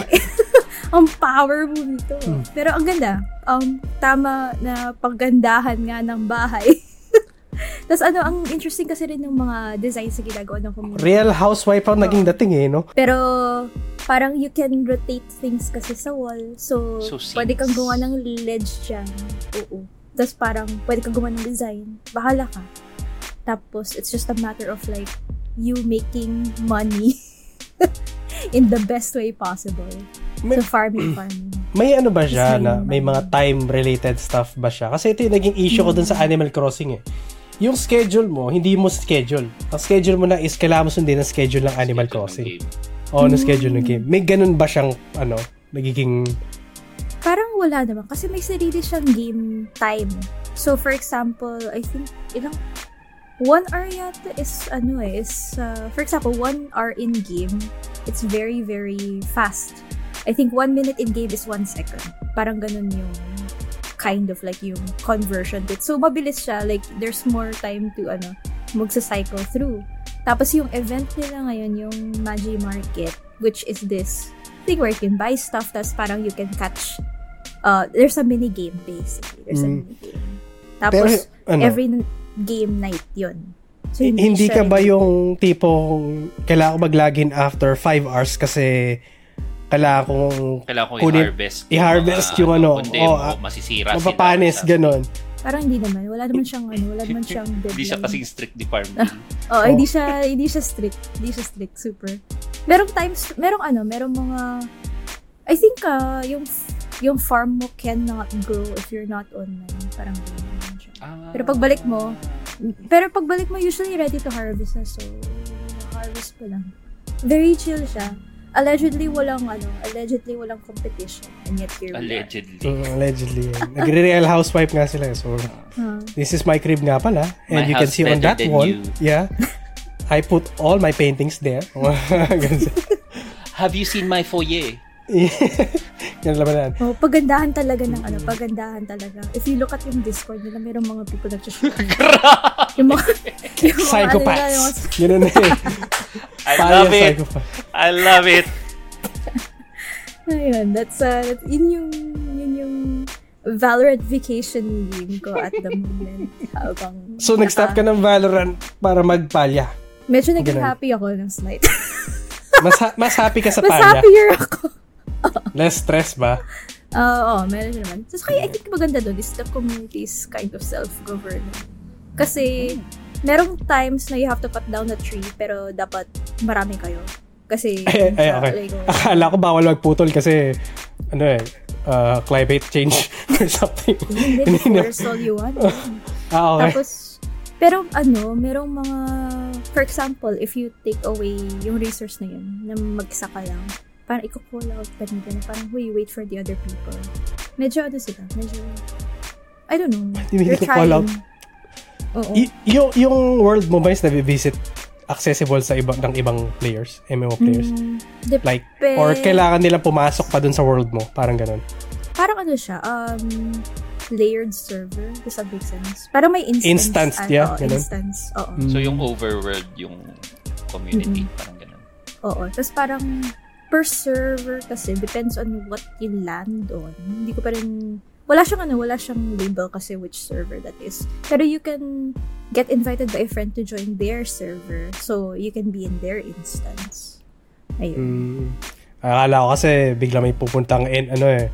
ang 0.94 1.06
power 1.18 1.66
move 1.66 1.98
nito. 1.98 2.16
Hmm. 2.26 2.42
Pero 2.54 2.74
ang 2.74 2.86
ganda. 2.86 3.22
Um, 3.46 3.78
tama 3.98 4.50
na 4.58 4.90
paggandahan 4.94 5.78
nga 5.78 5.98
ng 6.02 6.26
bahay. 6.26 6.66
Tapos 7.88 8.02
ano, 8.04 8.18
ang 8.22 8.36
interesting 8.48 8.88
kasi 8.88 9.08
rin 9.08 9.22
ng 9.22 9.32
mga 9.32 9.80
designs 9.80 10.16
na 10.20 10.24
ginagawa 10.24 10.58
ng 10.62 10.72
community. 10.72 11.02
Real 11.02 11.30
housewife 11.32 11.86
ang 11.88 12.00
naging 12.00 12.24
dating 12.28 12.52
eh, 12.54 12.66
no? 12.68 12.84
Pero, 12.92 13.16
parang 14.04 14.36
you 14.36 14.52
can 14.52 14.84
rotate 14.84 15.26
things 15.40 15.72
kasi 15.72 15.96
sa 15.96 16.12
wall. 16.12 16.54
So, 16.60 17.00
So, 17.00 17.18
pwede 17.34 17.56
kang 17.56 17.72
gumawa 17.72 17.98
ng 18.00 18.22
ledge 18.44 18.86
dyan. 18.86 19.08
Oo. 19.66 19.84
Tapos 20.16 20.32
parang, 20.36 20.68
pwede 20.88 21.04
kang 21.04 21.14
gumawa 21.16 21.32
ng 21.36 21.44
design. 21.44 22.00
Bahala 22.12 22.48
ka. 22.48 22.62
Tapos, 23.44 23.94
it's 23.94 24.10
just 24.10 24.28
a 24.28 24.36
matter 24.38 24.70
of 24.70 24.80
like, 24.88 25.08
you 25.56 25.76
making 25.88 26.52
money 26.68 27.16
in 28.56 28.68
the 28.68 28.80
best 28.84 29.16
way 29.16 29.32
possible. 29.32 29.88
May- 30.44 30.60
so, 30.60 30.66
farming, 30.66 31.16
farming. 31.16 31.52
May 31.76 31.92
ano 31.92 32.08
ba 32.08 32.24
siya 32.24 32.56
na 32.56 32.80
may 32.80 33.04
may 33.04 33.12
mga 33.12 33.28
time-related 33.28 34.16
stuff 34.16 34.56
ba 34.56 34.72
siya? 34.72 34.88
Kasi 34.88 35.12
ito 35.12 35.28
yung 35.28 35.36
naging 35.36 35.56
issue 35.60 35.84
ko 35.84 35.92
dun 35.92 36.08
sa 36.08 36.16
Animal 36.24 36.48
Crossing 36.48 36.96
eh. 36.96 37.04
Yung 37.56 37.72
schedule 37.72 38.28
mo, 38.28 38.52
hindi 38.52 38.76
mo 38.76 38.92
schedule. 38.92 39.48
Ang 39.72 39.80
schedule 39.80 40.20
mo 40.20 40.28
na 40.28 40.36
is 40.36 40.60
kailangan 40.60 40.88
mo 40.88 40.90
sundin 40.92 41.16
ang 41.16 41.28
schedule 41.28 41.64
ng 41.64 41.76
Animal 41.80 42.04
Crossing. 42.04 42.60
Oo, 43.16 43.24
no 43.24 43.36
schedule 43.40 43.72
ng 43.80 43.86
game. 43.86 44.04
May 44.04 44.20
ganun 44.20 44.60
ba 44.60 44.68
siyang, 44.68 44.92
ano, 45.16 45.40
nagiging... 45.72 46.28
Parang 47.24 47.48
wala 47.56 47.88
naman. 47.88 48.04
Kasi 48.04 48.28
may 48.28 48.44
sarili 48.44 48.84
siyang 48.84 49.08
game 49.16 49.42
time. 49.72 50.12
So, 50.52 50.76
for 50.76 50.92
example, 50.92 51.56
I 51.72 51.80
think, 51.80 52.12
ilang, 52.36 52.52
one 53.40 53.64
hour 53.72 53.88
yata 53.88 54.36
is, 54.36 54.68
ano 54.68 55.00
eh, 55.00 55.24
is, 55.24 55.56
uh, 55.56 55.88
for 55.96 56.04
example, 56.04 56.36
one 56.36 56.68
hour 56.76 56.92
in 57.00 57.12
game, 57.24 57.56
it's 58.04 58.20
very, 58.20 58.60
very 58.60 59.24
fast. 59.32 59.80
I 60.28 60.36
think 60.36 60.52
one 60.52 60.76
minute 60.76 61.00
in 61.00 61.08
game 61.14 61.32
is 61.32 61.48
one 61.48 61.64
second. 61.64 62.02
Parang 62.36 62.60
ganun 62.60 62.92
yung 62.92 63.12
kind 63.96 64.30
of 64.30 64.40
like 64.42 64.60
yung 64.62 64.80
conversion 65.02 65.64
bit. 65.64 65.82
So, 65.82 65.98
mabilis 65.98 66.44
siya. 66.44 66.64
Like, 66.64 66.84
there's 67.00 67.24
more 67.26 67.52
time 67.52 67.92
to, 67.96 68.12
ano, 68.16 68.36
magsa-cycle 68.74 69.40
through. 69.50 69.84
Tapos 70.26 70.50
yung 70.52 70.66
event 70.74 71.06
nila 71.14 71.46
ngayon, 71.46 71.72
yung 71.78 71.96
Magi 72.26 72.58
Market, 72.58 73.14
which 73.38 73.62
is 73.70 73.80
this 73.86 74.34
thing 74.66 74.82
where 74.82 74.90
you 74.90 74.98
can 74.98 75.14
buy 75.14 75.38
stuff, 75.38 75.70
tapos 75.70 75.94
parang 75.94 76.26
you 76.26 76.34
can 76.34 76.50
catch, 76.58 76.98
uh, 77.62 77.86
there's 77.94 78.18
a 78.18 78.26
mini 78.26 78.50
game 78.50 78.74
basically. 78.82 79.46
There's 79.46 79.62
a 79.62 79.70
Mm. 79.70 79.86
mini 79.86 79.96
game. 80.02 80.24
Tapos, 80.82 81.30
ano, 81.46 81.62
every 81.62 81.86
game 82.42 82.82
night 82.82 83.06
yun. 83.14 83.54
So, 83.94 84.02
hindi 84.04 84.50
ka 84.50 84.60
siya 84.60 84.68
ba 84.68 84.82
yung 84.82 85.38
tipong 85.40 86.28
kailangan 86.44 86.76
ko 86.76 86.78
mag-login 86.84 87.30
after 87.32 87.72
5 87.78 88.04
hours 88.04 88.36
kasi 88.36 88.98
kailangan 89.66 90.02
kong 90.04 90.38
Kailangan 90.62 90.88
ko 90.88 90.94
Kunin- 91.00 91.22
i-harvest. 91.24 91.58
i-harvest 91.68 92.28
mga, 92.28 92.40
yung 92.40 92.52
ano, 92.54 92.70
Kundi 92.78 92.98
oh, 93.00 93.14
ah, 93.14 93.34
masisira 93.36 93.88
sila. 93.88 93.98
mapapanis, 93.98 94.56
Sa- 94.56 94.66
ganon. 94.66 95.02
Parang 95.36 95.62
hindi 95.62 95.78
naman. 95.78 96.02
Wala 96.06 96.26
naman 96.26 96.42
siyang, 96.42 96.66
ano, 96.66 96.84
wala 96.90 97.02
naman 97.02 97.22
siyang 97.28 97.46
deadline. 97.46 97.70
Hindi 97.70 97.84
siya 97.84 97.98
kasing 98.00 98.24
strict 98.24 98.54
di 98.54 98.64
farm 98.64 98.88
bill. 98.88 99.06
Oh, 99.46 99.54
Oh. 99.54 99.64
hindi 99.64 99.84
siya 99.84 100.04
hindi 100.22 100.46
siya 100.46 100.58
strict. 100.60 100.98
Hindi 101.14 101.30
siya 101.30 101.44
strict 101.44 101.74
super. 101.76 102.10
Merong 102.64 102.90
times 102.90 103.30
merong 103.36 103.62
ano, 103.62 103.80
merong 103.82 104.10
mga 104.10 104.40
I 105.46 105.54
think 105.54 105.78
uh, 105.82 106.22
yung 106.24 106.42
yung 106.98 107.14
farm 107.16 107.58
mo 107.58 107.70
cannot 107.76 108.26
grow 108.42 108.66
if 108.74 108.90
you're 108.90 109.06
not 109.06 109.26
online. 109.30 109.70
Parang 109.94 110.14
ganun 110.16 110.46
naman 110.48 110.74
siya. 110.76 110.92
Ah. 110.98 111.30
Pero 111.30 111.42
pagbalik 111.44 111.82
mo, 111.84 112.10
pero 112.86 113.06
pagbalik 113.08 113.46
mo 113.46 113.54
usually 113.56 113.94
ready 113.94 114.16
to 114.16 114.26
harvest 114.28 114.74
na 114.74 114.82
so 114.82 114.98
harvest 115.92 116.34
pa 116.34 116.48
lang. 116.48 116.74
Very 117.22 117.54
chill 117.54 117.78
siya. 117.82 118.18
Allegedly 118.56 119.06
walang 119.06 119.44
ano, 119.44 119.68
allegedly 119.84 120.32
walang 120.32 120.56
competition 120.64 121.28
and 121.44 121.60
yet 121.60 121.68
here 121.76 121.92
we 121.92 121.96
are. 121.96 122.00
Allegedly. 122.00 122.56
Mm, 122.64 122.84
allegedly. 122.96 123.44
Nagre-real 123.76 124.24
housewife 124.24 124.72
nga 124.72 124.88
sila. 124.88 125.12
So, 125.12 125.36
Huh. 125.76 126.00
this 126.16 126.32
is 126.32 126.48
my 126.48 126.56
crib 126.56 126.80
nga 126.80 126.96
pala. 126.96 127.28
And 127.52 127.62
My 127.62 127.68
you 127.68 127.76
can 127.76 127.88
see 127.88 128.08
on 128.08 128.24
that 128.24 128.40
wall. 128.48 128.64
you. 128.64 128.80
Yeah. 128.96 129.28
I 130.08 130.24
put 130.24 130.48
all 130.56 130.80
my 130.80 130.88
paintings 130.90 131.36
there. 131.38 131.60
Have 133.60 133.74
you 133.74 133.84
seen 133.84 134.08
my 134.08 134.22
foyer? 134.22 134.80
Yan 136.26 136.34
laman 136.34 136.54
yan. 136.58 136.72
Oh, 136.82 136.90
pagandahan 136.98 137.54
talaga 137.54 137.86
ng 137.86 138.02
ano, 138.02 138.18
pagandahan 138.26 138.82
talaga. 138.82 139.22
If 139.30 139.46
you 139.46 139.54
look 139.54 139.70
at 139.70 139.84
yung 139.86 140.02
Discord 140.02 140.42
nila, 140.42 140.58
merong 140.58 140.82
mga 140.82 141.02
people 141.06 141.30
nag-share. 141.30 141.70
yung 142.78 142.88
mga, 142.90 143.04
yung 143.62 143.78
mga 143.78 143.86
Psychopaths. 143.86 144.42
Ano, 144.42 144.58
yung, 144.58 144.74
Ganun 144.98 145.20
na 145.22 145.28
eh. 145.30 145.52
I 146.46 146.54
love 146.56 146.92
it. 146.94 147.16
I 147.74 147.88
love 147.90 148.26
it. 148.30 148.46
ayun, 150.26 150.74
that's, 150.74 150.98
uh, 150.98 151.22
that, 151.22 151.40
yun 151.46 151.64
yung, 151.70 151.88
yun 152.34 152.52
yung 152.56 152.74
Valorant 153.46 154.02
vacation 154.02 154.90
game 154.90 155.22
ko 155.22 155.38
at 155.38 155.54
the 155.54 155.70
moment. 155.70 156.26
Habang, 156.58 157.22
So, 157.22 157.38
nag-stop 157.38 157.78
ka 157.78 157.82
ng 157.82 158.02
Valorant 158.02 158.58
para 158.82 159.06
magpalya. 159.06 159.70
Medyo 160.10 160.34
naging 160.34 160.58
Ganun. 160.58 160.66
happy 160.66 160.90
ako 160.90 161.14
ng 161.14 161.30
slight. 161.30 161.62
Mas, 162.64 162.74
ha- 162.80 162.96
mas 162.96 163.12
happy 163.14 163.44
ka 163.44 163.52
sa 163.52 163.60
Mas 163.60 163.68
palya. 163.68 164.00
happier 164.00 164.26
ako. 164.32 164.72
Less 165.60 165.84
stress 165.84 166.16
ba? 166.16 166.40
Oo, 166.96 167.22
oh, 167.36 167.40
meron 167.46 167.84
naman. 167.84 168.08
So, 168.08 168.24
kaya 168.24 168.46
I 168.46 168.50
think 168.50 168.66
maganda 168.66 168.96
doon 168.98 169.20
is 169.20 169.28
the 169.36 169.44
community's 169.52 170.24
kind 170.24 170.48
of 170.56 170.64
self-government. 170.64 171.44
Kasi, 172.16 172.80
merong 173.26 173.58
times 173.66 174.06
na 174.08 174.16
you 174.16 174.30
have 174.30 174.40
to 174.40 174.48
cut 174.48 174.64
down 174.70 174.86
a 174.94 174.96
tree, 174.96 175.24
pero 175.34 175.74
dapat 175.74 176.06
marami 176.46 176.78
kayo. 176.78 177.02
Kasi, 177.50 177.82
Ay, 177.90 178.14
ay, 178.14 178.28
okay. 178.30 178.52
like, 178.66 178.74
oh, 178.74 178.90
Akala 178.90 179.24
ko 179.34 179.36
bawal 179.38 179.64
magputol 179.66 180.08
kasi, 180.14 180.54
ano 181.10 181.24
eh, 181.34 181.42
uh, 181.90 182.22
climate 182.22 182.62
change 182.70 183.10
or 183.42 183.46
something. 183.50 183.98
hindi, 184.10 184.58
forest 184.62 185.02
all 185.02 185.18
you 185.18 185.34
want. 185.34 185.58
Ah, 186.34 186.58
okay. 186.58 186.74
Tapos, 186.74 187.22
pero 187.62 187.86
ano, 187.94 188.34
merong 188.34 188.82
mga, 188.82 188.96
for 189.70 189.78
example, 189.78 190.34
if 190.42 190.58
you 190.58 190.74
take 190.82 190.98
away 191.06 191.38
yung 191.62 191.78
resource 191.78 192.18
na 192.18 192.26
yun, 192.26 192.66
na 192.66 192.74
magsa 192.74 193.30
ka 193.30 193.46
lang, 193.46 193.62
parang 194.10 194.26
i-call 194.26 194.66
out 194.74 194.90
ka 194.98 195.06
nila 195.06 195.38
na 195.38 195.42
parang, 195.46 195.70
huy, 195.70 195.94
wait 195.94 196.10
for 196.10 196.26
the 196.26 196.34
other 196.34 196.58
people. 196.66 196.98
Medyo 197.54 197.86
ano 197.86 197.94
sila, 198.02 198.26
medyo, 198.34 198.58
I 199.70 199.78
don't 199.78 199.94
know. 199.94 200.10
Hindi 200.34 200.58
call 200.66 200.90
out. 200.90 201.06
Oo. 202.16 202.32
Y- 202.32 202.52
yung, 202.64 202.88
yung 202.96 203.16
world 203.40 203.68
mo 203.68 203.78
ba 203.78 203.92
is 203.92 204.00
accessible 205.06 205.62
sa 205.62 205.78
iba 205.78 205.94
ng 205.94 206.14
ibang 206.18 206.50
players, 206.58 206.98
MMO 207.06 207.36
players? 207.38 207.70
Mm, 207.70 208.02
dep- 208.26 208.42
Like, 208.42 208.64
or 208.98 209.14
kailangan 209.14 209.62
nilang 209.62 209.84
pumasok 209.84 210.26
pa 210.26 210.42
dun 210.42 210.50
sa 210.50 210.66
world 210.66 210.90
mo? 210.90 211.04
Parang 211.14 211.38
ganun. 211.38 211.62
parang 212.16 212.40
ano 212.40 212.56
siya, 212.56 212.80
um, 212.80 213.52
layered 214.08 214.56
server. 214.56 215.12
Does 215.20 215.36
that 215.36 215.44
make 215.52 215.60
sense? 215.60 216.08
Parang 216.08 216.32
may 216.32 216.48
instance. 216.48 216.88
Instance, 216.88 217.16
ah, 217.20 217.28
yeah, 217.28 217.52
ganun. 217.60 217.76
instance. 217.76 218.32
Oo. 218.40 218.52
Mm. 218.56 218.70
So 218.72 218.76
yung 218.80 218.96
overworld, 218.98 219.68
yung 219.76 220.00
community, 220.72 221.28
Mm-mm. 221.28 221.36
parang 221.36 221.56
ganun. 221.60 221.80
Oo. 222.24 222.42
Tapos 222.48 222.70
parang 222.72 223.02
per 223.68 223.84
server 223.84 224.64
kasi 224.64 224.96
depends 224.96 225.36
on 225.36 225.68
what 225.68 225.84
you 226.00 226.08
land 226.24 226.72
on. 226.72 226.96
Hindi 227.04 227.36
ko 227.36 227.44
pa 227.44 227.52
rin 227.52 228.00
wala 228.26 228.42
siyang 228.42 228.62
ano, 228.66 228.74
wala 228.78 228.94
siyang 228.94 229.38
label 229.38 229.70
kasi 229.70 229.94
which 229.94 230.18
server 230.18 230.58
that 230.60 230.74
is. 230.82 231.06
Pero 231.26 231.42
you 231.42 231.58
can 231.58 232.12
get 232.52 232.70
invited 232.70 233.10
by 233.10 233.26
a 233.26 233.30
friend 233.30 233.54
to 233.54 233.62
join 233.62 233.98
their 233.98 234.26
server. 234.26 234.90
So 234.98 235.34
you 235.34 235.50
can 235.50 235.70
be 235.70 235.86
in 235.86 235.98
their 235.98 236.18
instance. 236.18 237.22
Ayun. 237.78 237.98
Mm. 237.98 238.46
Akala 239.02 239.36
ko 239.42 239.46
kasi 239.54 239.70
bigla 239.94 240.18
may 240.18 240.34
pupuntang 240.34 240.90
in, 240.90 241.10
ano 241.12 241.26
eh, 241.28 241.46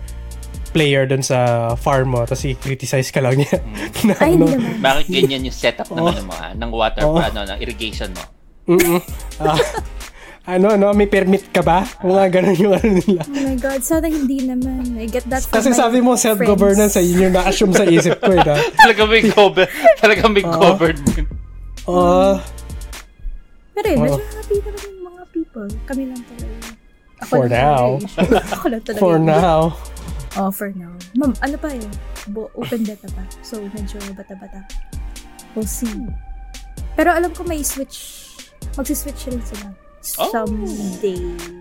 player 0.73 1.05
dun 1.05 1.21
sa 1.21 1.69
farm 1.77 2.17
mo, 2.17 2.25
tapos 2.25 2.49
i-criticize 2.49 3.13
ka 3.13 3.21
lang 3.21 3.37
niya. 3.37 3.61
na, 4.09 4.17
Ay, 4.17 4.33
ano, 4.41 4.49
hindi 4.49 4.57
naman. 4.57 4.81
Bakit 4.81 5.07
ganyan 5.13 5.43
yung 5.45 5.57
setup 5.57 5.89
ng 5.93 6.01
Oh. 6.01 6.09
ano 6.09 6.23
mo, 6.25 6.33
ah, 6.33 6.53
ng 6.57 6.71
water, 6.73 7.03
Oh. 7.05 7.21
ano, 7.21 7.45
ng 7.45 7.59
irrigation 7.61 8.09
mo? 8.17 8.25
Mm-mm. 8.73 9.01
Ah, 9.43 9.59
ano, 10.43 10.67
ano, 10.71 10.91
may 10.91 11.07
permit 11.07 11.49
ka 11.49 11.63
ba? 11.63 11.87
Mga 12.01 12.25
ganun 12.33 12.59
yung 12.59 12.75
ano 12.75 12.89
nila. 12.93 13.23
Oh 13.23 13.43
my 13.43 13.57
God, 13.57 13.81
sana 13.81 14.07
hindi 14.07 14.43
naman. 14.43 14.83
I 14.97 15.07
get 15.07 15.23
that 15.27 15.43
from 15.43 15.55
Kasi 15.55 15.71
my 15.71 15.79
sabi 15.79 15.99
mo, 15.99 16.15
self-governance, 16.15 16.93
friends. 16.93 17.07
eh, 17.07 17.15
yun 17.15 17.25
yung 17.25 17.35
na-assume 17.35 17.73
sa 17.73 17.85
isip 17.85 18.19
ko, 18.19 18.33
eh. 18.33 18.43
talaga 18.83 19.03
may 19.05 19.23
cover, 19.25 19.67
talaga 19.97 20.23
may 20.27 20.43
Oo. 20.43 20.51
government. 20.53 21.31
ah, 21.87 22.43
Pero 23.73 23.87
yun, 23.87 23.99
Oo. 23.99 24.05
medyo 24.05 24.25
happy 24.33 24.57
naman 24.59 24.83
yung 24.85 25.05
mga 25.07 25.23
people. 25.31 25.69
Kami 25.87 26.03
lang 26.07 26.23
talaga. 26.27 26.57
Ako 27.19 27.31
For 27.31 27.45
lang 27.45 27.55
now. 27.55 27.85
Ako 28.59 28.65
lang 28.67 28.83
talaga 28.83 29.01
for 29.01 29.17
now. 29.17 29.61
Oh, 30.33 30.51
for 30.51 30.73
now. 30.73 30.91
Ma'am, 31.13 31.37
ano 31.39 31.57
pa 31.57 31.71
eh? 31.71 31.87
Bo- 32.27 32.51
open 32.57 32.83
beta 32.83 33.07
pa. 33.13 33.23
So, 33.41 33.63
medyo 33.69 34.01
bata-bata. 34.11 34.65
We'll 35.53 35.69
see. 35.69 35.93
Pero 36.93 37.13
alam 37.13 37.31
ko 37.31 37.45
may 37.45 37.61
switch. 37.61 38.27
Magsiswitch 38.75 39.29
rin 39.29 39.45
sila. 39.45 39.71
Oh. 40.19 40.29
Someday. 40.29 41.21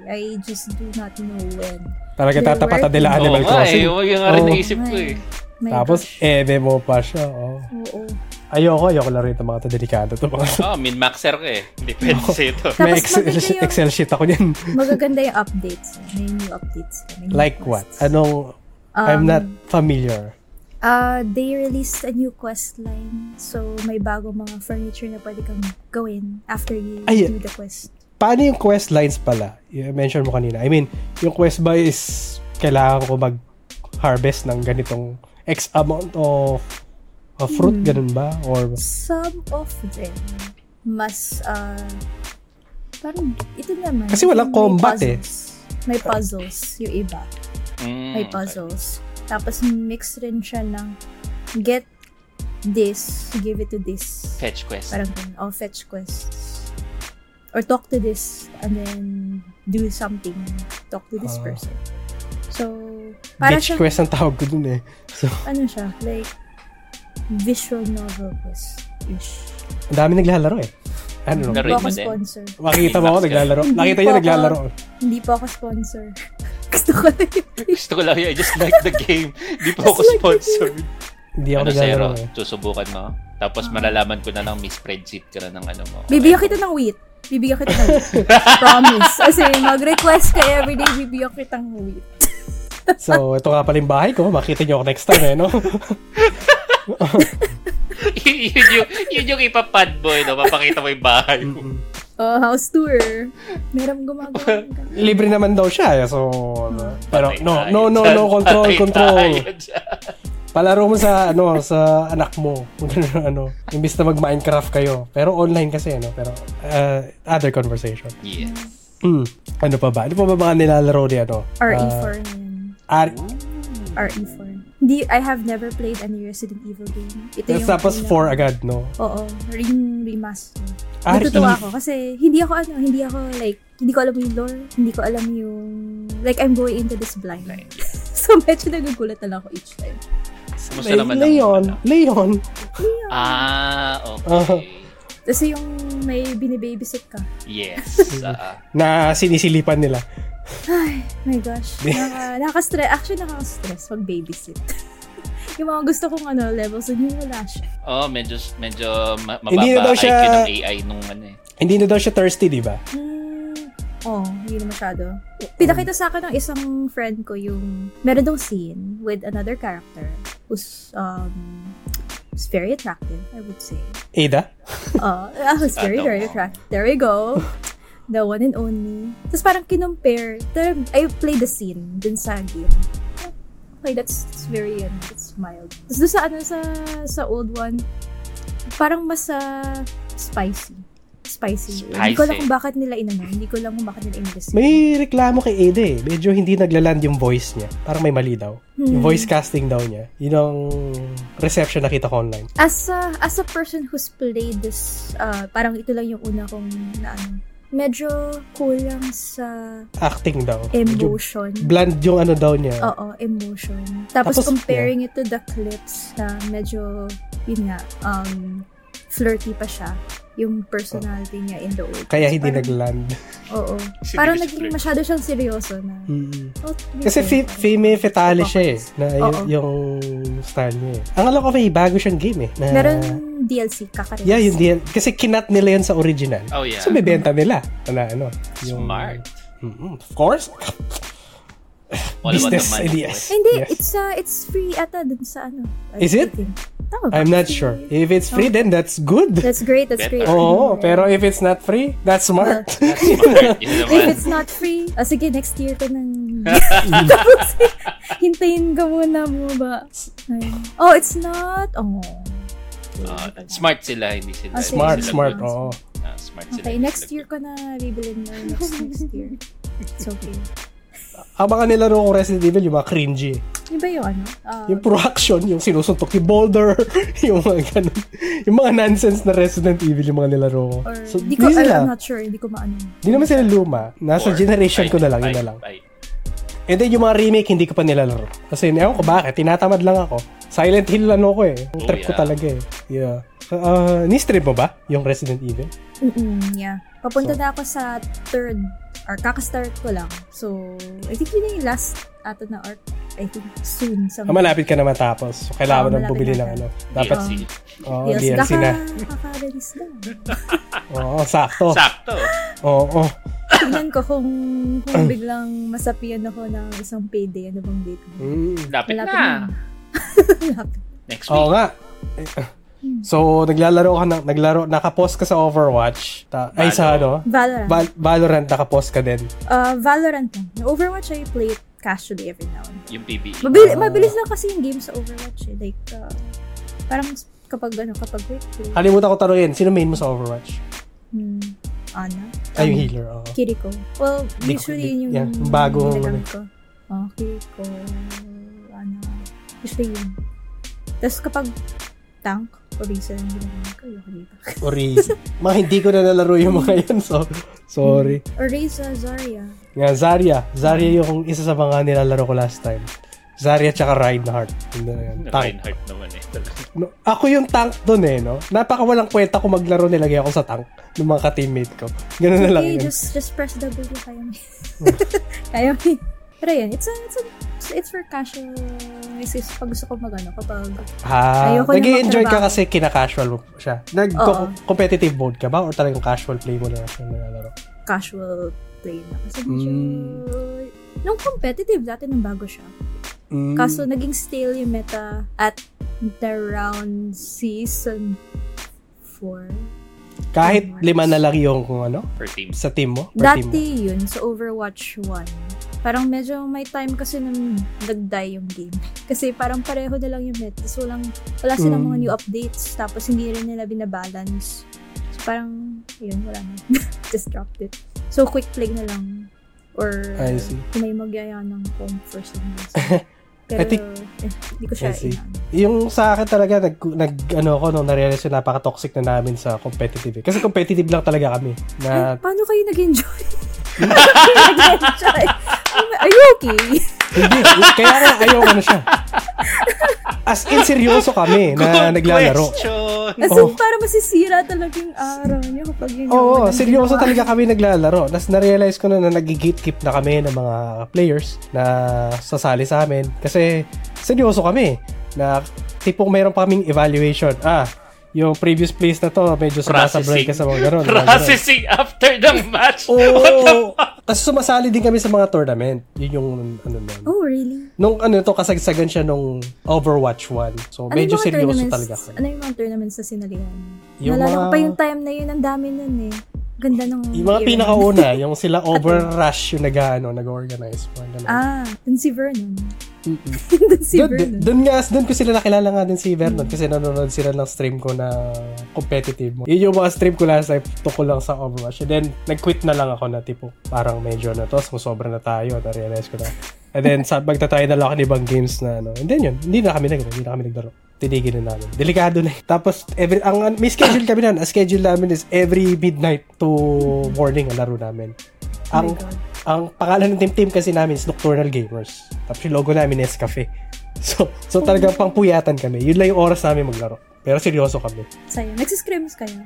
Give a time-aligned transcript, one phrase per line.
[0.09, 1.79] I just do not know when.
[2.17, 3.83] Talaga tatapata nila Oo Animal nga eh, Crossing.
[3.85, 4.49] yung yung nga rin Oo.
[4.49, 5.13] naisip ko eh.
[5.61, 6.57] My Tapos, gosh.
[6.57, 7.25] mo pa siya.
[7.29, 7.61] Oh.
[7.61, 8.01] Oo.
[8.51, 11.63] Ayoko, ayoko lang rin ito mga to delikado to mga Oh, min-maxer ka eh.
[11.79, 12.69] Hindi pwede sa'yo to.
[12.75, 14.45] May Tapos Excel, yung- Excel sheet ako niyan.
[14.75, 15.89] Magaganda yung updates.
[16.11, 16.97] May new updates.
[17.15, 17.87] May new like what?
[17.87, 18.03] quests.
[18.03, 18.57] Anong,
[18.91, 20.35] I'm Um, not familiar.
[20.81, 23.37] Uh, they released a new quest line.
[23.37, 25.61] So, may bagong mga furniture na pwede kang
[25.93, 27.93] gawin after you Ay, do the quest.
[28.21, 29.57] Paano yung quest lines pala?
[29.73, 30.61] You mention mo kanina.
[30.61, 30.85] I mean,
[31.25, 35.17] yung quest ba is kailangan ko mag-harvest ng ganitong
[35.49, 36.61] X amount of,
[37.41, 37.87] of fruit, Hmm.
[37.89, 38.29] ganun ba?
[38.45, 40.13] Or, Some of them,
[40.85, 41.81] mas, uh,
[43.01, 44.05] parang, ito naman.
[44.05, 45.17] Kasi walang may combat eh.
[45.17, 45.31] puzzles.
[45.89, 47.25] May puzzles, yung iba.
[47.81, 49.01] Mm, May puzzles.
[49.25, 50.93] Tapos, mix rin siya ng
[51.65, 51.89] get
[52.61, 54.37] this, give it to this.
[54.37, 54.93] Fetch quest.
[54.93, 55.33] Parang ganun.
[55.41, 56.50] Oh, fetch quests.
[57.51, 58.99] Or talk to this, and then
[59.65, 60.35] do something.
[60.87, 61.43] Talk to this Ah.
[61.43, 61.75] person.
[62.47, 62.63] So,
[63.35, 64.79] para bitch siya, quest ang tawag ko dun eh.
[65.07, 66.27] So, ano siya, like,
[67.43, 69.51] visual novel quest-ish.
[69.87, 70.69] ang dami naglalaro eh.
[71.21, 71.53] Ano no?
[71.53, 72.43] Hindi ako sponsor.
[72.57, 73.61] Makikita mo ako naglalaro.
[73.61, 74.55] Hindi Nakita niya naglalaro.
[74.97, 76.05] Hindi po ako sponsor.
[76.73, 77.29] Gusto ko lang
[77.67, 78.29] Gusto ko lang yun.
[78.31, 79.29] I just like the game.
[79.59, 80.81] Di po ako sponsored.
[81.31, 82.17] Hindi ako Ano, naglalaro Zero?
[82.17, 82.25] eh.
[82.33, 83.03] Susubukan mo?
[83.37, 85.99] Tapos malalaman ko na lang may spreadsheet ka na ng ano mo.
[86.07, 86.97] Bibigyan kita ng wheat.
[87.29, 88.27] Bibigyan kita ng wheat.
[88.59, 89.15] Promise.
[89.21, 92.05] As in, mag-request ka everyday, bibigyan kita ng wheat.
[92.97, 94.27] So, ito nga pala yung bahay ko.
[94.27, 95.47] Makita niyo ako next time eh, no?
[98.25, 100.35] yun, yung, yun yung ipapad boy, no?
[100.35, 101.77] Papakita mo yung bahay mo.
[102.21, 103.01] Oh, house tour.
[103.73, 104.67] Meron gumagawa.
[104.93, 106.05] Libre naman daw siya eh.
[106.05, 106.29] So,
[106.69, 106.99] ano.
[107.09, 109.31] pero no, no, no, no, control, control.
[110.51, 112.67] Palaro mo sa, ano, sa anak mo.
[112.77, 113.41] Ano, ano.
[113.71, 115.07] Imbis na mag-Minecraft kayo.
[115.09, 116.11] Pero online kasi, ano.
[116.11, 118.11] Pero, uh, other conversation.
[118.19, 118.51] Yes.
[118.99, 119.23] Hmm.
[119.63, 120.05] Ano pa ba?
[120.05, 121.47] Ano pa ba mga nilalaro ni, ano?
[121.57, 122.19] RE4
[122.85, 123.15] Ah, na yun.
[123.95, 124.39] R- RE4.
[124.81, 127.29] Hindi, I have never played any Resident Evil game.
[127.37, 128.81] Ito yung tapos una- 4 agad, no?
[128.97, 129.23] Oo,
[129.53, 130.59] ring remaster.
[131.05, 131.21] RE.
[131.21, 134.91] Natutuwa ako kasi hindi ako ano, hindi ako like, hindi ko alam yung lore, hindi
[134.91, 135.65] ko alam yung,
[136.25, 137.45] like I'm going into this blind.
[137.45, 137.69] Blind.
[138.21, 139.97] so medyo nagugulat na lang ako each time.
[140.67, 141.63] Kumusta naman ang- Leon.
[141.65, 141.75] ano?
[141.83, 142.29] Leon.
[143.11, 144.79] Ah, okay.
[145.21, 145.65] Kasi yung
[146.01, 147.19] may binibabysit ka.
[147.43, 147.99] Yes.
[148.23, 148.55] ah.
[148.71, 149.99] Na sinisilipan nila.
[150.65, 151.75] Ay, my gosh.
[151.85, 152.87] Naka, nakaka-stress.
[152.87, 154.57] Actually, nakaka-stress pag babysit.
[155.59, 157.67] yung mga gusto kong ano, levels, yun wala siya.
[157.83, 158.87] oh, medyo, medyo
[159.19, 161.35] Hindi na mababa daw siya- IQ ng AI nung ano eh.
[161.59, 162.79] Hindi na daw siya thirsty, di ba?
[162.89, 163.20] Hmm.
[164.01, 165.03] Oh, hindi na masyado.
[165.61, 170.09] Pinakita sa akin ng isang friend ko yung meron dong scene with another character
[170.49, 171.29] who's um
[172.33, 173.77] who's very attractive, I would say.
[174.17, 174.49] Ada?
[174.97, 176.09] Uh, uh, who's very, Ano?
[176.09, 176.63] very attractive.
[176.73, 177.37] There we go.
[178.09, 179.13] The one and only.
[179.29, 180.41] Tapos parang kinumpare.
[180.51, 182.67] There- I played the scene dun sa game.
[183.81, 185.73] Okay, that's, that's very, ano, it's mild.
[185.89, 186.59] Tapos dun sa, ano, sa,
[187.07, 187.81] sa old one,
[188.77, 189.81] parang mas uh,
[190.13, 190.75] spicy.
[191.23, 191.87] Spicy.
[191.87, 192.27] Hindi ko Spicy.
[192.27, 193.23] lang kung bakit nila inano.
[193.23, 194.51] Hindi ko lang kung bakit nila inilista.
[194.51, 195.97] May reklamo kay Ada eh.
[196.01, 197.69] Medyo hindi naglaland yung voice niya.
[197.81, 198.57] Parang may mali daw.
[198.75, 199.03] Yung Hmm.
[199.03, 200.09] voice casting daw niya.
[200.17, 200.57] Yun ang
[201.37, 202.49] reception nakita ko online.
[202.55, 204.79] As a, as a person who's played this,
[205.15, 206.67] uh, parang ito lang yung una kong
[206.99, 207.37] na ano,
[207.69, 208.09] medyo
[208.51, 209.47] kulang sa
[209.97, 210.59] Acting daw.
[210.71, 211.49] Medyo emotion.
[211.63, 212.75] bland yung ano daw niya.
[212.83, 213.79] Oo, emotion.
[214.09, 217.07] Tapos, Tapos, comparing it to the clips na medyo,
[217.45, 218.65] yun nga, um,
[219.11, 219.91] flirty pa siya
[220.39, 222.07] yung personality niya in the old.
[222.07, 223.03] Kaya hindi Parang- nag-land.
[223.51, 223.75] Oo.
[223.99, 225.99] Kasi Parang naging masyado siyang seryoso na.
[226.07, 226.55] Mm.
[226.63, 228.77] Oh, Kasi fe- female fetale siya eh.
[228.95, 229.99] Na y- yung
[230.41, 231.19] style niya eh.
[231.19, 232.51] Ang alam ko may bago siyang game eh.
[232.57, 232.97] Na, Meron
[233.43, 234.23] DLC kakarin.
[234.23, 234.79] Yeah, yung DL.
[234.87, 236.41] Kasi kinat nila yan sa original.
[236.55, 236.79] Oh, yeah.
[236.79, 237.59] So, bibenta nila.
[237.91, 238.31] Na, ano,
[238.63, 239.27] yung, Smart.
[239.59, 240.47] Mm-mm, of course.
[242.23, 243.27] All Business ideas.
[243.27, 243.69] Hindi, Yes.
[243.69, 245.67] it's uh, it's free ata dun sa ano.
[245.99, 246.31] Is it?
[246.31, 246.55] I think.
[246.91, 247.15] Tama ba?
[247.15, 247.55] I'm not Free.
[247.55, 247.75] sure.
[247.87, 248.53] If it's free, Oh.
[248.53, 249.31] then that's good.
[249.39, 250.21] That's great, that's Better.
[250.21, 250.27] great.
[250.27, 252.67] Oo, pero if it's not free, that's smart.
[252.77, 253.57] That's smart.
[253.63, 256.43] Yun If it's not free, ah, sige, next year ko nang...
[257.07, 257.55] Tapos,
[258.23, 259.87] hintayin ka muna mo ba?
[260.27, 260.59] Ayun.
[260.75, 261.71] Oh, it's not?
[261.79, 262.03] Oh.
[263.07, 264.53] Ah, smart sila, hindi sila.
[264.53, 265.35] Ah, hindi smart, sila smart.
[265.39, 265.47] good.
[265.47, 265.69] Oo.
[266.03, 266.59] Ah, smart sila.
[266.59, 269.31] Okay, hindi next sila year ko na bibilin na next next year.
[269.79, 270.35] It's okay.
[271.33, 273.33] Ang mga nilaro ko Resident Evil, yung mga cringy.
[273.71, 274.21] Yung ba yung ano?
[274.43, 276.75] Ah, Yung puro action, yung sinusuntok yung boulder,
[277.25, 277.97] yung mga ganun.
[278.43, 280.77] Yung mga nonsense na Resident Evil, yung mga nilaro ko.
[280.83, 281.81] or, So, di ko, I- sila.
[281.81, 282.75] I'm not sure, hindi ko maano.
[282.99, 283.95] Di naman sila luma.
[283.97, 285.57] Nasa Four, generation ko na lang, yun five, na lang.
[286.67, 288.27] And then yung mga remake, hindi ko pa nilalaro.
[288.47, 290.19] Kasi ewan ko bakit, tinatamad lang ako.
[290.45, 291.57] Silent Hill ano ko eh.
[291.73, 292.19] Yung Oh, trip ko yeah.
[292.19, 292.59] talaga eh.
[292.87, 293.17] Yeah.
[293.49, 295.67] Uh, ni-stream mo ba yung Resident Evil?
[296.01, 296.81] Mm-mm, yeah.
[296.99, 297.97] Papunta So- na ako sa
[298.27, 298.57] third
[299.05, 300.09] or kakastart ko lang.
[300.29, 302.77] So, I think yun na yung last ato na arc.
[303.15, 304.07] I think soon.
[304.07, 305.45] Some Ah, malapit ka na matapos.
[305.45, 306.67] So, kailangan Oo, mo nang bumili na ng ano.
[306.91, 307.31] Dapat, DLC.
[307.83, 308.71] oh, DLC, DLC na.
[309.03, 309.85] Kaka-release na.
[310.95, 311.65] Oo, sakto.
[311.71, 312.13] Sakto.
[312.61, 313.03] Oo, oo.
[313.51, 314.27] Tignan ko kung,
[314.81, 317.51] kung biglang masapian ako ng isang payday.
[317.51, 318.13] Ano bang date mo?
[318.17, 318.55] Mm.
[318.69, 319.25] Lapit Malapit na.
[320.39, 320.79] Malapit.
[321.11, 321.51] Next Oo week.
[321.51, 321.65] nga.
[322.81, 326.25] Eh, So, naglalaro ka na, naglaro, nakapost ka sa Overwatch.
[326.27, 327.21] Ta- ay, sa ano?
[327.23, 327.67] Valorant.
[327.67, 329.21] Val- Valorant, nakapost ka din.
[329.47, 330.29] uh, Valorant.
[330.55, 332.89] Yung Overwatch, I play it casually every now and then.
[332.91, 333.37] Yung PBE.
[333.39, 333.79] Mabili- Ah.
[333.79, 335.55] mabilis lang kasi yung game sa Overwatch eh.
[335.55, 336.09] Like, uh,
[336.85, 337.05] parang
[337.47, 338.69] kapag ano, kapag quick play.
[338.71, 340.57] Kalimutan ko tanongin, sino main mo sa Overwatch?
[341.09, 341.41] Hmm,
[341.91, 342.23] Ana?
[342.55, 343.05] Ay, yung Um, healer.
[343.11, 343.23] oo.
[343.27, 343.67] Kiriko.
[343.97, 346.39] Well, Di usually di- yun yung yeah, yung bago- ginagamit ko.
[346.87, 347.63] Oh, Kiriko.
[348.71, 348.97] Ano.
[349.59, 350.09] Usually yun.
[350.97, 351.45] Tapos kapag
[352.21, 352.47] tank,
[352.77, 353.83] Orisa yung ginagamit ko.
[353.85, 354.33] Yung dito.
[354.61, 355.05] Oriz.
[355.39, 356.97] mga hindi ko na nalaro yung mga yan.
[356.99, 357.27] So,
[357.67, 358.23] sorry.
[358.35, 359.43] Orisa, Zarya.
[359.73, 360.37] Nga, Zarya.
[360.53, 362.81] Zarya yung isa sa mga nilalaro ko last time.
[363.35, 364.53] Zarya tsaka Reinhardt.
[364.77, 365.17] Yun na yun.
[365.25, 365.45] Tank.
[365.57, 366.21] Reinhardt naman eh.
[366.71, 368.37] No, ako yung tank dun eh, no?
[368.47, 370.63] Napaka walang kwenta kung maglaro nilagay ako sa tank
[370.95, 371.85] ng mga ka-teammate ko.
[372.21, 372.85] Ganun na lang Okay, yun.
[372.85, 373.73] just just press W.
[373.97, 374.31] Kaya mo.
[375.53, 375.91] Kaya mo.
[376.41, 377.23] Pero yun, it's a, it's a,
[377.71, 378.57] it's for casual
[379.15, 380.73] basis pag gusto ko magano kapag
[381.05, 383.85] Ha, Ayoko na nag-enjoy ka kasi kina-casual mo siya.
[383.93, 385.61] Nag-competitive mode ka ba?
[385.61, 387.53] Or talagang casual play mo na siya nalalaro?
[387.85, 388.49] casual
[388.81, 389.15] play na.
[389.21, 390.69] Kasi medyo, Mm.
[391.03, 392.65] nung competitive, dati nung bago siya.
[393.29, 393.53] Mm.
[393.53, 395.61] Kaso naging stale yung meta at
[396.19, 398.17] the round season
[399.21, 399.45] 4.
[400.31, 402.49] Kahit lima na lang yung kung ano, Per team.
[402.51, 403.09] sa team mo?
[403.11, 403.51] Per team mo.
[403.51, 405.50] Dati yun, sa Overwatch 1.
[405.81, 408.73] Parang medyo may time kasi nung nag-die yung game.
[409.09, 410.63] Kasi parang pareho na lang yung meta.
[410.63, 411.03] So, walang,
[411.41, 411.87] wala silang Mm.
[411.89, 412.73] mga new updates.
[412.73, 414.63] Tapos hindi rin nila binabalance.
[415.11, 415.49] So, parang,
[415.97, 416.53] yun, wala na.
[417.11, 417.75] Just dropped it.
[418.07, 419.27] So, quick play na lang.
[419.73, 420.55] Or, I see.
[420.69, 423.03] kung may magyaya ng comp for some reason.
[423.49, 423.83] Pero, I think-
[424.21, 425.11] eh, hindi ko siya I see.
[425.11, 425.35] inaano.
[425.51, 429.57] Yung sa akin talaga, nag, nag ano ko, nung na-realize yung napaka-toxic na namin sa
[429.57, 430.19] competitive.
[430.19, 430.23] eh.
[430.23, 431.51] Kasi competitive lang talaga kami.
[431.81, 433.21] Ay, Na, paano kayo nag-enjoy?
[435.97, 436.57] Are you okay?
[437.11, 437.39] hindi,
[437.75, 438.79] kaya nga ayoko na siya.
[440.23, 442.45] As in, seryoso kami na Good naglalaro.
[442.47, 442.79] question.
[443.19, 443.43] As Oh.
[443.43, 447.03] in, para masisira talaga yung araw niyo kapag yun yung Oo, walang seryoso ginawa.
[447.03, 448.01] talaga kami naglalaro.
[448.07, 450.55] Tapos na-realize ko na na nag-gatekeep na kami ng mga
[450.87, 451.63] players na
[452.15, 453.03] sasali sa amin.
[453.19, 453.67] Kasi
[453.97, 454.79] seryoso kami.
[455.13, 455.43] Na
[455.81, 457.35] tipong mayroon pa kaming evaluation.
[457.43, 457.67] Ah,
[458.11, 460.83] yung previous place na to, medyo sumasablay ka sa mga ganun.
[460.83, 462.91] Processing after the match.
[462.91, 463.71] Oo.
[464.01, 465.79] Tapos sumasali din kami sa mga tournament.
[465.95, 466.27] Yun yung
[466.59, 467.01] ano nun.
[467.07, 467.71] Oh, really?
[467.79, 470.73] Nung ano to, kasagsagan siya nung Overwatch 1.
[470.73, 472.15] So, Ano medyo seryoso talaga kami.
[472.19, 473.53] Ano yung mga tournaments na sinalihan?
[474.03, 476.15] Yung Nalala ko mga- pa yung time na yun, ang dami nun eh.
[476.61, 477.01] Ganda nung...
[477.09, 480.91] Yung mga pinakauna, yung sila Overrush yung nag-ano, nag-organize.
[481.23, 482.53] Ah, dun si Vernon.
[483.01, 484.39] Dun si Doon, Vernon.
[484.41, 487.81] doon nga, doon ko sila nakilala nga din si Vernon kasi nanonood sila ng stream
[487.81, 488.29] ko na
[488.77, 489.43] competitive mo.
[489.49, 491.81] Yun yung mga stream ko last time, tukol lang sa Overwatch.
[491.81, 495.57] And then, nag-quit na lang ako na tipo, parang medyo na to, sumusobra na tayo,
[495.59, 496.29] na-realize ko na.
[496.71, 498.93] And then, sa, magtatry na lang ako ng ibang games na ano.
[498.95, 500.71] And then yun, hindi na kami nag hindi na kami naglaro.
[501.01, 501.65] Tinigil na namin.
[501.73, 502.37] Delikado na eh.
[502.45, 504.37] Tapos, every, ang, may schedule kami na.
[504.37, 506.47] Ang schedule namin is every midnight to
[507.17, 508.13] morning ang laro namin.
[508.69, 509.30] Oh Ang, God.
[509.45, 512.09] Ang pangalan ng team team kasi namin is Nocturnal Gamers.
[512.29, 513.49] Tapos yung logo namin is Cafe.
[514.01, 515.83] So, so talagang pangpuyatan kami.
[515.83, 516.97] Yun lang yung oras namin maglaro.
[517.21, 518.01] Pero seryoso kami.
[518.25, 518.49] Sa'yo.
[518.57, 519.45] Nagsiscrims kayo.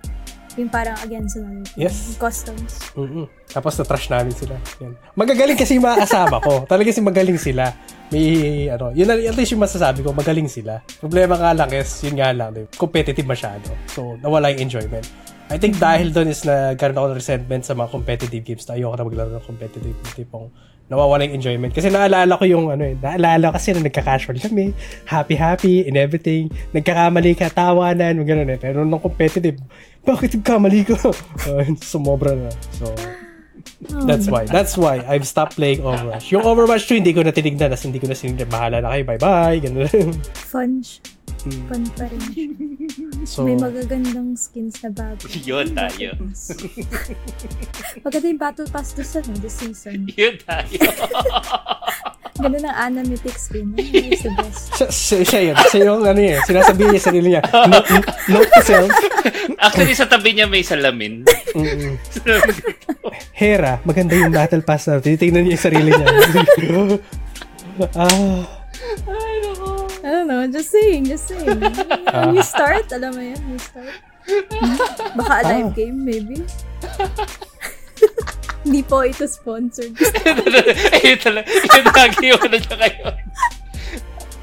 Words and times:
Yung 0.55 0.71
parang 0.71 0.95
against 1.03 1.35
team. 1.35 1.67
Yes. 1.75 2.15
Customs. 2.15 2.79
mm 2.95 3.27
Tapos 3.51 3.75
na-trash 3.75 4.07
namin 4.07 4.31
sila. 4.31 4.55
Yan. 4.79 4.95
Magagaling 5.11 5.59
kasi 5.59 5.75
yung 5.75 5.83
mga 5.83 6.07
kasama 6.07 6.39
ko. 6.39 6.63
Talaga 6.71 6.87
si 6.93 7.03
magaling 7.03 7.35
sila. 7.35 7.75
May, 8.13 8.69
ano, 8.71 8.95
yun 8.95 9.11
at 9.11 9.35
least 9.35 9.51
yung 9.51 9.63
masasabi 9.65 10.05
ko, 10.05 10.15
magaling 10.15 10.47
sila. 10.47 10.79
Problema 11.03 11.35
nga 11.35 11.51
lang 11.51 11.73
is, 11.75 11.89
yun 12.05 12.15
nga 12.15 12.31
lang, 12.31 12.55
competitive 12.79 13.27
masyado. 13.27 13.67
So, 13.91 14.15
nawala 14.23 14.55
yung 14.55 14.71
enjoyment. 14.71 15.03
I 15.45 15.61
think 15.61 15.77
dahil 15.77 16.09
doon 16.09 16.33
is 16.33 16.41
nagkaroon 16.41 16.97
ako 16.97 17.07
ng 17.13 17.19
resentment 17.21 17.63
sa 17.69 17.77
mga 17.77 17.93
competitive 17.93 18.41
games 18.41 18.65
na 18.65 18.81
ayoko 18.81 18.97
na 18.97 19.05
maglaro 19.05 19.29
ng 19.37 19.45
competitive 19.45 19.93
yung 19.93 20.15
tipong 20.17 20.45
nawawala 20.89 21.25
yung 21.25 21.37
enjoyment. 21.37 21.73
Kasi 21.73 21.89
naalala 21.89 22.37
ko 22.37 22.45
yung 22.45 22.69
ano 22.69 22.85
eh, 22.85 22.97
naalala 22.97 23.53
kasi 23.53 23.73
na 23.73 23.81
nagka-casual 23.85 24.37
kami, 24.37 24.73
happy-happy 25.05 25.85
and 25.85 25.97
everything, 25.97 26.49
nagkakamali 26.73 27.33
ka, 27.37 27.49
tawanan, 27.49 28.21
gano'n 28.21 28.53
eh. 28.53 28.59
Pero 28.61 28.85
nung 28.85 29.01
competitive, 29.01 29.57
bakit 30.05 30.37
nagkamali 30.37 30.85
ko? 30.85 30.97
Uh, 31.49 31.65
sumobra 31.93 32.37
na. 32.37 32.49
So, 32.73 32.89
that's 34.05 34.29
why. 34.29 34.45
That's 34.45 34.77
why 34.77 35.01
I've 35.05 35.25
stopped 35.25 35.57
playing 35.57 35.81
Overwatch. 35.81 36.29
Yung 36.29 36.45
Overwatch 36.45 36.85
2, 36.89 37.01
hindi 37.01 37.13
ko 37.13 37.25
na 37.25 37.33
tinignan, 37.33 37.73
as 37.73 37.81
hindi 37.81 37.97
ko 37.97 38.05
na 38.05 38.17
sinignan. 38.17 38.49
Bahala 38.49 38.81
na 38.81 38.93
kayo, 38.93 39.03
bye-bye, 39.09 39.57
gano'n. 39.65 40.09
Fun. 40.37 40.85
Hmm. 41.45 41.61
Fun 41.69 41.83
pa 41.97 42.05
rin. 42.09 42.21
so, 43.23 43.47
May 43.47 43.55
magagandang 43.55 44.35
skins 44.35 44.83
na 44.83 44.91
bago. 44.91 45.23
Yun 45.47 45.71
tayo. 45.71 46.11
Maganda 48.05 48.25
yung 48.27 48.41
Battle 48.41 48.67
Pass 48.67 48.91
this, 48.91 49.15
ano, 49.15 49.31
this 49.39 49.55
season. 49.55 50.09
Yun 50.19 50.35
tayo. 50.43 50.75
Ganda 52.35 52.59
ng 52.59 52.75
anamytic 52.75 53.39
skin. 53.39 53.71
Ano, 53.71 53.79
It's 53.79 54.27
the 54.27 54.31
best. 54.35 54.63
siya, 54.75 54.87
siya, 54.91 55.17
siya 55.23 55.39
yun. 55.39 55.55
Siya 55.71 55.79
yung 55.87 56.03
ano 56.03 56.19
eh, 56.19 56.35
sinasabihin 56.43 56.89
niya 56.91 56.99
sa 56.99 57.07
sarili 57.07 57.27
niya, 57.31 57.41
note, 57.47 57.87
note 58.27 58.51
to 58.51 58.61
self, 58.67 58.91
Actually, 59.55 59.95
sa 59.95 60.03
tabi 60.03 60.35
niya 60.35 60.45
may 60.51 60.59
salamin. 60.59 61.23
Mm-mm. 61.55 61.95
Hera, 63.31 63.79
maganda 63.87 64.19
yung 64.19 64.35
battle 64.35 64.67
pass 64.67 64.91
na. 64.91 64.99
Tinitingnan 64.99 65.47
niya 65.47 65.55
yung 65.55 65.63
sarili 65.63 65.89
niya. 65.95 66.07
ah, 67.95 68.43
I 70.05 70.09
don't 70.13 70.29
know, 70.29 70.45
just 70.45 70.69
saying, 70.69 71.09
just 71.09 71.25
saying. 71.25 71.65
Ah. 72.13 72.29
New 72.29 72.45
start, 72.45 72.93
alam 72.93 73.17
mo 73.17 73.21
yan, 73.25 73.41
new 73.49 73.57
start. 73.57 73.89
Baka 75.17 75.33
a 75.33 75.43
live 75.49 75.73
Ah. 75.73 75.73
game, 75.73 75.97
maybe. 76.05 76.45
Hindi 78.65 78.81
po 78.85 79.01
ito 79.01 79.25
sponsored. 79.25 79.93
Ayun 81.01 81.17
talaga. 81.21 81.45
Yun 81.49 81.85
lagi 81.89 82.25
yung 82.33 82.41
ano 82.41 82.57
niya 82.57 82.75
kayo. 82.77 83.05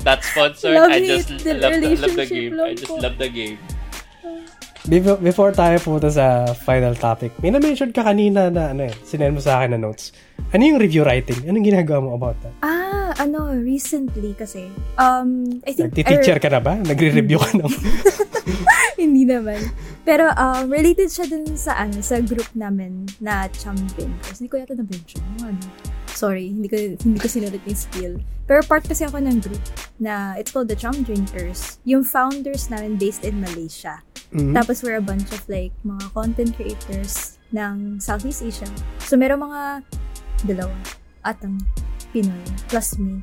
Not 0.03 0.21
sponsored. 0.27 0.75
Love 0.79 0.91
I 0.95 0.99
just 1.03 1.31
The 1.43 1.55
love, 1.59 1.79
the, 1.79 1.95
love 1.95 2.15
the 2.19 2.27
game. 2.27 2.55
I 2.59 2.75
just 2.75 2.91
love 2.91 3.19
the 3.19 3.31
game. 3.31 3.59
Before, 4.89 5.19
before 5.19 5.51
tayo 5.55 5.79
punta 5.79 6.11
sa 6.11 6.51
final 6.67 6.95
topic, 6.97 7.35
may 7.43 7.51
na-mention 7.51 7.91
ka 7.95 8.03
kanina 8.03 8.51
na 8.51 8.73
ano 8.75 8.89
eh, 8.91 8.95
sinend 9.07 9.37
mo 9.37 9.43
sa 9.43 9.61
akin 9.61 9.77
na 9.77 9.81
notes. 9.81 10.11
Ano 10.51 10.63
yung 10.63 10.79
review 10.81 11.07
writing? 11.07 11.39
Anong 11.47 11.67
ginagawa 11.67 11.99
mo 12.03 12.11
about 12.15 12.39
that? 12.43 12.55
ah, 12.63 13.13
ano, 13.21 13.53
recently 13.53 14.33
kasi, 14.33 14.73
um, 14.97 15.61
I 15.69 15.73
think, 15.77 15.93
Nagti-teacher 15.93 16.41
ka 16.41 16.49
na 16.49 16.61
ba? 16.61 16.81
Nagre-review 16.81 17.39
ka 17.39 17.51
na? 17.61 17.69
Hindi 19.03 19.27
naman. 19.29 19.59
Pero 20.03 20.31
um, 20.35 20.67
related 20.71 21.11
siya 21.11 21.27
dun 21.31 21.47
sa 21.55 21.79
ano, 21.79 22.03
sa 22.03 22.19
group 22.23 22.49
namin 22.57 23.07
na 23.23 23.47
Champions. 23.53 24.39
Hindi 24.39 24.49
ko 24.51 24.57
yata 24.59 24.75
na-mention. 24.75 25.23
Ano? 25.43 25.91
Sorry, 26.23 26.55
hindi 26.55 26.70
ko 26.70 26.78
hindi 27.03 27.19
ko 27.19 27.27
sinulat 27.27 27.66
yung 27.66 27.74
skill. 27.74 28.15
Pero 28.47 28.62
part 28.62 28.86
kasi 28.86 29.03
ako 29.03 29.19
ng 29.19 29.43
group 29.43 29.65
na 29.99 30.39
it's 30.39 30.55
called 30.55 30.70
the 30.70 30.78
Chum 30.78 31.03
Drinkers. 31.03 31.82
Yung 31.82 32.07
founders 32.07 32.70
namin 32.70 32.94
based 32.94 33.27
in 33.27 33.43
Malaysia. 33.43 33.99
Mhm. 34.31 34.55
Tapos 34.55 34.86
we're 34.86 35.03
a 35.03 35.03
bunch 35.03 35.27
of 35.35 35.43
like 35.51 35.74
mga 35.82 36.15
content 36.15 36.55
creators 36.55 37.43
ng 37.51 37.99
Southeast 37.99 38.47
Asia. 38.47 38.70
So 39.03 39.19
meron 39.19 39.43
mga 39.51 39.82
dalawa 40.47 40.78
atang 41.27 41.59
Pinoy 42.15 42.47
plus 42.70 43.03
me. 43.03 43.19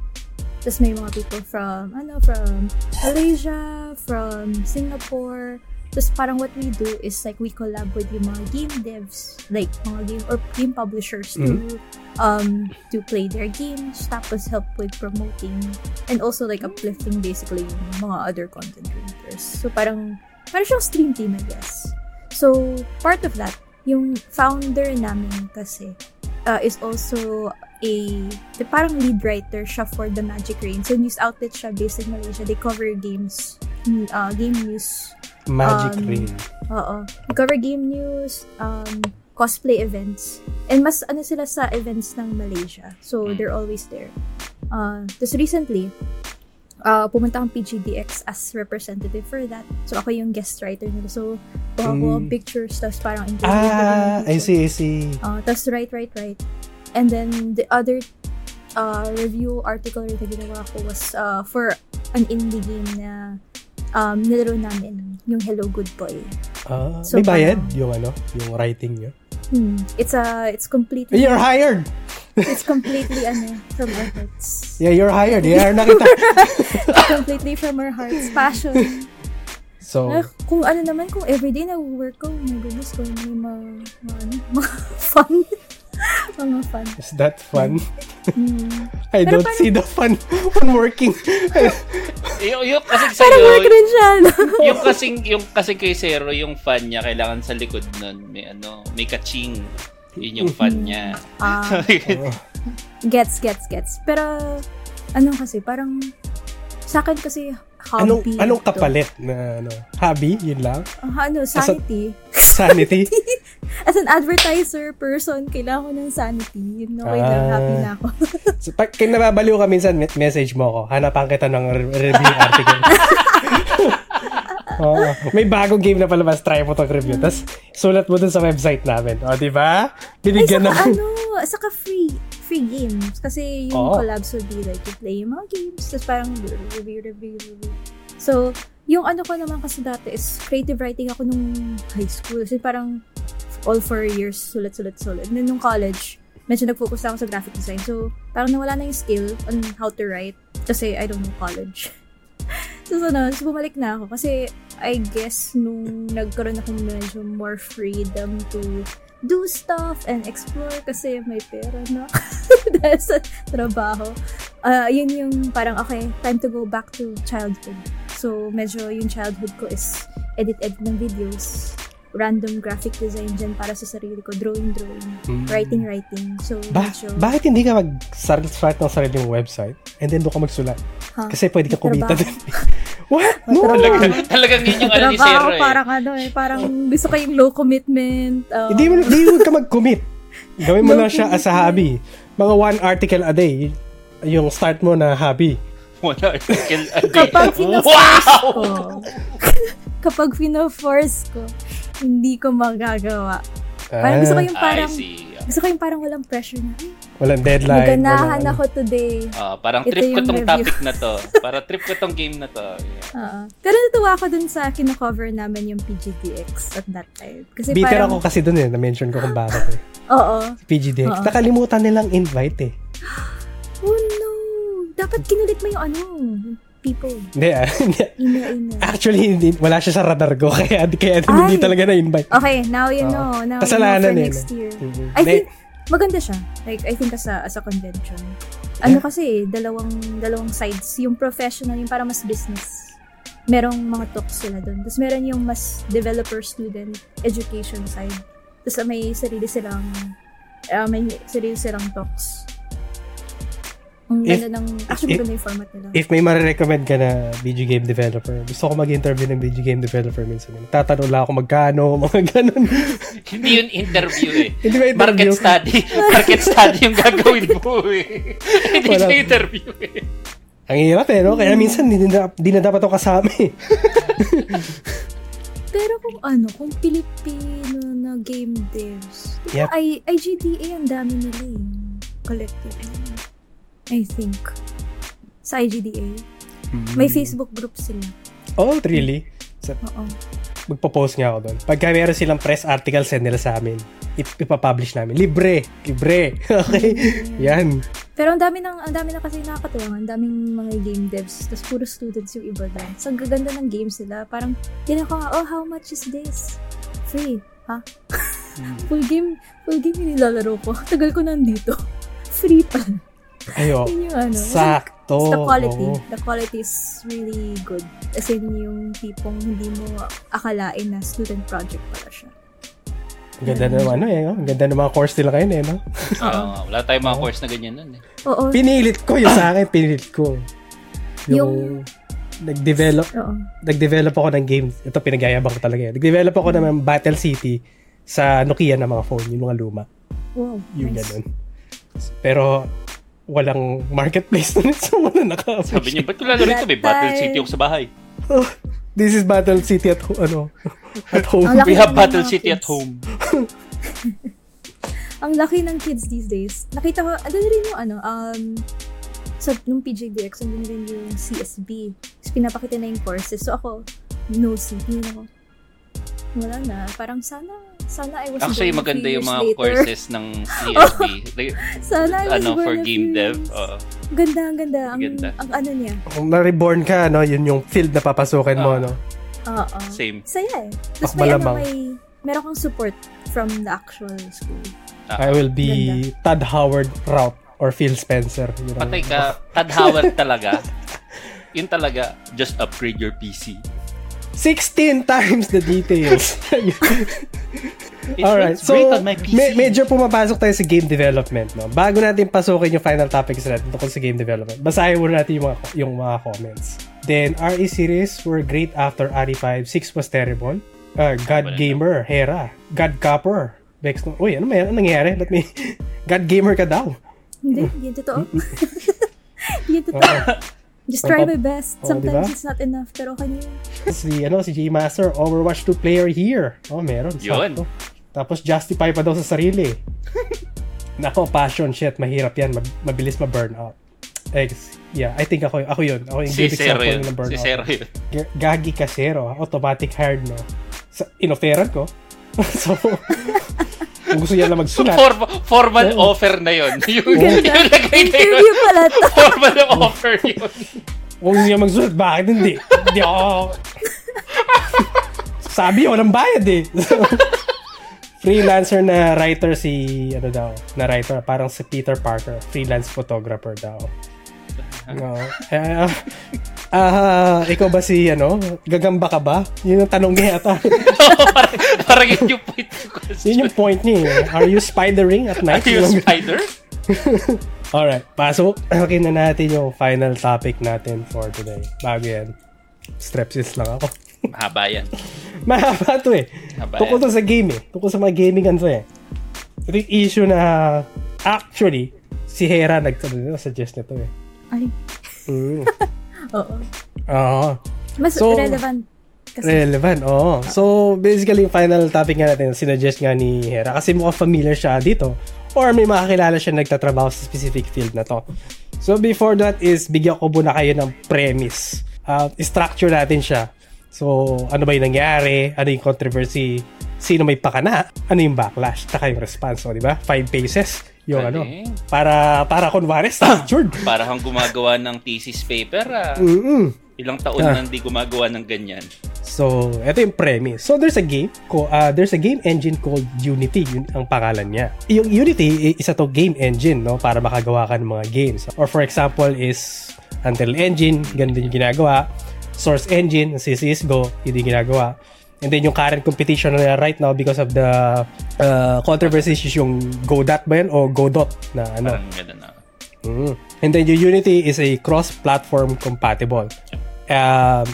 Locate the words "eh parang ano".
185.49-186.11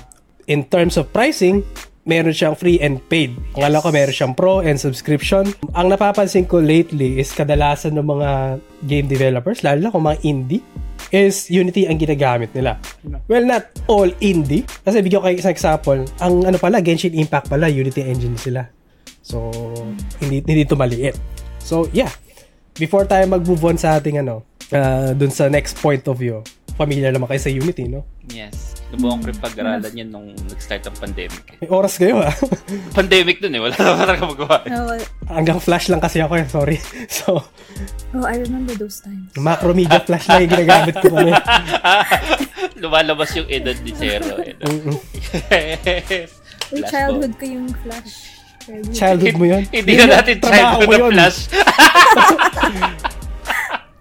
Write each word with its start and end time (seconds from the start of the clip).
in 0.46 0.70
terms 0.70 0.98
of 0.98 1.10
pricing, 1.10 1.66
meron 2.06 2.32
siyang 2.32 2.56
free 2.56 2.77
and 2.80 3.02
paid. 3.10 3.34
Ang 3.57 3.65
alam 3.65 3.82
ko, 3.82 3.90
meron 3.90 4.14
siyang 4.14 4.34
pro 4.38 4.61
and 4.61 4.77
subscription. 4.77 5.49
Ang 5.73 5.91
napapansin 5.91 6.45
ko 6.45 6.61
lately 6.61 7.18
is 7.18 7.34
kadalasan 7.34 7.98
ng 7.98 8.06
mga 8.06 8.30
game 8.86 9.10
developers, 9.10 9.65
lalo 9.65 9.82
na 9.82 9.91
kung 9.91 10.06
mga 10.06 10.22
indie, 10.22 10.61
is 11.10 11.49
Unity 11.49 11.86
ang 11.90 11.98
ginagamit 11.98 12.53
nila. 12.53 12.77
Well, 13.30 13.45
not 13.45 13.69
all 13.90 14.10
indie. 14.22 14.65
Kasi 14.86 15.02
bigyan 15.02 15.22
ko 15.22 15.26
kayo 15.30 15.38
isang 15.38 15.53
example. 15.53 15.99
Ang 16.22 16.45
ano 16.45 16.57
pala, 16.61 16.82
Genshin 16.82 17.18
Impact 17.18 17.49
pala, 17.49 17.69
Unity 17.69 18.06
engine 18.06 18.38
sila. 18.38 18.65
So, 19.26 19.49
hindi, 20.22 20.45
hindi 20.45 20.65
ito 20.65 20.77
maliit. 20.77 21.18
So, 21.57 21.90
yeah. 21.90 22.14
Before 22.76 23.07
tayo 23.07 23.26
mag-move 23.26 23.64
on 23.65 23.77
sa 23.80 23.98
ating 23.98 24.22
ano, 24.22 24.44
uh, 24.69 25.15
dun 25.15 25.32
sa 25.32 25.48
next 25.48 25.80
point 25.80 26.03
of 26.06 26.19
view, 26.19 26.44
familiar 26.76 27.11
naman 27.11 27.27
kayo 27.27 27.39
sa 27.39 27.47
Unity, 27.47 27.88
no? 27.88 28.03
Yes. 28.27 28.76
Nabuong 28.91 29.23
ko 29.23 29.27
rin 29.27 29.39
pag-aralan 29.39 29.91
yan 29.91 30.10
nung 30.11 30.30
nag-start 30.31 30.85
ang 30.85 30.97
pandemic. 30.99 31.57
May 31.57 31.72
oras 31.72 31.95
kayo, 31.95 32.19
ha? 32.19 32.31
Pandemic 32.99 33.39
dun 33.39 33.56
eh. 33.56 33.61
Wala 33.64 33.73
na 33.73 33.95
talaga 33.97 34.23
magawa. 34.27 34.56
Oh, 34.69 34.93
Hanggang 35.26 35.57
flash 35.57 35.88
lang 35.88 36.03
kasi 36.03 36.19
ako, 36.19 36.34
eh. 36.38 36.45
Sorry. 36.45 36.77
So, 37.15 37.39
oh, 38.14 38.26
I 38.27 38.39
remember 38.39 38.76
those 38.76 38.99
times. 38.99 39.31
macro 39.35 39.72
media 39.72 39.99
flash 39.99 40.27
lang 40.27 40.45
yung 40.45 40.53
ginagamit 40.53 40.95
ko. 40.99 41.07
Ano, 41.11 41.31
eh. 41.31 41.41
Lumalabas 42.84 43.31
yung 43.34 43.47
edad 43.47 43.76
ni 43.81 43.91
Zero. 43.95 44.35
Eh. 44.43 44.53
Uy, 44.60 44.99
Flash 46.65 46.91
childhood 46.91 47.34
ko 47.38 47.45
yung 47.45 47.68
flash. 47.84 48.14
Childhood. 48.91 49.38
Mo 49.38 49.45
yun? 49.45 49.64
Hindi 49.69 49.91
Yun 49.93 50.10
na 50.10 50.19
natin 50.19 50.35
childhood 50.41 50.89
na 50.89 50.97
yun. 50.97 51.11
flash. 51.14 51.39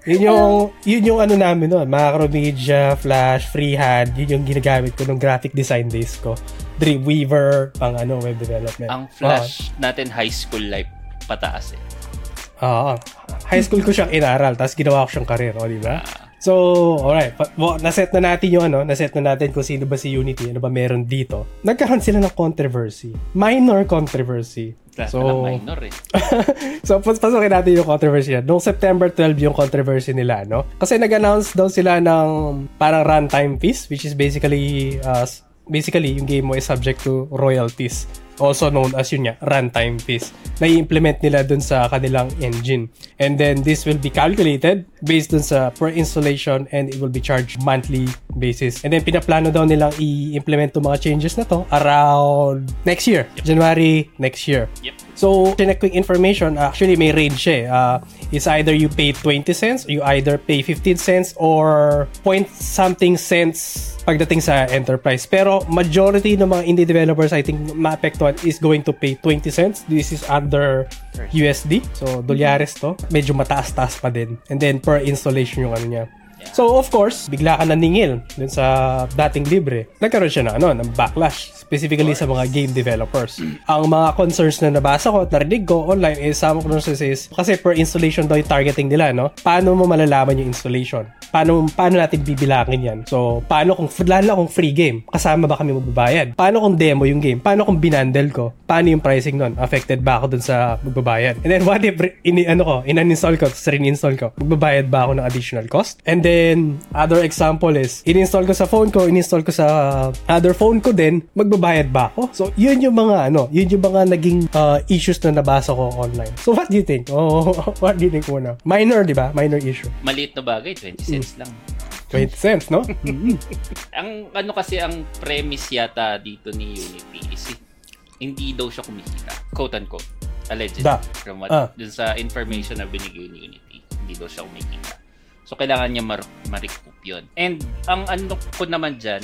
Yun 0.05 0.21
yung, 0.21 0.53
yun 0.85 1.03
yung 1.03 1.21
ano 1.25 1.35
namin 1.35 1.73
nun. 1.73 1.89
Macro 1.89 2.29
media, 2.29 2.93
flash, 2.97 3.49
freehand. 3.49 4.13
Yun 4.13 4.41
yung 4.41 4.45
ginagamit 4.45 4.93
ko 4.93 5.09
nung 5.09 5.17
graphic 5.17 5.57
design 5.57 5.89
days 5.89 6.21
ko. 6.21 6.37
Dreamweaver, 6.77 7.73
pang 7.81 7.97
ano, 7.97 8.21
web 8.21 8.37
development. 8.37 8.93
ang 8.93 9.09
flash 9.09 9.73
natin 9.81 10.13
high 10.13 10.33
school 10.33 10.63
life 10.69 10.89
pataas 11.25 11.73
eh. 11.73 11.81
Oo. 12.61 12.95
High 13.49 13.65
school 13.65 13.81
ko 13.81 13.91
siyang 13.93 14.13
inaral, 14.13 14.55
tapos 14.57 14.77
ginawa 14.77 15.09
ko 15.09 15.19
siyang 15.19 15.29
karir, 15.29 15.55
o, 15.57 15.67
di 15.69 15.81
ba? 15.81 16.05
So, 16.45 16.53
alright. 17.01 17.33
Well, 17.57 17.81
naset 17.81 18.13
na 18.13 18.21
natin 18.21 18.53
yung 18.53 18.69
ano, 18.69 18.85
naset 18.85 19.17
na 19.17 19.33
natin 19.33 19.49
kung 19.49 19.65
sino 19.65 19.89
ba 19.89 19.97
si 19.97 20.13
Unity, 20.13 20.53
ano 20.53 20.61
ba 20.61 20.69
meron 20.69 21.09
dito. 21.09 21.49
Nagkaroon 21.65 22.05
sila 22.05 22.21
ng 22.21 22.37
controversy. 22.37 23.17
Minor 23.33 23.89
controversy. 23.89 24.77
Flash 24.95 25.11
So, 25.11 25.21
so, 25.21 25.43
minor 25.43 25.79
eh. 25.83 25.95
so, 26.89 27.03
pas 27.03 27.19
pasukin 27.19 27.51
natin 27.51 27.83
yung 27.83 27.89
controversy 27.89 28.39
yan. 28.39 28.47
Noong 28.47 28.63
September 28.63 29.11
12 29.11 29.51
yung 29.51 29.57
controversy 29.57 30.15
nila, 30.15 30.47
no? 30.47 30.63
Kasi 30.79 30.97
nag-announce 31.03 31.59
daw 31.59 31.67
sila 31.67 31.99
ng 31.99 32.27
parang 32.79 33.03
runtime 33.03 33.59
fees, 33.59 33.91
which 33.91 34.07
is 34.07 34.15
basically, 34.15 34.97
uh, 35.03 35.27
basically, 35.67 36.15
yung 36.15 36.31
game 36.31 36.47
mo 36.47 36.55
is 36.55 36.63
subject 36.63 37.03
to 37.03 37.27
royalties. 37.35 38.07
Also 38.39 38.71
known 38.71 38.95
as 38.99 39.13
yun 39.15 39.31
nga, 39.31 39.35
runtime 39.47 40.01
fees. 40.01 40.35
Na 40.59 40.67
i-implement 40.67 41.23
nila 41.23 41.47
dun 41.47 41.61
sa 41.63 41.87
kanilang 41.89 42.31
engine. 42.43 42.91
And 43.19 43.39
then, 43.39 43.63
this 43.63 43.87
will 43.87 43.99
be 43.99 44.11
calculated 44.11 44.87
based 45.05 45.31
dun 45.31 45.43
sa 45.43 45.71
per 45.71 45.91
installation 45.91 46.67
and 46.75 46.91
it 46.91 46.99
will 46.99 47.13
be 47.13 47.23
charged 47.23 47.63
monthly 47.63 48.11
basis. 48.39 48.83
And 48.83 48.93
then, 48.93 49.07
pinaplano 49.07 49.55
daw 49.55 49.67
nilang 49.67 49.95
i-implement 50.03 50.75
yung 50.75 50.87
mga 50.91 50.99
changes 51.01 51.39
na 51.39 51.45
to 51.51 51.63
around 51.71 52.75
next 52.83 53.07
year. 53.07 53.27
January 53.43 54.11
next 54.19 54.47
year. 54.51 54.67
Yep. 54.83 55.15
So, 55.15 55.55
chinek 55.55 55.79
ko 55.79 55.87
information, 55.87 56.59
actually 56.59 56.99
may 56.99 57.15
range 57.15 57.47
siya 57.47 57.55
eh. 57.55 57.65
Uh, 57.71 57.97
it's 58.35 58.51
either 58.51 58.75
you 58.75 58.91
pay 58.91 59.15
20 59.15 59.47
cents, 59.55 59.87
you 59.87 60.03
either 60.03 60.39
pay 60.39 60.61
15 60.61 60.99
cents, 60.99 61.35
or 61.39 62.09
point 62.27 62.51
something 62.51 63.15
cents 63.17 63.95
pagdating 64.05 64.43
sa 64.43 64.69
enterprise. 64.69 65.25
Pero 65.25 65.65
majority 65.71 66.37
ng 66.37 66.51
mga 66.51 66.63
indie 66.67 66.87
developers, 66.87 67.33
I 67.33 67.41
think, 67.41 67.73
maapektuhan 68.25 68.49
is 68.49 68.59
going 68.59 68.83
to 68.85 68.93
pay 68.93 69.15
20 69.21 69.51
cents. 69.51 69.85
This 69.85 70.13
is 70.13 70.25
under 70.29 70.89
USD. 71.37 71.85
So, 71.93 72.25
dolyares 72.25 72.81
to. 72.81 72.97
Medyo 73.13 73.37
mataas-taas 73.37 74.01
pa 74.01 74.09
din. 74.09 74.41
And 74.49 74.57
then, 74.57 74.81
per 74.81 75.05
installation 75.05 75.69
yung 75.69 75.75
ano 75.77 75.87
niya. 75.87 76.05
So, 76.53 76.77
of 76.77 76.91
course, 76.91 77.31
bigla 77.31 77.57
ka 77.57 77.65
naningil 77.65 78.21
dun 78.37 78.51
sa 78.51 78.65
dating 79.15 79.49
libre. 79.49 79.89
Nagkaroon 80.03 80.33
siya 80.33 80.45
ng, 80.51 80.55
ano, 80.59 80.75
ng 80.75 80.93
backlash, 80.99 81.55
specifically 81.55 82.13
sa 82.13 82.29
mga 82.29 82.51
game 82.53 82.73
developers. 82.75 83.41
Ang 83.71 83.89
mga 83.89 84.09
concerns 84.19 84.61
na 84.61 84.75
nabasa 84.75 85.09
ko 85.09 85.25
at 85.25 85.33
narinig 85.33 85.65
ko 85.65 85.89
online 85.89 86.21
is 86.21 86.37
some 86.37 86.61
of 86.61 86.67
those 86.69 86.91
is, 86.91 87.31
kasi 87.33 87.57
per 87.57 87.73
installation 87.79 88.29
daw 88.29 88.37
yung 88.37 88.51
targeting 88.51 88.91
nila, 88.91 89.15
no? 89.15 89.33
Paano 89.41 89.73
mo 89.73 89.89
malalaman 89.89 90.37
yung 90.43 90.53
installation? 90.53 91.07
Paano, 91.33 91.67
paano 91.73 91.99
natin 91.99 92.23
bibilangin 92.23 92.87
yan? 92.87 92.99
So, 93.11 93.43
paano 93.49 93.75
kung, 93.75 93.91
lalo 94.07 94.45
kung 94.45 94.51
free 94.51 94.71
game, 94.71 95.03
kasama 95.11 95.51
ba 95.51 95.59
kami 95.59 95.75
magbabayad? 95.75 96.39
Paano 96.39 96.63
kung 96.63 96.79
demo 96.79 97.09
yung 97.09 97.19
game? 97.19 97.43
Paano 97.43 97.67
kung 97.67 97.83
binandel 97.83 98.31
ko? 98.31 98.55
Paano 98.69 98.95
yung 98.95 99.03
pricing 99.03 99.39
nun? 99.39 99.59
Affected 99.59 100.03
ba 100.05 100.23
ako 100.23 100.39
dun 100.39 100.45
sa 100.45 100.79
magbabayad? 100.83 101.43
And 101.43 101.51
then, 101.51 101.63
what 101.67 101.83
if, 101.83 101.99
in, 102.23 102.39
ano 102.47 102.63
ko, 102.63 102.75
in-uninstall 102.87 103.35
ko, 103.35 103.51
tapos 103.51 103.67
rin-install 103.67 104.15
ko, 104.15 104.27
magbabayad 104.39 104.87
ba 104.87 105.11
ako 105.11 105.19
ng 105.19 105.27
additional 105.27 105.67
cost? 105.67 105.99
And 106.07 106.23
then, 106.23 106.34
other 106.93 107.21
example 107.23 107.75
is, 107.75 108.03
in-install 108.05 108.45
ko 108.45 108.53
sa 108.53 108.65
phone 108.65 108.89
ko, 108.89 109.05
in-install 109.05 109.43
ko 109.43 109.51
sa 109.51 109.67
other 110.27 110.53
phone 110.53 110.79
ko 110.79 110.91
din, 110.91 111.23
magbabayad 111.33 111.91
ba 111.91 112.11
ako? 112.11 112.23
So, 112.33 112.43
yun 112.55 112.81
yung 112.81 112.95
mga, 112.95 113.29
ano, 113.29 113.49
yun 113.51 113.69
yung 113.69 113.83
mga 113.83 114.01
naging 114.11 114.47
uh, 114.53 114.79
issues 114.87 115.19
na 115.23 115.39
nabasa 115.39 115.73
ko 115.73 115.91
online. 115.95 116.33
So, 116.37 116.53
what 116.53 116.69
do 116.69 116.77
you 116.77 116.87
think? 116.87 117.07
Oh, 117.15 117.55
what 117.79 117.97
do 117.97 118.05
you 118.05 118.13
think 118.13 118.27
muna? 118.27 118.59
Minor, 118.63 119.03
di 119.03 119.15
ba? 119.15 119.31
Minor 119.33 119.59
issue. 119.59 119.89
Maliit 120.03 120.35
na 120.35 120.43
bagay, 120.43 120.75
20 120.75 120.99
cents 121.01 121.39
lang. 121.39 121.49
20 122.11 122.31
cents, 122.31 122.65
no? 122.71 122.83
Mhm. 123.07 123.35
Ang 123.91 124.11
ano 124.31 124.51
kasi 124.53 124.79
ang 124.79 125.03
premise 125.19 125.71
yata 125.71 126.15
dito 126.17 126.51
ni 126.51 126.75
Unity 126.75 127.21
is 127.31 127.51
hindi 128.19 128.55
daw 128.55 128.71
siya 128.71 128.83
kumikita. 128.83 129.33
Quote 129.51 129.75
unquote. 129.75 130.07
Allegedly. 130.47 130.85
Da. 130.85 131.01
From 131.21 131.41
what, 131.41 131.51
Ah. 131.51 131.69
dun 131.75 131.91
sa 131.91 132.15
information 132.15 132.79
na 132.79 132.87
binigay 132.87 133.27
ni 133.27 133.39
Unity. 133.51 133.77
Hindi 133.99 134.15
daw 134.15 134.29
siya 134.29 134.45
kumikita. 134.45 134.95
So, 135.45 135.57
kailangan 135.57 135.93
niya 135.93 136.05
mar- 136.05 136.29
ma-recoup 136.49 136.97
yun. 137.05 137.29
And, 137.37 137.61
ang 137.85 138.09
ano 138.09 138.37
ko 138.57 138.65
naman 138.65 138.97
dyan, 138.97 139.21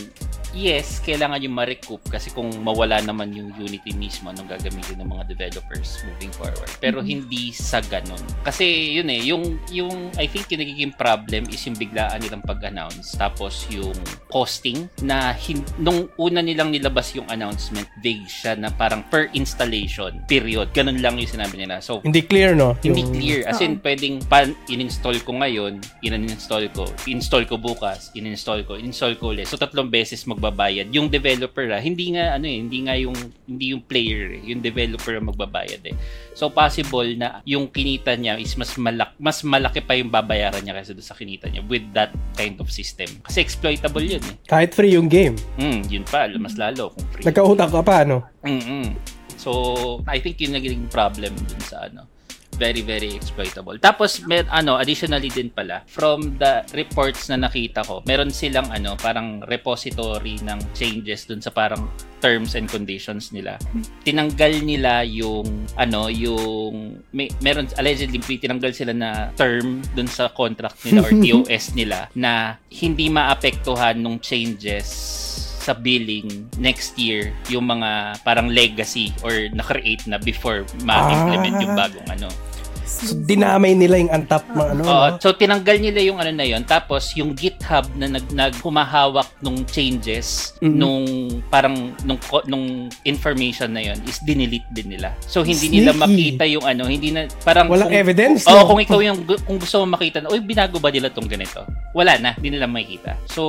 yes, 0.53 0.99
kailangan 1.01 1.41
yung 1.41 1.55
ma-recoup 1.55 2.03
kasi 2.07 2.31
kung 2.31 2.51
mawala 2.61 2.99
naman 3.01 3.31
yung 3.31 3.51
Unity 3.55 3.93
mismo, 3.93 4.31
anong 4.31 4.51
gagamitin 4.51 4.99
ng 4.99 5.09
mga 5.09 5.25
developers 5.29 6.03
moving 6.07 6.33
forward. 6.33 6.71
Pero 6.79 7.01
Mhm. 7.01 7.07
hindi 7.07 7.51
sa 7.51 7.79
ganun. 7.81 8.21
Kasi 8.43 8.65
yun 8.95 9.09
eh, 9.09 9.21
yung, 9.27 9.43
yung 9.71 9.93
I 10.17 10.27
think 10.27 10.51
yung 10.51 10.63
nagiging 10.63 10.95
problem 10.95 11.47
is 11.49 11.63
yung 11.65 11.77
biglaan 11.77 12.21
nilang 12.21 12.43
pag-announce. 12.43 13.15
Tapos 13.15 13.67
yung 13.69 13.95
costing 14.29 14.87
na 15.03 15.33
hin- 15.33 15.67
nung 15.77 16.09
una 16.17 16.41
nilang 16.41 16.71
nilabas 16.71 17.15
yung 17.15 17.27
announcement, 17.29 17.87
vague 17.99 18.27
siya 18.27 18.55
na 18.55 18.71
parang 18.71 19.03
per 19.07 19.31
installation, 19.33 20.23
period. 20.27 20.71
Ganun 20.73 20.99
lang 20.99 21.19
yung 21.19 21.29
sinabi 21.29 21.59
nila. 21.59 21.79
So, 21.81 22.01
Hindi 22.01 22.23
clear, 22.23 22.55
no? 22.55 22.75
hindi 22.81 23.03
Yung- 23.03 23.13
clear. 23.13 23.41
As 23.47 23.61
in, 23.61 23.79
pwedeng 23.81 24.23
pan 24.27 24.55
in-install 24.67 25.21
ko 25.23 25.37
ngayon, 25.37 25.79
in-install 26.01 26.71
ko, 26.71 26.87
install 27.07 27.45
ko 27.47 27.57
bukas, 27.57 28.11
in-install 28.15 28.63
ko, 28.65 28.75
install 28.75 29.15
ko 29.17 29.31
ulit. 29.31 29.47
So, 29.47 29.57
tatlong 29.57 29.91
beses 29.91 30.23
magbabayad. 30.41 30.89
Yung 30.97 31.13
developer, 31.13 31.69
ah, 31.69 31.85
hindi 31.85 32.17
nga, 32.17 32.41
ano 32.41 32.49
eh, 32.49 32.57
hindi 32.57 32.89
nga 32.89 32.97
yung, 32.97 33.13
hindi 33.45 33.77
yung 33.77 33.85
player 33.85 34.41
eh, 34.41 34.43
yung 34.49 34.65
developer 34.65 35.13
ang 35.13 35.29
magbabayad 35.29 35.85
eh. 35.85 35.93
So, 36.33 36.49
possible 36.49 37.13
na 37.21 37.45
yung 37.45 37.69
kinita 37.69 38.17
niya 38.17 38.41
is 38.41 38.57
mas 38.57 38.73
malaki, 38.81 39.13
mas 39.21 39.45
malaki 39.45 39.85
pa 39.85 39.93
yung 40.01 40.09
babayaran 40.09 40.65
niya 40.65 40.81
kaysa 40.81 40.97
sa 41.05 41.13
kinita 41.13 41.53
niya 41.53 41.61
with 41.69 41.85
that 41.93 42.09
kind 42.41 42.57
of 42.57 42.73
system. 42.73 43.13
Kasi 43.21 43.45
exploitable 43.45 44.01
yun 44.01 44.25
eh. 44.25 44.37
Kahit 44.49 44.73
free 44.73 44.97
yung 44.97 45.13
game. 45.13 45.37
Mm, 45.61 45.85
yun 45.93 46.05
pa, 46.09 46.25
mas 46.41 46.57
lalo 46.57 46.97
kung 46.97 47.07
free. 47.13 47.29
Nagkautang 47.29 47.69
ka 47.69 47.85
pa, 47.85 48.09
no? 48.09 48.25
mm 48.41 48.97
So, 49.41 50.05
I 50.05 50.21
think 50.21 50.37
yun 50.41 50.53
naging 50.53 50.93
problem 50.93 51.33
dun 51.33 51.63
sa 51.65 51.89
ano 51.89 52.20
very 52.61 52.85
very 52.85 53.17
exploitable. 53.17 53.81
Tapos 53.81 54.21
mer 54.29 54.45
ano 54.53 54.77
additionally 54.77 55.33
din 55.33 55.49
pala 55.49 55.81
from 55.89 56.37
the 56.37 56.61
reports 56.77 57.33
na 57.33 57.41
nakita 57.41 57.81
ko, 57.83 58.05
meron 58.05 58.29
silang 58.29 58.69
ano 58.69 58.93
parang 59.01 59.41
repository 59.49 60.37
ng 60.45 60.61
changes 60.77 61.25
dun 61.25 61.41
sa 61.41 61.49
parang 61.49 61.89
terms 62.21 62.53
and 62.53 62.69
conditions 62.69 63.33
nila. 63.33 63.57
Tinanggal 64.05 64.61
nila 64.61 65.01
yung 65.09 65.65
ano 65.81 66.13
yung 66.13 67.01
may, 67.17 67.33
meron 67.41 67.65
allegedly 67.81 68.21
tinanggal 68.21 68.77
sila 68.77 68.93
na 68.93 69.33
term 69.33 69.81
dun 69.97 70.05
sa 70.05 70.29
contract 70.29 70.85
nila 70.85 71.09
or 71.09 71.13
TOS 71.25 71.73
nila 71.73 72.13
na 72.13 72.61
hindi 72.69 73.09
maapektuhan 73.09 73.97
nung 73.97 74.21
changes 74.21 74.85
sa 75.61 75.77
billing 75.77 76.49
next 76.57 76.97
year 76.97 77.37
yung 77.53 77.69
mga 77.69 78.21
parang 78.25 78.49
legacy 78.49 79.13
or 79.21 79.33
na-create 79.53 80.09
na 80.09 80.17
before 80.17 80.65
ma-implement 80.85 81.57
yung 81.61 81.77
Ah. 81.77 81.85
bagong 81.87 82.09
ano. 82.09 82.29
So, 82.91 83.15
dinamay 83.15 83.73
nila 83.73 83.97
yung 83.97 84.11
antap 84.11 84.43
mga 84.51 84.71
ano. 84.75 84.83
Oo, 84.83 85.07
no? 85.09 85.17
so 85.17 85.31
tinanggal 85.31 85.79
nila 85.79 86.03
yung 86.03 86.19
ano 86.19 86.35
na 86.35 86.43
yon 86.43 86.67
tapos 86.67 87.15
yung 87.15 87.33
GitHub 87.33 87.87
na 87.95 88.11
nag, 88.11 88.27
nag 88.31 88.59
humahawak 88.59 89.31
nung 89.39 89.63
changes 89.65 90.53
Mhm. 90.59 90.75
nung 90.75 91.05
parang 91.47 91.95
nung 92.03 92.19
nung 92.45 92.67
information 93.05 93.71
na 93.71 93.81
yon 93.81 93.97
is 94.05 94.19
dinilit 94.21 94.67
din 94.75 94.91
nila. 94.91 95.15
So 95.23 95.47
hindi 95.47 95.71
nila 95.71 95.95
Sneaky. 95.95 96.03
makita 96.03 96.45
yung 96.45 96.67
ano, 96.67 96.85
hindi 96.85 97.15
na 97.15 97.31
parang 97.41 97.71
Walang 97.71 97.89
kung- 97.89 98.03
evidence, 98.03 98.43
Oo, 98.45 98.59
no? 98.59 98.67
kung 98.67 98.81
ikaw 98.83 98.99
yung 99.01 99.19
kung 99.23 99.57
gusto 99.57 99.81
mo 99.81 99.95
makita 99.95 100.27
oy 100.27 100.43
binago 100.43 100.83
ba 100.83 100.91
nila 100.91 101.09
tong 101.09 101.31
ganito? 101.31 101.63
Wala 101.95 102.19
na, 102.19 102.35
hindi 102.35 102.59
nila 102.59 102.67
makita. 102.67 103.15
So, 103.31 103.43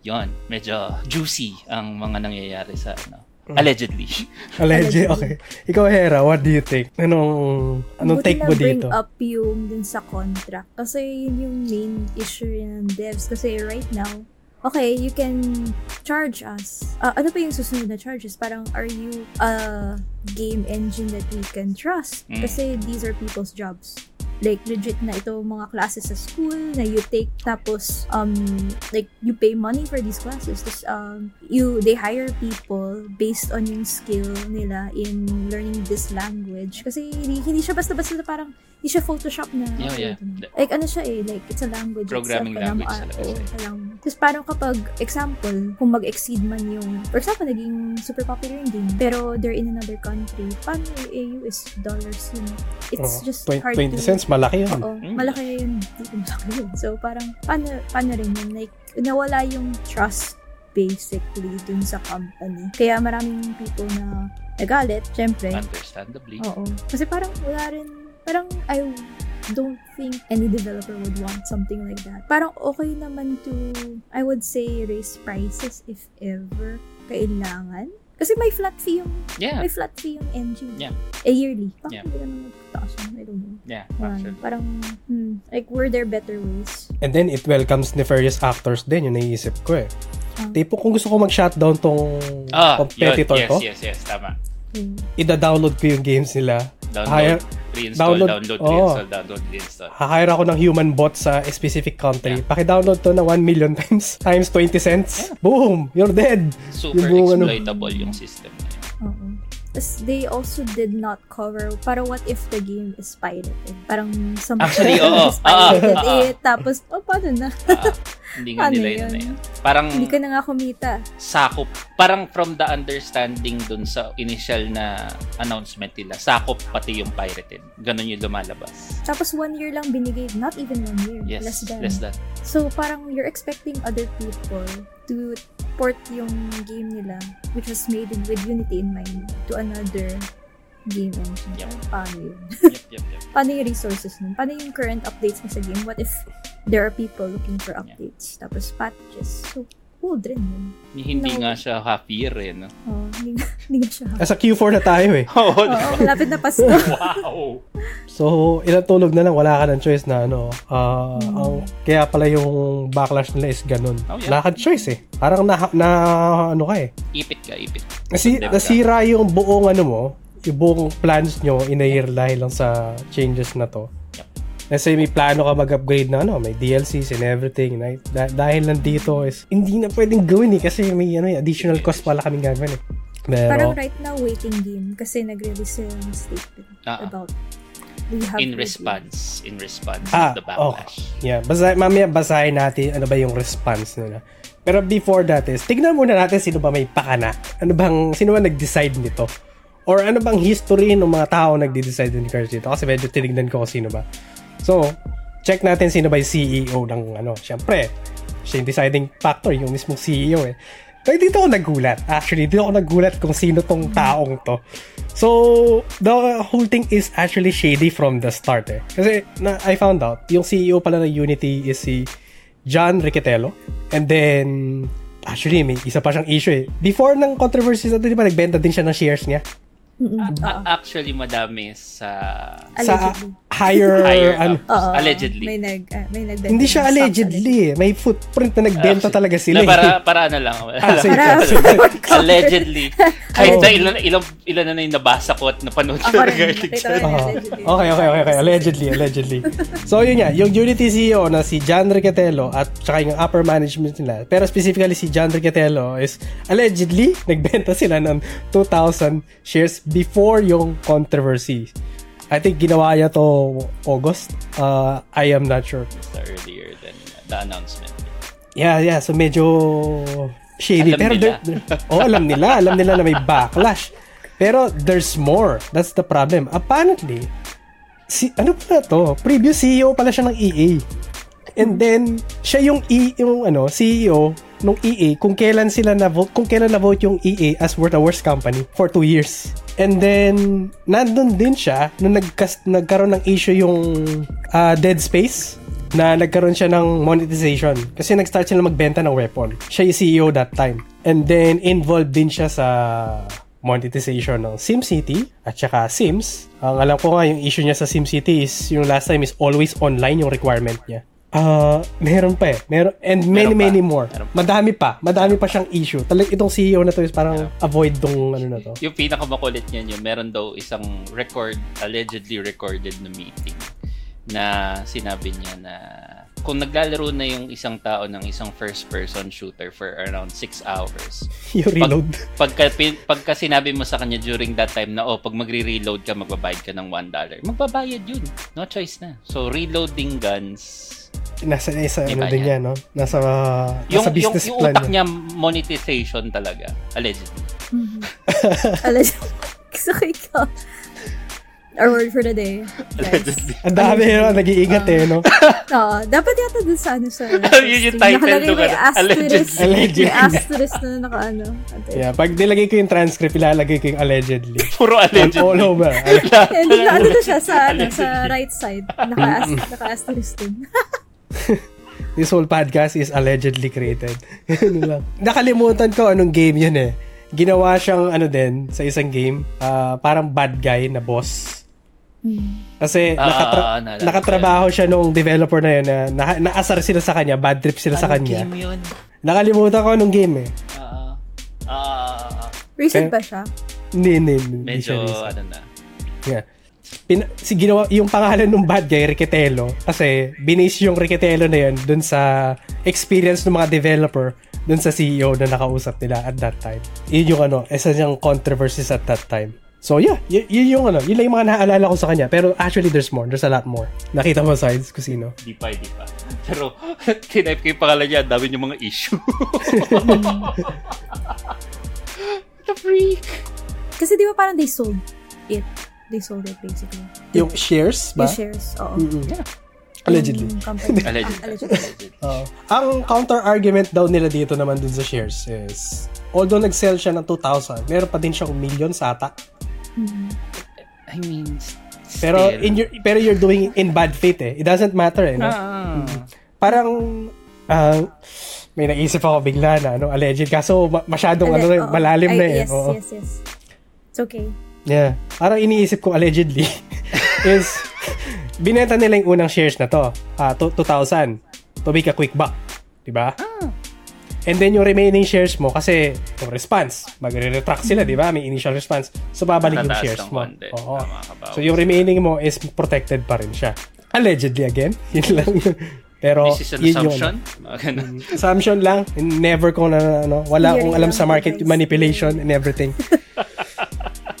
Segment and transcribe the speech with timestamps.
[0.00, 3.27] yon medyo juicy ang mga nangyayari sa ano.
[3.48, 3.56] Mm.
[3.56, 4.08] Allegedly.
[4.62, 5.40] Alleged, okay.
[5.64, 6.92] Ikaw, Hera, what do you think?
[7.00, 8.92] Anong, anong Buti take mo na bring dito?
[8.92, 10.68] up yung dun sa contract.
[10.76, 13.24] Kasi yun yung main issue ng devs.
[13.24, 14.24] Kasi right now,
[14.64, 15.40] okay, you can
[16.04, 16.96] charge us.
[17.00, 18.36] Ah, ano pa yung susunod na charges?
[18.36, 19.96] Parang, are you a
[20.36, 22.28] game engine that we can trust?
[22.28, 22.44] Mm.
[22.44, 23.96] Kasi these are people's jobs.
[24.38, 28.34] Like, legit na ito mga classes sa school na you take tapos, um,
[28.94, 30.62] like, you pay money for these classes.
[30.62, 36.86] Tapos, um, you, they hire people based on yung skill nila in learning this language.
[36.86, 39.66] Kasi hindi, hindi siya basta-basta parang, hindi siya Photoshop na.
[39.76, 40.14] Yeah, yeah.
[40.54, 42.78] Like, ano siya eh, like, it's a language Programming itself.
[42.78, 43.76] language Alam- talaga siya alam.
[43.98, 48.90] Tapos parang kapag, example, kung mag-exceed man yung, for example, naging super popular yung game,
[48.94, 52.46] pero they're in another country, paano yung AU is dollars yun?
[52.92, 53.26] It's Oo.
[53.26, 54.00] just Twen- hard 20 to...
[54.00, 54.78] cents, malaki yun.
[54.78, 55.14] Oo, Mm.
[55.14, 55.72] malaki yun.
[55.98, 56.70] Dito malaki yun.
[56.72, 58.50] So, parang, paano, paano rin yun?
[58.54, 60.38] Like, nawala yung trust
[60.72, 62.70] basically dun sa company.
[62.72, 65.50] Kaya maraming people na nagalit, syempre.
[65.50, 66.38] Understandably.
[66.44, 66.62] Oo.
[66.86, 67.86] Kasi parang wala rin,
[68.28, 68.84] parang I
[69.56, 72.28] don't think any developer would want something like that.
[72.28, 73.52] Parang okay naman to,
[74.12, 76.76] I would say, raise prices if ever
[77.08, 77.88] kailangan.
[78.18, 79.08] Kasi may flat fee yung,
[79.40, 79.62] Yeah.
[79.62, 80.74] may flat fee yung engine.
[80.76, 80.92] Yeah.
[81.24, 81.70] Eh, yearly.
[81.80, 82.02] Bakit Yeah.
[82.04, 83.12] hindi naman magtaas yun?
[83.14, 83.56] I don't know.
[83.64, 84.36] Yeah, actually.
[84.42, 84.64] Parang,
[85.06, 86.90] hmm, like, were there better ways?
[86.98, 89.88] And then, it welcomes nefarious actors din, yung naiisip ko eh.
[90.36, 90.50] Ah.
[90.50, 92.18] Tipo, kung gusto ko mag-shutdown tong
[92.50, 92.90] Ah, yun.
[92.90, 94.34] competitor Yes, ko, yes, yes, tama.
[95.16, 96.68] Ida-download ko yung games nila.
[96.88, 98.70] Download, Hire- reinstall, download- download, oo.
[98.70, 99.90] reinstall, download, reinstall.
[99.92, 102.40] Ha-hire ako ng human bot sa a specific country.
[102.42, 105.30] Paki-download to na 1 million times times 20 cents.
[105.38, 105.92] Boom!
[105.92, 106.48] You're dead!
[106.70, 108.52] Super Yung buong ano- exploitable yung system.
[109.00, 109.27] Oo.
[109.68, 113.52] Tapos, they also did not cover, para what if the game is pirated?
[113.84, 115.28] Parang, some Actually, oo.
[115.28, 115.92] is pirated.
[115.92, 116.20] Ah, ah, ah.
[116.24, 117.48] eh, tapos, oh, paano na?
[117.68, 117.92] Ah,
[118.40, 119.12] hindi nga nila yun, yun?
[119.32, 119.36] yun.
[119.64, 120.92] Parang Hindi ka na nga kumita.
[121.16, 121.68] sakop.
[121.96, 125.08] Parang from the understanding dun sa initial na
[125.40, 127.60] announcement nila, sakop pati yung pirated.
[127.80, 129.00] Ganon yung lumalabas.
[129.04, 130.28] Tapos, one year lang binigay.
[130.36, 131.22] Not even one year.
[131.28, 131.80] Yes, less than.
[131.84, 132.14] less than.
[132.44, 134.64] So, parang you're expecting other people
[135.08, 135.32] to
[135.78, 136.28] port yung
[136.66, 137.16] game nila,
[137.54, 140.10] which was made in, with Unity in mind, to another
[140.90, 141.54] game engine.
[141.56, 141.70] Yep.
[141.88, 142.38] Paano yun?
[142.50, 143.22] Yep, yep, yep.
[143.34, 144.34] Paano yung resources nun?
[144.34, 145.80] Paano yung current updates na sa game?
[145.86, 146.10] What if
[146.66, 148.36] there are people looking for updates?
[148.42, 149.46] Tapos patches.
[149.54, 149.64] So,
[149.98, 150.64] cool rin yun.
[150.90, 151.40] Hindi No.
[151.40, 152.66] nga siya half year eh, no?
[152.84, 154.06] Oh, hindi, hindi nga siya.
[154.16, 155.24] Nasa Q4 na tayo eh.
[155.36, 156.64] Oo, Oo, malapit na Pasko.
[156.66, 157.60] wow!
[158.08, 158.24] So,
[158.62, 160.50] ilang tulog na lang, wala ka ng choice na ano.
[160.66, 161.34] ah, Hmm.
[161.34, 162.48] ang, kaya pala yung
[162.88, 163.94] backlash nila is ganun.
[164.06, 164.26] Oh, yeah.
[164.28, 164.98] Wala kang choice eh.
[165.14, 165.88] Parang na, na
[166.50, 166.88] ano ka eh.
[167.12, 167.82] Ipit ka, ipit.
[168.08, 170.02] Nasi, nasira yung buong ano mo,
[170.40, 173.86] yung buong plans nyo in a year dahil lang sa changes na to.
[174.68, 174.76] Yep.
[174.76, 177.80] Kasi may plano ka mag-upgrade na ano, may DLCs and everything.
[177.80, 178.00] Right?
[178.12, 182.04] Da- dahil nandito is, hindi na pwedeng gawin eh kasi may ano, eh, additional cost
[182.04, 182.80] pala kaming gagawin eh.
[183.28, 184.92] Parang Pero, right now, waiting game.
[184.92, 187.00] Kasi nag-release sila ng statement ah.
[187.00, 187.28] about
[188.08, 189.44] we have In response.
[189.44, 191.12] In response Ah, of the backlash.
[191.20, 194.24] yeah, basa, mamaya basahin natin ano ba yung response nila.
[194.64, 197.36] Pero before that is, tignan muna natin sino ba may pakana.
[197.60, 199.28] Ano bang, sino ba nag-decide nito?
[199.84, 202.68] Or ano bang history ng mga tao nagde-decide ng cards dito?
[202.68, 204.04] Kasi medyo tinignan ko kung sino ba.
[204.62, 204.86] So,
[205.46, 207.32] check natin sino ba yung CEO ng ano.
[207.38, 207.88] Siyempre,
[208.44, 210.56] siya yung deciding factor, yung mismong CEO eh.
[211.08, 211.98] Pero dito ako nagulat.
[212.04, 214.60] Actually, dito ako nagulat kung sino tong taong to.
[215.16, 215.28] So,
[216.04, 218.84] the whole thing is actually shady from the start eh.
[218.92, 222.04] Kasi na, I found out, yung CEO pala ng Unity is si
[222.68, 223.56] John Riccatello.
[223.88, 224.46] And then,
[225.24, 226.64] actually, may isa pa siyang issue eh.
[226.84, 229.40] Before ng controversy na to, di ba, nagbenta din siya ng shares niya?
[230.44, 232.12] A- actually, madami sa
[232.78, 233.32] Sa Allegedly.
[233.48, 234.56] Higher, higher ano.
[234.60, 234.88] Oo.
[234.92, 235.44] allegedly.
[235.44, 237.72] May nag, ah, may nagbenta hindi siya allegedly eh.
[237.74, 240.00] May footprint na nagbenta talaga sila na para, eh.
[240.04, 240.56] para ano lang.
[240.78, 241.88] Ah, sige, Para-
[242.20, 242.86] allegedly.
[243.32, 243.62] Kahit Oh.
[243.62, 246.88] na ilan, ilan, ilan na na yung nabasa ko at napanood ko regarding sa...
[246.92, 247.62] Allegedly.
[247.64, 248.36] Okay, okay, okay, okay.
[248.36, 249.38] Allegedly, allegedly.
[249.86, 250.30] So, yun nga.
[250.34, 254.26] Yung Unity CEO na si John Riccatello at saka yung upper management nila.
[254.26, 258.20] Pero specifically si John Riccatello is allegedly nagbenta sila ng
[258.52, 261.70] 2,000 shares before yung controversy.
[262.28, 263.56] I think ginawa niya to
[263.88, 264.36] August.
[264.60, 265.88] Uh, I am not sure.
[266.12, 266.92] earlier than
[267.28, 267.92] the announcement.
[268.52, 268.98] Yeah, yeah.
[269.00, 269.44] So, medyo
[270.60, 270.92] shady.
[270.92, 271.36] Alam Pero nila.
[271.40, 272.60] there- oh, alam nila.
[272.60, 273.94] Alam nila na may backlash.
[274.36, 275.58] Pero there's more.
[275.72, 276.52] That's the problem.
[276.52, 277.24] Apparently,
[278.06, 279.16] si ano pala to?
[279.24, 280.70] Previous CEO pala siya ng EA.
[281.58, 284.30] And then, siya yung, e, yung ano, CEO
[284.62, 287.94] nung EA kung kailan sila na vote kung kailan na vote yung EA as worth
[287.94, 289.50] the worst company for two years.
[289.78, 294.04] And then nandun din siya nung nagkas, nagkaroon ng issue yung
[294.50, 295.56] ah, Dead Space
[295.96, 299.56] na nagkaroon siya ng monetization kasi nag-start sila magbenta ng weapon.
[299.72, 300.84] Siya yung CEO that time.
[301.06, 302.66] And then involved din siya sa
[303.62, 306.50] monetization ng SimCity at saka Sims.
[306.62, 309.74] Ang alam ko nga yung issue niya sa SimCity is yung last time is always
[309.80, 311.02] online yung requirement niya.
[311.38, 312.58] Ah, meron pa eh.
[312.66, 314.10] Meron, and many, Meron many more.
[314.10, 314.34] Meron pa.
[314.34, 314.90] Madami pa.
[314.98, 316.02] Madami pa siyang issue.
[316.02, 318.74] Talag itong CEO na to is parang avoid tong ano na to.
[318.82, 320.82] Yung pinakamakulit niyan yun, meron daw isang
[321.14, 323.54] record, allegedly recorded na meeting
[324.28, 324.44] na
[324.84, 325.74] sinabi niya na
[326.42, 331.26] kung naglalaro na yung isang tao ng isang first-person shooter for around 6 hours,
[331.58, 332.08] yung reload.
[332.38, 336.14] pagka, pin- pagka sinabi mo sa kanya during that time na, oh, pag magre-reload ka,
[336.14, 338.24] magbabayad ka ng $1, magbabayad yun.
[338.54, 339.18] No choice na.
[339.26, 341.07] So, reloading guns,
[341.44, 341.86] nasa Di
[342.18, 342.74] ano din yan, no?
[342.96, 343.18] Nasa,
[343.86, 345.02] yung, nasa yung, business yung plan utak niya.
[345.04, 346.66] niya, monetization talaga,
[346.98, 347.42] allegedly.
[347.68, 348.00] Mhm.
[348.88, 349.30] Allegedly.
[349.76, 350.44] Gusto ko ikaw.
[351.78, 352.66] Our word for the day.
[352.98, 353.54] Allegedly.
[353.62, 355.22] Ang dami no, nag-iingat eh, no?
[355.78, 357.22] Oo, dapat yata dun sa ano sa...
[357.62, 359.54] Yun yung title Nakalagay nung may ano, asterisk.
[359.62, 360.10] allegedly.
[360.10, 361.46] May asterisk na naka ano.
[361.94, 364.58] Yeah, pag nilagay ko yung transcript, ilalagay ko yung allegedly.
[364.74, 365.38] Puro All, allegedly.
[365.38, 365.92] all over.
[366.50, 368.86] Hindi na ano na siya sa, ano, sa right side.
[368.98, 370.66] Naka, naka-asterisk din.
[372.16, 374.14] This whole podcast is allegedly created.
[374.62, 375.02] Ano lang.
[375.18, 376.92] Nakalimutan ko anong game yun eh.
[377.28, 381.60] Ginawa siyang ano din sa isang game, ah, parang bad guy na boss.
[382.78, 386.80] Kasi Ah, nakatra- ah, naalala ko nakatrabaho siya nung developer na yun na, na naasar
[386.80, 388.38] sila sa kanya, bad trip sila sa Anong kanya.
[388.42, 388.78] game yun?
[389.20, 390.48] Nakalimutan ko anong game eh.
[390.74, 391.14] Ah,
[391.66, 393.42] ah, Recent Eh, ba siya?
[393.90, 395.58] Hindi, hindi, medyo, ano na.
[396.24, 396.42] Yeah.
[397.08, 401.74] Pin- si ginawa yung pangalan ng bad guy Riquetelo kasi binis yung Riquetelo na yun
[401.88, 402.52] dun sa
[402.84, 404.36] experience ng mga developer
[404.68, 406.80] dun sa CEO na nakausap nila at that time.
[407.08, 409.56] Yun yung ano, isa niyang controversies at that time.
[409.78, 412.26] So yeah, y- yun yung ano, yun lang yung mga naaalala ko sa kanya.
[412.28, 413.88] Pero actually there's more, there's a lot more.
[414.12, 415.26] Nakita mo sides kung sino.
[415.40, 416.04] Di pa, di pa.
[416.48, 416.76] Pero,
[417.32, 419.16] tinype ko yung pangalan niya, dami yung mga issue.
[422.68, 423.24] The freak!
[423.96, 424.98] Kasi di ba parang they sold
[425.48, 425.64] it.
[426.08, 427.04] They sold it basically.
[427.32, 428.24] Yung shares ba?
[428.24, 428.96] Yung shares, oo.
[430.08, 430.48] Allegedly.
[430.48, 431.04] Yung company.
[431.04, 431.36] Allegedly.
[431.36, 431.76] Ah, allegedly.
[431.76, 432.08] Allegedly.
[432.24, 432.42] Oo.
[432.66, 437.24] ang counter argument daw nila dito naman dun sa shares is although nag-sell siya ng
[437.24, 439.36] 2,000, meron pa din siyang million sa ata.
[439.94, 440.28] Mhm.
[441.08, 441.48] I mean,
[442.18, 442.64] Pero still.
[442.64, 444.56] in your pero you're doing it in bad faith eh.
[444.56, 445.44] It doesn't matter eh, no?
[445.44, 446.00] Ah.
[446.56, 446.88] Parang
[447.66, 448.00] ah,
[448.72, 451.92] may naisip ako bigla na ano, alleged kaso ma- masyadong ano, Ale- eh, oo.
[451.92, 452.58] malalim na Ay, eh.
[452.58, 452.90] Yes, Oo.
[452.94, 453.30] yes, yes.
[454.08, 454.48] It's okay.
[454.88, 455.20] Yeah.
[455.36, 456.64] Parang iniisip ko allegedly
[457.46, 457.76] is
[458.58, 460.10] binenta nila yung unang shares na to.
[460.40, 461.38] Ah, to- 2,000
[461.84, 462.56] to make a quick buck.
[463.04, 463.36] Diba?
[464.48, 468.32] And then yung remaining shares mo kasi yung response, magre-retract sila, di ba?
[468.32, 469.12] May initial response.
[469.36, 470.48] So babalik yung shares mo.
[470.80, 470.96] Oo.
[471.52, 473.76] So yung remaining mo is protected pa rin siya.
[474.16, 474.96] Allegedly again.
[475.16, 475.52] Yun lang.
[476.18, 477.34] Pero This is an yun assumption?
[477.38, 477.62] ano.
[477.62, 478.14] Mga ganun.
[478.32, 478.98] Assumption lang.
[479.20, 482.90] Never kong na, ano, wala akong alam sa market manipulation and everything.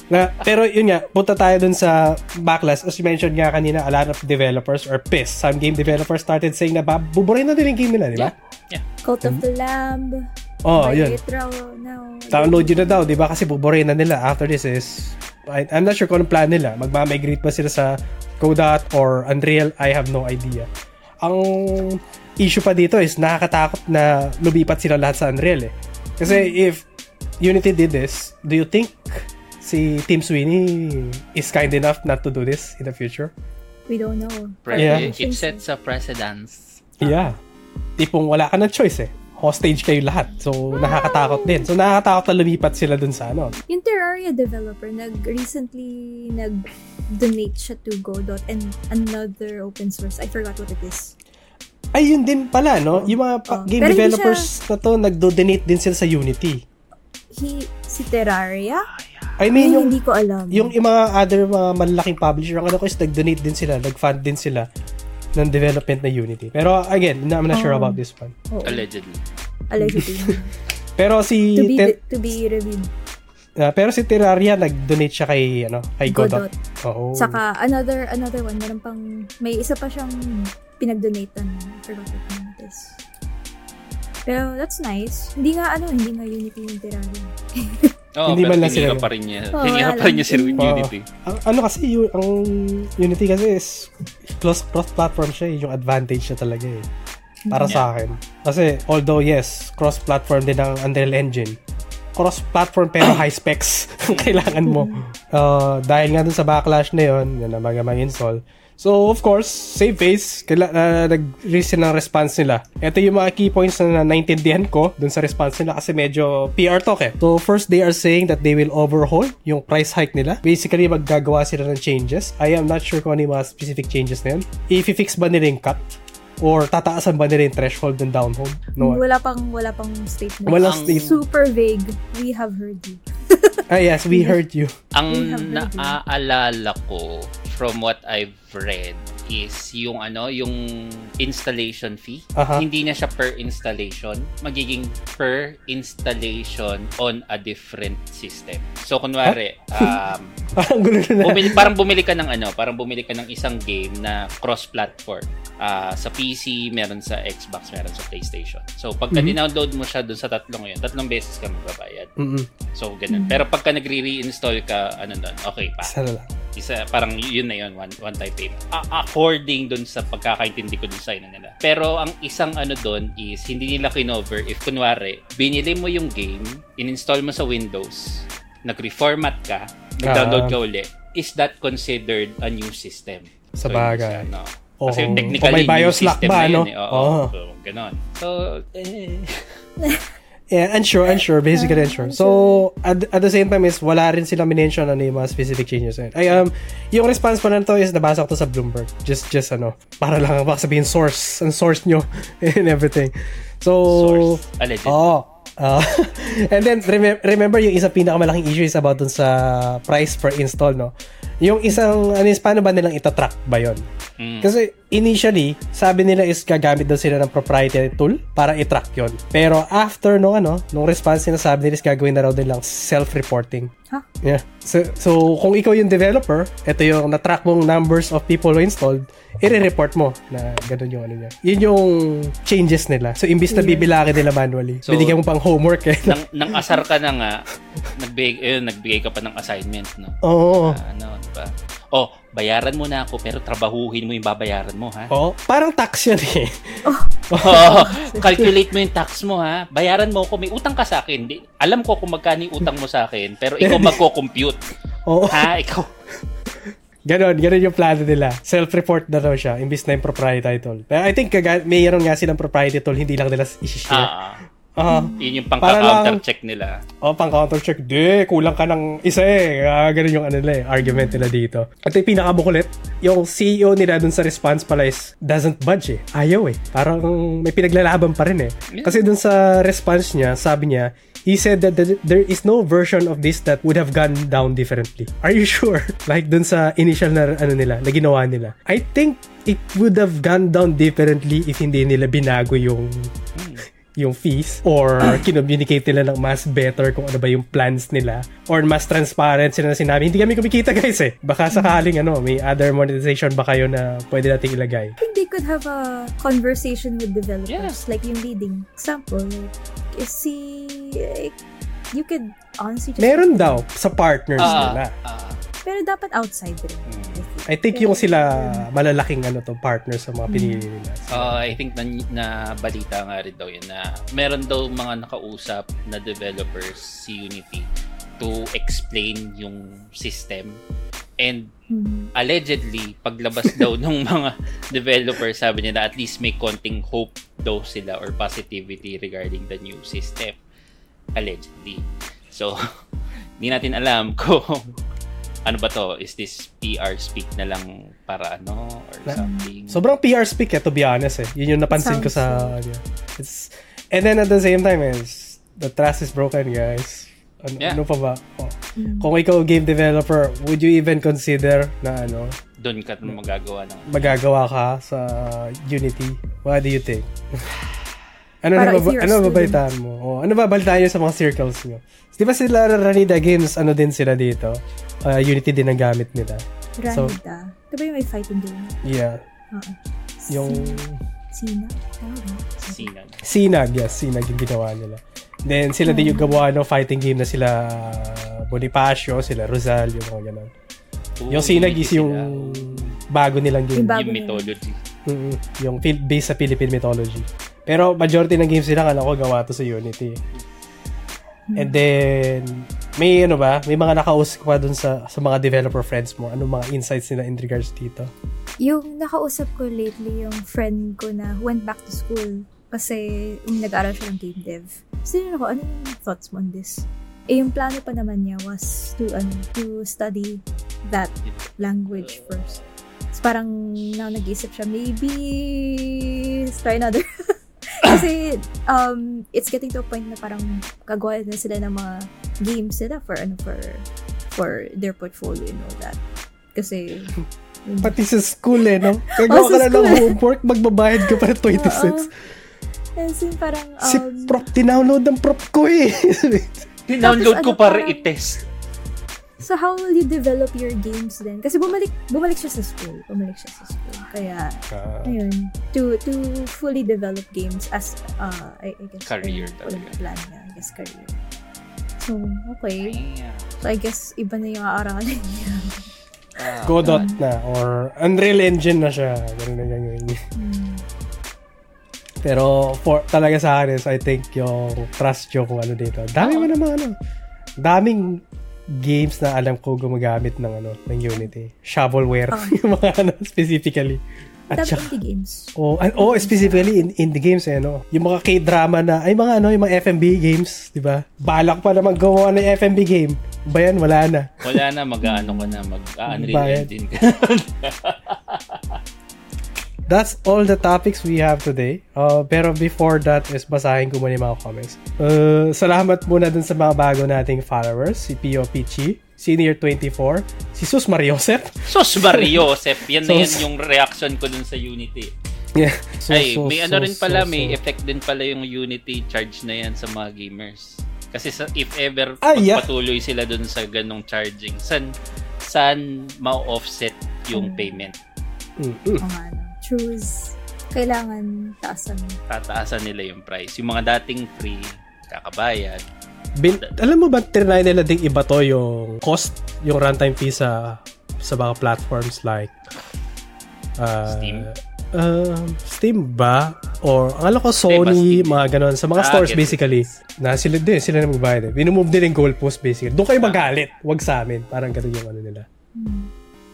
[0.08, 2.80] Na, pero yun nga, punta tayo dun sa backlash.
[2.88, 5.36] As you mentioned nga kanina, a lot of developers are pissed.
[5.36, 8.32] Some game developers started saying na ba, buburin na din yung game nila, di ba?
[8.72, 8.80] Yeah.
[9.04, 10.24] Cult of the Lamb.
[10.64, 11.12] Oh, yun.
[11.84, 12.16] now.
[12.32, 13.28] Download yun na daw, di ba?
[13.28, 14.16] Kasi buburin na nila.
[14.16, 15.12] After this is,
[15.44, 16.72] I, I'm not sure kung anong plan nila.
[16.80, 18.00] Magmamigrate ba sila sa
[18.40, 19.76] Godot or Unreal?
[19.76, 20.64] I have no idea.
[21.20, 22.00] Ang
[22.40, 25.72] issue pa dito is nakakatakot na lumipat sila lahat sa Unreal eh.
[26.16, 26.88] Kasi if
[27.38, 28.90] Unity did this, do you think
[29.68, 30.64] si Tim Sweeney
[31.32, 33.28] is kind enough not to do this in the future?
[33.84, 34.32] We don't know.
[34.62, 35.12] Pre- Yeah.
[35.12, 36.80] It sets a precedence.
[36.98, 37.36] Yeah.
[37.96, 39.10] Tipong wala ka ng choice eh.
[39.38, 40.34] Hostage kayo lahat.
[40.36, 41.62] So, nakakatakot din.
[41.62, 43.54] So, nakakatakot na lumipat sila dun sa ano.
[43.70, 50.18] Yung Terraria developer, nag-recently nag-donate siya to Godot and another open source.
[50.18, 51.14] I forgot what it is.
[51.94, 53.06] Ay, yun din pala, no?
[53.06, 53.64] Yung mga pa- Oh.
[53.64, 56.66] game Pero developers na to, nagdo-donate din sila sa Unity.
[57.30, 58.82] He, si Terraria?
[59.38, 60.50] I Ay, mean, yung, hindi ko alam.
[60.50, 64.18] yung yung mga other mga malalaking publisher, ang ano ko is nag-donate din sila, nag-fund
[64.18, 64.66] din sila
[65.32, 66.50] ng development na Unity.
[66.50, 67.78] Pero again, I'm not sure Oh.
[67.78, 68.34] about this one.
[68.50, 68.66] Oo.
[68.66, 69.14] Allegedly.
[69.68, 70.18] Allegedly.
[70.98, 72.82] Pero si to be Ter- to be reviewed.
[73.54, 76.50] ah, pero si Terraria nag-donate siya kay ano, kay Godot.
[76.50, 76.52] Godot.
[76.86, 77.14] Oo.
[77.14, 78.98] Saka another another one, meron pang
[79.38, 80.10] may isa pa siyang
[80.76, 81.46] pinag-donatean.
[81.46, 81.54] I
[81.84, 82.47] forgot what name it.
[84.28, 85.32] Pero that's nice.
[85.32, 87.24] Hindi nga ano, hindi nga Unity yung Terraria.
[88.18, 89.42] Oo, Hindi man lang sila- pa rin niya.
[89.48, 90.34] Tinira wala pa rin niya si.
[90.36, 90.98] Unity.
[91.24, 92.28] ang, ano kasi yung ang
[93.00, 93.88] Unity kasi is
[94.36, 96.84] cross cross platform siya, eh, yung advantage niya talaga eh.
[97.48, 97.72] Para Yeah.
[97.72, 98.08] sa akin.
[98.44, 101.56] Kasi although yes, cross platform din ang Unreal Engine.
[102.12, 104.84] Cross platform pero high specs ang kailangan mo.
[105.28, 108.40] Uh, dahil nga dun sa backlash na yon, yun na mag install
[108.78, 112.62] So, of course, save face, kaila, uh, nag-reason ng response nila.
[112.78, 116.78] Ito yung mga key points na naintindihan ko dun sa response nila kasi medyo PR
[116.78, 117.10] talk eh.
[117.18, 120.38] So, first, they are saying that they will overhaul yung price hike nila.
[120.46, 122.38] Basically, maggagawa sila ng changes.
[122.38, 124.46] I am not sure kung ano yung mga specific changes na yun.
[124.70, 125.82] I-fix ba nila yung cut?
[126.38, 128.54] Or tataasan ba nila yung threshold ng down home?
[128.78, 128.94] No.
[128.94, 130.54] Wala pang wala pang statement.
[130.54, 131.02] Walang Ang- state.
[131.02, 131.82] Super vague.
[132.22, 132.94] We have heard you.
[133.66, 134.70] Ah, yes, we heard you.
[134.94, 135.58] Ang heard you.
[135.74, 137.26] naaalala ko
[137.58, 138.94] from what I've read
[139.26, 140.86] is yung ano, yung
[141.18, 142.22] installation fee.
[142.38, 142.62] Aha.
[142.62, 144.14] Hindi na siya per installation,
[144.46, 144.86] magiging
[145.18, 148.62] per installation on a different system.
[148.86, 150.22] So kunwari, um,
[150.54, 151.22] Parang gulo na.
[151.26, 155.26] bumili, parang bumili ka ng ano, parang bumili ka ng isang game na cross-platform.
[155.58, 158.62] Ah, sa PC, meron sa Xbox, meron sa PlayStation.
[158.74, 159.26] So pagka Mhm.
[159.28, 162.06] dinownload mo siya dun sa tatlong yun, tatlong beses ka magbabayad.
[162.14, 162.46] Mm-mm.
[162.72, 163.26] So, ganun.
[163.26, 165.82] Pero pagka nagre-reinstall ka, ano doon, okay pa.
[165.82, 166.22] Isa lang.
[166.54, 168.58] Isa, parang yun na yun, one, one time payment.
[168.70, 171.54] A- according doon sa pagkakaintindi ko doon sa ina nila.
[171.56, 176.42] Pero ang isang ano doon is, hindi nila kinover if kunwari, binili mo yung game,
[176.76, 178.22] in-install mo sa Windows,
[178.62, 179.66] nag-reformat ka,
[179.98, 180.50] nag-download Ah.
[180.50, 183.26] ka uli, is that considered a new system?
[183.52, 184.22] Sa So, bagay.
[184.22, 184.46] yun, no?
[184.78, 184.88] Oo.
[184.90, 186.62] Kasi technically, may BIOS new lock system ba, na yun no?
[186.64, 186.74] eh.
[186.78, 187.22] Oo, Oo.
[187.30, 187.92] So, ganon.
[188.14, 188.26] So,
[188.74, 189.18] eh,
[190.48, 192.08] Yeah, unsure, unsure, basically unsure.
[192.08, 195.68] So, at, at the same time is, wala rin sila minention ano yung mga specific
[195.68, 196.12] changes na yun.
[196.16, 196.48] Ay, um,
[196.88, 198.88] yung response pa na to is, nabasa ko to sa Bloomberg.
[199.04, 202.00] Just, just ano, para lang baka sabihin source, ang source nyo,
[202.40, 203.12] and everything.
[203.60, 203.76] So,
[204.08, 204.48] source.
[204.64, 204.88] Alleged.
[204.88, 205.28] Oh.
[205.60, 205.84] Ah.
[206.54, 210.72] and then remem- remember yung isang pinakamalaking issue is about dun sa price per install
[210.78, 210.94] no.
[211.38, 213.78] Yung isang ano paano ba nilang itatrack ba yon?
[214.18, 214.40] Mm.
[214.42, 219.12] Kasi initially sabi nila is gagamit daw sila ng proprietary tool para i-track yon.
[219.28, 223.68] Pero after no ano, nung response nila sabi nila is gagawin na raw nilang self-reporting.
[223.88, 224.04] Huh?
[224.20, 224.44] Yeah.
[224.60, 225.10] So, so
[225.40, 229.00] kung ikaw yung developer, ito yung na-track mong numbers of people who installed,
[229.40, 231.30] i-report mo na ganun yung ano niya.
[231.40, 231.82] Yun yung
[232.44, 233.16] changes nila.
[233.16, 235.96] So, imbis na bibilangin nila manually, So, binigyan mo pang homework eh.
[236.04, 237.30] nang, nang asar ka na nga,
[238.04, 240.12] nagbigay, eh, nagbigay ka pa ng assignment, no?
[240.20, 240.76] Oo.
[240.76, 241.48] Ah, ano, di ba?
[241.88, 245.08] Oh, bayaran mo na ako, pero trabahuhin mo yung babayaran mo, ha?
[245.08, 245.32] Oo.
[245.44, 246.48] Parang tax yan eh.
[247.28, 247.84] Oh,
[248.24, 249.68] calculate mo yung tax mo, ha?
[249.68, 251.28] Bayaran mo ako, may utang ka sa akin.
[251.28, 254.56] Di, alam ko kung magkano yung utang mo sa akin, pero ikaw magko-compute.
[255.04, 255.28] Oo.
[255.28, 255.60] Ha?
[255.60, 255.84] Ikaw.
[257.04, 258.32] Ganon, ganon yung plano nila.
[258.32, 260.84] Self-report na daw siya, imbis na yung proprietary tool.
[260.84, 263.92] Pero I think kaga- mayroon nga silang proprietary tool, hindi lang nila isi-share.
[263.92, 264.36] Ah,
[264.78, 265.02] Ah.
[265.18, 266.78] yun yung pang-counter check nila.
[267.02, 267.82] Oh, pang counter check.
[267.82, 269.66] Di, kulang ka ng isa eh.
[269.66, 271.60] Ah, ganun yung ano nila eh, argument nila dito.
[271.82, 272.70] At yung pinakabukulit,
[273.02, 276.00] yung CEO nila dun sa response pala is doesn't budge eh.
[276.14, 276.56] Ayaw eh.
[276.70, 277.02] Parang
[277.42, 278.50] may pinaglalaban pa rin eh.
[278.86, 280.94] Kasi dun sa response niya, sabi niya,
[281.26, 284.54] he said that th- there is no version of this that would have gone down
[284.54, 285.04] differently.
[285.26, 285.82] Are you sure?
[286.06, 288.54] like dun sa initial na ano nila, na ginawa nila.
[288.64, 292.86] I think it would have gone down differently if hindi nila binago yung
[293.98, 298.62] yung fees or kinommunicate nila ng mas better kung ano ba yung plans nila or
[298.62, 302.70] mas transparent sila na sinabi hindi kami kumikita guys eh baka sakaling ano may other
[302.70, 307.14] monetization ba kayo na pwede nating ilagay I think they could have a conversation with
[307.14, 307.50] developers.
[307.50, 307.90] Yeah.
[307.90, 309.56] Like yung leading example, like,
[309.98, 310.36] is si,
[310.92, 311.34] like,
[311.94, 313.02] you could honestly just...
[313.02, 315.32] meron daw sa partners Ah, nila ah.
[315.68, 316.72] Pero dapat outside rin.
[316.72, 317.26] I think.
[317.48, 318.18] I think yung sila
[318.72, 322.26] malalaking ano to partners sa mga pinili nila Uh, I think na, na
[322.56, 327.64] balita nga rin daw yun na meron daw mga nakausap na developers si Unity
[328.16, 330.48] to explain yung system
[331.20, 332.16] and Mhm.
[332.16, 334.30] allegedly paglabas daw ng mga
[334.72, 337.12] developers sabi nila at least may konting hope
[337.44, 340.32] daw sila or positivity regarding the new system
[341.12, 341.76] allegedly
[342.32, 342.56] so
[343.36, 344.64] hindi natin alam kung
[345.46, 350.00] ano ba to is this PR speak na lang para ano or Na- something Sobrang
[350.00, 351.28] PR speak eh, to be honest eh.
[351.36, 352.56] Yun yung napansin ko sa...
[352.56, 352.72] ano,
[353.20, 353.52] It's,
[353.92, 357.04] and then at the same time is, the trust is broken, guys.
[357.44, 357.76] Ano, Yeah.
[357.76, 358.12] ano pa ba?
[358.40, 358.48] Oh.
[358.80, 358.98] Mm.
[358.98, 362.26] Kung ikaw game developer, would you even consider na ano,
[362.58, 364.98] doon ka magagawa ng magagawa ka sa
[365.70, 366.16] Unity?
[366.42, 367.04] What do you think?
[368.38, 369.34] ano Para na ba, ano ba student.
[369.34, 369.92] balitaan mo?
[369.98, 371.78] Oh, ano ba balitaan nyo sa mga circles nyo?
[372.12, 374.50] Di ba sila Ranida Games, ano din sila dito?
[375.02, 376.34] Uh, Unity din ang gamit nila.
[376.92, 377.50] So- Ranida.
[377.68, 378.62] Diba yung may fighting game?
[378.82, 379.20] Yeah.
[379.52, 379.70] Oo.
[380.30, 380.50] Yung
[381.28, 381.68] Sina?
[381.94, 382.34] Tama ba?
[382.58, 383.06] sinan.
[383.20, 384.96] Sinag, yes, Sinag yung ginawa nila.
[385.40, 387.68] Then sila din yung gawa ng fighting game na sila
[388.46, 390.48] Bonifacio, sila Rosal, yung mga ganun.
[391.20, 392.74] Ooh, yung Sinag is yung sila.
[393.08, 393.84] bago nilang game.
[393.84, 394.72] Yung bago yung mythology.
[395.04, 395.32] Mm,
[395.62, 397.22] yung based sa Philippine mythology.
[397.68, 400.16] Pero majority ng games nila kala ko gawa to sa Unity.
[401.52, 402.64] And then
[402.96, 406.32] may ano ba, may mga nakausap ka dun sa sa mga developer friends mo.
[406.32, 408.08] Anong mga insights nila in regards dito?
[408.56, 413.92] Yung nakausap ko lately, yung friend ko na went back to school kasi um, nag-aaral
[413.96, 414.64] siya ng game dev.
[415.04, 416.84] Sino ako, ano yung thoughts mo on this?
[417.28, 420.40] Eh, yung plano pa naman niya was to, ano, to study
[420.92, 421.12] that
[421.60, 422.64] language first.
[423.12, 425.08] So, parang now nag-isip siya, maybe
[426.60, 427.04] try another.
[427.80, 430.40] kasi um, it's getting to a point na parang
[430.84, 431.94] gagawa na sila ng mga
[432.42, 433.58] games sila for ano for
[434.32, 435.98] for their portfolio and all that.
[436.54, 437.02] Kasi.
[437.78, 438.96] Pati sa school eh, no?
[439.20, 441.68] Gagawa Oh, ka na ng homework, magbabayad ka pa ng 20 Oo.
[441.68, 442.04] cents.
[442.96, 445.92] As in, parang, um, Si prop, tinownload ng prop ko eh.
[446.88, 448.47] Download ko ano, para parang- i-test.
[449.48, 451.40] So how will you develop your games then?
[451.40, 453.00] Kasi bumalik, bumalik siya sa school.
[453.08, 453.96] Bumalik siya sa school.
[454.12, 455.32] Kaya, Ah, ayun,
[455.72, 456.12] to to
[456.44, 459.88] fully develop games as, uh, I, I guess, Career ayun, talaga.
[459.96, 461.08] plan niya, I guess, career.
[462.04, 462.20] So,
[462.60, 462.92] okay.
[463.64, 465.52] So, I guess, iba na yung aaralin niya.
[466.38, 466.62] Ah.
[466.68, 469.16] Godot na or Unreal Engine na siya.
[469.42, 470.20] Ganun na gagawin niya.
[470.36, 470.76] Hmm.
[472.18, 476.02] Pero for talaga sa akin is I think yung trust yung kung ano dito.
[476.10, 476.86] Dami mo naman ano.
[477.58, 478.22] Daming
[478.68, 481.56] games na alam ko gumagamit ng ano ng Unity.
[481.64, 482.44] Shovelware Oh.
[482.60, 483.96] yung mga ano specifically.
[484.48, 485.52] At saka, indie games.
[485.60, 487.84] oh, an- oh, specifically in, in the games eh, no?
[487.92, 491.04] Yung mga K-drama na, ay mga ano, yung mga FMB games, di ba?
[491.20, 493.12] Balak pa naman gawa ng FMB game.
[493.44, 493.76] Ba yan?
[493.76, 494.20] Wala na.
[494.40, 496.64] Wala na, mag-ano ka na, mag-Unreal.
[496.64, 496.96] Engine ka.
[499.88, 501.80] That's all the topics we have today.
[501.96, 504.76] Uh, pero before that is basahin ko muna yung mga comments.
[505.00, 507.96] Uh, salamat muna dun sa mga bago nating followers.
[507.96, 510.20] Si Pio Pichi, Senior 24,
[510.52, 511.40] si Sus Mariosep.
[511.72, 515.08] Sus Mariosep, yan na yan yung reaction ko dun sa Unity.
[515.56, 515.72] Yeah.
[516.12, 519.88] Ay, may ano rin pala, may effect din pala yung Unity charge na yan sa
[519.88, 520.76] mga gamers.
[521.08, 522.60] Kasi sa, if ever Ah, yeah.
[522.60, 524.92] patuloy sila dun sa ganong charging, san
[525.40, 526.92] san ma-offset
[527.32, 527.56] yung Mm.
[527.56, 527.96] payment?
[528.60, 529.00] Mm-mm.
[529.68, 530.32] Choose.
[530.68, 531.96] Kailangan taasan.
[532.28, 533.56] Tataasan nila yung price.
[533.60, 534.60] Yung mga dating free,
[535.08, 535.80] kakabayad.
[536.40, 540.76] Bin, alam mo ba, trinay nila ding iba to yung cost, yung runtime fee sa
[541.18, 542.52] sa mga platforms like
[543.80, 544.44] uh, Steam?
[544.88, 546.56] Um, Steam ba?
[546.80, 548.28] Or, ang alam ko, Sony, Steam.
[548.28, 548.76] mga ganon.
[548.76, 549.36] Sa mga Ah, stores, it.
[549.36, 549.82] basically,
[550.16, 551.50] na sila din, sila na magbayad.
[551.50, 551.52] Eh.
[551.52, 552.94] Minumove din yung goalpost, basically.
[552.94, 553.68] Doon kayo magalit.
[553.84, 554.44] Wag sa amin.
[554.48, 555.42] Parang ganun yung ano nila.
[555.76, 556.08] Hmm.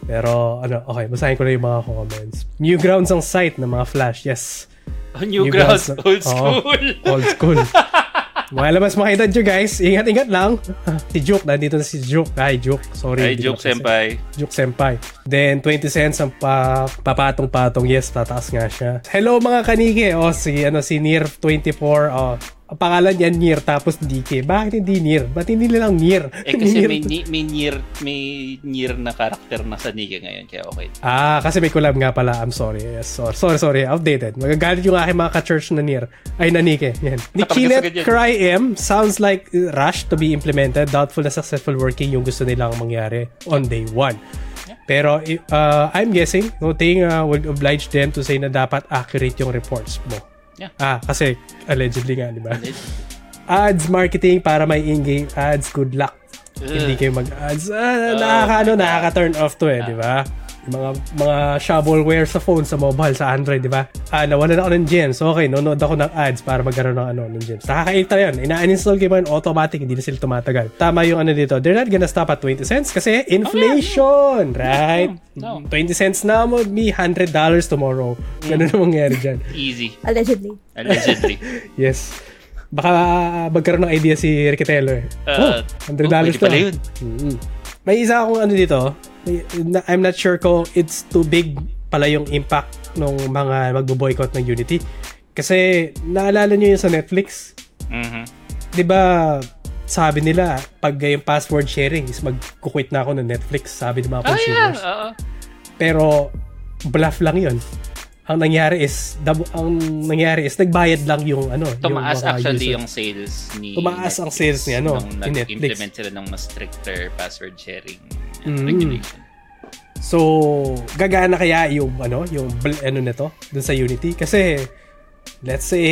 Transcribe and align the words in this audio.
Pero, 0.05 0.61
ano, 0.61 0.85
okay, 0.85 1.05
basahin 1.09 1.35
ko 1.37 1.43
na 1.43 1.51
yung 1.57 1.65
mga 1.65 1.79
comments. 1.85 2.37
Newgrounds 2.61 3.09
ang 3.09 3.23
site 3.25 3.57
ng 3.57 3.69
mga 3.69 3.85
Flash, 3.89 4.25
yes. 4.25 4.43
Oh, 5.15 5.23
Newgrounds, 5.23 5.95
Newgrounds, 5.95 6.03
old 6.03 6.21
oo. 6.27 6.35
school. 6.59 6.85
Old 7.15 7.25
school. 7.31 7.59
mga 8.59 8.69
labas 8.75 8.99
mga 8.99 9.11
edad 9.15 9.29
nyo, 9.31 9.43
guys. 9.47 9.73
Ingat-ingat 9.79 10.27
lang. 10.27 10.59
si 11.07 11.23
Juke, 11.23 11.47
nandito 11.47 11.79
na 11.79 11.87
si 11.87 12.03
Juke. 12.03 12.35
Ay, 12.35 12.59
Juke. 12.59 12.83
Sorry. 12.91 13.23
Ay, 13.23 13.39
na- 13.39 13.55
senpai. 13.55 14.19
Juke 14.35 14.51
Senpai. 14.51 14.99
Then, 15.23 15.63
20 15.63 15.87
cents 15.87 16.19
ang 16.19 16.35
pa, 16.35 16.83
papatong-patong. 16.99 17.87
Yes, 17.87 18.11
tataas 18.11 18.51
nga 18.51 18.67
siya. 18.67 18.99
Hello 19.07 19.39
mga 19.39 19.63
kanike. 19.63 20.11
O, 20.19 20.35
si, 20.35 20.67
ano, 20.67 20.83
si 20.83 20.99
Nir24. 20.99 21.79
O, 22.11 22.35
ang 22.65 22.81
pangalan 22.81 23.13
niya 23.13 23.29
Nier 23.29 23.59
tapos 23.61 24.01
DK. 24.01 24.41
Bakit 24.41 24.81
hindi 24.81 24.97
Nier? 24.97 25.29
Ba't 25.29 25.45
hindi 25.45 25.69
nilang 25.69 26.01
Nier? 26.01 26.33
Eh 26.41 26.57
kasi 26.57 26.81
Nier 26.81 26.89
may, 26.89 27.21
may 27.29 27.43
near 27.45 27.75
may 28.01 28.21
near 28.65 28.97
na 28.97 29.13
karakter 29.13 29.61
na 29.61 29.77
sa 29.77 29.93
Nika 29.93 30.17
ngayon 30.17 30.45
kaya 30.49 30.65
okay. 30.73 30.87
Ah, 31.05 31.37
kasi 31.45 31.61
may 31.61 31.69
collab 31.69 31.93
nga 31.93 32.09
pala. 32.09 32.41
I'm 32.41 32.49
sorry. 32.49 32.81
Yes, 32.81 33.05
sorry, 33.05 33.37
sorry, 33.37 33.61
sorry. 33.61 33.81
Outdated. 33.85 34.41
Magagalit 34.41 34.81
yung 34.81 34.97
aking 34.97 35.13
mga 35.13 35.31
ka-church 35.37 35.77
na 35.77 35.85
Nier. 35.85 36.09
Ay, 36.41 36.49
na 36.49 36.65
Nike. 36.65 36.89
Yan. 37.05 37.21
Nikinet. 37.37 38.01
Cry 38.01 38.33
M 38.57 38.73
sounds 38.73 39.21
like 39.21 39.53
rush 39.77 40.09
to 40.09 40.17
be 40.17 40.33
implemented. 40.33 40.89
Doubtful 40.89 41.21
na 41.21 41.29
successful 41.29 41.77
working 41.77 42.09
yung 42.17 42.25
gusto 42.25 42.49
nilang 42.49 42.73
mangyari 42.81 43.29
on 43.45 43.69
day 43.69 43.85
one. 43.93 44.17
Pero 44.89 45.21
uh, 45.53 45.85
I'm 45.93 46.09
guessing, 46.09 46.49
no 46.61 46.73
thing 46.73 47.05
uh, 47.05 47.25
would 47.25 47.45
oblige 47.45 47.89
them 47.93 48.09
to 48.13 48.25
say 48.25 48.37
na 48.41 48.49
dapat 48.49 48.85
accurate 48.89 49.37
yung 49.37 49.53
reports 49.53 50.01
mo. 50.09 50.17
Yeah. 50.55 50.71
Ah, 50.79 51.03
kasi 51.03 51.35
allegedly 51.67 52.15
nga, 52.15 52.31
di 52.31 52.39
ba? 52.39 52.55
Ads 53.45 53.91
marketing 53.91 54.39
para 54.39 54.63
may 54.63 54.81
in-game 54.81 55.27
ads. 55.35 55.69
Good 55.75 55.93
luck. 55.93 56.15
Hindi 56.55 56.95
kayo 56.95 57.11
mag-ads. 57.11 57.67
Ah, 57.67 58.15
nakaka, 58.15 58.55
ano, 58.63 58.71
nakaka-turn 58.79 59.33
off 59.35 59.59
to 59.59 59.67
eh, 59.67 59.83
di 59.83 59.95
ba? 59.95 60.23
Yung 60.65 60.73
mga 60.81 60.89
mga 61.21 61.37
shovelware 61.61 62.25
sa 62.25 62.41
phone, 62.41 62.65
sa 62.65 62.73
mobile, 62.73 63.13
sa 63.13 63.37
Android, 63.37 63.61
di 63.61 63.69
ba? 63.69 63.85
Ah, 64.09 64.25
nawalan 64.25 64.57
ako 64.57 64.69
ng 64.73 64.85
gems. 64.89 65.21
Okay, 65.21 65.45
nonood 65.45 65.77
ako 65.77 65.93
ng 65.93 66.09
ads 66.09 66.41
para 66.41 66.65
magkaroon 66.65 66.97
ng 66.97 67.07
ano, 67.13 67.21
ng 67.29 67.43
gems. 67.45 67.69
Nakakaita 67.69 68.15
yun. 68.17 68.33
Ina-uninstall 68.49 68.97
ko 68.97 69.05
yun 69.05 69.29
automatic, 69.29 69.77
hindi 69.77 69.93
na 69.93 70.01
sila 70.01 70.17
tumatagal. 70.17 70.73
Tama 70.81 71.05
yung 71.05 71.21
ano 71.21 71.37
dito. 71.37 71.61
They're 71.61 71.77
not 71.77 71.85
gonna 71.93 72.09
stop 72.09 72.33
at 72.33 72.41
20 72.41 72.65
cents 72.65 72.89
kasi 72.89 73.21
inflation, 73.29 74.53
right? 74.57 75.13
No. 75.37 75.61
20 75.69 75.93
cents 75.93 76.25
now 76.25 76.49
would 76.49 76.73
be 76.73 76.89
$100 76.89 77.29
tomorrow. 77.69 78.17
Ganun 78.41 78.73
ang 78.73 78.81
mangyari 78.89 79.15
dyan. 79.21 79.37
Easy. 79.53 79.93
Allegedly. 80.01 80.57
Allegedly. 80.73 81.37
Yes. 81.75 82.09
Baka 82.71 82.91
magkaroon 83.51 83.85
ng 83.85 83.93
idea 83.93 84.15
si 84.17 84.47
Riquetelo 84.49 84.91
eh. 84.95 85.03
Uh, 85.27 85.61
oh, 85.61 85.93
$100 85.93 86.09
pwede 86.09 86.33
to. 86.33 86.41
pala 86.41 86.57
yun. 86.57 86.75
Mm. 87.03 87.35
May 87.85 88.01
isa 88.01 88.25
akong 88.25 88.41
ano 88.41 88.53
dito. 88.55 88.79
I'm 89.89 90.01
not 90.01 90.15
sure 90.15 90.37
kung 90.37 90.69
it's 90.77 91.03
too 91.09 91.25
big 91.25 91.57
pala 91.89 92.05
yung 92.05 92.25
impact 92.29 92.93
ng 92.97 93.29
mga 93.29 93.73
magbo-boycott 93.73 94.33
ng 94.37 94.45
Unity. 94.45 94.77
Kasi 95.35 95.89
naalala 96.05 96.55
nyo 96.55 96.75
yun 96.75 96.81
sa 96.81 96.87
Netflix. 96.87 97.53
Mhm. 97.91 98.23
'Di 98.71 98.83
ba 98.87 99.37
sabi 99.85 100.19
nila 100.23 100.57
pag 100.81 100.97
yung 100.97 101.21
password 101.21 101.69
sharing 101.69 102.09
is 102.09 102.23
magkukwit 102.25 102.89
na 102.89 103.05
ako 103.05 103.21
ng 103.21 103.27
Netflix 103.27 103.69
sabi 103.69 104.01
ng 104.01 104.09
mga 104.09 104.23
Oh 104.23 104.25
yeah. 104.25 104.35
consumers. 104.35 104.81
Oo. 104.81 105.07
Pero 105.77 106.05
bluff 106.89 107.19
lang 107.21 107.37
'yon. 107.37 107.57
Ang 108.25 108.41
nangyari 108.41 108.81
is 108.81 109.21
dab- 109.21 109.45
ang 109.53 109.77
nangyari 110.03 110.43
is 110.43 110.55
nagbayad 110.55 111.05
lang 111.05 111.21
yung 111.23 111.45
ano, 111.47 111.69
Tumaas 111.77 112.19
yung 112.19 112.29
actually 112.31 112.57
user. 112.59 112.73
yung 112.73 112.87
sales 112.87 113.33
ni 113.55 113.69
Tumaas 113.71 114.17
ang 114.17 114.29
sales 114.29 114.65
ni 114.65 114.73
ano, 114.73 114.97
nung 114.97 115.13
ni 115.21 115.29
Netflix. 115.31 115.61
nag-implement 115.61 115.93
sila 115.93 116.09
ng 116.11 116.25
mas 116.27 116.41
stricter 116.43 116.97
password 117.13 117.53
sharing 117.55 118.01
Mm. 118.41 118.61
regulation. 118.63 119.19
So, 119.99 120.17
gagana 120.95 121.33
kaya 121.35 121.65
yung 121.71 121.97
ano, 121.97 122.25
yung 122.27 122.49
ano 122.79 122.99
nito 122.99 123.29
dun 123.47 123.61
sa 123.61 123.73
Unity 123.73 124.13
kasi 124.13 124.57
let's 125.41 125.65
say 125.65 125.85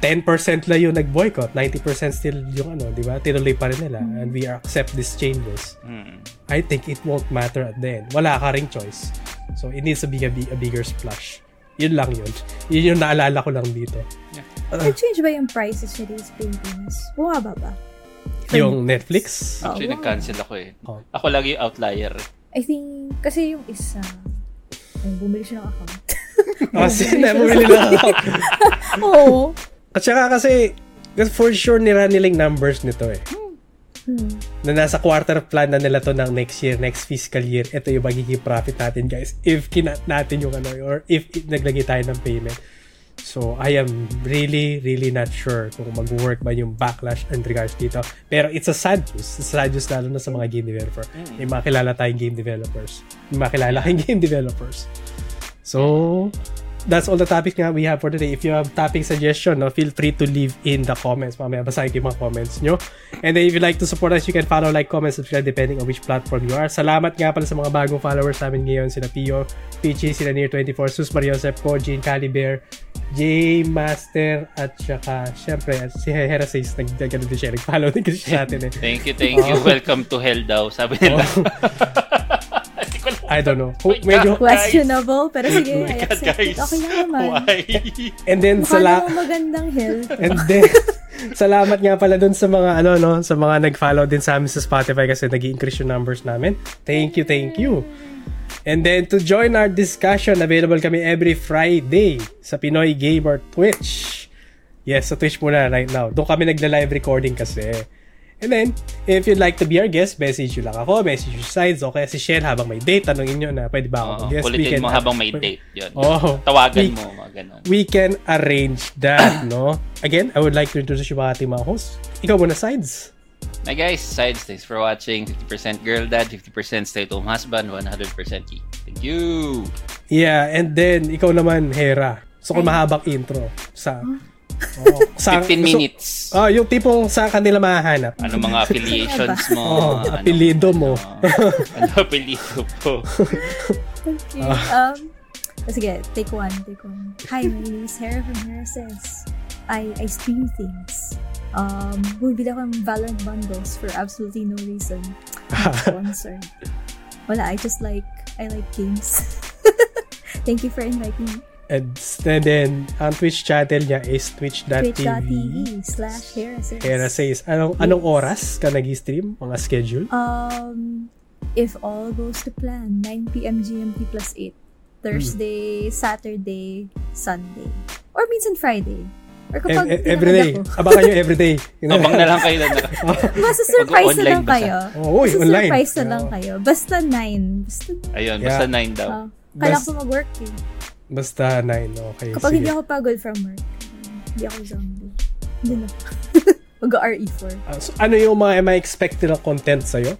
10% 0.00 0.22
lang 0.64 0.78
yung 0.80 0.94
nag-boycott, 0.94 1.50
90% 1.52 1.82
still 2.12 2.38
yung 2.52 2.74
ano, 2.74 2.90
'di 2.90 3.02
ba? 3.02 3.18
Tinuloy 3.18 3.54
pa 3.54 3.66
rin 3.66 3.78
nila 3.80 3.98
and 3.98 4.30
we 4.30 4.42
accept 4.44 4.90
these 4.92 5.14
changes. 5.14 5.78
Mm. 5.82 6.18
I 6.48 6.60
think 6.60 6.86
it 6.86 6.98
won't 7.00 7.26
matter 7.28 7.62
at 7.64 7.78
the 7.78 8.02
end. 8.02 8.10
Wala 8.10 8.38
ka 8.38 8.50
ring 8.50 8.66
choice. 8.66 9.10
So, 9.54 9.68
it 9.68 9.82
needs 9.82 9.98
to 10.00 10.08
be 10.08 10.18
a, 10.20 10.30
a 10.30 10.56
bigger 10.56 10.82
splash. 10.82 11.42
Yun 11.76 11.92
lang 11.92 12.10
yun. 12.12 12.32
Yun 12.72 12.84
yung 12.94 13.00
naalala 13.00 13.38
ko 13.44 13.52
lang 13.52 13.66
dito. 13.72 14.00
Nag-change 14.72 15.20
ba 15.22 15.30
yung 15.30 15.46
prices 15.46 15.92
dito 15.94 16.16
sa 16.18 16.32
Pilipinas? 16.40 16.96
Bumaba 17.14 17.52
ba? 17.60 17.72
Yung 18.56 18.82
Netflix. 18.86 19.60
Oh, 19.62 19.70
Actually, 19.74 19.90
wow. 19.90 19.94
nag-cancel 19.98 20.38
ako 20.40 20.52
eh. 20.58 20.68
Oh. 20.88 21.00
Ako 21.14 21.26
lagi 21.30 21.54
yung 21.54 21.62
outlier. 21.62 22.14
I 22.56 22.62
think, 22.64 23.12
kasi 23.20 23.52
yung 23.52 23.62
isa, 23.68 24.00
ay, 25.04 25.12
bumili 25.20 25.44
siya 25.44 25.60
ng 25.60 25.68
account. 25.68 26.02
Kasi 26.76 27.16
na, 27.16 27.32
bumili 27.32 27.64
lang 27.64 27.92
ako. 27.96 28.08
Oo. 29.08 29.40
At 29.96 30.04
saka 30.04 30.36
kasi, 30.36 30.76
for 31.32 31.48
sure 31.56 31.80
nira 31.80 32.04
nilang 32.08 32.36
numbers 32.36 32.84
nito 32.84 33.08
eh. 33.08 33.20
Hmm. 33.32 33.45
Na 34.62 34.72
nasa 34.72 35.02
quarter 35.02 35.42
plan 35.42 35.74
na 35.74 35.82
nila 35.82 35.98
to 35.98 36.14
ng 36.14 36.30
next 36.30 36.62
year, 36.62 36.78
next 36.78 37.10
fiscal 37.10 37.42
year, 37.42 37.66
ito 37.66 37.90
yung 37.90 38.06
magiging 38.06 38.38
profit 38.38 38.78
natin 38.78 39.10
guys. 39.10 39.34
If 39.42 39.66
kinat 39.66 40.06
natin 40.06 40.46
yung 40.46 40.54
ano, 40.54 40.70
or 40.86 41.02
if 41.10 41.26
naglagay 41.34 41.82
tayo 41.82 42.02
ng 42.06 42.18
payment. 42.22 42.58
So, 43.16 43.56
I 43.56 43.80
am 43.80 43.88
really, 44.28 44.78
really 44.84 45.08
not 45.08 45.32
sure 45.32 45.72
kung 45.72 45.88
mag-work 45.96 46.44
ba 46.44 46.52
yung 46.52 46.76
backlash 46.76 47.24
in 47.32 47.40
regards 47.42 47.72
dito. 47.74 48.04
Pero 48.28 48.52
it's 48.52 48.68
a 48.68 48.76
sad 48.76 49.08
news. 49.10 49.40
It's 49.40 49.50
a 49.50 49.56
sad 49.56 49.72
news 49.72 49.88
lalo 49.88 50.12
na 50.12 50.20
sa 50.20 50.30
mga 50.30 50.46
game 50.52 50.68
developer. 50.68 51.02
May 51.40 51.48
makilala 51.48 51.96
tayong 51.96 52.20
game 52.20 52.36
developers. 52.36 53.00
May 53.32 53.48
makilala 53.48 53.80
kayong 53.82 54.00
game 54.06 54.20
developers. 54.20 54.84
So, 55.64 56.30
that's 56.86 57.08
all 57.10 57.18
the 57.18 57.26
topics 57.26 57.58
nga 57.58 57.74
we 57.74 57.82
have 57.84 58.00
for 58.00 58.10
today. 58.10 58.32
If 58.32 58.44
you 58.46 58.54
have 58.54 58.70
topic 58.74 59.04
suggestion, 59.04 59.58
no, 59.58 59.70
feel 59.70 59.90
free 59.90 60.12
to 60.12 60.24
leave 60.26 60.54
in 60.64 60.82
the 60.82 60.94
comments. 60.94 61.36
Mamaya 61.36 61.66
basahin 61.66 61.90
ko 61.90 61.98
yung 61.98 62.08
mga 62.10 62.18
comments 62.18 62.62
nyo. 62.62 62.78
And 63.22 63.36
then 63.36 63.46
if 63.46 63.54
you'd 63.54 63.64
like 63.64 63.78
to 63.82 63.86
support 63.86 64.14
us, 64.14 64.26
you 64.26 64.32
can 64.32 64.46
follow, 64.46 64.70
like, 64.70 64.88
comment, 64.88 65.14
subscribe 65.14 65.44
depending 65.44 65.82
on 65.82 65.86
which 65.86 66.02
platform 66.02 66.46
you 66.48 66.54
are. 66.54 66.70
Salamat 66.70 67.18
nga 67.18 67.34
pala 67.34 67.46
sa 67.46 67.58
mga 67.58 67.70
bagong 67.74 68.02
followers 68.02 68.38
namin 68.38 68.64
ngayon. 68.66 68.88
Sina 68.90 69.10
Pio, 69.10 69.42
Pichi, 69.82 70.14
sila 70.14 70.30
Near24, 70.30 70.86
Sus 70.90 71.10
Mario 71.10 71.34
Joseph, 71.34 71.58
Ko, 71.58 71.74
Jean 71.76 71.98
Caliber, 71.98 72.62
J 73.14 73.62
Master, 73.66 74.46
at 74.54 74.78
saka, 74.78 75.30
syempre, 75.34 75.78
at 75.78 75.90
si 75.94 76.10
Hera 76.14 76.46
Says, 76.46 76.74
nag-gano'n 76.78 77.26
din 77.26 77.38
siya. 77.38 77.50
Nag-follow 77.54 77.90
din 77.90 78.02
kasi 78.06 78.18
sa 78.22 78.46
atin 78.46 78.66
eh. 78.66 78.72
Thank 78.72 79.06
you, 79.10 79.14
thank 79.14 79.42
you. 79.42 79.58
Welcome 79.62 80.06
to 80.10 80.22
hell 80.22 80.42
daw, 80.46 80.70
sabi 80.70 80.98
nila. 81.02 81.22
I 83.28 83.40
don't 83.40 83.58
know. 83.58 83.72
Oh 83.82 83.94
Medyo, 84.02 84.34
God. 84.34 84.42
Questionable, 84.42 85.28
pero 85.28 85.46
sige, 85.48 85.72
Oh 85.72 85.82
my 85.82 85.90
I 85.90 85.98
God, 85.98 86.10
accept 86.10 86.38
it. 86.38 86.54
guys. 86.54 86.58
Okay 86.62 86.78
lang 86.80 86.94
naman. 87.04 87.22
Why? 87.28 87.56
and 88.24 88.38
then, 88.38 88.56
Mukha 88.62 88.70
sala- 88.78 89.06
magandang 89.08 89.68
hill. 89.70 89.98
And 90.16 90.36
then, 90.46 90.64
salamat 91.42 91.78
nga 91.80 91.94
pala 91.96 92.16
dun 92.16 92.32
sa 92.32 92.46
mga 92.46 92.70
ano 92.76 92.90
no, 92.96 93.10
sa 93.20 93.34
mga 93.34 93.70
nag-follow 93.70 94.04
din 94.04 94.20
sa 94.20 94.36
amin 94.36 94.46
sa 94.46 94.60
Spotify 94.60 95.08
kasi 95.08 95.26
nag 95.26 95.42
increase 95.42 95.80
yung 95.80 95.88
numbers 95.88 96.22
namin. 96.22 96.54
Thank 96.84 97.16
you, 97.16 97.24
thank 97.24 97.56
you. 97.56 97.82
And 98.66 98.82
then 98.82 99.06
to 99.10 99.18
join 99.18 99.54
our 99.54 99.70
discussion, 99.70 100.42
available 100.42 100.78
kami 100.78 101.00
every 101.00 101.34
Friday 101.34 102.18
sa 102.42 102.58
Pinoy 102.58 102.92
Gamer 102.92 103.38
Twitch. 103.50 104.26
Yes, 104.82 105.10
sa 105.10 105.18
Twitch 105.18 105.38
muna 105.38 105.66
right 105.66 105.90
now. 105.90 106.10
Doon 106.10 106.26
kami 106.26 106.46
nagla-live 106.46 106.90
recording 106.92 107.34
kasi. 107.34 107.74
And 108.36 108.52
then, 108.52 108.66
if 109.08 109.24
you'd 109.24 109.40
like 109.40 109.56
to 109.56 109.66
be 109.66 109.80
our 109.80 109.88
guest, 109.88 110.20
message 110.20 110.60
nyo 110.60 110.68
lang 110.68 110.76
ako, 110.84 111.00
message 111.00 111.32
sa 111.40 111.64
sides, 111.64 111.80
o 111.80 111.88
kaya 111.88 112.04
si 112.04 112.20
Shell 112.20 112.44
habang 112.44 112.68
may 112.68 112.76
date, 112.76 113.08
tanongin 113.08 113.40
nyo 113.40 113.48
na 113.48 113.64
pwede 113.72 113.88
ba 113.88 114.04
ako 114.04 114.10
Oo, 114.12 114.18
mag-guest. 114.28 114.44
We 114.44 114.48
kulitin 114.52 114.80
mo 114.84 114.88
habang 114.92 115.16
may 115.16 115.30
date. 115.32 115.60
Yun. 115.72 115.90
Oh. 115.96 116.36
Tawagan 116.44 116.84
We- 116.84 116.92
mo, 116.92 117.04
mga 117.16 117.30
ganun. 117.32 117.60
we 117.64 117.80
can 117.88 118.12
arrange 118.28 118.92
that, 119.00 119.40
no? 119.48 119.80
Again, 120.04 120.36
I 120.36 120.44
would 120.44 120.52
like 120.52 120.68
to 120.76 120.78
introduce 120.84 121.08
yung 121.08 121.16
mga 121.16 121.40
ating 121.40 121.48
mga 121.48 121.64
hosts. 121.64 121.96
Ikaw 122.20 122.36
muna, 122.36 122.52
Sides. 122.52 123.16
Hi 123.66 123.74
guys, 123.74 123.98
sides, 124.04 124.44
thanks 124.46 124.62
for 124.62 124.78
watching. 124.78 125.26
50% 125.48 125.82
girl 125.82 126.04
dad, 126.06 126.28
50% 126.30 126.86
stay-at-home 126.86 127.26
husband, 127.26 127.72
100% 127.72 127.88
key. 128.46 128.60
Thank 128.84 129.00
you! 129.02 129.64
Yeah, 130.06 130.52
and 130.52 130.76
then, 130.76 131.08
ikaw 131.10 131.32
naman, 131.32 131.72
Hera. 131.72 132.20
So, 132.38 132.54
kung 132.54 132.68
mahabang 132.68 133.02
intro 133.08 133.48
sa... 133.72 134.04
Oh, 134.82 135.00
sa 135.20 135.40
15 135.40 135.60
minutes. 135.60 136.32
So, 136.32 136.44
oh, 136.44 136.48
yung 136.48 136.66
tipong 136.68 137.08
sa 137.08 137.28
kanila 137.28 137.60
mahahanap. 137.60 138.16
Ano 138.20 138.34
mga 138.40 138.58
affiliations 138.64 139.42
mo? 139.52 139.62
Oh, 139.62 139.92
ano, 140.00 140.16
apelido 140.20 140.68
mo. 140.72 140.92
ano, 141.22 141.44
ano 141.76 141.92
apelido 141.96 142.60
po? 142.80 143.00
Okay. 144.06 144.42
Ah. 144.42 144.94
Um, 144.94 145.10
sige, 145.68 145.98
take 146.14 146.30
one, 146.30 146.52
take 146.64 146.82
one. 146.84 147.14
Hi, 147.28 147.42
my 147.44 147.60
name 147.64 147.84
is 147.84 147.96
Hera 147.98 148.22
from 148.22 148.38
Hera 148.46 148.66
Says. 148.66 149.26
I, 149.68 149.90
I 149.98 150.06
stream 150.06 150.46
things. 150.54 151.18
Um, 151.56 151.98
bumibili 152.20 152.52
ako 152.52 152.70
ng 152.70 152.74
Valorant 152.84 153.20
bundles 153.24 153.74
for 153.80 153.90
absolutely 153.96 154.44
no 154.44 154.54
reason. 154.68 155.02
Not 155.50 155.74
sponsored. 155.82 156.44
Wala, 157.26 157.42
I 157.50 157.56
just 157.58 157.82
like, 157.82 158.06
I 158.38 158.46
like 158.46 158.68
games. 158.76 159.40
Thank 160.46 160.62
you 160.62 160.70
for 160.70 160.86
inviting 160.86 161.26
me. 161.26 161.42
And, 161.66 161.98
and 162.22 162.44
then, 162.44 162.70
ang 162.96 163.10
Twitch 163.12 163.42
channel 163.42 163.82
niya 163.82 164.06
is 164.06 164.30
twitch.tv. 164.30 164.94
Twitch.tv 164.94 165.30
slash 165.82 166.24
Hera 166.32 166.62
Says. 166.62 166.78
Hera 166.80 167.08
says, 167.10 167.38
anong, 167.42 167.74
anong 167.78 168.02
oras 168.02 168.58
ka 168.58 168.70
nag-stream? 168.70 169.34
Mga 169.36 169.56
schedule? 169.58 170.06
Um, 170.14 171.10
if 171.58 171.74
all 171.82 172.14
goes 172.14 172.38
to 172.46 172.54
plan, 172.54 173.02
9 173.02 173.34
p.m. 173.34 173.66
GMT 173.66 173.98
plus 174.10 174.30
8. 174.38 174.54
Thursday, 175.02 175.90
Saturday, 175.90 176.86
Sunday. 177.12 177.70
Or 178.14 178.22
minsan 178.26 178.54
Friday. 178.54 179.02
Or 179.54 179.58
kapag 179.58 179.86
E- 179.86 180.02
e- 180.02 180.06
everyday. 180.06 180.50
Abangan 180.78 181.02
nyo 181.02 181.14
everyday. 181.14 181.54
Abang 181.86 182.14
na 182.14 182.26
lang 182.26 182.40
kayo 182.42 182.56
na. 182.58 182.66
Basta 183.46 183.62
surprise 183.66 184.14
na 184.18 184.24
lang 184.34 184.42
kayo. 184.42 184.76
Oh, 184.98 185.22
uy, 185.22 185.30
Basta 185.30 185.42
online. 185.42 185.70
surprise 185.70 185.92
na 185.94 186.04
lang 186.10 186.24
kayo. 186.30 186.52
Basta 186.58 186.94
9. 186.98 187.10
Basta, 187.66 187.90
Ayun, 188.14 188.38
Yeah. 188.38 188.46
basta 188.50 188.64
9 188.66 188.90
daw. 188.94 189.08
uh, 189.10 189.26
Bas- 189.54 189.82
ko 189.82 189.92
mag-work 189.94 190.30
eh. 190.42 190.50
Basta 191.06 191.62
9, 191.62 192.16
okay. 192.16 192.30
Kapag 192.34 192.50
sige. 192.50 192.56
hindi 192.58 192.70
ako 192.70 192.82
pagod 192.82 193.16
from 193.16 193.38
work, 193.42 193.62
hindi 194.32 194.44
ako 194.44 194.58
zombie. 194.66 195.12
Hindi 195.62 195.74
na. 195.80 195.86
Mag-RE4. 196.82 197.42
Ah, 197.64 197.78
so, 197.78 197.90
ano 197.96 198.14
yung 198.14 198.36
mga 198.36 198.60
may 198.60 198.76
expected 198.76 199.30
na 199.30 199.38
content 199.38 199.80
sa'yo? 199.80 200.18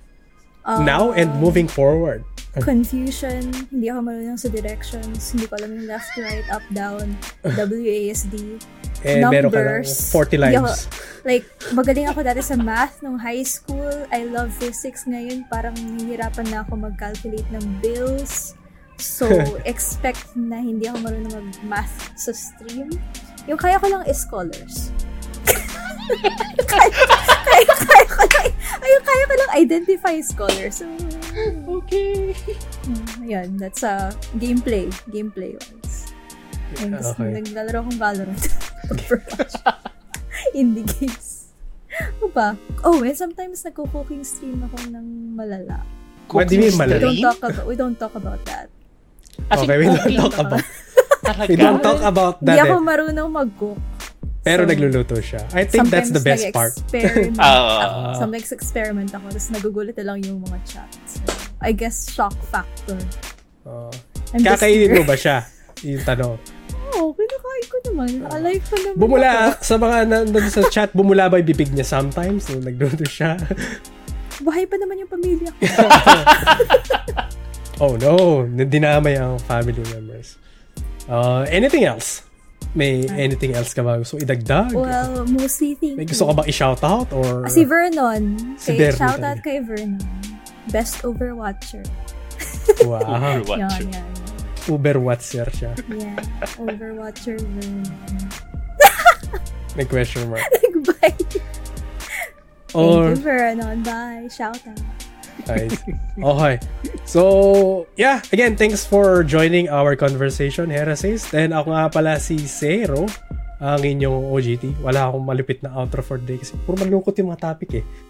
Now 0.82 1.12
and 1.12 1.30
Um, 1.30 1.38
moving 1.38 1.66
forward. 1.66 2.26
Confusion, 2.56 3.52
hindi 3.68 3.86
ako 3.86 4.00
marunong 4.02 4.40
sa 4.40 4.48
directions, 4.48 5.30
hindi 5.30 5.44
ko 5.44 5.60
alam 5.60 5.76
yung 5.76 5.86
left, 5.86 6.08
right, 6.16 6.42
up, 6.48 6.64
down, 6.72 7.12
WASD, 7.44 8.56
Eh, 9.04 9.20
meron 9.22 9.52
ka 9.52 9.60
lang 9.60 9.84
numbers. 9.84 10.08
40 10.08 10.40
Hindi 10.40 10.56
lives. 10.56 10.88
ako- 10.88 10.96
like, 11.22 11.44
magaling 11.70 12.08
ako 12.08 12.18
dati 12.24 12.40
sa 12.40 12.56
math 12.56 12.98
nung 12.98 13.20
high 13.20 13.44
school. 13.44 13.92
I 14.08 14.24
love 14.24 14.48
physics 14.50 15.04
ngayon. 15.04 15.44
Parang 15.46 15.76
nahihirapan 15.76 16.48
na 16.48 16.64
ako 16.64 16.80
mag-calculate 16.80 17.46
ng 17.52 17.64
bills. 17.78 18.56
So, 18.96 19.28
expect 19.68 20.32
na 20.36 20.60
hindi 20.60 20.88
ako 20.88 20.98
marunong 21.04 21.32
mag-math 21.32 22.12
sa 22.16 22.32
stream. 22.32 22.92
Yung 23.46 23.60
kaya 23.60 23.78
ko 23.78 23.86
lang 23.92 24.02
is 24.08 24.18
scholars. 24.20 24.90
kaya, 26.70 26.90
kaya, 27.46 27.72
kaya 27.74 28.04
ko 28.06 28.22
lang, 28.24 28.50
ay, 28.82 28.90
kaya 29.02 29.24
ko 29.26 29.34
lang 29.34 29.50
identify 29.54 30.14
scholars. 30.22 30.82
So, 30.82 30.88
Okay. 31.68 32.32
mm, 32.88 33.28
ayun, 33.28 33.48
that's 33.60 33.84
a 33.84 34.10
gameplay. 34.40 34.88
Gameplay 35.12 35.52
wise. 35.54 36.10
Ayun, 36.80 36.96
tapos 36.96 37.12
Okay. 37.14 37.30
naglalaro 37.36 37.78
akong 37.84 38.00
Valorant. 38.00 38.42
Overwatch. 38.90 39.54
Indie 40.58 40.88
games. 40.96 41.52
Ano 41.96 42.28
ba? 42.32 42.48
Oh, 42.84 43.00
and 43.04 43.16
sometimes 43.16 43.64
nagko-cooking 43.64 44.24
stream 44.24 44.64
ako 44.64 44.76
ng 44.92 45.36
malala. 45.36 45.84
What 46.32 46.50
do 46.50 46.58
you 46.58 46.66
mean, 46.66 46.74
We 46.74 46.98
don't 46.98 47.22
talk 47.22 47.40
about, 47.40 47.64
we 47.64 47.74
don't 47.78 47.98
talk 47.98 48.14
about 48.18 48.42
that. 48.50 48.66
As 49.46 49.58
in, 49.58 49.64
Okay, 49.64 49.76
we 49.78 49.86
don't 49.86 50.32
talk 50.32 50.36
about 50.38 50.64
talaga. 51.26 51.48
we 51.48 51.56
don't 51.56 51.80
talk 51.80 52.00
about 52.02 52.34
Hindi 52.38 52.52
that. 52.52 52.64
ako 52.64 52.74
eh. 52.74 52.82
marunong 52.82 53.28
mag-cook. 53.30 53.80
Pero 54.40 54.62
So, 54.62 54.70
nagluluto 54.70 55.16
siya. 55.18 55.42
I 55.50 55.66
think 55.66 55.90
that's 55.90 56.08
the 56.08 56.22
best 56.22 56.50
part. 56.50 56.70
nag-experiment 56.86 57.34
Ah. 57.42 57.82
ako. 57.82 57.98
Sometimes 58.20 58.50
experiment 58.50 59.10
ako, 59.10 59.26
tapos 59.28 59.48
nagugulat 59.50 59.94
na 59.96 60.04
lang 60.06 60.18
yung 60.22 60.38
mga 60.40 60.58
chats. 60.64 61.18
So, 61.18 61.26
I 61.58 61.74
guess 61.74 62.06
shock 62.08 62.34
factor. 62.46 62.94
Uh, 63.62 63.90
I'm 64.30 64.40
just 64.40 64.54
kakainin 64.56 64.94
mo 64.94 65.02
ba 65.02 65.14
siya? 65.14 65.42
Yung 65.82 65.98
tanong. 66.00 66.38
Oo, 66.94 67.10
kinakain 67.10 67.66
ko 67.66 67.76
naman. 67.84 68.08
Alive 68.28 68.62
pa 68.62 68.76
naman 68.78 68.94
Bumula, 68.96 69.30
ako. 69.50 69.60
sa 69.60 69.74
mga 69.76 69.96
nandun 70.06 70.46
sa 70.46 70.62
chat, 70.64 70.90
bumula 70.92 71.26
ba 71.26 71.36
yung 71.36 71.48
bibig 71.48 71.74
niya 71.74 71.82
sometimes? 71.84 72.46
So, 72.46 72.56
nagluto 72.56 73.02
siya. 73.02 73.34
Buhay 74.38 74.62
pa 74.64 74.78
naman 74.78 75.02
yung 75.02 75.10
pamilya 75.10 75.50
ko. 75.50 75.58
oh 77.80 77.96
no, 77.96 78.44
dinamay 78.46 79.16
ang 79.16 79.38
family 79.40 79.82
members. 79.92 80.36
Uh, 81.08 81.46
anything 81.48 81.84
else? 81.84 82.22
May 82.76 83.08
anything 83.08 83.54
else 83.56 83.72
ka 83.72 83.80
ba 83.80 83.96
gusto 83.96 84.20
idagdag? 84.20 84.74
well, 84.76 85.24
mostly 85.26 85.78
thank 85.80 85.96
May 85.96 86.04
gusto 86.04 86.28
ka 86.28 86.32
bang 86.36 86.48
i-shoutout 86.50 87.08
or 87.14 87.46
Ah, 87.46 87.48
si 87.48 87.64
Vernon. 87.64 88.36
Si 88.60 88.76
Kay, 88.76 88.92
Vernon 88.92 88.98
shout 88.98 89.16
talaga. 89.16 89.30
out 89.32 89.40
kay 89.40 89.58
Vernon. 89.64 90.02
Best 90.68 91.00
Overwatcher. 91.00 91.84
wow, 92.84 93.00
Overwatch. 93.16 93.80
Yan, 93.80 93.92
yan. 93.96 94.08
Uber 94.66 94.98
Watcher 94.98 95.46
siya. 95.54 95.72
Yeah. 95.88 96.18
Overwatcher 96.58 97.38
Vernon. 97.38 97.86
May 99.78 99.84
question 99.86 100.26
mark. 100.28 100.42
Bye. 101.00 101.14
Or 102.74 103.14
Thank 103.14 103.16
you, 103.16 103.22
Vernon. 103.22 103.78
Bye. 103.86 104.26
Shout 104.28 104.58
out. 104.66 104.82
Nice. 105.44 105.76
Okay. 106.16 106.56
So, 107.04 107.86
yeah. 108.00 108.24
Again, 108.32 108.56
thanks 108.56 108.88
for 108.88 109.20
joining 109.22 109.68
our 109.68 109.92
conversation, 109.94 110.72
Heresies. 110.72 111.28
Then, 111.28 111.52
ako 111.52 111.76
nga 111.76 111.92
pala 111.92 112.12
si 112.16 112.40
Zero, 112.48 113.04
ang 113.60 113.80
inyong 113.80 114.32
OGT. 114.32 114.84
Wala 114.84 115.08
akong 115.08 115.24
malupit 115.24 115.60
na 115.64 115.72
outro 115.76 116.04
for 116.04 116.20
the 116.20 116.36
day 116.36 116.38
kasi 116.40 116.56
puro 116.64 116.76
malungkot 116.76 117.16
yung 117.16 117.32
mga 117.32 117.52
topic 117.52 117.80
eh. 117.80 117.84